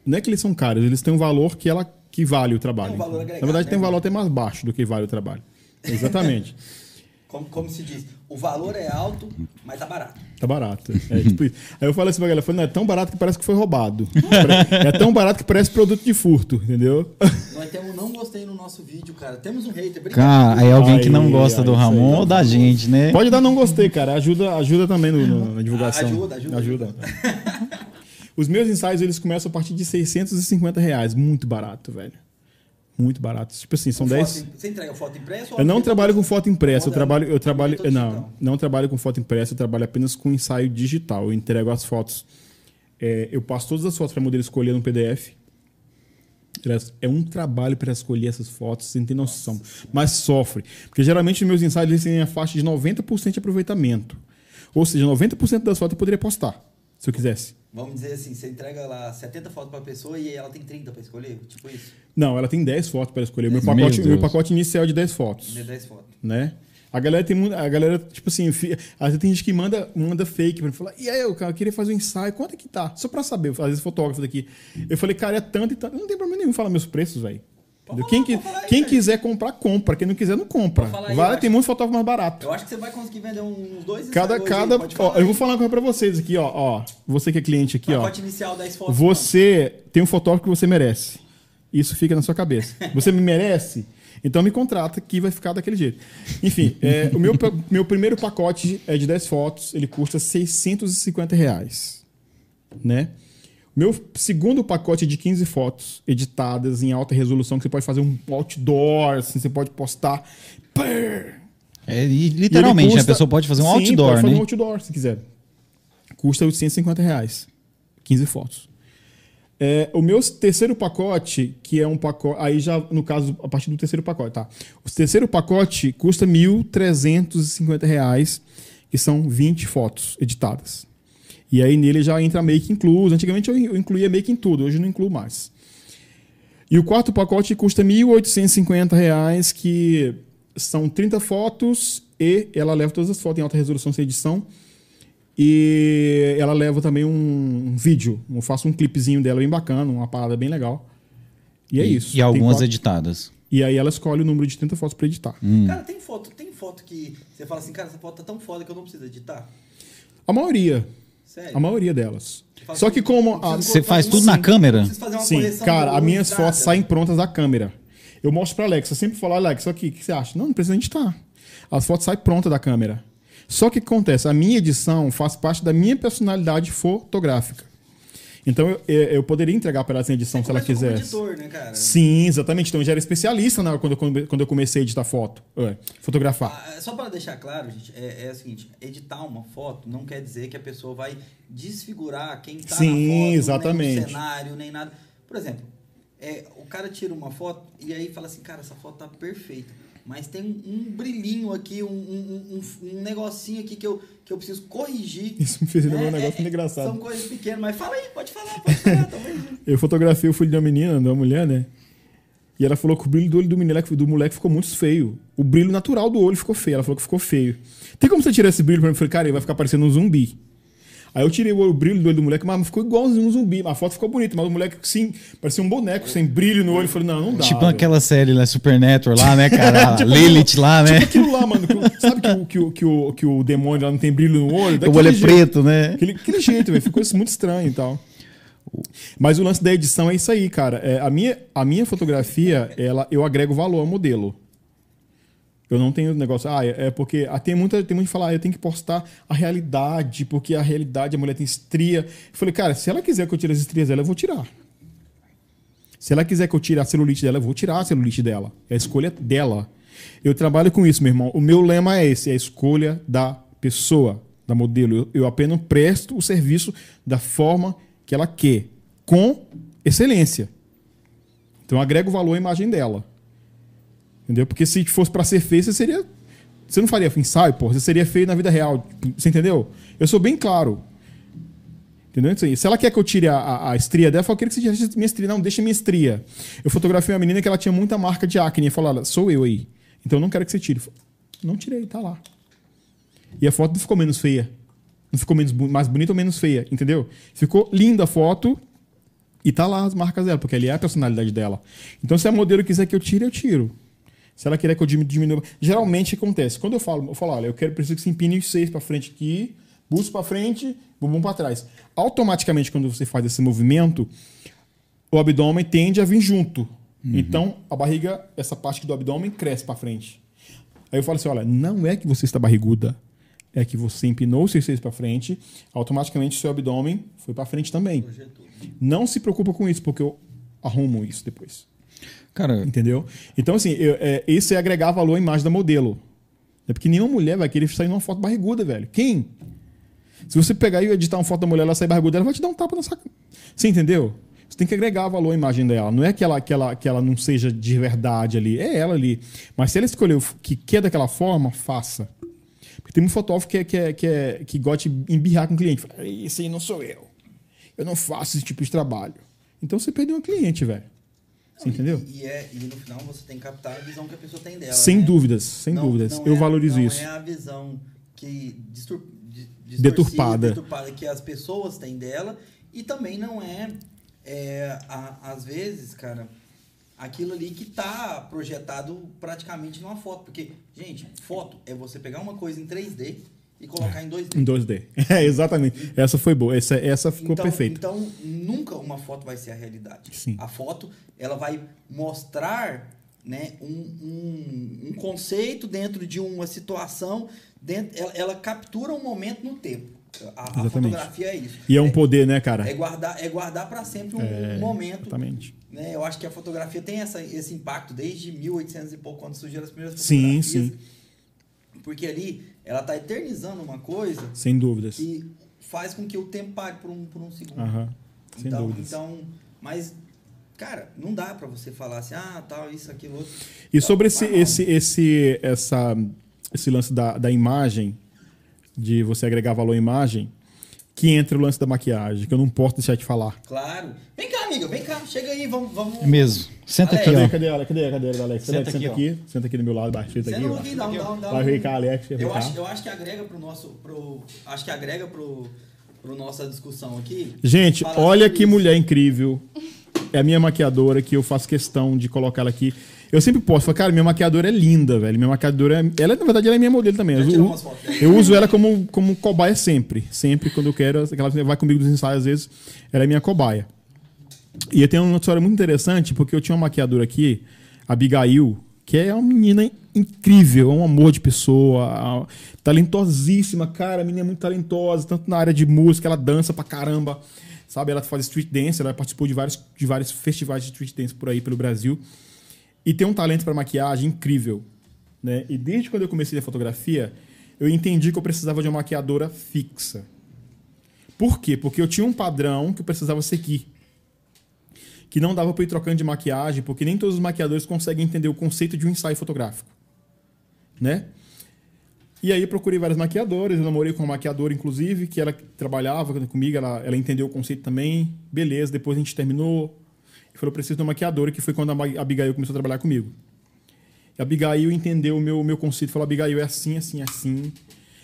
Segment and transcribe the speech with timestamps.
[0.04, 2.58] Não é que eles são caros, eles têm um valor que ela que vale o
[2.58, 2.92] trabalho.
[2.92, 3.70] Tem um agregado, na verdade, né?
[3.70, 5.42] tem um valor até mais baixo do que vale o trabalho.
[5.84, 6.54] Exatamente.
[7.28, 9.28] Como, como se diz, o valor é alto,
[9.64, 10.20] mas tá barato.
[10.38, 10.92] Tá barato.
[11.10, 11.54] É, tipo isso.
[11.80, 13.44] Aí eu falei assim pra galera, eu falei, não, é tão barato que parece que
[13.44, 14.06] foi roubado.
[14.70, 17.14] É tão barato que parece produto de furto, entendeu?
[17.54, 19.36] Nós temos um não gostei no nosso vídeo, cara.
[19.36, 20.00] Temos um hater.
[20.00, 20.14] Obrigado.
[20.14, 21.72] Cara, aí alguém que não gosta aí, do.
[21.74, 23.10] Ramon ou da gente, né?
[23.12, 24.12] Pode dar não gostei, cara.
[24.14, 26.06] Ajuda, ajuda também no- no- na divulgação.
[26.08, 26.94] Ajuda, ajuda, Ajuda.
[28.36, 31.14] Os meus ensaios, eles começam a partir de 650 reais.
[31.14, 32.12] Muito barato, velho.
[33.00, 33.54] Muito barato.
[33.54, 34.38] Tipo assim, são Com 10...
[34.40, 37.28] foto- Você entrega foto impressa ou Eu não foto trabalho com foto impressa, eu trabalho,
[37.28, 38.32] eu trabalho, modelo não, digital.
[38.40, 41.24] não trabalho com foto impressa, eu trabalho apenas com ensaio digital.
[41.26, 42.26] Eu entrego as fotos,
[43.00, 45.30] é, eu passo todas as fotos para a modelo escolher no PDF.
[47.00, 49.60] É um trabalho para escolher essas fotos, você não tem noção.
[49.92, 50.64] Mas sofre.
[50.88, 54.16] Porque geralmente os meus ensaios eles têm a faixa de 90% de aproveitamento.
[54.74, 56.60] Ou seja, 90% das fotos eu poderia postar,
[56.98, 57.54] se eu quisesse.
[57.72, 61.00] Vamos dizer assim, você entrega lá 70 fotos pra pessoa e ela tem 30 pra
[61.02, 61.38] escolher?
[61.48, 61.92] Tipo isso?
[62.16, 63.50] Não, ela tem 10 fotos para escolher.
[63.50, 65.52] Meu pacote, meu pacote inicial é de 10 fotos.
[65.52, 66.16] De 10 fotos.
[66.22, 66.54] né?
[66.90, 67.54] A galera tem muito.
[67.54, 70.94] A galera, tipo assim, às vezes tem gente que manda, manda fake pra mim falar,
[70.98, 72.94] e aí, eu, cara, eu queria fazer um ensaio, quanto é que tá?
[72.96, 74.48] Só pra saber, às vezes fotógrafo daqui.
[74.88, 75.96] Eu falei, cara, é tanto e tanto.
[75.96, 77.42] Não tem problema nenhum falar meus preços, velho.
[78.08, 79.96] Quem, falar aí, quem quiser comprar, compra.
[79.96, 80.88] Quem não quiser, não compra.
[81.06, 82.46] Aí, Vale, tem muito fotógrafo mais barato.
[82.46, 85.34] Eu acho que você vai conseguir vender uns dois Cada, cada, aí, ó, eu vou
[85.34, 86.84] falar uma coisa pra vocês aqui, ó, ó.
[87.06, 88.00] Você que é cliente aqui, ó.
[88.00, 88.96] Pacote inicial 10 fotos.
[88.96, 91.18] Você tem um fotógrafo que você merece.
[91.72, 92.74] Isso fica na sua cabeça.
[92.94, 93.86] Você me merece?
[94.22, 95.98] Então me contrata que vai ficar daquele jeito.
[96.42, 97.34] Enfim, é, o meu,
[97.70, 102.04] meu primeiro pacote é de 10 fotos, ele custa 650 reais.
[102.84, 103.08] Né?
[103.78, 108.00] Meu segundo pacote é de 15 fotos editadas em alta resolução, que você pode fazer
[108.00, 110.28] um outdoor, assim, você pode postar.
[111.86, 114.36] É, literalmente, custa- a pessoa pode fazer um Sim, outdoor, pode fazer né?
[114.36, 115.18] um outdoor, se quiser.
[116.16, 117.46] Custa 850 reais.
[118.02, 118.68] 15 fotos.
[119.60, 122.40] É, o meu terceiro pacote, que é um pacote.
[122.42, 124.48] Aí já, no caso, a partir do terceiro pacote, tá?
[124.84, 128.42] O terceiro pacote custa 1.350 reais,
[128.90, 130.84] que são 20 fotos editadas.
[131.50, 133.14] E aí nele já entra make incluso.
[133.14, 135.50] Antigamente eu in- eu incluía make em tudo, hoje eu não incluo mais.
[136.70, 140.14] E o quarto pacote custa 1.850 reais, que
[140.54, 144.44] são 30 fotos e ela leva todas as fotos em alta resolução sem edição.
[145.36, 148.20] E ela leva também um, um vídeo.
[148.34, 150.88] Eu faço um clipezinho dela bem bacana, uma parada bem legal.
[151.70, 152.16] E é isso.
[152.16, 153.32] E algumas quatro- editadas.
[153.50, 155.34] E aí ela escolhe o número de 30 fotos para editar.
[155.66, 158.62] Cara, tem foto, tem foto que você fala assim, cara, essa foto tá tão foda
[158.64, 159.48] que eu não preciso editar.
[160.26, 160.86] A maioria.
[161.28, 161.54] Sério.
[161.56, 162.42] A maioria delas.
[162.66, 163.36] Faz Só que como.
[163.44, 164.84] a- Você faz tudo na não câmera?
[165.20, 167.70] Sim, cara, as minhas fotos saem prontas da câmera.
[168.22, 170.36] Eu mostro pra Alexa, eu sempre falo, Alexa, aqui, o que você acha?
[170.38, 171.14] Não, não precisa editar.
[171.70, 173.04] As fotos saem prontas da câmera.
[173.46, 174.26] Só que o que acontece?
[174.26, 177.64] A minha edição faz parte da minha personalidade fotográfica.
[178.48, 181.16] Então eu, eu- poderia entregar para ela sem edição Você se ela começou como quisesse.
[181.16, 181.74] editor, né, cara?
[181.74, 182.68] Sim, exatamente.
[182.70, 185.76] Então eu já era especialista na, quando, eu quando eu comecei a editar foto, é,
[186.00, 186.64] fotografar.
[186.76, 190.22] Ah, Só para deixar claro, gente, é, é o seguinte: editar uma foto não quer
[190.22, 191.16] dizer que a pessoa vai
[191.48, 193.94] desfigurar quem tá Sim, na foto, exatamente.
[193.96, 194.92] nem o cenário, nem nada.
[195.26, 195.66] Por exemplo,
[196.20, 199.72] é, o cara tira uma foto e aí fala assim, cara, essa foto tá perfeita.
[200.08, 204.38] Mas tem um, um brilhinho aqui, um, um, um- negocinho aqui que eu, que eu
[204.38, 205.36] preciso corrigir.
[205.38, 206.86] Isso me fez lembrar um É, negócio é, muito engraçado.
[206.86, 209.56] São coisas pequenas, mas fala aí, pode falar, pode falar, tá bom.
[209.66, 211.66] Eu fotografei o filho de uma menina, de uma mulher, né?
[212.58, 215.18] E ela falou que o brilho do olho do moleque, do moleque ficou muito feio.
[215.36, 216.74] O brilho natural do olho ficou feio.
[216.76, 217.56] Ela falou que ficou feio.
[217.98, 218.92] Tem como você tirar esse brilho pra mim?
[218.94, 220.36] Eu falei, cara, ele vai ficar parecendo um zumbi.
[221.14, 223.30] Aí eu tirei o olho- o brilho do olho do moleque, mas ficou igualzinho um
[223.30, 223.62] zumbi.
[223.64, 226.84] A foto ficou bonita, mas o moleque, sim, parecia um boneco sem brilho no olho.
[226.84, 227.44] Eu falei, não, não dá.
[227.44, 227.70] tipo velho.
[227.70, 229.96] aquela série lá, Supernatural lá, né, cara?
[229.96, 231.00] Tipo, Lilith lá, né?
[231.00, 231.66] Tipo aquilo lá, mano.
[231.66, 234.40] que sabe que o, que, o, que, o, que o demônio lá não tem brilho
[234.40, 234.78] no olho?
[234.90, 235.26] o olho é jeito.
[235.26, 235.92] preto, né?
[235.94, 236.82] Aquele, aquele jeito, velho.
[236.82, 237.98] Ficou isso muito estranho e tal.
[239.18, 240.78] Mas o lance da edição é isso aí, cara.
[240.78, 244.34] É, a, minha, a minha fotografia, ela, eu agrego valor ao modelo.
[245.70, 246.48] Eu não tenho negócio.
[246.48, 247.26] Ah, é é porque.
[247.28, 250.62] ah, tem muita tem muito falar, ah, eu tenho que postar a realidade, porque a
[250.62, 252.00] realidade, a mulher tem estria.
[252.00, 254.46] Eu falei, cara, se ela quiser que eu tire as estrias dela, eu vou tirar.
[255.98, 258.52] Se ela quiser que eu tire a celulite dela, eu vou tirar a celulite dela.
[258.70, 259.68] É a escolha dela.
[260.24, 261.30] Eu trabalho com isso, meu irmão.
[261.34, 264.96] O meu lema é esse: é a escolha da pessoa, da modelo.
[264.96, 266.72] Eu, eu apenas presto o serviço
[267.06, 267.76] da forma
[268.06, 268.66] que ela quer,
[269.04, 269.46] com
[269.84, 270.48] excelência.
[271.66, 273.04] Então eu agrego valor à imagem dela.
[274.28, 274.46] Entendeu?
[274.46, 276.04] Porque se fosse para ser feio, você seria.
[276.66, 277.68] Você não faria ensaio, pô.
[277.68, 278.86] Você seria feio na vida real.
[279.16, 279.70] Você entendeu?
[279.98, 280.82] Eu sou bem claro.
[282.10, 282.36] Entendeu?
[282.42, 282.54] Aí.
[282.54, 284.50] Se ela quer que eu tire a, a, a estria dela, eu falo, eu quero
[284.50, 285.26] que você tire minha estria.
[285.26, 286.22] Não, deixa minha estria.
[286.62, 288.68] Eu fotografei uma menina que ela tinha muita marca de acne.
[288.68, 289.66] Falei, olha, sou eu aí.
[290.04, 290.78] Então eu não quero que você tire.
[290.78, 291.00] Falei,
[291.42, 292.18] não tirei, tá lá.
[293.40, 294.50] E a foto não ficou menos feia.
[295.10, 297.08] Não ficou menos, mais bonita ou menos feia, entendeu?
[297.32, 298.60] Ficou linda a foto
[299.42, 301.62] e tá lá as marcas dela, porque ali é a personalidade dela.
[302.04, 303.74] Então, se a modelo quiser que eu tire, eu tiro.
[304.38, 305.42] Se ela quiser que eu dimi- diminua.
[305.60, 306.60] Geralmente acontece.
[306.60, 308.80] Quando eu falo, eu falo, olha, eu quero preciso que você empine os seis para
[308.80, 309.56] frente aqui,
[309.90, 311.66] busto para frente, bumbum para trás.
[311.96, 314.08] Automaticamente, quando você faz esse movimento,
[315.10, 316.68] o abdômen tende a vir junto.
[317.04, 320.22] Então, a barriga, essa parte do abdômen cresce para frente.
[320.92, 322.96] Aí eu falo assim, olha, não é que você está barriguda,
[323.52, 325.36] é que você empinou os seus seios para frente,
[325.74, 328.02] automaticamente o seu abdômen foi para frente também.
[328.80, 330.16] Não se preocupa com isso, porque eu
[330.62, 331.66] arrumo isso depois.
[332.38, 333.04] Cara, Entendeu?
[333.36, 335.98] Então, assim, eu, é, isso é agregar valor à imagem da modelo.
[336.68, 338.88] É porque nenhuma mulher vai querer sair numa foto barriguda, velho.
[338.92, 339.26] Quem?
[340.28, 342.40] Se você pegar e editar uma foto da mulher ela sair barriguda, ela vai te
[342.40, 342.96] dar um tapa na sua.
[343.56, 344.14] Você entendeu?
[344.48, 345.90] Você tem que agregar valor à imagem dela.
[345.90, 348.56] Não é que ela, que ela, que ela não seja de verdade ali.
[348.60, 349.18] É ela ali.
[349.56, 352.08] Mas se ela escolheu que quer daquela forma, faça.
[352.76, 355.54] Porque tem muito fotógrafo que, é, que, é, que, é, que gosta de embirrar com
[355.54, 355.82] o cliente.
[355.82, 357.04] Fala, Esse aí não sou eu.
[357.76, 359.14] Eu não faço esse tipo de trabalho.
[359.60, 360.84] Então você perdeu um cliente, velho.
[361.58, 362.02] Você Não, entendeu?
[362.06, 364.40] E, e é, e no final você tem que captar a visão que a pessoa
[364.42, 364.72] tem dela.
[364.72, 365.02] Sem né?
[365.02, 366.12] dúvidas, sem Não- dúvidas.
[366.18, 367.00] não Eu é- valorizo não isso.
[367.00, 367.80] é a visão
[368.14, 370.48] que distur, di- distorcida, Deturpada.
[370.48, 372.38] deturpada que as pessoas têm dela
[372.72, 373.72] e também não é,
[374.24, 376.28] é, a- às vezes, cara,
[376.96, 382.34] aquilo ali que tá projetado praticamente numa foto, porque gente, foto é você pegar uma
[382.34, 383.16] coisa em 3D
[383.60, 384.36] e colocar em 2D.
[384.36, 384.82] Em 2D.
[385.10, 385.92] É, exatamente.
[385.96, 386.56] Essa foi boa.
[386.56, 387.78] Essa, essa ficou então, perfeita.
[387.78, 390.10] Então, nunca uma foto vai ser a realidade.
[390.12, 390.36] Sim.
[390.38, 391.60] A foto, ela vai
[391.90, 392.88] mostrar
[393.24, 397.28] né, um, um, um conceito dentro de uma situação,
[397.60, 399.98] dentro, ela, ela captura um momento no tempo.
[400.36, 401.58] A, a fotografia é isso.
[401.68, 402.68] E é um poder, né, cara?
[402.68, 405.02] É guardar, é guardar para sempre um, É, um momento.
[405.02, 405.54] Exatamente.
[405.70, 405.94] Né?
[405.94, 409.64] Eu acho que a fotografia tem essa, esse impacto desde 1800 e pouco, quando surgiram
[409.64, 410.64] as primeiras Sim, fotografias.
[410.64, 410.78] sim.
[411.84, 414.96] Porque ali ela está eternizando uma coisa Sem dúvidas.
[414.96, 415.24] que
[415.58, 417.60] faz com que o tempo pare por um, por um segundo.
[417.60, 417.88] Aham.
[418.36, 418.88] Sem então, dúvidas.
[418.88, 419.20] então,
[419.60, 419.94] mas,
[420.56, 423.32] cara, não dá pra você falar assim, ah, tal, isso, aquilo, outro.
[423.72, 425.96] E sobre esse, esse, esse, essa,
[426.52, 427.96] esse lance da, da imagem,
[428.76, 430.30] de você agregar valor à imagem,
[430.98, 433.40] que entra o lance da maquiagem, que eu não posso deixar de falar.
[433.46, 433.90] Claro.
[434.16, 435.72] Vem cá, amiga, vem cá, chega aí, vamos.
[435.72, 436.02] vamos...
[436.02, 436.46] é mesmo.
[436.66, 437.28] Senta Alex, aqui, Cadê, ó.
[437.28, 437.64] cadê ela?
[437.66, 438.42] Cadê a cadeira da Alex?
[438.44, 439.18] Senta Alex, senta aqui, aqui.
[439.28, 440.10] Senta aqui do meu lado, baixo.
[440.12, 440.44] Senta Você aqui.
[440.44, 442.10] não aqui, dá, um- dá, um- dá Vai um- vir cá, Alex.
[442.10, 443.68] Eu, acho, eu acho que agrega pro nosso.
[443.82, 445.46] Pro, acho que agrega pro,
[446.02, 447.34] pro nossa discussão aqui.
[447.44, 448.50] Gente, olha que isso.
[448.50, 449.40] mulher incrível.
[450.12, 452.74] É a minha maquiadora que eu faço questão de colocar ela aqui.
[453.10, 455.16] Eu sempre posso falar, cara, minha maquiadora é linda, velho.
[455.18, 456.02] Minha maquiadora é.
[456.02, 457.16] Ela, na verdade, ela é minha modelo também.
[457.16, 457.48] Eu, eu-
[458.02, 460.04] eu uso ela como, como cobaia sempre.
[460.10, 460.98] Sempre quando eu quero.
[461.16, 462.50] Ela vai comigo nos ensaios, às vezes,
[462.92, 463.66] ela é minha cobaia.
[464.72, 467.42] E eu tenho uma história muito interessante, porque eu tinha uma maquiadora aqui,
[467.86, 472.26] a Abigail, que é uma menina incrível, é um amor de pessoa,
[472.62, 476.62] talentosíssima, cara, a menina é muito talentosa, tanto na área de música, ela dança pra
[476.64, 477.18] caramba,
[477.66, 477.90] sabe?
[477.92, 481.28] Ela faz street dance, ela participou de vários, de vários festivais de street dance por
[481.28, 481.98] aí, pelo Brasil.
[482.84, 484.64] E tem um talento pra maquiagem incrível,
[485.22, 485.44] né?
[485.48, 487.12] E desde quando eu comecei a fotografia,
[487.58, 490.06] eu entendi que eu precisava de uma maquiadora fixa.
[491.16, 491.56] Por quê?
[491.56, 493.66] Porque eu tinha um padrão que eu precisava seguir
[495.10, 498.28] que não dava para ir trocando de maquiagem, porque nem todos os maquiadores conseguem entender
[498.28, 499.70] o conceito de um ensaio fotográfico,
[500.80, 501.06] né?
[502.22, 506.56] E aí procurei vários maquiadores, eu namorei com uma maquiadora, inclusive, que ela trabalhava comigo,
[506.56, 509.80] ela, ela entendeu o conceito também, beleza, depois a gente terminou,
[510.38, 512.78] e falou, preciso de uma maquiadora, que foi quando a a Abigail começou a trabalhar
[512.78, 513.10] comigo.
[514.16, 517.52] E a Abigail entendeu o meu, meu conceito, falou, Abigail, é assim, assim, assim.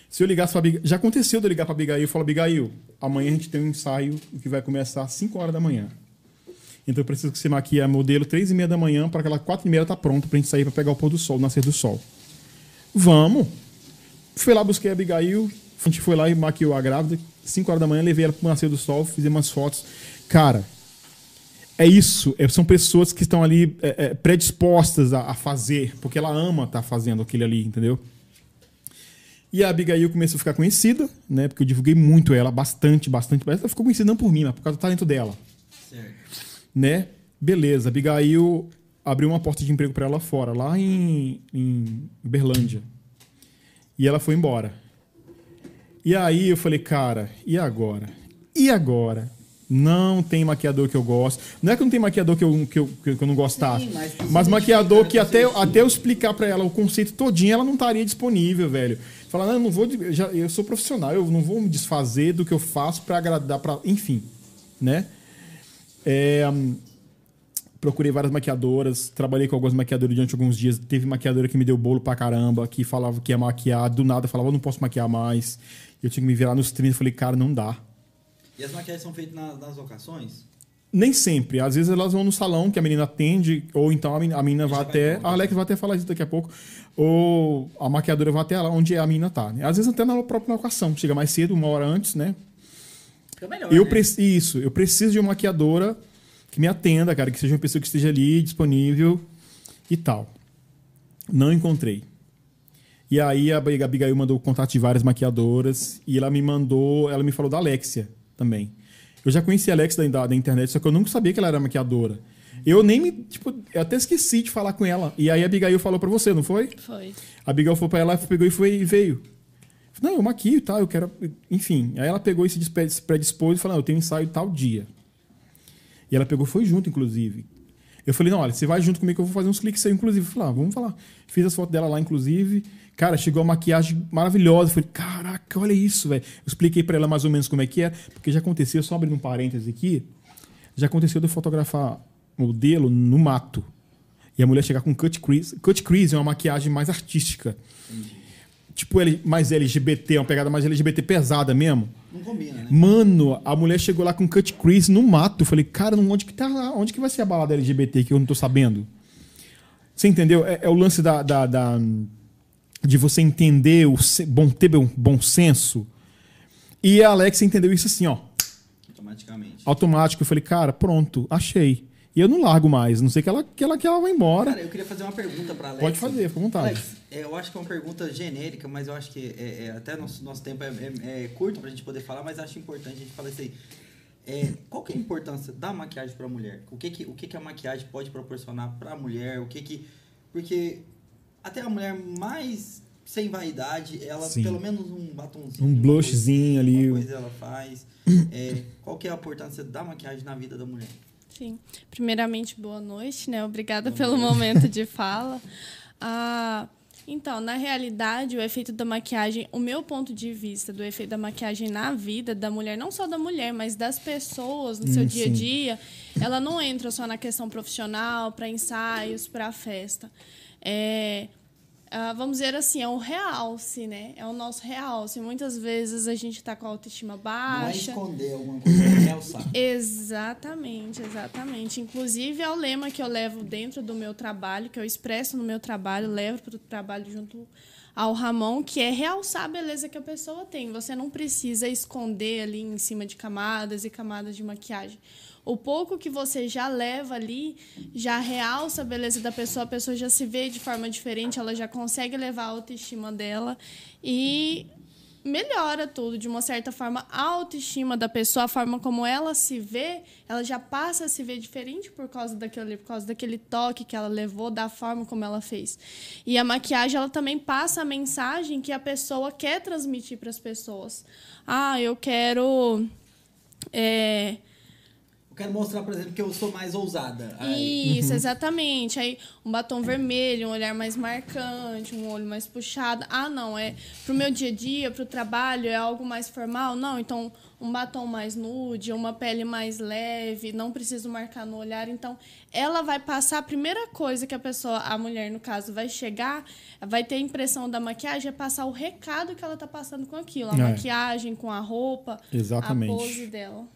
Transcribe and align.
Se 0.09 0.21
eu 0.21 0.27
ligasse 0.27 0.51
pra 0.51 0.59
Abigail, 0.59 0.81
já 0.83 0.97
aconteceu 0.97 1.39
de 1.39 1.47
eu 1.47 1.49
ligar 1.49 1.65
pra 1.65 1.73
Abigail 1.73 2.03
e 2.03 2.07
falar, 2.07 2.23
Abigail, 2.23 2.71
amanhã 2.99 3.29
a 3.29 3.31
gente 3.31 3.49
tem 3.49 3.61
um 3.61 3.67
ensaio 3.67 4.19
que 4.41 4.49
vai 4.49 4.61
começar 4.61 5.03
às 5.03 5.13
5 5.13 5.39
horas 5.39 5.53
da 5.53 5.61
manhã. 5.61 5.87
Então 6.85 7.01
eu 7.01 7.05
preciso 7.05 7.31
que 7.31 7.39
você 7.39 7.49
maquie 7.49 7.81
a 7.81 7.87
modelo 7.87 8.25
três 8.25 8.51
e 8.51 8.53
meia 8.53 8.67
da 8.67 8.77
manhã 8.77 9.09
para 9.09 9.21
aquela 9.21 9.39
quatro 9.39 9.67
e 9.67 9.71
meia 9.71 9.85
tá 9.85 9.95
pronto 9.95 10.27
pra 10.27 10.37
gente 10.37 10.49
sair 10.49 10.63
para 10.63 10.71
pegar 10.71 10.91
o 10.91 10.95
pôr 10.95 11.09
do 11.09 11.17
sol, 11.17 11.37
o 11.37 11.39
nascer 11.39 11.63
do 11.63 11.71
sol. 11.71 12.01
Vamos. 12.93 13.47
Fui 14.35 14.53
lá, 14.53 14.63
busquei 14.63 14.91
a 14.91 14.93
Abigail, 14.93 15.49
a 15.83 15.89
gente 15.89 16.01
foi 16.01 16.15
lá 16.15 16.29
e 16.29 16.35
maquiou 16.35 16.73
a 16.73 16.81
grávida. 16.81 17.17
5 17.43 17.71
horas 17.71 17.79
da 17.79 17.87
manhã, 17.87 18.03
levei 18.03 18.25
ela 18.25 18.33
pro 18.33 18.47
nascer 18.47 18.69
do 18.69 18.77
sol, 18.77 19.05
fizemos 19.05 19.35
umas 19.37 19.49
fotos. 19.49 19.85
Cara, 20.27 20.63
é 21.77 21.85
isso. 21.85 22.35
é- 22.37 22.47
são 22.47 22.63
pessoas 22.65 23.11
que 23.11 23.23
estão 23.23 23.43
ali 23.43 23.75
é, 23.81 24.05
é, 24.05 24.13
predispostas 24.13 25.13
a, 25.13 25.21
a 25.21 25.33
fazer, 25.33 25.95
porque 26.01 26.17
ela 26.17 26.29
ama 26.29 26.63
estar 26.63 26.81
fazendo 26.81 27.21
aquilo 27.21 27.43
ali, 27.43 27.63
entendeu? 27.65 27.99
E 29.51 29.63
a 29.63 29.69
Abigail 29.69 30.09
começou 30.09 30.35
a 30.35 30.39
ficar 30.39 30.53
conhecida, 30.53 31.09
né? 31.29 31.47
Porque 31.47 31.63
eu 31.63 31.67
divulguei 31.67 31.95
muito 31.95 32.33
ela, 32.33 32.51
bastante, 32.51 33.09
bastante. 33.09 33.47
Ela 33.47 33.57
ficou 33.69 33.85
conhecida 33.85 34.05
não 34.05 34.17
por 34.17 34.31
mim, 34.31 34.43
mas 34.43 34.53
por 34.55 34.61
causa 34.61 34.77
do 34.77 34.81
talento 34.81 35.05
dela 35.05 35.33
Certo. 35.89 36.13
né? 36.73 37.07
Beleza, 37.39 37.87
Abigail 37.89 38.69
abriu 39.03 39.29
uma 39.29 39.39
porta 39.39 39.63
de 39.63 39.71
emprego 39.71 39.93
para 39.93 40.05
ela 40.05 40.19
fora, 40.19 40.51
lá 40.51 40.77
em, 40.77 41.39
em 41.53 42.09
Berlândia. 42.23 42.81
E 43.97 44.07
ela 44.07 44.19
foi 44.19 44.35
embora. 44.35 44.73
E 46.03 46.15
aí 46.15 46.49
eu 46.49 46.57
falei, 46.57 46.79
cara, 46.79 47.29
e 47.45 47.57
agora? 47.57 48.09
E 48.53 48.69
agora? 48.69 49.31
Não 49.69 50.21
tem 50.21 50.45
maquiador 50.45 50.87
que 50.87 50.95
eu 50.95 51.01
gosto. 51.01 51.41
Não 51.61 51.73
é 51.73 51.75
que 51.75 51.83
não 51.83 51.89
tem 51.89 51.99
maquiador 51.99 52.35
que 52.35 52.43
eu, 52.43 52.67
que 52.69 52.77
eu, 52.77 52.89
que 53.03 53.21
eu 53.21 53.27
não 53.27 53.33
gostasse. 53.33 53.85
Sim, 53.85 53.91
mas 53.93 54.13
mas 54.29 54.47
maquiador 54.47 55.07
que 55.07 55.17
com 55.17 55.23
até, 55.23 55.41
estilo. 55.41 55.61
até 55.61 55.81
eu 55.81 55.87
explicar 55.87 56.33
pra 56.33 56.47
ela 56.47 56.63
o 56.63 56.69
conceito 56.69 57.13
todinho, 57.13 57.53
ela 57.53 57.63
não 57.63 57.73
estaria 57.73 58.05
disponível, 58.05 58.69
velho. 58.69 58.99
Falar, 59.29 59.47
não, 59.47 59.53
eu 59.53 59.59
não 59.59 59.71
vou. 59.71 59.89
Já, 60.11 60.25
eu 60.27 60.47
sou 60.49 60.63
profissional, 60.63 61.13
eu 61.13 61.25
não 61.25 61.41
vou 61.41 61.59
me 61.59 61.67
desfazer 61.67 62.33
do 62.33 62.45
que 62.45 62.51
eu 62.51 62.59
faço 62.59 63.01
pra 63.01 63.17
agradar, 63.17 63.59
pra, 63.59 63.79
enfim. 63.83 64.21
Né? 64.79 65.07
É, 66.05 66.43
procurei 67.81 68.11
várias 68.11 68.31
maquiadoras, 68.31 69.09
trabalhei 69.09 69.47
com 69.47 69.55
algumas 69.55 69.73
maquiadoras 69.73 70.15
durante 70.15 70.33
alguns 70.35 70.57
dias. 70.57 70.77
Teve 70.77 71.07
maquiadora 71.07 71.47
que 71.47 71.57
me 71.57 71.65
deu 71.65 71.77
bolo 71.77 71.99
pra 71.99 72.15
caramba, 72.15 72.67
que 72.67 72.83
falava 72.83 73.19
que 73.19 73.31
ia 73.31 73.37
maquiar, 73.37 73.89
do 73.89 74.03
nada 74.03 74.27
falava, 74.27 74.49
eu 74.49 74.53
não 74.53 74.59
posso 74.59 74.79
maquiar 74.79 75.09
mais. 75.09 75.57
Eu 76.03 76.09
tinha 76.09 76.21
que 76.21 76.27
me 76.27 76.35
virar 76.35 76.53
nos 76.53 76.71
30 76.71 76.95
falei, 76.95 77.11
cara, 77.11 77.35
não 77.35 77.51
dá. 77.51 77.75
E 78.57 78.63
as 78.63 78.71
maquiagens 78.71 79.03
são 79.03 79.13
feitas 79.13 79.33
nas, 79.35 79.59
nas 79.59 79.75
locações? 79.75 80.43
Nem 80.91 81.11
sempre. 81.11 81.59
Às 81.59 81.75
vezes 81.75 81.91
elas 81.91 82.13
vão 82.13 82.23
no 82.23 82.31
salão 82.31 82.71
que 82.71 82.79
a 82.79 82.81
menina 82.81 83.03
atende, 83.03 83.65
ou 83.73 83.91
então 83.91 84.15
a 84.15 84.19
menina, 84.19 84.39
a 84.39 84.43
menina 84.43 84.65
vai 84.67 84.77
vai 84.79 84.87
até. 84.87 85.17
pra 85.17 85.29
A 85.29 85.33
Alex 85.33 85.53
vai 85.53 85.63
até 85.63 85.75
falar 85.75 85.95
isso 85.97 86.05
daqui 86.05 86.21
a 86.23 86.27
pouco. 86.27 86.49
Ou 86.95 87.69
a 87.79 87.89
maquiadora 87.89 88.31
vai 88.31 88.41
até 88.41 88.61
lá 88.61 88.69
onde 88.69 88.95
a 88.97 89.05
menina 89.05 89.29
tá. 89.29 89.51
né? 89.51 89.65
Às 89.65 89.75
vezes 89.77 89.91
até 89.91 90.05
na 90.05 90.23
própria 90.23 90.53
locação. 90.55 90.95
Chega 90.95 91.13
mais 91.13 91.31
cedo, 91.31 91.53
uma 91.53 91.67
hora 91.67 91.85
antes, 91.85 92.15
né? 92.15 92.33
Fica 93.33 93.47
melhor, 93.49 93.73
Eu 93.73 93.83
né? 93.83 93.89
preciso. 93.89 94.21
Isso, 94.21 94.57
eu 94.59 94.71
preciso 94.71 95.11
de 95.11 95.19
uma 95.19 95.27
maquiadora 95.29 95.97
que 96.49 96.61
me 96.61 96.67
atenda, 96.67 97.13
cara, 97.13 97.29
que 97.29 97.37
seja 97.39 97.53
uma 97.53 97.59
pessoa 97.59 97.81
que 97.81 97.87
esteja 97.87 98.07
ali, 98.07 98.41
disponível 98.41 99.19
e 99.91 99.97
tal. 99.97 100.29
Não 101.29 101.51
encontrei. 101.51 102.03
E 103.11 103.19
aí 103.19 103.51
a 103.51 103.57
Abig- 103.57 103.83
Abigail 103.83 104.15
mandou 104.15 104.37
o 104.37 104.39
contato 104.39 104.71
de 104.71 104.79
várias 104.79 105.03
maquiadoras 105.03 105.99
e 106.07 106.17
ela 106.17 106.29
me 106.31 106.41
mandou, 106.41 107.09
ela 107.11 107.21
me 107.23 107.31
falou 107.33 107.49
da 107.49 107.57
Alexia 107.57 108.07
também. 108.37 108.71
Eu 109.23 109.31
já 109.31 109.41
conhecia 109.41 109.73
a 109.73 109.75
Alexia 109.75 110.07
da, 110.09 110.27
da 110.27 110.35
internet, 110.35 110.69
só 110.71 110.79
que 110.79 110.87
eu 110.87 110.91
nunca 110.91 111.09
sabia 111.09 111.33
que 111.33 111.39
ela 111.39 111.47
era 111.47 111.59
maquiadora. 111.59 112.19
Eu 112.65 112.81
nem 112.81 112.99
me, 112.99 113.11
tipo, 113.11 113.53
eu 113.73 113.81
até 113.81 113.95
esqueci 113.95 114.41
de 114.43 114.51
falar 114.51 114.73
com 114.73 114.85
ela. 114.85 115.13
E 115.17 115.29
aí 115.29 115.43
a 115.43 115.45
Abigail 115.45 115.77
falou 115.79 115.99
pra 115.99 116.09
você, 116.09 116.33
não 116.33 116.43
foi? 116.43 116.69
Foi. 116.77 117.13
A 117.45 117.51
Abigail 117.51 117.75
foi 117.75 117.87
pra 117.87 117.99
ela, 117.99 118.17
pegou 118.17 118.45
e 118.45 118.49
foi 118.49 118.75
e 118.75 118.85
veio. 118.85 119.21
Não, 120.01 120.15
eu 120.15 120.21
maquio 120.21 120.57
e 120.57 120.61
tal, 120.61 120.79
eu 120.79 120.87
quero. 120.87 121.11
Enfim. 121.49 121.93
Aí 121.97 122.07
ela 122.07 122.19
pegou 122.19 122.45
e 122.45 122.49
se 122.49 122.59
predispôs 123.01 123.59
e 123.59 123.61
falou: 123.61 123.75
não, 123.75 123.79
eu 123.79 123.83
tenho 123.83 123.97
ensaio 123.97 124.27
tal 124.27 124.49
dia. 124.49 124.87
E 126.11 126.15
ela 126.15 126.25
pegou 126.25 126.45
foi 126.45 126.65
junto, 126.65 126.89
inclusive. 126.89 127.45
Eu 128.05 128.13
falei, 128.13 128.31
não, 128.31 128.39
olha, 128.39 128.53
você 128.53 128.67
vai 128.67 128.79
junto 128.81 128.99
comigo 128.99 129.15
que 129.15 129.21
eu 129.21 129.25
vou 129.25 129.33
fazer 129.33 129.49
uns 129.49 129.59
cliques 129.59 129.83
aí, 129.85 129.91
inclusive. 129.91 130.25
Eu 130.25 130.31
falei, 130.31 130.49
ah, 130.49 130.51
vamos 130.51 130.73
falar. 130.73 130.95
Fiz 131.27 131.45
as 131.45 131.55
fotos 131.55 131.71
dela 131.71 131.87
lá, 131.87 131.99
inclusive. 131.99 132.63
Cara, 132.95 133.17
chegou 133.17 133.41
a 133.41 133.45
maquiagem 133.45 134.07
maravilhosa. 134.09 134.69
Eu 134.69 134.73
falei, 134.75 134.89
caraca, 134.93 135.59
olha 135.59 135.73
isso, 135.73 136.07
velho. 136.09 136.23
Eu 136.23 136.43
expliquei 136.47 136.81
pra 136.81 136.95
ela 136.95 137.07
mais 137.07 137.25
ou 137.25 137.31
menos 137.31 137.47
como 137.47 137.61
é 137.61 137.67
que 137.67 137.81
era, 137.81 137.93
porque 138.13 138.31
já 138.31 138.39
aconteceu, 138.39 138.81
só 138.81 138.95
abrindo 138.95 139.13
um 139.15 139.19
parêntese 139.19 139.69
aqui, 139.69 140.03
já 140.75 140.87
aconteceu 140.87 141.19
de 141.19 141.25
eu 141.27 141.29
fotografar 141.29 141.99
modelo 142.37 142.89
no 142.89 143.17
mato. 143.19 143.63
E 144.37 144.43
a 144.43 144.47
mulher 144.47 144.63
chegar 144.63 144.81
com 144.81 144.93
cut 144.93 145.19
crease. 145.19 145.55
Cut 145.61 145.81
crease 145.83 146.13
é 146.15 146.17
uma 146.17 146.23
maquiagem 146.25 146.71
mais 146.71 146.89
artística. 146.89 147.55
Tipo, 148.73 148.99
L- 148.99 149.21
mais 149.23 149.51
LGBT, 149.53 150.17
uma 150.17 150.25
pegada 150.25 150.49
mais 150.49 150.65
LGBT 150.65 151.01
pesada 151.01 151.53
mesmo. 151.53 151.87
Não 152.13 152.19
combina, 152.21 152.61
né? 152.63 152.67
Mano, 152.69 153.39
a 153.45 153.55
mulher 153.55 153.79
chegou 153.79 154.03
lá 154.03 154.13
com 154.13 154.27
cut 154.27 154.51
crease 154.53 154.91
no 154.91 155.01
mato. 155.01 155.41
Eu 155.43 155.45
falei, 155.45 155.63
cara, 155.63 155.95
onde 155.95 156.25
que 156.25 156.33
tá 156.33 156.47
onde 156.75 156.91
que 156.91 156.99
vai 156.99 157.09
ser 157.09 157.21
a 157.21 157.25
balada 157.25 157.53
LGBT 157.53 158.03
que 158.03 158.11
eu 158.13 158.19
não 158.19 158.25
tô 158.25 158.35
sabendo? 158.35 158.85
Você 159.95 160.09
entendeu? 160.09 160.45
É, 160.45 160.59
é 160.63 160.69
o 160.69 160.73
lance 160.73 161.01
da, 161.01 161.23
da- 161.23 161.45
da- 161.45 161.79
de 162.87 162.97
você 162.97 163.21
entender 163.21 163.85
o 163.87 163.95
bom 164.27 164.49
ter 164.49 164.69
bom, 164.69 164.89
bom 164.95 165.21
senso. 165.21 165.85
E 166.83 167.01
a 167.03 167.09
Alexa 167.09 167.43
entendeu 167.45 167.73
isso 167.73 167.87
assim, 167.87 168.05
ó, 168.05 168.17
Automaticamente. 168.87 169.63
automático. 169.65 170.23
Eu 170.23 170.27
falei, 170.27 170.41
cara, 170.43 170.71
pronto, 170.73 171.25
achei. 171.29 171.83
E 172.15 172.19
eu 172.21 172.29
não 172.29 172.41
largo 172.41 172.69
mais, 172.69 173.01
não 173.01 173.09
sei 173.09 173.21
que 173.21 173.27
ela 173.27 173.43
que 173.43 173.61
ela 173.63 173.77
que 173.77 173.85
ela 173.85 173.99
vai 173.99 174.11
embora. 174.11 174.51
Cara, 174.51 174.63
eu 174.63 174.69
queria 174.69 174.85
fazer 174.85 175.03
uma 175.03 175.11
pergunta 175.11 175.53
pra 175.53 175.69
Alex. 175.69 175.81
Pode 175.83 175.99
fazer, 175.99 176.27
fica 176.29 176.39
à 176.39 176.43
vontade. 176.43 176.67
Alex, 176.69 176.95
é, 177.11 177.23
eu 177.23 177.35
acho 177.35 177.51
que 177.51 177.57
é 177.57 177.61
uma 177.61 177.67
pergunta 177.67 178.13
genérica, 178.13 178.67
mas 178.69 178.87
eu 178.87 178.93
acho 178.93 179.11
que 179.11 179.35
é, 179.37 179.65
é- 179.65 179.71
até 179.71 179.97
nosso, 179.97 180.23
nosso 180.23 180.41
tempo 180.41 180.63
é, 180.63 180.67
é- 181.03 181.23
é 181.25 181.27
curto 181.29 181.59
pra 181.59 181.69
gente 181.69 181.83
poder 181.83 181.99
falar, 182.01 182.23
mas 182.23 182.39
acho 182.39 182.57
importante 182.57 182.95
a 182.95 182.99
gente 182.99 183.11
falar 183.11 183.29
isso 183.29 183.41
aí. 183.41 183.51
É, 184.27 184.53
qual 184.69 184.81
que 184.81 184.93
é 184.93 184.95
a 184.95 184.99
importância 184.99 185.51
da 185.53 185.73
maquiagem 185.73 186.15
pra 186.15 186.27
mulher? 186.27 186.63
O 186.71 186.77
que 186.77 186.89
que, 186.89 187.03
o 187.05 187.13
que 187.13 187.27
que 187.27 187.35
a 187.35 187.39
maquiagem 187.41 187.85
pode 187.91 188.09
proporcionar 188.09 188.71
pra 188.79 188.95
mulher? 188.95 189.39
O 189.41 189.45
que 189.45 189.61
que... 189.61 189.85
Porque 190.31 190.79
até 191.45 191.61
a 191.61 191.69
mulher 191.69 191.93
mais 192.17 192.81
sem 193.05 193.29
vaidade, 193.29 194.03
ela 194.03 194.27
Sim. 194.27 194.41
pelo 194.43 194.59
menos 194.59 194.89
um 194.91 195.05
batonzinho. 195.13 195.67
Um 195.69 195.75
blushzinho 195.75 196.55
coisa- 196.55 196.59
ali. 196.61 196.87
Uma 196.91 196.97
coisa 196.99 197.15
ela 197.15 197.29
faz. 197.39 197.85
É, 198.31 198.63
qual 198.83 198.97
que 198.97 199.07
é 199.07 199.11
a 199.11 199.13
importância 199.15 199.63
da 199.63 199.83
maquiagem 199.83 200.23
na 200.23 200.33
vida 200.35 200.57
da 200.57 200.65
mulher? 200.65 200.87
Sim. 201.37 201.59
Primeiramente, 201.91 202.59
boa 202.59 202.79
noite, 202.81 203.29
né? 203.29 203.43
Obrigada 203.45 203.91
pelo 203.91 204.17
momento 204.17 204.67
de 204.67 204.85
fala. 204.87 205.39
Ah, 206.01 206.67
então, 207.07 207.39
na 207.39 207.53
realidade, 207.53 208.35
o 208.35 208.41
efeito 208.41 208.71
da 208.71 208.83
maquiagem, 208.83 209.47
o 209.51 209.59
meu 209.59 209.83
ponto 209.83 210.11
de 210.13 210.33
vista 210.33 210.73
do 210.73 210.83
efeito 210.83 211.09
da 211.11 211.17
maquiagem 211.17 211.69
na 211.69 211.93
vida 211.93 212.33
da 212.33 212.49
mulher, 212.49 212.75
não 212.77 212.89
só 212.89 213.05
da 213.05 213.17
mulher, 213.19 213.53
mas 213.53 213.75
das 213.75 213.99
pessoas 213.99 214.79
no 214.79 214.87
seu 214.87 215.03
Hum, 215.03 215.05
dia 215.05 215.25
a 215.25 215.29
dia, 215.29 215.79
ela 216.19 216.39
não 216.39 216.59
entra 216.59 216.89
só 216.89 217.05
na 217.05 217.17
questão 217.17 217.47
profissional, 217.49 218.31
para 218.31 218.49
ensaios, 218.49 219.27
para 219.27 219.51
festa. 219.51 220.09
É, 220.67 221.27
ah, 221.91 222.11
vamos 222.13 222.39
dizer 222.39 222.55
assim, 222.55 222.81
é 222.81 222.87
o 222.87 222.97
realce, 222.97 223.85
né? 223.85 224.13
É 224.17 224.25
o 224.25 224.33
nosso 224.33 224.63
realce. 224.63 225.21
Muitas 225.21 225.57
vezes 225.57 226.07
a 226.07 226.15
gente 226.15 226.37
está 226.37 226.55
com 226.55 226.65
a 226.65 226.69
autoestima 226.69 227.13
Não 227.13 227.19
é 227.21 227.23
baixa. 227.23 227.91
esconder 227.91 228.33
alguma 228.33 228.59
coisa, 228.59 228.83
é 228.83 228.87
realçar. 228.87 229.45
Exatamente, 229.53 231.01
exatamente. 231.01 231.79
Inclusive 231.79 232.41
é 232.41 232.49
o 232.49 232.55
lema 232.55 232.89
que 232.89 233.01
eu 233.01 233.07
levo 233.07 233.43
dentro 233.43 233.83
do 233.83 233.93
meu 233.93 234.13
trabalho, 234.13 234.69
que 234.69 234.79
eu 234.79 234.83
expresso 234.83 235.37
no 235.37 235.43
meu 235.43 235.59
trabalho, 235.59 236.09
levo 236.09 236.41
para 236.41 236.55
o 236.55 236.59
trabalho 236.59 237.09
junto 237.09 237.47
ao 237.95 238.11
Ramon, 238.11 238.61
que 238.61 238.81
é 238.81 238.89
realçar 238.89 239.45
a 239.45 239.47
beleza 239.47 239.87
que 239.87 239.97
a 239.97 240.01
pessoa 240.01 240.43
tem. 240.43 240.71
Você 240.71 240.95
não 240.95 241.09
precisa 241.09 241.67
esconder 241.67 242.41
ali 242.41 242.61
em 242.61 242.77
cima 242.77 243.05
de 243.05 243.15
camadas 243.15 243.85
e 243.85 243.89
camadas 243.89 244.35
de 244.35 244.43
maquiagem. 244.43 244.99
O 245.45 245.55
pouco 245.55 245.97
que 245.97 246.09
você 246.09 246.47
já 246.47 246.67
leva 246.67 247.13
ali 247.13 247.55
já 247.93 248.17
realça 248.17 248.81
a 248.81 248.85
beleza 248.85 249.19
da 249.19 249.31
pessoa, 249.31 249.63
a 249.63 249.67
pessoa 249.67 249.95
já 249.95 250.09
se 250.09 250.25
vê 250.25 250.49
de 250.49 250.59
forma 250.59 250.89
diferente, 250.89 251.39
ela 251.39 251.53
já 251.55 251.67
consegue 251.67 252.17
levar 252.17 252.45
a 252.45 252.47
autoestima 252.47 253.11
dela 253.11 253.55
e 254.03 254.65
melhora 255.25 255.87
tudo, 255.87 256.19
de 256.19 256.27
uma 256.27 256.41
certa 256.41 256.71
forma, 256.71 257.05
a 257.11 257.21
autoestima 257.23 257.97
da 257.97 258.07
pessoa, 258.07 258.45
a 258.45 258.47
forma 258.47 258.79
como 258.79 259.03
ela 259.03 259.33
se 259.33 259.59
vê, 259.59 260.03
ela 260.29 260.43
já 260.43 260.59
passa 260.59 261.05
a 261.05 261.09
se 261.09 261.23
ver 261.23 261.39
diferente 261.39 261.91
por 261.91 262.07
causa 262.07 262.35
daquele, 262.35 262.77
por 262.77 262.85
causa 262.85 263.07
daquele 263.07 263.39
toque 263.39 263.83
que 263.83 263.95
ela 263.95 264.07
levou, 264.07 264.51
da 264.51 264.69
forma 264.69 265.03
como 265.03 265.25
ela 265.25 265.41
fez. 265.41 265.79
E 266.27 266.37
a 266.37 266.43
maquiagem, 266.43 266.97
ela 266.97 267.09
também 267.09 267.39
passa 267.39 267.81
a 267.81 267.85
mensagem 267.85 268.61
que 268.61 268.71
a 268.71 268.79
pessoa 268.79 269.31
quer 269.31 269.61
transmitir 269.61 270.19
para 270.19 270.29
as 270.29 270.39
pessoas. 270.39 271.03
Ah, 271.45 271.81
eu 271.81 271.95
quero. 271.95 272.87
é, 273.73 274.37
Eu 275.35 275.37
quero 275.37 275.51
mostrar, 275.51 275.83
por 275.83 275.93
exemplo, 275.93 276.13
que 276.13 276.21
eu 276.21 276.33
sou 276.33 276.49
mais 276.49 276.73
ousada. 276.73 277.35
Aí, 277.39 277.99
isso, 277.99 278.13
exatamente. 278.13 278.97
Aí 278.97 279.17
um 279.43 279.51
batom 279.51 279.81
vermelho, 279.81 280.47
um 280.47 280.51
olhar 280.51 280.73
mais 280.73 280.95
marcante, 280.95 281.93
um 281.93 282.09
olho 282.09 282.25
mais 282.25 282.47
puxado. 282.47 283.05
Ah, 283.09 283.27
não, 283.27 283.57
é 283.57 283.75
pro 284.05 284.15
meu 284.15 284.31
dia 284.31 284.47
a 284.47 284.51
dia, 284.53 284.89
pro 284.91 285.05
trabalho, 285.05 285.67
é 285.67 285.75
algo 285.75 286.05
mais 286.05 286.29
formal? 286.29 286.77
Não, 286.77 286.97
então 286.97 287.33
um 287.59 287.69
batom 287.69 288.05
mais 288.05 288.33
nude, 288.33 288.93
uma 288.93 289.11
pele 289.11 289.43
mais 289.43 289.77
leve, 289.77 290.53
não 290.53 290.71
preciso 290.71 291.09
marcar 291.09 291.45
no 291.45 291.57
olhar. 291.57 291.89
Então, 291.89 292.17
ela 292.53 292.81
vai 292.81 292.99
passar 292.99 293.39
a 293.39 293.43
primeira 293.43 293.87
coisa 293.87 294.25
que 294.25 294.33
a 294.35 294.39
pessoa, 294.39 294.77
a 294.79 294.97
mulher 294.97 295.29
no 295.29 295.39
caso, 295.41 295.73
vai 295.73 295.89
chegar, 295.89 296.45
vai 296.79 297.03
ter 297.03 297.15
a 297.15 297.19
impressão 297.19 297.69
da 297.69 297.81
maquiagem, 297.81 298.29
é 298.29 298.31
passar 298.31 298.65
o 298.67 298.71
recado 298.71 299.35
que 299.35 299.43
ela 299.43 299.57
tá 299.57 299.67
passando 299.67 300.05
com 300.07 300.15
aquilo. 300.15 300.51
A 300.51 300.55
É. 300.55 300.57
maquiagem, 300.71 301.35
com 301.35 301.51
a 301.51 301.59
roupa, 301.59 302.21
Exatamente. 302.31 302.89
a 302.93 302.95
pose 302.95 303.27
dela. 303.27 303.67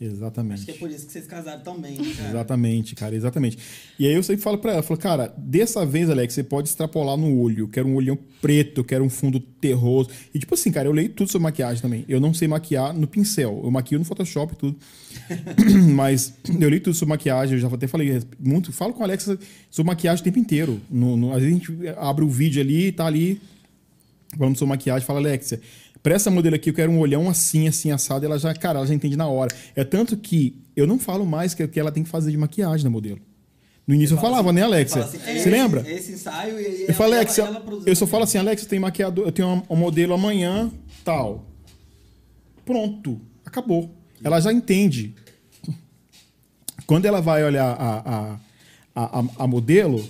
Exatamente. 0.00 0.54
acho 0.58 0.64
que 0.66 0.70
é 0.70 0.74
por 0.74 0.90
isso 0.90 1.06
que 1.06 1.12
vocês 1.12 1.26
casaram 1.26 1.60
tão 1.62 1.80
bem, 1.80 1.98
né, 1.98 2.14
cara? 2.16 2.28
Exatamente, 2.30 2.94
cara, 2.94 3.16
exatamente. 3.16 3.58
E 3.98 4.06
aí 4.06 4.14
eu 4.14 4.22
sempre 4.22 4.42
falo 4.42 4.58
pra 4.58 4.72
ela, 4.74 4.82
falo, 4.82 5.00
cara, 5.00 5.34
dessa 5.36 5.84
vez, 5.84 6.08
Alex, 6.08 6.34
você 6.34 6.44
pode 6.44 6.68
extrapolar 6.68 7.16
no 7.16 7.36
olho. 7.40 7.64
Eu 7.64 7.68
quero 7.68 7.88
um 7.88 7.94
olhão 7.96 8.16
preto, 8.40 8.80
eu 8.80 8.84
quero 8.84 9.02
um 9.04 9.10
fundo 9.10 9.40
terroso. 9.40 10.08
E 10.32 10.38
tipo 10.38 10.54
assim, 10.54 10.70
cara, 10.70 10.86
eu 10.88 10.92
leio 10.92 11.08
tudo 11.08 11.30
sobre 11.30 11.42
maquiagem 11.42 11.82
também. 11.82 12.04
Eu 12.08 12.20
não 12.20 12.32
sei 12.32 12.46
maquiar 12.46 12.94
no 12.94 13.06
pincel. 13.08 13.60
Eu 13.64 13.70
maquio 13.72 13.98
no 13.98 14.04
Photoshop 14.04 14.52
e 14.52 14.56
tudo. 14.56 14.76
Mas 15.94 16.32
eu 16.60 16.68
li 16.68 16.78
tudo 16.80 16.94
sobre 16.94 17.10
maquiagem, 17.10 17.54
eu 17.56 17.60
já 17.60 17.68
até 17.68 17.86
falei 17.86 18.22
muito. 18.38 18.72
Falo 18.72 18.92
com 18.92 19.02
a 19.02 19.06
Alexa 19.06 19.38
sobre 19.70 19.88
maquiagem 19.90 20.20
o 20.20 20.24
tempo 20.24 20.38
inteiro. 20.38 20.80
No, 20.90 21.16
no- 21.16 21.32
às 21.32 21.42
vezes 21.42 21.56
a 21.56 21.58
gente 21.58 21.88
abre 21.96 22.24
o 22.24 22.28
vídeo 22.28 22.60
ali, 22.62 22.92
tá 22.92 23.06
ali, 23.06 23.40
falando 24.36 24.56
sobre 24.56 24.70
maquiagem, 24.70 25.06
fala, 25.06 25.18
Alexia, 25.20 25.60
pra 26.02 26.14
essa 26.14 26.30
modelo 26.30 26.54
aqui 26.56 26.70
eu 26.70 26.74
quero 26.74 26.90
um 26.90 26.98
olhão 26.98 27.28
assim, 27.28 27.68
assim, 27.68 27.90
assado, 27.90 28.24
ela 28.24 28.38
já, 28.38 28.54
cara, 28.54 28.78
ela 28.78 28.86
já 28.86 28.94
entende 28.94 29.16
na 29.16 29.26
hora. 29.28 29.54
É 29.74 29.84
tanto 29.84 30.16
que 30.16 30.56
eu 30.76 30.86
não 30.86 30.98
falo 30.98 31.24
mais 31.26 31.54
que, 31.54 31.66
que 31.68 31.78
ela 31.80 31.90
tem 31.92 32.02
que 32.02 32.08
fazer 32.08 32.30
de 32.30 32.36
maquiagem 32.36 32.84
na 32.84 32.90
modelo. 32.90 33.20
No 33.86 33.94
início 33.94 34.14
eu 34.14 34.18
Fala 34.18 34.30
falava, 34.36 34.50
assim- 34.50 34.58
né, 34.58 34.62
Alexia? 34.64 35.02
assim, 35.02 35.18
é 35.24 35.38
Você 35.38 35.48
lembra? 35.50 35.90
Esse 35.90 36.12
ensaio 36.12 36.60
e 36.60 36.84
Eu 36.88 36.94
falo, 36.94 37.12
ela- 37.14 37.22
Alexia, 37.22 37.44
ela 37.44 37.60
produz 37.60 37.86
eu 37.86 37.96
só 37.96 38.06
falo 38.06 38.24
assim, 38.24 38.36
Alexia, 38.38 38.68
tem 38.68 38.78
maquiador, 38.78 39.26
eu 39.26 39.32
tenho 39.32 39.62
um 39.68 39.76
modelo 39.76 40.12
amanhã, 40.12 40.70
tal. 41.04 41.46
Pronto, 42.66 43.18
acabou. 43.46 43.90
Ela 44.22 44.40
já 44.40 44.52
entende. 44.52 45.14
Quando 46.86 47.06
ela 47.06 47.20
vai 47.22 47.42
olhar 47.44 47.64
a, 47.72 47.98
a, 47.98 48.38
a, 48.94 49.20
a- 49.20 49.24
a 49.38 49.46
modelo, 49.46 50.06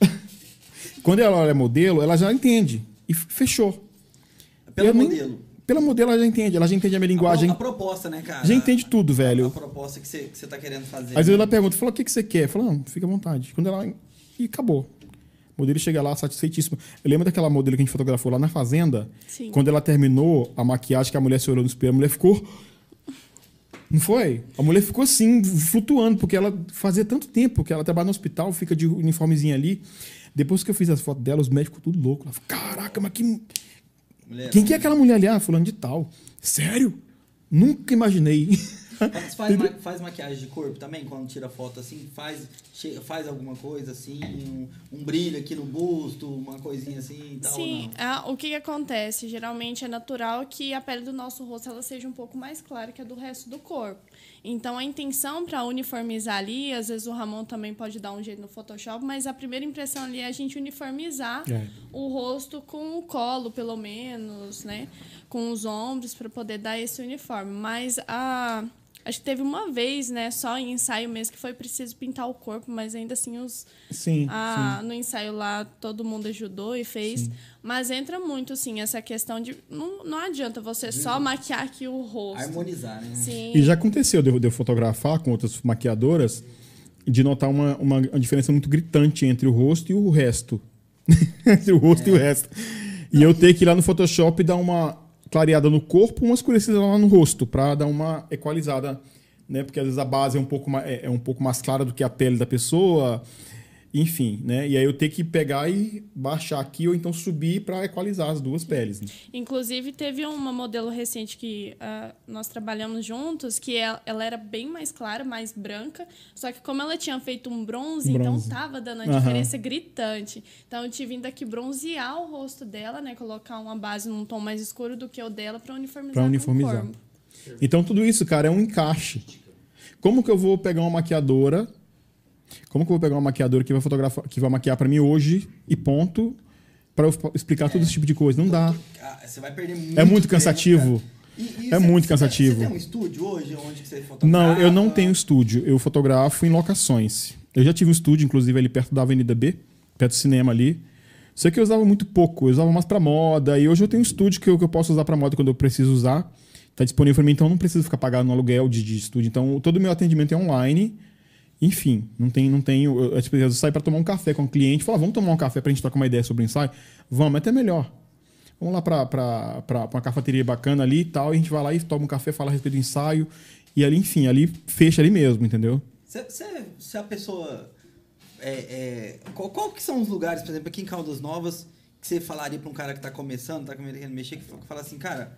quando 1.02 1.20
ela 1.20 1.36
olha 1.36 1.52
a 1.52 1.54
modelo, 1.54 2.02
ela 2.02 2.16
já 2.16 2.32
entende. 2.32 2.82
E 3.08 3.14
fechou. 3.14 3.82
Pelo 4.74 4.92
nem- 4.94 5.02
modelo. 5.08 5.38
Pela 5.66 5.80
modelo, 5.80 6.10
ela 6.10 6.18
já 6.20 6.26
entende. 6.26 6.56
Ela 6.56 6.66
já 6.66 6.74
entende 6.74 6.96
a 6.96 6.98
minha 6.98 7.08
A, 7.08 7.12
linguagem. 7.12 7.46
pro- 7.46 7.54
a 7.68 7.72
proposta, 7.72 8.10
né, 8.10 8.20
cara? 8.22 8.44
Já 8.46 8.52
entende 8.54 8.84
tudo, 8.86 9.12
A, 9.12 9.16
velho. 9.16 9.46
a 9.46 9.50
proposta 9.50 10.00
que 10.00 10.08
você, 10.08 10.18
que 10.24 10.36
você 10.36 10.46
tá 10.46 10.58
querendo 10.58 10.84
fazer. 10.84 11.10
Às 11.10 11.26
vezes 11.26 11.28
né? 11.28 11.34
ela 11.34 11.46
pergunta, 11.46 11.76
fala, 11.76 11.90
o 11.90 11.94
que, 11.94 12.02
que 12.04 12.10
você 12.10 12.22
quer? 12.22 12.48
Fala, 12.48 12.64
não, 12.64 12.82
fica 12.86 13.06
à 13.06 13.08
vontade. 13.08 13.52
Quando 13.54 13.68
ela. 13.68 13.86
E 14.38 14.44
acabou. 14.44 14.88
O 15.56 15.62
modelo 15.62 15.78
chega 15.78 16.02
lá 16.02 16.16
satisfeitíssimo. 16.16 16.76
Eu 17.04 17.10
lembro 17.10 17.24
daquela 17.24 17.48
modelo 17.48 17.76
que 17.76 17.82
a 17.82 17.84
gente 17.84 17.92
fotografou 17.92 18.32
lá 18.32 18.38
na 18.38 18.48
fazenda. 18.48 19.08
Sim. 19.28 19.50
Quando 19.52 19.68
ela 19.68 19.80
terminou 19.80 20.52
a 20.56 20.64
maquiagem, 20.64 21.10
que 21.12 21.16
a 21.16 21.20
mulher 21.20 21.38
se 21.38 21.50
olhou 21.50 21.62
no 21.62 21.68
espelho, 21.68 21.90
a 21.92 21.94
mulher 21.94 22.08
ficou. 22.08 22.42
Não 23.90 24.00
foi? 24.00 24.42
A 24.56 24.62
mulher 24.62 24.80
ficou 24.80 25.04
assim, 25.04 25.44
flutuando, 25.44 26.18
porque 26.18 26.34
ela 26.34 26.58
fazia 26.72 27.04
tanto 27.04 27.28
tempo 27.28 27.62
que 27.62 27.72
ela 27.72 27.84
trabalha 27.84 28.06
no 28.06 28.10
hospital, 28.10 28.50
fica 28.52 28.74
de 28.74 28.86
uniformezinho 28.86 29.54
ali. 29.54 29.82
Depois 30.34 30.64
que 30.64 30.70
eu 30.70 30.74
fiz 30.74 30.88
as 30.88 31.02
fotos 31.02 31.22
dela, 31.22 31.42
os 31.42 31.50
médicos 31.50 31.78
tudo 31.82 32.00
louco. 32.00 32.24
Ela 32.24 32.32
falou, 32.32 32.46
Caraca, 32.48 33.00
mas 33.00 33.12
que. 33.12 33.40
Mulher, 34.32 34.50
Quem 34.50 34.64
que 34.64 34.72
é 34.72 34.76
aquela 34.76 34.96
mulher 34.96 35.14
ali? 35.14 35.28
Ah, 35.28 35.38
fulano 35.38 35.64
de 35.64 35.72
tal. 35.72 36.08
Sério? 36.40 36.98
Nunca 37.50 37.92
imaginei. 37.92 38.56
Faz, 38.56 39.34
faz, 39.34 39.56
ma- 39.56 39.68
faz 39.82 40.00
maquiagem 40.00 40.38
de 40.38 40.46
corpo 40.46 40.78
também, 40.78 41.04
quando 41.04 41.28
tira 41.28 41.48
foto 41.48 41.80
assim? 41.80 42.08
Faz, 42.14 42.46
faz 43.04 43.28
alguma 43.28 43.54
coisa 43.56 43.92
assim? 43.92 44.20
Um, 44.24 44.68
um 45.00 45.04
brilho 45.04 45.38
aqui 45.38 45.54
no 45.54 45.64
busto, 45.64 46.32
uma 46.32 46.58
coisinha 46.60 46.98
assim 47.00 47.34
e 47.34 47.40
tal? 47.40 47.52
Sim, 47.52 47.82
ou 47.82 47.88
não? 47.88 47.90
ah, 47.98 48.24
o 48.30 48.36
que, 48.36 48.48
que 48.48 48.54
acontece? 48.54 49.28
Geralmente 49.28 49.84
é 49.84 49.88
natural 49.88 50.46
que 50.46 50.72
a 50.72 50.80
pele 50.80 51.02
do 51.02 51.12
nosso 51.12 51.44
rosto 51.44 51.68
ela 51.68 51.82
seja 51.82 52.08
um 52.08 52.12
pouco 52.12 52.38
mais 52.38 52.62
clara 52.62 52.90
que 52.92 53.02
a 53.02 53.04
do 53.04 53.14
resto 53.14 53.50
do 53.50 53.58
corpo. 53.58 54.00
Então 54.44 54.76
a 54.76 54.82
intenção 54.82 55.46
para 55.46 55.62
uniformizar 55.64 56.36
ali, 56.38 56.72
às 56.72 56.88
vezes 56.88 57.06
o 57.06 57.12
Ramon 57.12 57.44
também 57.44 57.72
pode 57.72 58.00
dar 58.00 58.12
um 58.12 58.22
jeito 58.22 58.42
no 58.42 58.48
Photoshop, 58.48 59.04
mas 59.04 59.26
a 59.26 59.32
primeira 59.32 59.64
impressão 59.64 60.02
ali 60.04 60.18
é 60.18 60.26
a 60.26 60.32
gente 60.32 60.58
uniformizar 60.58 61.44
É. 61.50 61.66
o 61.92 62.08
rosto 62.08 62.60
com 62.60 62.98
o 62.98 63.02
colo, 63.02 63.50
pelo 63.52 63.76
menos, 63.76 64.64
né? 64.64 64.88
Com 65.28 65.50
os 65.52 65.64
ombros 65.64 66.12
para 66.14 66.28
poder 66.28 66.58
dar 66.58 66.78
esse 66.78 67.00
uniforme. 67.00 67.52
Mas 67.52 67.98
a 68.08 68.64
acho 69.04 69.18
que 69.18 69.24
teve 69.24 69.42
uma 69.42 69.70
vez, 69.70 70.10
né, 70.10 70.30
só 70.30 70.58
em 70.58 70.72
ensaio 70.72 71.08
mesmo 71.08 71.32
que 71.32 71.38
foi 71.38 71.52
preciso 71.52 71.96
pintar 71.96 72.28
o 72.28 72.34
corpo, 72.34 72.70
mas 72.70 72.94
ainda 72.94 73.14
assim 73.14 73.38
os 73.38 73.66
Sim. 73.90 74.26
ah, 74.28 74.80
no 74.84 74.92
ensaio 74.92 75.32
lá 75.32 75.64
todo 75.64 76.04
mundo 76.04 76.28
ajudou 76.28 76.76
e 76.76 76.84
fez. 76.84 77.30
Mas 77.62 77.90
entra 77.90 78.18
muito, 78.18 78.56
sim, 78.56 78.80
essa 78.80 79.00
questão 79.00 79.40
de. 79.40 79.56
Não, 79.70 80.04
não 80.04 80.18
adianta 80.18 80.60
você 80.60 80.90
só 80.90 81.18
maquiar 81.20 81.62
aqui 81.62 81.86
o 81.86 82.02
rosto. 82.02 82.42
Harmonizar, 82.42 83.00
né? 83.00 83.14
Sim. 83.14 83.52
E 83.54 83.62
já 83.62 83.74
aconteceu 83.74 84.22
de 84.22 84.30
eu, 84.30 84.38
de 84.38 84.46
eu 84.48 84.50
fotografar 84.50 85.20
com 85.20 85.30
outras 85.30 85.60
maquiadoras 85.62 86.42
de 87.06 87.22
notar 87.22 87.50
uma, 87.50 87.76
uma, 87.76 87.98
uma 87.98 88.20
diferença 88.20 88.52
muito 88.52 88.68
gritante 88.68 89.26
entre 89.26 89.46
o 89.46 89.52
rosto 89.52 89.90
e 89.90 89.94
o 89.94 90.10
resto. 90.10 90.60
entre 91.46 91.72
o 91.72 91.78
rosto 91.78 92.08
e 92.08 92.12
o 92.12 92.16
resto. 92.16 92.48
E 93.12 93.22
eu 93.22 93.34
ter 93.34 93.52
que 93.54 93.64
ir 93.64 93.66
lá 93.66 93.74
no 93.74 93.82
Photoshop 93.82 94.40
e 94.40 94.44
dar 94.44 94.56
uma 94.56 94.98
clareada 95.32 95.70
no 95.70 95.80
corpo, 95.80 96.26
uma 96.26 96.34
escurecida 96.34 96.78
lá 96.78 96.98
no 96.98 97.06
rosto, 97.08 97.46
pra 97.46 97.74
dar 97.74 97.86
uma 97.86 98.26
equalizada, 98.30 99.00
né? 99.48 99.64
Porque 99.64 99.80
às 99.80 99.86
vezes 99.86 99.98
a 99.98 100.04
base 100.04 100.36
é 100.36 100.40
um 100.40 100.44
pouco 100.44 100.68
mais, 100.68 100.86
é, 100.86 101.06
é 101.06 101.10
um 101.10 101.18
pouco 101.18 101.42
mais 101.42 101.62
clara 101.62 101.86
do 101.86 101.94
que 101.94 102.04
a 102.04 102.10
pele 102.10 102.36
da 102.36 102.44
pessoa. 102.44 103.22
Enfim, 103.94 104.40
né? 104.42 104.66
E 104.66 104.76
aí 104.76 104.84
eu 104.84 104.92
ter 104.92 105.10
que 105.10 105.22
pegar 105.22 105.68
e 105.68 106.02
baixar 106.14 106.60
aqui 106.60 106.88
ou 106.88 106.94
então 106.94 107.12
subir 107.12 107.60
pra 107.60 107.84
equalizar 107.84 108.30
as 108.30 108.40
duas 108.40 108.64
peles. 108.64 109.00
né? 109.00 109.06
Inclusive, 109.34 109.92
teve 109.92 110.24
uma 110.24 110.52
modelo 110.52 110.88
recente 110.88 111.36
que 111.36 111.76
ah, 111.78 112.14
nós 112.26 112.48
trabalhamos 112.48 113.04
juntos, 113.04 113.58
que 113.58 113.76
ela, 113.76 114.00
ela 114.06 114.24
era 114.24 114.36
bem 114.38 114.66
mais 114.66 114.90
clara, 114.90 115.24
mais 115.24 115.52
branca, 115.52 116.06
só 116.34 116.50
que 116.50 116.60
como 116.62 116.80
ela 116.80 116.96
tinha 116.96 117.20
feito 117.20 117.50
um 117.50 117.64
bronze, 117.64 118.10
então 118.10 118.32
bronze. 118.32 118.48
tava 118.48 118.80
dando 118.80 119.02
a 119.02 119.06
diferença 119.06 119.58
gritante. 119.58 120.42
Então, 120.66 120.84
eu 120.84 120.90
tive 120.90 121.14
ainda 121.14 121.30
que 121.30 121.44
bronzear 121.44 122.18
o 122.22 122.30
rosto 122.30 122.64
dela, 122.64 123.00
né? 123.00 123.14
Colocar 123.14 123.58
uma 123.58 123.76
base 123.76 124.08
num 124.08 124.24
tom 124.24 124.40
mais 124.40 124.60
escuro 124.60 124.96
do 124.96 125.08
que 125.08 125.22
o 125.22 125.28
dela 125.28 125.60
para 125.60 125.74
uniformizar, 125.74 126.24
o 126.24 126.26
uniformizar. 126.26 126.82
corpo. 126.82 126.98
Então 127.60 127.82
tudo 127.82 128.04
isso, 128.04 128.24
cara, 128.24 128.48
é 128.48 128.50
um 128.50 128.60
encaixe. 128.60 129.24
Como 130.00 130.22
que 130.22 130.30
eu 130.30 130.38
vou 130.38 130.56
pegar 130.58 130.80
uma 130.80 130.90
maquiadora? 130.90 131.68
Como 132.68 132.84
que 132.84 132.90
eu 132.92 132.94
vou 132.94 133.00
pegar 133.00 133.14
uma 133.14 133.20
maquiadora 133.20 133.62
que 133.64 133.72
vai 133.72 133.82
fotografar, 133.82 134.26
que 134.28 134.40
vai 134.40 134.50
maquiar 134.50 134.76
pra 134.76 134.88
mim 134.88 134.98
hoje 134.98 135.48
e 135.68 135.76
ponto 135.76 136.34
para 136.94 137.06
eu 137.06 137.14
explicar 137.34 137.68
todo 137.70 137.82
esse 137.82 137.92
tipo 137.92 138.06
de 138.06 138.14
coisa? 138.14 138.40
Não 138.42 138.48
dá. 138.48 138.74
Ah, 139.02 139.18
Você 139.26 139.40
vai 139.40 139.52
perder 139.52 139.76
muito 139.76 139.98
É 139.98 140.04
muito 140.04 140.22
tempo, 140.22 140.32
cansativo. 140.32 140.98
cara. 141.00 141.22
E- 141.38 141.42
e 141.42 141.66
É 141.74 141.78
você- 141.78 141.86
muito 141.86 142.06
cansativo. 142.08 142.54
Você 142.60 142.66
tem 142.66 142.74
um 142.74 142.76
estúdio 142.76 143.24
hoje 143.26 143.56
onde 143.56 143.86
você 143.86 144.02
fotografa? 144.02 144.26
Não, 144.26 144.60
eu 144.60 144.70
não 144.70 144.90
tenho 144.90 145.10
estúdio. 145.10 145.62
Eu 145.66 145.78
fotografo 145.78 146.44
em 146.44 146.50
locações. 146.50 147.34
Eu 147.54 147.64
já 147.64 147.72
tive 147.72 147.88
um 147.88 147.92
estúdio, 147.92 148.24
inclusive, 148.26 148.58
ali 148.58 148.68
perto 148.68 148.94
da 148.94 149.02
Avenida 149.02 149.34
B, 149.34 149.56
perto 149.96 150.12
do 150.12 150.16
cinema 150.16 150.52
ali. 150.52 150.80
Só 151.34 151.50
que 151.50 151.58
eu 151.58 151.62
usava 151.62 151.82
muito 151.84 152.04
pouco, 152.04 152.46
eu 152.46 152.52
usava 152.52 152.70
mais 152.70 152.84
pra 152.84 153.00
moda. 153.00 153.58
E 153.58 153.66
hoje 153.66 153.82
eu 153.82 153.88
tenho 153.88 154.00
um 154.00 154.02
estúdio 154.02 154.38
que 154.40 154.50
eu, 154.50 154.58
que 154.58 154.64
eu 154.64 154.68
posso 154.68 154.92
usar 154.92 155.04
pra 155.06 155.16
moda 155.16 155.34
quando 155.34 155.48
eu 155.48 155.54
preciso 155.54 155.90
usar. 155.92 156.30
Tá 156.76 156.84
disponível 156.84 157.14
pra 157.16 157.24
mim, 157.24 157.32
então 157.32 157.46
eu 157.46 157.50
não 157.50 157.56
preciso 157.58 157.84
ficar 157.84 157.96
pagando 157.98 158.26
no 158.26 158.32
aluguel 158.32 158.68
de, 158.68 158.82
de 158.82 158.96
estúdio. 158.98 159.28
Então 159.28 159.58
todo 159.60 159.76
o 159.76 159.80
meu 159.80 159.90
atendimento 159.90 160.32
é 160.32 160.36
online. 160.36 160.94
Enfim, 161.62 162.10
não 162.18 162.28
tem, 162.28 162.50
não 162.50 162.60
tenho. 162.60 163.14
Eu, 163.14 163.22
tipo, 163.22 163.36
eu 163.36 163.50
saio 163.52 163.72
pra 163.72 163.80
tomar 163.80 163.96
um 163.98 164.02
café 164.04 164.34
com 164.34 164.42
o 164.42 164.48
cliente, 164.48 164.82
falar, 164.82 164.98
vamos 164.98 165.14
tomar 165.14 165.30
um 165.32 165.36
café 165.36 165.60
pra 165.60 165.70
gente 165.70 165.80
trocar 165.80 165.96
uma 165.96 166.06
ideia 166.06 166.22
sobre 166.24 166.42
o 166.42 166.44
ensaio? 166.44 166.70
Vamos, 167.08 167.36
é 167.36 167.38
até 167.38 167.52
melhor. 167.52 167.90
Vamos 168.60 168.74
lá 168.74 168.82
pra 168.82 169.88
uma 169.92 170.00
cafeteria 170.00 170.44
bacana 170.44 170.82
ali 170.82 171.00
e 171.00 171.04
tal, 171.04 171.32
e 171.32 171.36
a 171.36 171.38
gente 171.38 171.50
vai 171.50 171.62
lá 171.62 171.72
e 171.72 171.80
toma 171.80 172.04
um 172.04 172.08
café, 172.08 172.32
fala 172.32 172.50
a 172.50 172.52
respeito 172.52 172.74
do 172.74 172.78
ensaio. 172.80 173.26
E 173.76 173.84
ali, 173.84 173.96
enfim, 173.96 174.26
ali 174.26 174.48
fecha 174.66 175.00
ali 175.00 175.10
mesmo, 175.10 175.46
entendeu? 175.46 175.80
Se, 176.04 176.24
se- 176.28 176.44
se 176.78 176.98
a 176.98 177.02
pessoa. 177.02 177.70
É, 178.40 178.50
é, 178.50 179.18
qual, 179.34 179.50
qual 179.50 179.70
que 179.70 179.80
são 179.82 180.02
os 180.02 180.08
lugares, 180.08 180.42
por 180.42 180.50
exemplo, 180.50 180.66
aqui 180.68 180.82
em 180.82 180.84
Caldas 180.84 181.20
Novas, 181.20 181.66
que 182.00 182.06
você 182.08 182.20
falaria 182.20 182.58
pra 182.58 182.68
um 182.68 182.72
cara 182.74 182.92
que 182.92 182.98
tá 183.00 183.08
começando, 183.10 183.66
tá 183.66 183.76
querendo 183.76 184.10
mexer, 184.12 184.36
que 184.36 184.42
fa- 184.44 184.56
que 184.56 184.66
fala 184.66 184.80
assim, 184.80 184.98
cara, 184.98 185.32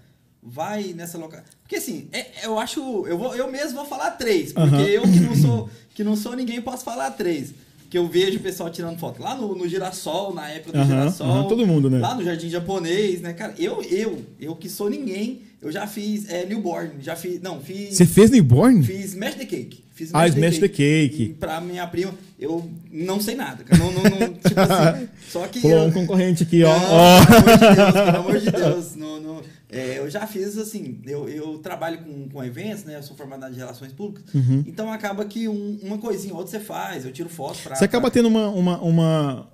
vai 0.45 0.93
nessa 0.95 1.17
local. 1.19 1.41
Porque 1.63 1.77
assim, 1.77 2.09
é- 2.13 2.27
eu 2.45 2.59
acho. 2.59 2.81
Eu, 3.07 3.17
vou, 3.19 3.35
eu 3.35 3.51
mesmo 3.51 3.77
vou 3.77 3.87
falar 3.87 4.11
três, 4.13 4.53
porque 4.53 4.75
Aham. 4.75 4.83
eu 4.87 5.03
que 5.03 5.21
não 5.21 5.35
sou 5.35 5.71
que 5.95 6.05
não 6.05 6.17
sou 6.17 6.35
ninguém 6.37 6.61
posso 6.61 6.85
falar 6.85 7.11
três. 7.13 7.53
Que 7.91 7.99
eu 7.99 8.09
vejo 8.09 8.39
o 8.39 8.43
pessoal 8.43 8.69
tirando 8.71 8.99
foto 8.99 9.23
lá 9.23 9.37
no, 9.37 9.55
no 9.55 9.69
Girassol, 9.69 10.35
na 10.35 10.49
época 10.51 10.73
do 10.73 10.79
Aham, 10.79 10.87
Girassol. 10.87 11.27
aham, 11.29 11.45
todo 11.49 11.65
mundo, 11.65 11.89
né? 11.89 11.99
Lá 12.01 12.15
no 12.17 12.25
Jardim 12.25 12.49
Japonês, 12.51 13.21
né, 13.21 13.33
cara? 13.33 13.55
Eu, 13.57 13.81
eu, 13.85 14.21
eu 14.41 14.57
que 14.57 14.69
sou 14.69 14.91
ninguém, 14.91 15.43
eu 15.63 15.71
já 15.71 15.87
fiz 15.87 16.29
é, 16.29 16.45
newborn, 16.45 16.91
já 17.01 17.15
fiz. 17.15 17.41
Não, 17.41 17.61
fiz. 17.61 17.97
Você 17.97 18.05
fez 18.05 18.31
newborn? 18.33 18.83
Fiz 18.83 19.11
Smash 19.13 19.37
the 19.37 19.45
Cake. 19.45 19.85
Fiz 19.95 20.11
Ah, 20.13 20.27
Smash 20.27 20.59
the 20.59 20.67
Cake. 20.67 21.23
E 21.23 21.29
Pra 21.35 21.61
minha 21.61 21.87
prima, 21.87 22.13
eu 22.37 22.69
não 22.91 23.21
sei 23.21 23.37
nada. 23.37 23.63
cara. 23.63 23.81
Não, 23.81 23.93
não, 23.93 24.03
não, 24.03 24.35
tipo 24.35 24.59
assim, 24.61 25.09
só 25.31 25.47
que. 25.47 25.61
Pulou 25.61 25.77
eu, 25.79 25.85
um 25.85 25.93
concorrente 25.93 26.43
aqui, 26.43 26.65
ó. 26.65 26.77
Não, 26.77 26.91
Ó. 26.91 27.27
Pelo 27.27 27.39
amor 27.39 27.61
de 27.61 27.71
Deus, 27.77 27.93
pelo 27.93 28.17
amor 28.17 28.39
de 28.41 28.51
Deus. 28.75 28.97
Não, 28.97 29.21
não, 29.21 29.43
é, 29.77 29.99
eu 29.99 30.09
já 30.09 30.27
fiz 30.27 30.57
assim, 30.59 31.01
eu, 31.07 31.29
eu 31.29 31.59
trabalho 31.59 31.99
com, 32.05 32.29
com 32.29 32.45
eventos, 32.45 32.85
né? 32.85 32.97
Eu 32.97 33.03
sou 33.03 33.17
formado 33.17 33.51
de 33.53 33.59
relações 33.59 33.93
públicas. 33.93 34.33
Uhum. 34.35 34.63
Então 34.67 34.93
acaba 34.93 35.25
que 35.25 35.49
um- 35.49 35.79
uma 35.83 35.99
coisinha 35.99 36.33
ou 36.33 36.39
outra 36.41 36.59
você 36.59 36.65
faz, 36.65 37.05
eu 37.05 37.13
tiro 37.13 37.29
foto 37.29 37.59
pra. 37.63 37.75
Você 37.75 37.85
acaba 37.85 38.03
pra- 38.03 38.11
tendo 38.11 38.29
uma, 38.29 38.49
uma, 38.49 38.81
uma- 38.83 39.53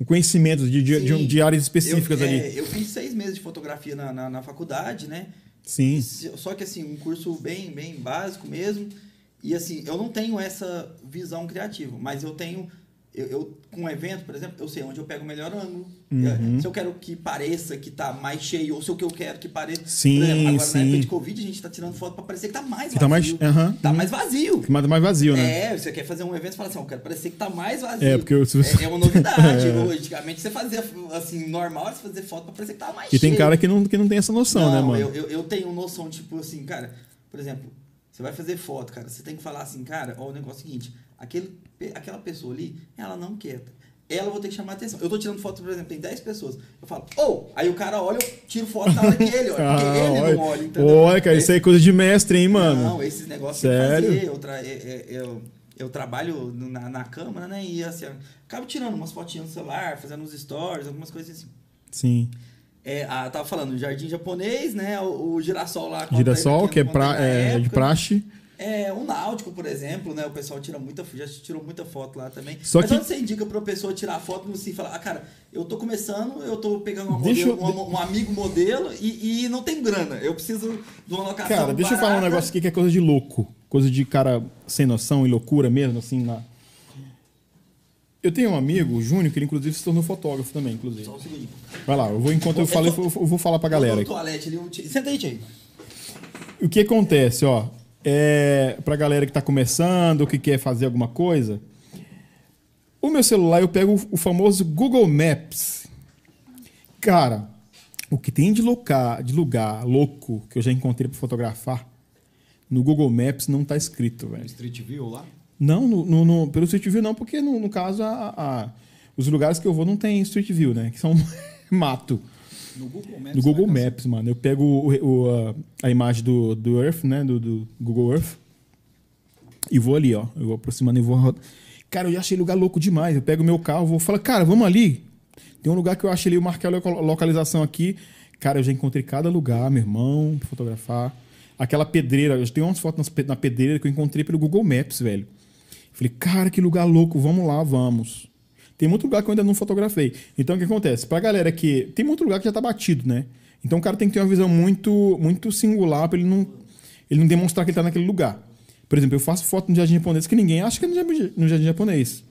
um 0.00 0.04
conhecimento 0.04 0.68
de, 0.68 0.82
de, 0.82 1.00
de, 1.04 1.26
de 1.26 1.42
áreas 1.42 1.62
específicas 1.64 2.20
eu, 2.20 2.26
ali. 2.28 2.36
é, 2.40 2.58
eu 2.60 2.64
fiz 2.66 2.88
seis 2.88 3.12
meses 3.14 3.34
de 3.34 3.40
fotografia 3.40 3.94
na, 3.96 4.12
na, 4.12 4.30
na 4.30 4.42
faculdade, 4.42 5.06
né? 5.08 5.26
Sim. 5.62 6.00
Só 6.00 6.54
que 6.54 6.64
assim, 6.64 6.82
um 6.84 6.96
curso 6.96 7.34
bem, 7.34 7.70
bem 7.70 7.96
básico 7.96 8.48
mesmo. 8.48 8.88
E 9.42 9.54
assim, 9.54 9.84
eu 9.86 9.96
não 9.96 10.08
tenho 10.08 10.38
essa 10.40 10.90
visão 11.04 11.46
criativa, 11.46 11.96
mas 12.00 12.22
eu 12.24 12.30
tenho. 12.30 12.68
Eu, 13.18 13.26
eu- 13.26 13.58
com 13.70 13.82
um 13.82 13.88
evento, 13.90 14.24
por 14.24 14.34
exemplo, 14.34 14.54
eu 14.58 14.68
sei 14.68 14.82
onde 14.82 14.98
eu 14.98 15.04
pego 15.04 15.24
o 15.24 15.26
melhor 15.26 15.52
ângulo. 15.52 15.86
Uhum. 16.10 16.60
Se 16.60 16.66
eu 16.66 16.70
quero 16.70 16.92
que 16.94 17.14
pareça 17.14 17.76
que 17.76 17.90
tá 17.90 18.12
mais 18.12 18.40
cheio, 18.42 18.74
ou 18.74 18.82
se 18.82 18.90
o 18.90 18.96
que 18.96 19.04
eu 19.04 19.10
quero 19.10 19.38
que 19.38 19.48
pareça. 19.48 19.82
Sim, 19.86 20.22
exemplo, 20.22 20.48
agora 20.48 20.64
sim. 20.64 20.78
na 20.78 20.84
época 20.84 20.98
de 21.00 21.06
Covid, 21.06 21.40
a 21.42 21.46
gente 21.46 21.62
tá 21.62 21.68
tirando 21.68 21.94
foto 21.94 22.14
pra 22.14 22.24
parecer 22.24 22.46
que 22.48 22.52
tá 22.54 22.62
mais 22.62 22.94
vazio. 22.94 22.98
tá 23.00 23.08
mais- 23.08 23.36
aham, 23.42 23.72
Tá 23.82 23.90
uhum. 23.90 23.96
mais 23.96 24.10
vazio. 24.10 24.64
Mais, 24.68 24.86
mais 24.86 25.02
vazio, 25.02 25.36
né? 25.36 25.72
É, 25.72 25.76
você 25.78 25.92
quer 25.92 26.04
fazer 26.06 26.24
um 26.24 26.34
evento 26.34 26.54
e 26.54 26.56
fala 26.56 26.68
assim, 26.68 26.78
eu 26.78 26.84
quero 26.86 27.00
parecer 27.02 27.30
que 27.30 27.36
tá 27.36 27.50
mais 27.50 27.82
vazio. 27.82 28.08
É, 28.08 28.16
porque 28.18 28.34
eu- 28.34 28.46
se 28.46 28.56
você- 28.56 28.82
é, 28.82 28.86
é 28.86 28.88
uma 28.88 28.98
novidade. 28.98 29.36
É. 29.68 29.92
Antigamente 29.98 30.40
você 30.40 30.50
fazia 30.50 30.84
assim, 31.12 31.48
normal, 31.48 31.86
você 31.86 32.08
fazia 32.08 32.22
foto 32.22 32.44
pra 32.44 32.52
parecer 32.52 32.72
que 32.74 32.78
tá 32.78 32.92
mais 32.92 33.12
E 33.12 33.18
tem 33.18 33.30
cheio. 33.30 33.38
cara 33.38 33.56
que 33.56 33.66
não, 33.68 33.84
que 33.84 33.98
não 33.98 34.08
tem 34.08 34.18
essa 34.18 34.32
noção, 34.32 34.70
né, 34.72 34.80
Não, 34.80 34.86
mano? 34.88 35.00
Eu, 35.02 35.14
eu, 35.14 35.28
eu 35.28 35.42
tenho 35.42 35.72
noção, 35.72 36.08
tipo 36.08 36.38
assim, 36.38 36.64
cara, 36.64 36.94
por 37.30 37.38
exemplo, 37.38 37.70
você 38.10 38.22
vai 38.22 38.32
fazer 38.32 38.56
foto, 38.56 38.92
cara, 38.92 39.08
você 39.08 39.22
tem 39.22 39.36
que 39.36 39.42
falar 39.42 39.60
assim, 39.62 39.84
cara, 39.84 40.14
ó, 40.18 40.28
o 40.30 40.32
negócio 40.32 40.60
é 40.60 40.64
o 40.64 40.66
seguinte, 40.66 40.92
aquele, 41.18 41.58
aquela 41.94 42.18
pessoa 42.18 42.54
ali, 42.54 42.76
ela 42.96 43.16
não 43.16 43.36
quieta. 43.36 43.72
Ela 44.10 44.28
eu 44.28 44.32
vou 44.32 44.40
ter 44.40 44.48
que 44.48 44.54
chamar 44.54 44.72
a 44.72 44.76
atenção. 44.76 44.98
Eu 45.02 45.08
tô 45.10 45.18
tirando 45.18 45.38
foto, 45.38 45.60
por 45.60 45.70
exemplo, 45.70 45.88
tem 45.90 46.00
10 46.00 46.20
pessoas. 46.20 46.56
Eu 46.80 46.88
falo, 46.88 47.04
ô, 47.18 47.44
aí 47.54 47.68
o 47.68 47.74
cara 47.74 48.02
olha, 48.02 48.16
eu 48.16 48.38
tiro 48.46 48.66
foto 48.66 48.90
na 48.92 49.02
hora 49.02 49.14
que 49.16 49.22
ele 49.24 49.50
olha, 49.50 49.56
porque 49.56 49.84
Ah, 49.84 50.06
ele 50.06 50.20
olha, 50.20 50.34
não 50.34 50.42
olha, 50.42 50.64
entendeu? 50.64 50.96
olha, 50.96 51.20
cara, 51.20 51.36
isso 51.36 51.52
aí 51.52 51.58
é 51.58 51.60
coisa 51.60 51.78
de 51.78 51.92
mestre, 51.92 52.38
hein, 52.38 52.48
mano? 52.48 52.82
Não, 52.82 53.02
esses 53.02 53.26
negócios 53.26 53.60
tem 53.60 53.70
que 53.70 53.76
Sério? 53.76 54.08
fazer. 54.14 54.24
Eu, 54.26 54.38
tra- 54.38 54.60
é- 54.60 54.66
é- 54.66 55.06
eu, 55.10 55.42
eu 55.78 55.90
trabalho 55.90 56.50
na, 56.56 56.88
na 56.88 57.04
câmara, 57.04 57.46
né? 57.46 57.62
E 57.62 57.84
assim, 57.84 58.06
eu 58.06 58.12
acabo 58.46 58.64
tirando 58.64 58.94
umas 58.94 59.12
fotinhas 59.12 59.46
no 59.48 59.52
celular, 59.52 59.98
fazendo 59.98 60.22
uns 60.22 60.32
stories, 60.32 60.86
algumas 60.86 61.10
coisas 61.10 61.36
assim. 61.36 61.48
Sim. 61.90 62.30
É, 62.82 63.04
a, 63.04 63.28
tava 63.28 63.44
falando, 63.46 63.76
jardim 63.76 64.08
japonês, 64.08 64.72
né? 64.74 64.98
O, 65.00 65.34
o 65.34 65.42
girassol 65.42 65.90
lá. 65.90 66.08
Girassol, 66.10 66.62
eu 66.62 66.68
que 66.70 66.80
é, 66.80 66.84
pra, 66.84 67.20
é 67.20 67.50
de 67.50 67.56
época. 67.56 67.70
praxe. 67.74 68.24
É, 68.60 68.92
um 68.92 69.04
náutico, 69.04 69.52
por 69.52 69.64
exemplo, 69.66 70.12
né? 70.12 70.26
O 70.26 70.30
pessoal 70.30 70.58
tira 70.58 70.80
muita, 70.80 71.06
já 71.14 71.26
tirou 71.28 71.62
muita 71.62 71.84
foto 71.84 72.18
lá 72.18 72.28
também. 72.28 72.58
Só 72.60 72.80
Mas 72.80 72.90
que- 72.90 72.96
onde 72.96 73.06
você 73.06 73.16
indica 73.16 73.46
pra 73.46 73.60
pessoa 73.60 73.94
tirar 73.94 74.18
foto 74.18 74.50
assim, 74.52 74.72
falar, 74.72 74.96
ah, 74.96 74.98
cara, 74.98 75.22
eu 75.52 75.64
tô 75.64 75.76
começando, 75.76 76.42
eu 76.42 76.56
tô 76.56 76.80
pegando 76.80 77.10
uma 77.10 77.20
Deixa 77.22 77.46
modelo, 77.46 77.68
eu- 77.68 77.74
um, 77.86 77.92
um 77.92 77.96
amigo 77.98 78.32
modelo 78.32 78.92
e, 79.00 79.44
e 79.44 79.48
não 79.48 79.62
tem 79.62 79.80
grana. 79.80 80.16
Eu 80.16 80.34
preciso 80.34 80.76
de 81.06 81.14
uma 81.14 81.22
locação. 81.22 81.56
Cara, 81.56 81.72
deixa 81.72 81.94
eu 81.94 81.98
falar 81.98 82.08
um 82.10 82.14
barata. 82.16 82.30
negócio 82.30 82.50
aqui 82.50 82.60
que 82.60 82.66
é 82.66 82.70
coisa 82.72 82.90
de 82.90 82.98
louco. 82.98 83.46
Coisa 83.68 83.88
de 83.88 84.04
cara 84.04 84.42
sem 84.66 84.86
noção 84.86 85.24
e 85.24 85.30
loucura 85.30 85.70
mesmo, 85.70 86.00
assim. 86.00 86.20
Na... 86.24 86.42
Eu 88.20 88.32
tenho 88.32 88.50
um 88.50 88.56
amigo, 88.56 88.96
o 88.96 89.02
Júnior, 89.02 89.32
que 89.32 89.38
ele 89.38 89.46
inclusive 89.46 89.72
se 89.76 89.84
tornou 89.84 90.02
fotógrafo 90.02 90.52
também, 90.52 90.74
inclusive. 90.74 91.04
Só 91.04 91.14
um 91.14 91.20
segundinho. 91.20 91.48
Vai 91.86 91.96
lá, 91.96 92.10
eu 92.10 92.18
vou, 92.18 92.32
enquanto 92.32 92.58
eu 92.58 92.66
falo, 92.66 92.88
eu 92.88 92.92
vou- 92.92 93.04
eu 93.22 93.26
vou 93.26 93.38
falar 93.38 93.60
pra 93.60 93.68
galera. 93.68 94.00
Aqui. 94.00 94.06
toalete 94.10 94.48
o 94.56 94.68
Senta 94.88 95.10
aí, 95.10 95.16
Tchê. 95.18 95.36
O 96.60 96.68
que 96.68 96.80
acontece, 96.80 97.44
ó, 97.44 97.66
é, 98.10 98.78
pra 98.84 98.96
galera 98.96 99.26
que 99.26 99.32
tá 99.32 99.42
começando, 99.42 100.26
que 100.26 100.38
quer 100.38 100.58
fazer 100.58 100.86
alguma 100.86 101.08
coisa, 101.08 101.60
o 103.00 103.10
meu 103.10 103.22
celular 103.22 103.60
eu 103.60 103.68
pego 103.68 103.94
o 104.10 104.16
famoso 104.16 104.64
Google 104.64 105.06
Maps. 105.06 105.86
Cara, 107.00 107.48
o 108.10 108.18
que 108.18 108.32
tem 108.32 108.52
de, 108.52 108.62
locar, 108.62 109.22
de 109.22 109.32
lugar 109.32 109.84
louco 109.84 110.42
que 110.50 110.58
eu 110.58 110.62
já 110.62 110.72
encontrei 110.72 111.08
pra 111.08 111.18
fotografar, 111.18 111.86
no 112.70 112.82
Google 112.82 113.08
Maps 113.10 113.48
não 113.48 113.64
tá 113.64 113.76
escrito, 113.76 114.28
velho. 114.28 114.46
Street 114.46 114.80
View 114.82 115.08
lá? 115.08 115.24
Não, 115.58 115.86
no, 115.88 116.04
no- 116.04 116.24
no- 116.24 116.48
pelo 116.50 116.64
Street 116.64 116.86
View 116.88 117.02
não, 117.02 117.14
porque 117.14 117.40
no, 117.40 117.58
no 117.58 117.68
caso 117.68 118.02
a- 118.02 118.34
a- 118.36 118.70
os 119.16 119.26
lugares 119.28 119.58
que 119.58 119.66
eu 119.66 119.72
vou 119.74 119.84
não 119.84 119.96
tem 119.96 120.20
Street 120.22 120.50
View, 120.52 120.74
né? 120.74 120.90
Que 120.90 120.98
são 121.00 121.14
mato. 121.70 122.20
No 122.78 122.86
Google 122.86 123.20
Maps. 123.20 123.36
No 123.36 123.42
Google 123.42 123.66
vai 123.66 123.84
Maps, 123.84 124.06
mano. 124.06 124.28
Eu 124.30 124.36
pego 124.36 124.62
o- 124.64 124.88
o- 125.26 125.54
a, 125.82 125.90
imagem 125.90 126.22
do, 126.24 126.54
do 126.54 126.82
Earth, 126.82 127.04
né? 127.04 127.24
Do, 127.24 127.38
do 127.40 127.68
Google 127.80 128.12
Earth. 128.12 128.36
E 129.70 129.78
vou 129.78 129.96
ali, 129.96 130.14
ó. 130.14 130.26
Eu 130.36 130.46
vou 130.46 130.54
aproximando 130.54 130.98
e 130.98 131.02
vou. 131.02 131.34
Cara, 131.90 132.08
eu 132.08 132.12
já 132.12 132.20
achei 132.20 132.36
lugar 132.36 132.54
louco 132.54 132.78
demais. 132.78 133.16
Eu 133.16 133.22
pego 133.22 133.42
o 133.42 133.46
meu 133.46 133.58
carro, 133.58 133.86
vou 133.86 133.98
falar, 133.98 134.18
cara, 134.18 134.44
vamos 134.44 134.66
ali. 134.66 135.02
Tem 135.62 135.72
um 135.72 135.76
lugar 135.76 135.96
que 135.96 136.04
eu 136.04 136.10
achei 136.10 136.30
ali, 136.30 136.36
eu 136.36 136.42
marquei 136.42 136.68
a 136.68 136.70
loca- 136.70 136.88
localização 136.90 137.62
aqui. 137.62 137.96
Cara, 138.38 138.60
eu 138.60 138.62
já 138.62 138.70
encontrei 138.70 139.02
cada 139.02 139.28
lugar, 139.28 139.70
meu 139.70 139.82
irmão, 139.82 140.36
pra 140.38 140.48
fotografar. 140.48 141.14
Aquela 141.58 141.84
pedreira, 141.84 142.36
eu 142.36 142.48
tenho 142.48 142.66
umas 142.66 142.78
fotos 142.78 143.10
na 143.26 143.34
pedreira 143.34 143.78
que 143.80 143.86
eu 143.86 143.90
encontrei 143.90 144.22
pelo 144.22 144.38
Google 144.38 144.62
Maps, 144.62 145.00
velho. 145.00 145.26
Falei, 145.92 146.12
cara, 146.18 146.48
que 146.50 146.60
lugar 146.60 146.84
louco, 146.84 147.18
vamos 147.18 147.44
lá, 147.44 147.62
vamos. 147.64 148.28
Tem 148.78 148.88
muito 148.88 149.02
lugar 149.02 149.22
que 149.22 149.28
eu 149.28 149.32
ainda 149.32 149.42
não 149.42 149.54
fotografei. 149.54 150.14
Então 150.38 150.54
o 150.54 150.58
que 150.58 150.64
acontece? 150.64 151.04
Pra 151.04 151.18
galera 151.18 151.50
que. 151.50 151.90
Tem 151.96 152.04
muito 152.04 152.22
lugar 152.22 152.38
que 152.38 152.44
já 152.44 152.52
tá 152.52 152.60
batido, 152.60 153.06
né? 153.06 153.26
Então 153.64 153.80
o 153.80 153.82
cara 153.82 153.96
tem 153.96 154.08
que 154.08 154.14
ter 154.14 154.20
uma 154.20 154.28
visão 154.28 154.48
muito, 154.48 155.18
muito 155.20 155.50
singular 155.50 156.08
pra 156.08 156.16
ele 156.16 156.28
não, 156.28 156.46
ele 157.10 157.20
não 157.20 157.26
demonstrar 157.26 157.66
que 157.66 157.72
ele 157.72 157.74
tá 157.74 157.82
naquele 157.82 158.06
lugar. 158.06 158.40
Por 158.88 158.96
exemplo, 158.96 159.16
eu 159.16 159.20
faço 159.20 159.44
foto 159.44 159.68
no 159.68 159.74
jardim 159.74 159.94
japonês 159.94 160.28
que 160.28 160.36
ninguém 160.36 160.62
acha 160.62 160.78
que 160.78 160.86
é 160.86 160.88
no 160.88 161.48
jardim, 161.48 161.64
japonês. 161.64 162.22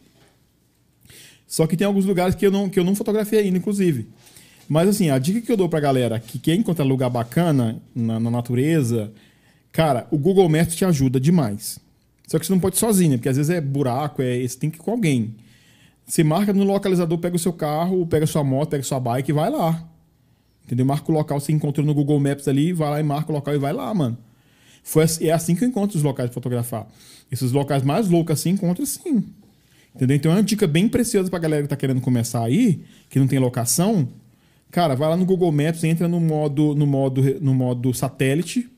Só 1.46 1.68
que 1.68 1.76
tem 1.76 1.86
alguns 1.86 2.06
lugares 2.06 2.34
que 2.34 2.46
eu 2.46 2.52
não, 2.52 2.70
que 2.70 2.80
eu 2.80 2.84
não 2.84 2.96
fotografei 2.96 3.40
ainda, 3.40 3.58
inclusive. 3.58 4.08
Mas 4.70 4.88
assim, 4.88 5.10
a 5.10 5.20
dica 5.20 5.42
que 5.42 5.52
eu 5.52 5.58
dou 5.58 5.68
pra 5.68 5.82
galera 5.82 6.18
que 6.18 6.40
quer 6.40 6.56
encontrar 6.56 6.86
lugar 6.86 7.10
bacana 7.10 7.82
na, 7.94 8.20
na 8.20 8.32
natureza, 8.32 9.12
cara, 9.72 10.08
o 10.12 10.18
Google 10.18 10.48
Maps 10.48 10.76
te 10.76 10.86
ajuda 10.86 11.20
demais. 11.20 11.78
Só 12.26 12.40
que 12.40 12.46
você 12.46 12.52
não 12.54 12.60
pode 12.60 12.78
sozinho, 12.78 13.12
né? 13.12 13.18
Porque 13.18 13.30
às 13.30 13.38
vezes 13.38 13.50
é 13.50 13.62
buraco, 13.62 14.22
é, 14.22 14.46
você 14.46 14.58
tem 14.58 14.70
que 14.70 14.78
ir 14.78 14.82
com 14.82 14.92
alguém. 14.92 15.36
Você 16.08 16.24
marca 16.24 16.54
no 16.54 16.64
localizador, 16.64 17.18
pega 17.18 17.36
o 17.36 17.40
seu 17.40 17.52
carro, 17.52 18.08
pega 18.08 18.26
sua 18.26 18.42
moto, 18.44 18.70
pega 18.70 18.82
sua 18.84 18.98
bike 19.00 19.30
e 19.30 19.34
vai 19.34 19.50
lá. 19.50 19.86
Entendeu? 20.66 20.86
Marca 20.86 21.12
o 21.12 21.14
local, 21.14 21.40
você 21.40 21.52
encontrou 21.52 21.86
no 21.86 21.94
Google 21.94 22.20
Maps 22.20 22.48
ali, 22.48 22.72
vai 22.72 22.90
lá 22.90 23.00
e 23.00 23.04
marca 23.04 23.30
o 23.32 23.36
local 23.36 23.54
e 23.54 23.58
vai 23.58 23.74
lá, 23.74 23.94
mano. 23.94 24.18
Foi, 24.84 25.04
assim- 25.04 25.26
é 25.28 25.32
assim 25.34 25.54
que 25.54 25.66
eu 25.66 25.68
encontro 25.68 25.98
os 25.98 26.04
locais 26.04 26.30
de 26.30 26.34
fotografar. 26.34 26.88
Esses 27.30 27.52
locais 27.52 27.84
mais 27.84 28.08
loucos 28.08 28.40
assim, 28.40 28.52
encontro 28.52 28.84
assim. 28.84 29.22
Entendeu? 29.94 30.16
Então 30.16 30.32
é 30.32 30.36
uma 30.36 30.44
dica 30.44 30.66
bem 30.66 30.88
preciosa 30.88 31.30
pra 31.30 31.40
galera 31.40 31.64
que 31.64 31.70
tá 31.70 31.76
querendo 31.76 32.00
começar 32.00 32.44
aí, 32.44 32.84
que 33.10 33.20
não 33.20 33.28
tem 33.28 33.38
locação. 33.40 34.08
Cara, 34.72 34.96
vai 34.96 35.10
lá 35.10 35.18
no 35.18 35.26
Google 35.26 35.52
Maps, 35.52 35.84
entra 35.84 36.08
no 36.08 36.22
modo, 36.22 36.74
no 36.74 36.88
modo, 36.88 37.22
no 37.42 37.54
modo 37.54 37.94
satélite 37.94 38.70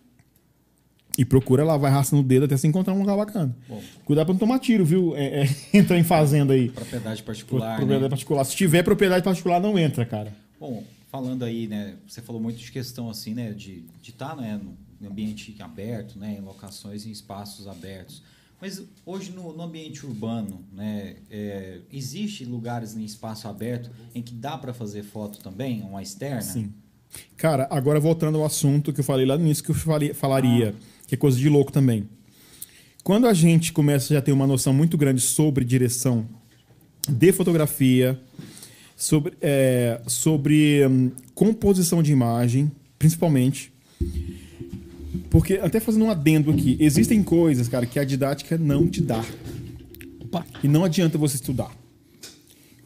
e 1.18 1.26
procura 1.26 1.64
lá, 1.64 1.76
vai 1.78 1.92
arrastando 1.92 2.22
o 2.22 2.26
dedo 2.26 2.46
até 2.46 2.56
você 2.56 2.68
encontrar 2.68 2.94
um 2.94 3.00
lugar 3.00 3.18
bacana. 3.18 3.56
Bom. 3.68 3.82
Cuidado 4.06 4.26
pra 4.28 4.34
não 4.34 4.40
tomar 4.40 4.60
tiro, 4.60 4.86
viu? 4.86 5.16
É, 5.16 5.44
é, 5.44 5.50
entrar 5.78 5.98
em 5.98 6.04
fazenda 6.04 6.54
aí. 6.54 6.70
Propriedade 6.70 7.22
Pro- 7.24 7.26
particular. 7.34 7.76
propriedade 7.78 8.04
né? 8.04 8.10
particular. 8.10 8.44
Se 8.46 8.56
tiver 8.56 8.84
propriedade 8.84 9.24
particular, 9.24 9.60
não 9.60 9.78
entra, 9.78 10.06
cara. 10.06 10.34
Bom, 10.60 10.84
falando 11.12 11.44
aí, 11.44 11.68
né? 11.68 11.96
Você 12.08 12.22
falou 12.22 12.42
muito 12.42 12.58
de 12.58 12.72
questão 12.72 13.10
assim, 13.10 13.34
né? 13.34 13.52
De 13.52 13.84
estar 14.02 14.36
né, 14.38 14.60
no 15.02 15.10
ambiente 15.10 15.56
aberto, 15.60 16.18
né? 16.18 16.38
Em 16.40 16.42
locações 16.42 17.06
em 17.06 17.12
espaços 17.12 17.68
abertos. 17.68 18.22
Mas 18.62 18.82
hoje 19.06 19.32
no, 19.32 19.54
no 19.54 19.64
ambiente 19.64 20.06
urbano, 20.06 20.66
né? 20.74 21.16
é, 21.32 21.80
existe 21.94 22.44
lugares 22.44 22.94
em 22.96 23.06
espaço 23.06 23.48
aberto 23.48 23.90
em 24.14 24.22
que 24.22 24.34
dá 24.34 24.58
para 24.58 24.74
fazer 24.74 25.02
foto 25.04 25.40
também, 25.40 25.82
uma 25.82 26.02
externa? 26.02 26.42
Sim. 26.42 26.74
Cara, 27.38 27.68
agora 27.72 28.00
voltando 28.02 28.38
ao 28.38 28.46
assunto 28.46 28.92
que 28.92 29.00
eu 29.00 29.04
falei 29.04 29.26
lá 29.26 29.38
no 29.38 29.46
início 29.46 29.64
que 29.64 29.72
eu 29.72 29.76
falei- 29.76 30.14
falaria, 30.14 30.76
que 31.10 31.16
é 31.16 31.18
coisa 31.18 31.38
de 31.38 31.50
louco 31.50 31.72
também. 31.72 32.08
Quando 33.04 33.28
a 33.28 33.34
gente 33.34 33.74
começa 33.74 34.14
a 34.14 34.18
já 34.18 34.22
ter 34.22 34.32
uma 34.32 34.46
noção 34.46 34.72
muito 34.72 34.96
grande 34.96 35.22
sobre 35.22 35.66
direção 35.66 36.30
de 37.08 37.32
fotografia, 37.32 38.20
sobre, 38.96 39.34
é, 39.42 40.00
sobre 40.06 40.86
hum, 40.86 41.12
composição 41.34 42.04
de 42.04 42.12
imagem, 42.12 42.72
principalmente. 43.00 43.74
Porque, 45.32 45.56
até 45.56 45.80
fazendo 45.80 46.06
um 46.06 46.12
adendo 46.12 46.52
aqui, 46.52 46.78
existem 46.80 47.24
coisas, 47.24 47.68
cara, 47.68 47.88
que 47.88 47.98
a 47.98 48.04
didática 48.04 48.56
não 48.56 48.88
te 48.88 49.02
dá. 49.02 49.26
E 50.62 50.68
não 50.68 50.86
adianta 50.86 51.18
você 51.18 51.36
estudar. 51.36 51.72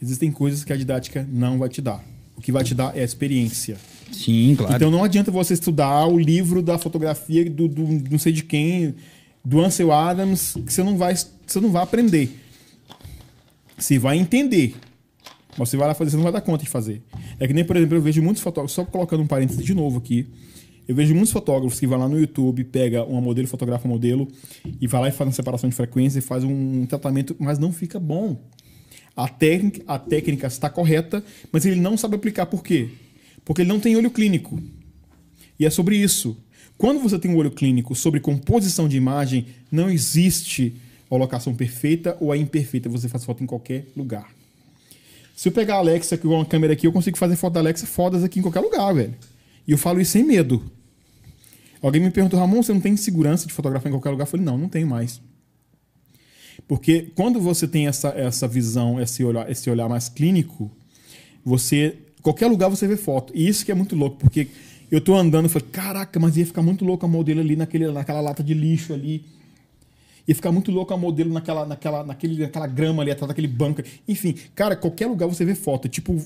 Existem 0.01 0.31
coisas 0.31 0.63
que 0.63 0.71
a 0.71 0.77
didática 0.77 1.27
não 1.29 1.57
vai 1.57 1.67
te 1.67 1.81
dar. 1.81 2.01
O 2.37 2.41
que 2.41 2.53
vai 2.53 2.63
te 2.63 2.73
dar 2.73 2.95
é 2.95 3.01
a 3.01 3.05
experiência. 3.05 3.77
Sim, 4.14 4.56
claro. 4.56 4.76
Então 4.76 4.91
não 4.91 5.03
adianta 5.03 5.31
você 5.31 5.53
estudar 5.53 6.07
o 6.07 6.18
livro 6.18 6.61
da 6.61 6.77
fotografia 6.77 7.49
do, 7.49 7.68
do 7.68 7.84
não 8.10 8.19
sei 8.19 8.31
de 8.31 8.44
quem, 8.44 8.95
do 9.44 9.60
Ansel 9.60 9.91
Adams, 9.91 10.56
que 10.65 10.72
você 10.72 10.84
não 10.84 10.98
vai, 10.98 11.15
você 11.15 11.60
não 11.60 11.72
vai 11.72 11.84
aprender. 11.84 12.40
Você 13.77 13.99
vai 13.99 14.18
entender. 14.18 14.76
Mas 15.57 15.69
você 15.69 15.77
vai 15.77 15.88
lá 15.88 15.94
fazer, 15.94 16.11
você 16.11 16.18
não 16.18 16.23
vai 16.23 16.31
dar 16.31 16.41
conta 16.41 16.64
de 16.64 16.69
fazer. 16.69 17.02
É 17.40 17.48
que 17.48 17.53
nem, 17.53 17.64
por 17.64 17.76
exemplo, 17.76 17.98
eu 17.98 18.02
vejo 18.02 18.22
muitos 18.22 18.41
fotógrafos, 18.41 18.73
só 18.73 18.85
colocando 18.85 19.22
um 19.22 19.27
parênteses 19.27 19.64
de 19.64 19.73
novo 19.73 19.98
aqui. 19.98 20.27
Eu 20.88 20.95
vejo 20.95 21.14
muitos 21.14 21.31
fotógrafos 21.31 21.80
que 21.80 21.88
vão 21.88 21.98
lá 21.98 22.07
no 22.07 22.19
YouTube, 22.19 22.64
pega 22.65 23.03
uma 23.03 23.22
modelo, 23.22 23.48
fotografa 23.48 23.88
um 23.88 23.91
modelo 23.91 24.27
e 24.81 24.88
vai 24.88 25.02
lá 25.02 25.07
e 25.10 25.11
faz 25.11 25.27
uma 25.27 25.34
separação 25.34 25.69
de 25.69 25.76
frequência 25.76 26.19
e 26.19 26.22
faz 26.22 26.44
um 26.44 26.85
tratamento, 26.85 27.35
mas 27.40 27.57
não 27.57 27.72
fica 27.72 27.99
bom. 27.99 28.38
A 29.15 29.27
técnica, 29.27 29.84
a 29.88 29.99
técnica 29.99 30.48
está 30.48 30.69
correta, 30.69 31.23
mas 31.52 31.65
ele 31.65 31.80
não 31.80 31.95
sabe 31.95 32.15
aplicar 32.15 32.48
por 32.48 32.64
quê? 32.64 32.90
Porque 33.45 33.61
ele 33.61 33.70
não 33.70 33.80
tem 33.80 33.95
olho 33.95 34.11
clínico. 34.11 34.61
E 35.60 35.65
é 35.65 35.70
sobre 35.70 35.98
isso. 35.98 36.38
Quando 36.78 36.99
você 36.99 37.20
tem 37.20 37.32
um 37.32 37.38
olho 37.38 37.52
clínico 37.52 37.95
sobre 37.95 38.20
composição 38.20 38.88
de 38.88 38.98
imagem, 38.98 39.48
não 39.72 39.90
existe 39.90 40.76
a 41.10 41.15
locação 41.15 41.53
perfeita 41.53 42.18
ou 42.20 42.32
a 42.32 42.38
imperfeita. 42.38 42.90
Você 42.90 43.07
faz 43.07 43.24
foto 43.24 43.44
em 43.44 43.48
qualquer 43.48 43.88
lugar. 43.95 44.34
Se 45.36 45.49
eu 45.49 45.52
pegar 45.52 45.76
a 45.76 45.80
Alexa 45.80 46.18
com 46.18 46.30
uma 46.30 46.45
câmera 46.45 46.74
aqui, 46.74 46.88
eu 46.88 46.91
consigo 46.91 47.18
fazer 47.18 47.36
foto 47.36 47.53
da 47.53 47.60
Alexa 47.60 47.86
fodas 47.86 48.24
aqui 48.24 48.40
em 48.40 48.41
qualquer 48.41 48.60
lugar, 48.60 48.94
velho. 48.94 49.15
E 49.68 49.72
eu 49.72 49.78
falo 49.78 49.99
isso 49.99 50.11
sem 50.11 50.24
medo. 50.24 50.64
Alguém 51.82 52.02
me 52.02 52.11
perguntou, 52.11 52.40
Ramon, 52.40 52.64
você 52.64 52.74
não 52.74 52.80
tem 52.80 52.95
segurança 52.95 53.45
de 53.45 53.53
fotografar 53.53 53.90
em 53.90 53.95
qualquer 53.95 54.11
lugar? 54.11 54.24
Eu 54.26 54.30
falei, 54.30 54.45
não, 54.45 54.57
não 54.57 54.70
tenho 54.70 54.88
mais. 54.88 55.22
Porque 56.68 57.11
quando 57.15 57.40
você 57.41 57.68
tem 57.68 57.88
essa, 57.88 58.10
essa 58.10 58.48
visão, 58.48 59.02
esse 59.02 59.24
olhar, 59.24 59.49
esse 59.49 59.70
olhar 59.70 59.90
mais 59.90 60.07
clínico, 60.07 60.72
você. 61.44 61.98
Qualquer 62.23 62.47
lugar 62.47 62.69
você 62.69 62.87
vê 62.87 62.95
foto. 62.95 63.33
E 63.35 63.47
isso 63.47 63.65
que 63.65 63.71
é 63.71 63.75
muito 63.75 63.95
louco, 63.95 64.15
porque 64.17 64.47
eu 64.89 65.01
tô 65.01 65.13
andando 65.13 65.45
e 65.45 65.49
falei, 65.49 65.67
caraca, 65.69 66.19
mas 66.19 66.37
ia 66.37 66.45
ficar 66.45 66.61
muito 66.61 66.85
louco 66.85 67.05
a 67.05 67.09
modelo 67.09 67.41
ali 67.41 67.55
naquele, 67.57 67.91
naquela 67.91 68.21
lata 68.21 68.41
de 68.41 68.53
lixo 68.53 68.93
ali. 68.93 69.25
Ia 70.25 70.33
ficar 70.33 70.53
muito 70.53 70.71
louco 70.71 70.93
a 70.93 70.97
modelo 70.97 71.33
naquela, 71.33 71.65
naquela, 71.65 72.01
naquele, 72.01 72.43
naquela 72.43 72.65
grama 72.65 73.03
ali 73.03 73.11
atrás 73.11 73.27
daquele 73.27 73.47
banco. 73.47 73.81
Enfim, 74.07 74.35
cara, 74.55 74.73
qualquer 74.73 75.07
lugar 75.07 75.27
você 75.27 75.43
vê 75.43 75.53
foto. 75.53 75.89
Tipo, 75.89 76.17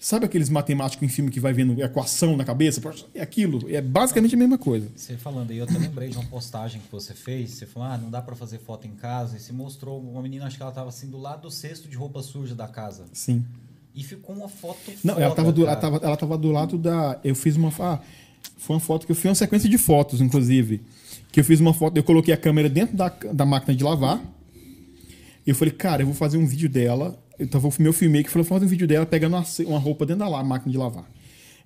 sabe 0.00 0.24
aqueles 0.24 0.48
matemáticos 0.48 1.06
em 1.06 1.08
filme 1.08 1.30
que 1.30 1.38
vai 1.38 1.52
vendo 1.52 1.80
equação 1.80 2.36
na 2.36 2.44
cabeça? 2.44 2.80
É 3.14 3.22
aquilo. 3.22 3.70
É 3.70 3.80
basicamente 3.80 4.34
a 4.34 4.38
mesma 4.38 4.58
coisa. 4.58 4.88
Você 4.96 5.16
falando 5.16 5.52
aí, 5.52 5.58
eu 5.58 5.64
até 5.64 5.78
lembrei 5.78 6.08
de 6.08 6.16
uma 6.16 6.26
postagem 6.26 6.80
que 6.80 6.90
você 6.90 7.14
fez. 7.14 7.52
Você 7.52 7.64
falou, 7.64 7.88
ah, 7.88 7.96
não 7.96 8.10
dá 8.10 8.20
para 8.20 8.34
fazer 8.34 8.58
foto 8.58 8.88
em 8.88 8.96
casa. 8.96 9.36
E 9.36 9.40
você 9.40 9.52
mostrou 9.52 10.00
uma 10.00 10.20
menina, 10.20 10.46
acho 10.46 10.56
que 10.56 10.62
ela 10.62 10.72
tava 10.72 10.88
assim 10.88 11.08
do 11.08 11.18
lado 11.18 11.42
do 11.42 11.50
cesto 11.50 11.88
de 11.88 11.96
roupa 11.96 12.22
suja 12.22 12.56
da 12.56 12.66
casa. 12.66 13.04
Sim. 13.12 13.44
E 13.94 14.02
ficou 14.02 14.34
uma 14.34 14.48
foto 14.48 14.78
Não, 15.04 15.14
foda, 15.14 15.24
ela 15.24 15.34
tava, 15.34 15.52
do, 15.52 15.62
ela, 15.62 15.76
tava, 15.76 15.96
ela 16.02 16.16
tava 16.16 16.38
do 16.38 16.50
lado 16.50 16.76
da. 16.76 17.20
Eu 17.22 17.34
fiz 17.34 17.56
uma. 17.56 17.72
Ah, 17.78 18.00
foi 18.56 18.74
uma 18.74 18.80
foto 18.80 19.06
que 19.06 19.12
eu 19.12 19.16
fiz 19.16 19.26
uma 19.26 19.34
sequência 19.34 19.68
de 19.68 19.78
fotos, 19.78 20.20
inclusive. 20.20 20.80
Que 21.30 21.40
eu 21.40 21.44
fiz 21.44 21.60
uma 21.60 21.72
foto, 21.72 21.96
eu 21.96 22.02
coloquei 22.02 22.32
a 22.34 22.36
câmera 22.36 22.68
dentro 22.68 22.96
da, 22.96 23.08
da 23.08 23.44
máquina 23.44 23.74
de 23.74 23.84
lavar. 23.84 24.20
E 25.46 25.50
eu 25.50 25.54
falei, 25.54 25.72
cara, 25.72 26.02
eu 26.02 26.06
vou 26.06 26.14
fazer 26.14 26.38
um 26.38 26.46
vídeo 26.46 26.68
dela. 26.68 27.18
Então 27.38 27.60
o 27.60 27.82
meu 27.82 27.92
filmei 27.92 28.22
que 28.22 28.30
falou, 28.30 28.44
fazer 28.44 28.64
um 28.64 28.68
vídeo 28.68 28.86
dela 28.86 29.04
pegando 29.04 29.36
uma, 29.36 29.44
uma 29.66 29.78
roupa 29.78 30.06
dentro 30.06 30.28
da 30.28 30.44
máquina 30.44 30.70
de 30.72 30.78
lavar. 30.78 31.04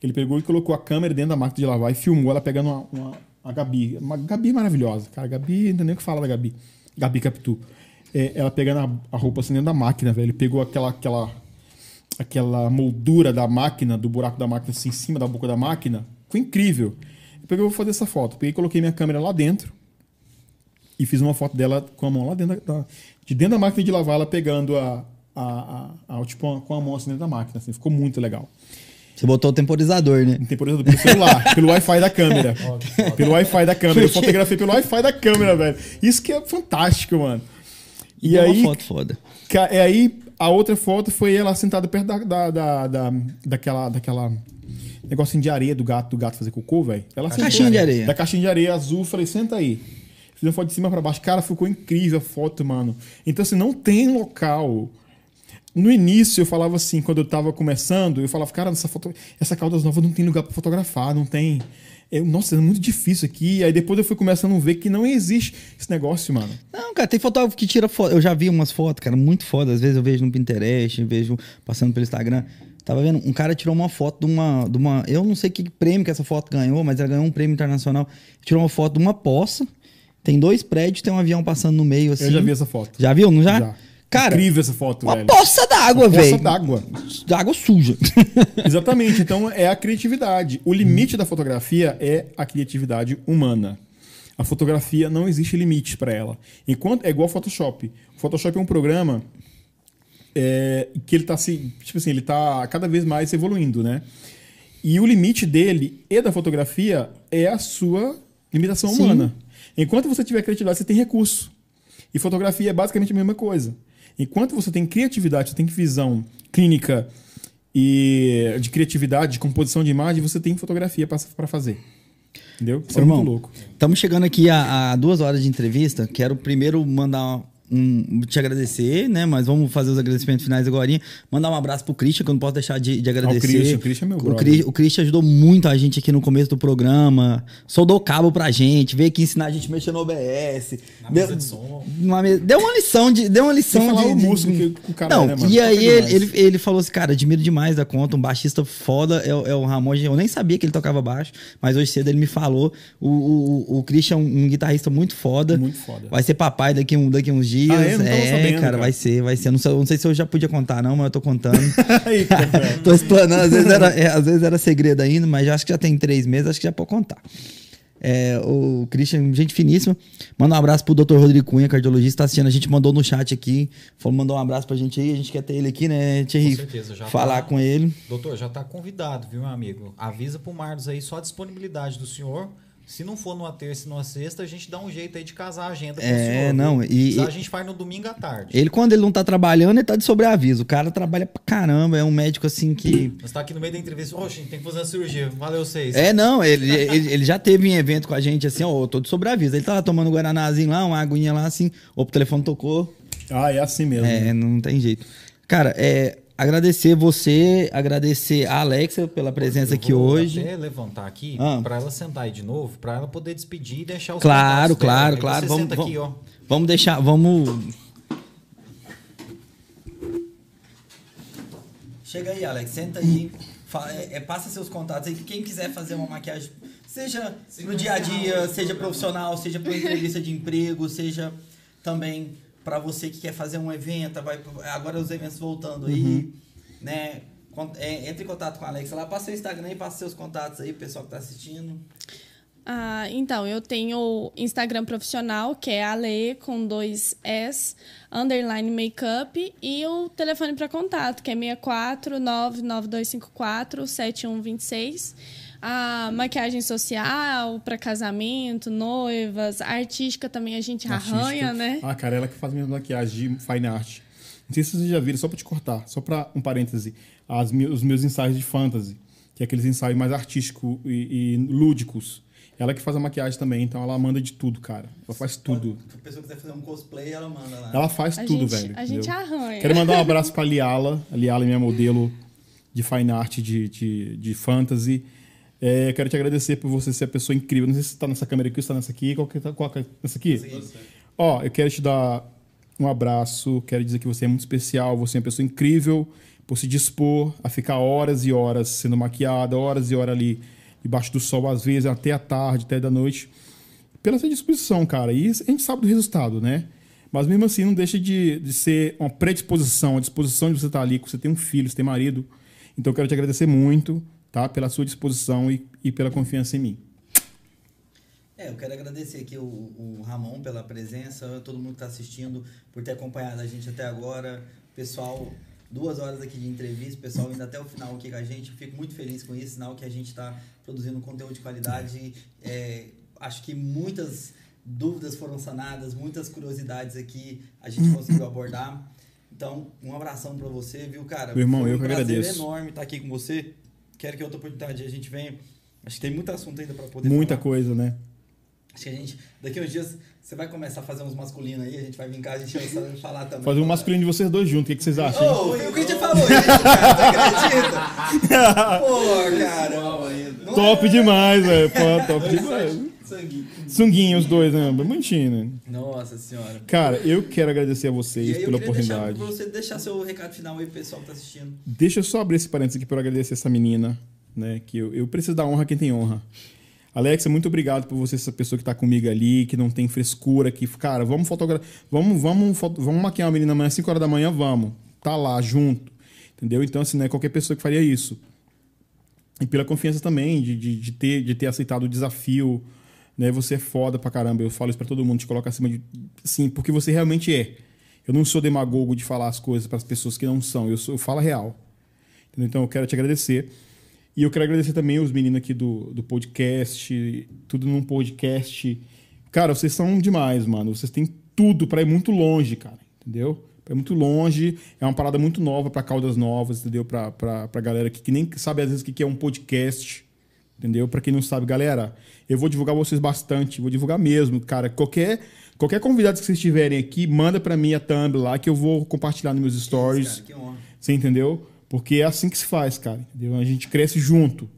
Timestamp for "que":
5.97-6.03, 36.23-36.32, 64.77-64.89, 67.57-67.67, 75.51-75.69, 76.05-76.11, 101.05-101.17, 132.24-132.31, 144.53-144.90, 150.59-150.65, 165.67-165.73, 166.61-166.67, 192.74-193.12, 194.59-194.65, 233.11-233.21, 241.05-241.09, 245.57-245.71, 251.23-251.31, 262.29-262.35, 269.35-269.43, 272.75-272.81, 289.27-289.41, 289.71-289.81, 293.99-294.07, 310.99-311.11, 321.71-321.83, 329.75-329.85, 333.43-333.55, 341.79-341.85, 344.16-344.23, 345.97-346.01, 348.85-348.91, 354.69-354.77, 354.77-354.85, 355.73-355.81, 371.01-371.07, 374.67-374.79, 378.59-378.65, 379.47-379.57, 380.51-380.67, 387.57-387.63, 400.16-400.24, 417.90-418.01, 418.01-418.11, 418.85-418.93, 418.93-419.03, 426.19-426.27, 428.39-428.51, 430.23-430.35, 432.29-432.37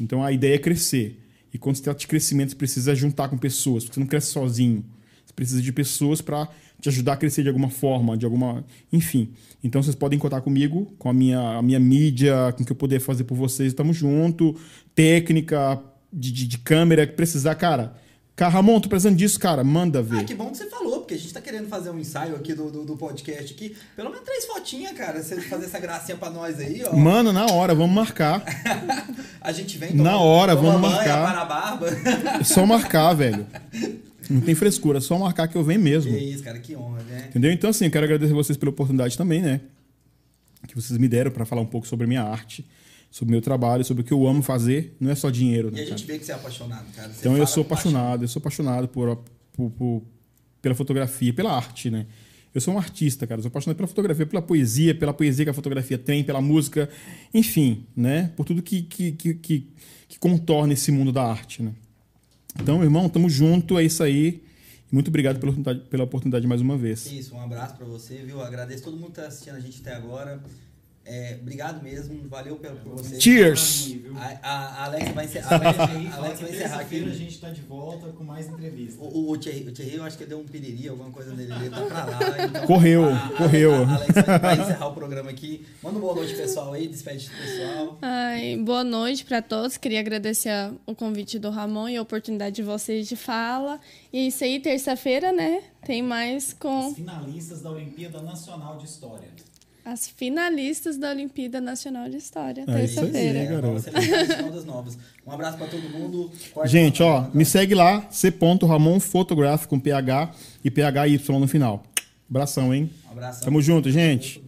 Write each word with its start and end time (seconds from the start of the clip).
Então 0.00 0.24
a 0.24 0.32
ideia 0.32 0.56
é 0.56 0.58
crescer. 0.58 1.20
E 1.52 1.58
quando 1.58 1.76
se 1.76 1.82
trata 1.82 2.00
de 2.00 2.06
crescimento, 2.06 2.50
você 2.50 2.56
precisa 2.56 2.94
juntar 2.94 3.28
com 3.28 3.38
pessoas, 3.38 3.84
porque 3.84 3.94
você 3.94 4.00
não 4.00 4.06
cresce 4.06 4.28
sozinho. 4.28 4.84
Você 5.24 5.32
precisa 5.32 5.62
de 5.62 5.72
pessoas 5.72 6.20
para 6.20 6.48
te 6.80 6.88
ajudar 6.88 7.14
a 7.14 7.16
crescer 7.16 7.42
de 7.42 7.48
alguma 7.48 7.70
forma, 7.70 8.16
de 8.16 8.24
alguma. 8.24 8.64
Enfim. 8.92 9.30
Então 9.62 9.82
vocês 9.82 9.96
podem 9.96 10.18
contar 10.18 10.40
comigo, 10.40 10.92
com 10.98 11.08
a 11.08 11.12
minha, 11.12 11.40
a 11.58 11.62
minha 11.62 11.80
mídia, 11.80 12.52
com 12.56 12.62
o 12.62 12.66
que 12.66 12.72
eu 12.72 12.76
puder 12.76 13.00
fazer 13.00 13.24
por 13.24 13.34
vocês. 13.36 13.68
Estamos 13.68 13.96
junto. 13.96 14.54
Técnica 14.94 15.80
de, 16.12 16.30
de, 16.32 16.46
de 16.46 16.58
câmera, 16.58 17.06
que 17.06 17.14
precisar, 17.14 17.54
cara. 17.56 17.94
Cara, 18.36 18.52
Ramon, 18.52 18.78
tô 18.78 18.88
precisando 18.88 19.16
disso, 19.16 19.36
cara. 19.40 19.64
Manda 19.64 20.00
ver. 20.00 20.20
Ah, 20.20 20.24
que 20.24 20.32
bom 20.32 20.48
que 20.52 20.58
você 20.58 20.66
falou, 20.66 20.98
porque 21.00 21.14
a 21.14 21.18
gente 21.18 21.34
tá 21.34 21.40
querendo 21.40 21.66
fazer 21.66 21.90
um 21.90 21.98
ensaio 21.98 22.36
aqui 22.36 22.54
do, 22.54 22.70
do, 22.70 22.84
do 22.84 22.96
podcast 22.96 23.52
aqui. 23.52 23.74
Pelo 23.96 24.10
menos 24.10 24.24
três 24.24 24.46
fotinhas, 24.46 24.92
cara. 24.92 25.20
Você 25.20 25.40
fazer 25.40 25.64
essa 25.64 25.80
gracinha 25.80 26.16
pra 26.16 26.30
nós 26.30 26.60
aí, 26.60 26.84
ó. 26.84 26.94
Mano, 26.94 27.32
na 27.32 27.46
hora, 27.46 27.74
vamos 27.74 27.96
marcar. 27.96 28.44
A 29.42 29.50
gente 29.50 29.76
vem 29.76 29.92
Na 29.92 30.18
hora, 30.18 30.54
toma 30.54 30.70
vamos 30.70 30.88
marcar. 30.88 31.26
para 31.26 31.40
a 31.40 31.44
barba. 31.44 31.86
É 32.40 32.44
só 32.44 32.64
marcar, 32.64 33.12
velho. 33.14 33.44
Não 34.30 34.40
tem 34.40 34.54
frescura, 34.54 34.98
é 34.98 35.00
só 35.00 35.18
marcar 35.18 35.48
que 35.48 35.56
eu 35.56 35.64
venho 35.64 35.80
mesmo. 35.80 36.12
Que 36.12 36.18
isso, 36.18 36.42
cara, 36.42 36.58
que 36.58 36.76
honra, 36.76 37.02
né? 37.04 37.26
Entendeu? 37.30 37.50
Então, 37.52 37.70
assim, 37.70 37.86
eu 37.86 37.90
quero 37.90 38.04
agradecer 38.04 38.32
vocês 38.34 38.56
pela 38.56 38.70
oportunidade 38.70 39.16
também, 39.16 39.40
né? 39.40 39.60
Que 40.66 40.74
vocês 40.74 40.98
me 40.98 41.08
deram 41.08 41.30
para 41.30 41.44
falar 41.44 41.62
um 41.62 41.66
pouco 41.66 41.86
sobre 41.86 42.04
a 42.04 42.08
minha 42.08 42.22
arte, 42.22 42.66
sobre 43.10 43.30
o 43.30 43.32
meu 43.32 43.40
trabalho, 43.40 43.84
sobre 43.84 44.02
o 44.02 44.04
que 44.04 44.12
eu 44.12 44.26
amo 44.26 44.42
fazer. 44.42 44.94
Não 45.00 45.10
é 45.10 45.14
só 45.14 45.30
dinheiro, 45.30 45.68
E 45.68 45.72
né, 45.72 45.80
a 45.82 45.84
gente 45.86 46.02
cara? 46.04 46.12
vê 46.12 46.18
que 46.18 46.24
você 46.26 46.32
é 46.32 46.34
apaixonado, 46.34 46.84
cara. 46.94 47.08
Você 47.08 47.20
Então, 47.20 47.36
eu 47.36 47.46
sou 47.46 47.64
com 47.64 47.70
paixão. 47.70 47.90
apaixonado, 47.90 48.24
eu 48.24 48.28
sou 48.28 48.40
apaixonado 48.40 48.88
por, 48.88 49.16
por- 49.52 49.70
por- 49.70 50.02
pela 50.60 50.74
fotografia, 50.74 51.32
pela 51.32 51.54
arte, 51.56 51.90
né? 51.90 52.06
Eu 52.54 52.60
sou 52.60 52.74
um 52.74 52.78
artista, 52.78 53.26
cara. 53.26 53.38
Eu 53.38 53.42
sou 53.44 53.48
apaixonado 53.48 53.76
pela 53.76 53.86
fotografia, 53.88 54.26
pela 54.26 54.42
poesia, 54.42 54.94
pela 54.94 55.14
poesia 55.14 55.44
que 55.44 55.50
a 55.50 55.54
fotografia 55.54 55.96
tem, 55.96 56.24
pela 56.24 56.40
música, 56.40 56.88
enfim, 57.32 57.84
né? 57.96 58.32
Por 58.36 58.44
tudo 58.44 58.60
que, 58.62 58.82
que, 58.82 59.12
que, 59.12 59.34
que, 59.34 59.66
que 60.08 60.18
contorna 60.18 60.72
esse 60.72 60.90
mundo 60.90 61.12
da 61.12 61.22
arte, 61.22 61.62
né? 61.62 61.72
Então, 62.60 62.82
irmão, 62.82 63.08
tamo 63.08 63.28
junto, 63.30 63.78
é 63.78 63.84
isso 63.84 64.02
aí. 64.02 64.42
Muito 64.90 65.08
obrigado 65.08 65.38
pela 65.38 65.52
oportunidade, 65.52 65.88
pela 65.88 66.04
oportunidade 66.04 66.46
mais 66.46 66.60
uma 66.60 66.76
vez. 66.76 67.06
Isso, 67.06 67.34
um 67.34 67.40
abraço 67.40 67.76
pra 67.76 67.86
você, 67.86 68.16
viu? 68.16 68.40
Agradeço 68.40 68.84
todo 68.84 68.96
mundo 68.96 69.08
que 69.10 69.20
tá 69.20 69.26
assistindo 69.26 69.56
a 69.56 69.60
gente 69.60 69.80
até 69.80 69.94
agora. 69.94 70.42
É, 71.10 71.38
obrigado 71.40 71.82
mesmo, 71.82 72.28
valeu 72.28 72.56
pelo, 72.56 72.76
por 72.80 72.92
você. 72.98 73.18
Cheers! 73.18 73.94
A, 74.14 74.38
a, 74.42 74.56
a 74.56 74.84
Alex 74.86 75.08
vai 75.12 75.24
encerrar, 75.24 75.54
a 75.62 76.16
Alex 76.16 76.40
vai 76.40 76.50
encerrar 76.50 76.80
aqui. 76.80 77.02
a 77.04 77.14
gente 77.14 77.38
tá 77.38 77.48
de 77.50 77.62
volta 77.62 78.08
com 78.08 78.24
mais 78.24 78.46
entrevistas. 78.48 78.96
O, 79.00 79.04
o, 79.04 79.30
o, 79.30 79.38
Thierry, 79.38 79.68
o 79.68 79.72
Thierry, 79.72 79.94
eu 79.96 80.04
acho 80.04 80.18
que 80.18 80.26
deu 80.26 80.38
um 80.38 80.44
piriri, 80.44 80.88
alguma 80.88 81.10
coisa 81.10 81.32
nele, 81.34 81.50
ele 81.52 81.70
tá 81.70 81.80
pra 81.86 82.04
lá. 82.04 82.18
Então 82.48 82.66
Correu, 82.66 83.04
a- 83.06 83.26
a- 83.26 83.30
correu. 83.30 83.74
A, 83.74 83.94
Alex 83.94 84.14
vai, 84.26 84.38
vai 84.38 84.60
encerrar 84.60 84.86
o 84.88 84.92
programa 84.94 85.30
aqui. 85.30 85.64
Manda 85.82 85.96
uma 85.96 86.00
boa 86.02 86.14
noite, 86.16 86.34
pessoal, 86.34 86.72
aí, 86.74 86.86
despede 86.88 87.28
do 87.28 87.36
pessoal. 87.36 87.98
Ai, 88.02 88.56
boa 88.58 88.84
noite 88.84 89.24
para 89.24 89.40
todos. 89.40 89.76
Queria 89.78 90.00
agradecer 90.00 90.50
o 90.86 90.94
convite 90.94 91.38
do 91.38 91.48
Ramon 91.48 91.88
e 91.88 91.96
a 91.96 92.02
oportunidade 92.02 92.56
de 92.56 92.62
vocês 92.62 93.08
de 93.08 93.16
fala. 93.16 93.80
E 94.12 94.18
é 94.18 94.22
isso 94.26 94.44
aí, 94.44 94.60
terça-feira, 94.60 95.32
né? 95.32 95.62
Tem 95.86 96.02
mais 96.02 96.52
com 96.52 96.88
Os 96.88 96.96
finalistas 96.96 97.62
da 97.62 97.70
Olimpíada 97.70 98.20
Nacional 98.20 98.76
de 98.78 98.84
História. 98.84 99.28
As 99.90 100.06
finalistas 100.06 100.98
da 100.98 101.10
Olimpíada 101.10 101.62
Nacional 101.62 102.10
de 102.10 102.18
História, 102.18 102.62
É 102.66 102.84
isso 102.84 103.00
aí, 103.00 103.10
terça-feira. 103.10 104.50
das 104.52 104.64
novas. 104.66 104.98
Um 105.26 105.32
abraço 105.32 105.56
pra 105.56 105.66
todo 105.66 105.88
mundo. 105.88 106.30
Corta 106.52 106.68
Gente, 106.68 107.02
ó, 107.02 107.26
me 107.32 107.42
segue 107.44 107.74
lá, 107.74 108.06
c.ramon 108.10 109.00
photograph 109.00 109.64
com 109.64 109.80
PH 109.80 110.30
e 110.62 110.70
PHY 110.70 111.38
no 111.40 111.48
final. 111.48 111.82
Abração, 112.28 112.74
hein? 112.74 112.90
Um 113.08 113.12
abração. 113.12 113.44
Tamo 113.44 113.62
junto, 113.62 113.90
gente. 113.90 114.42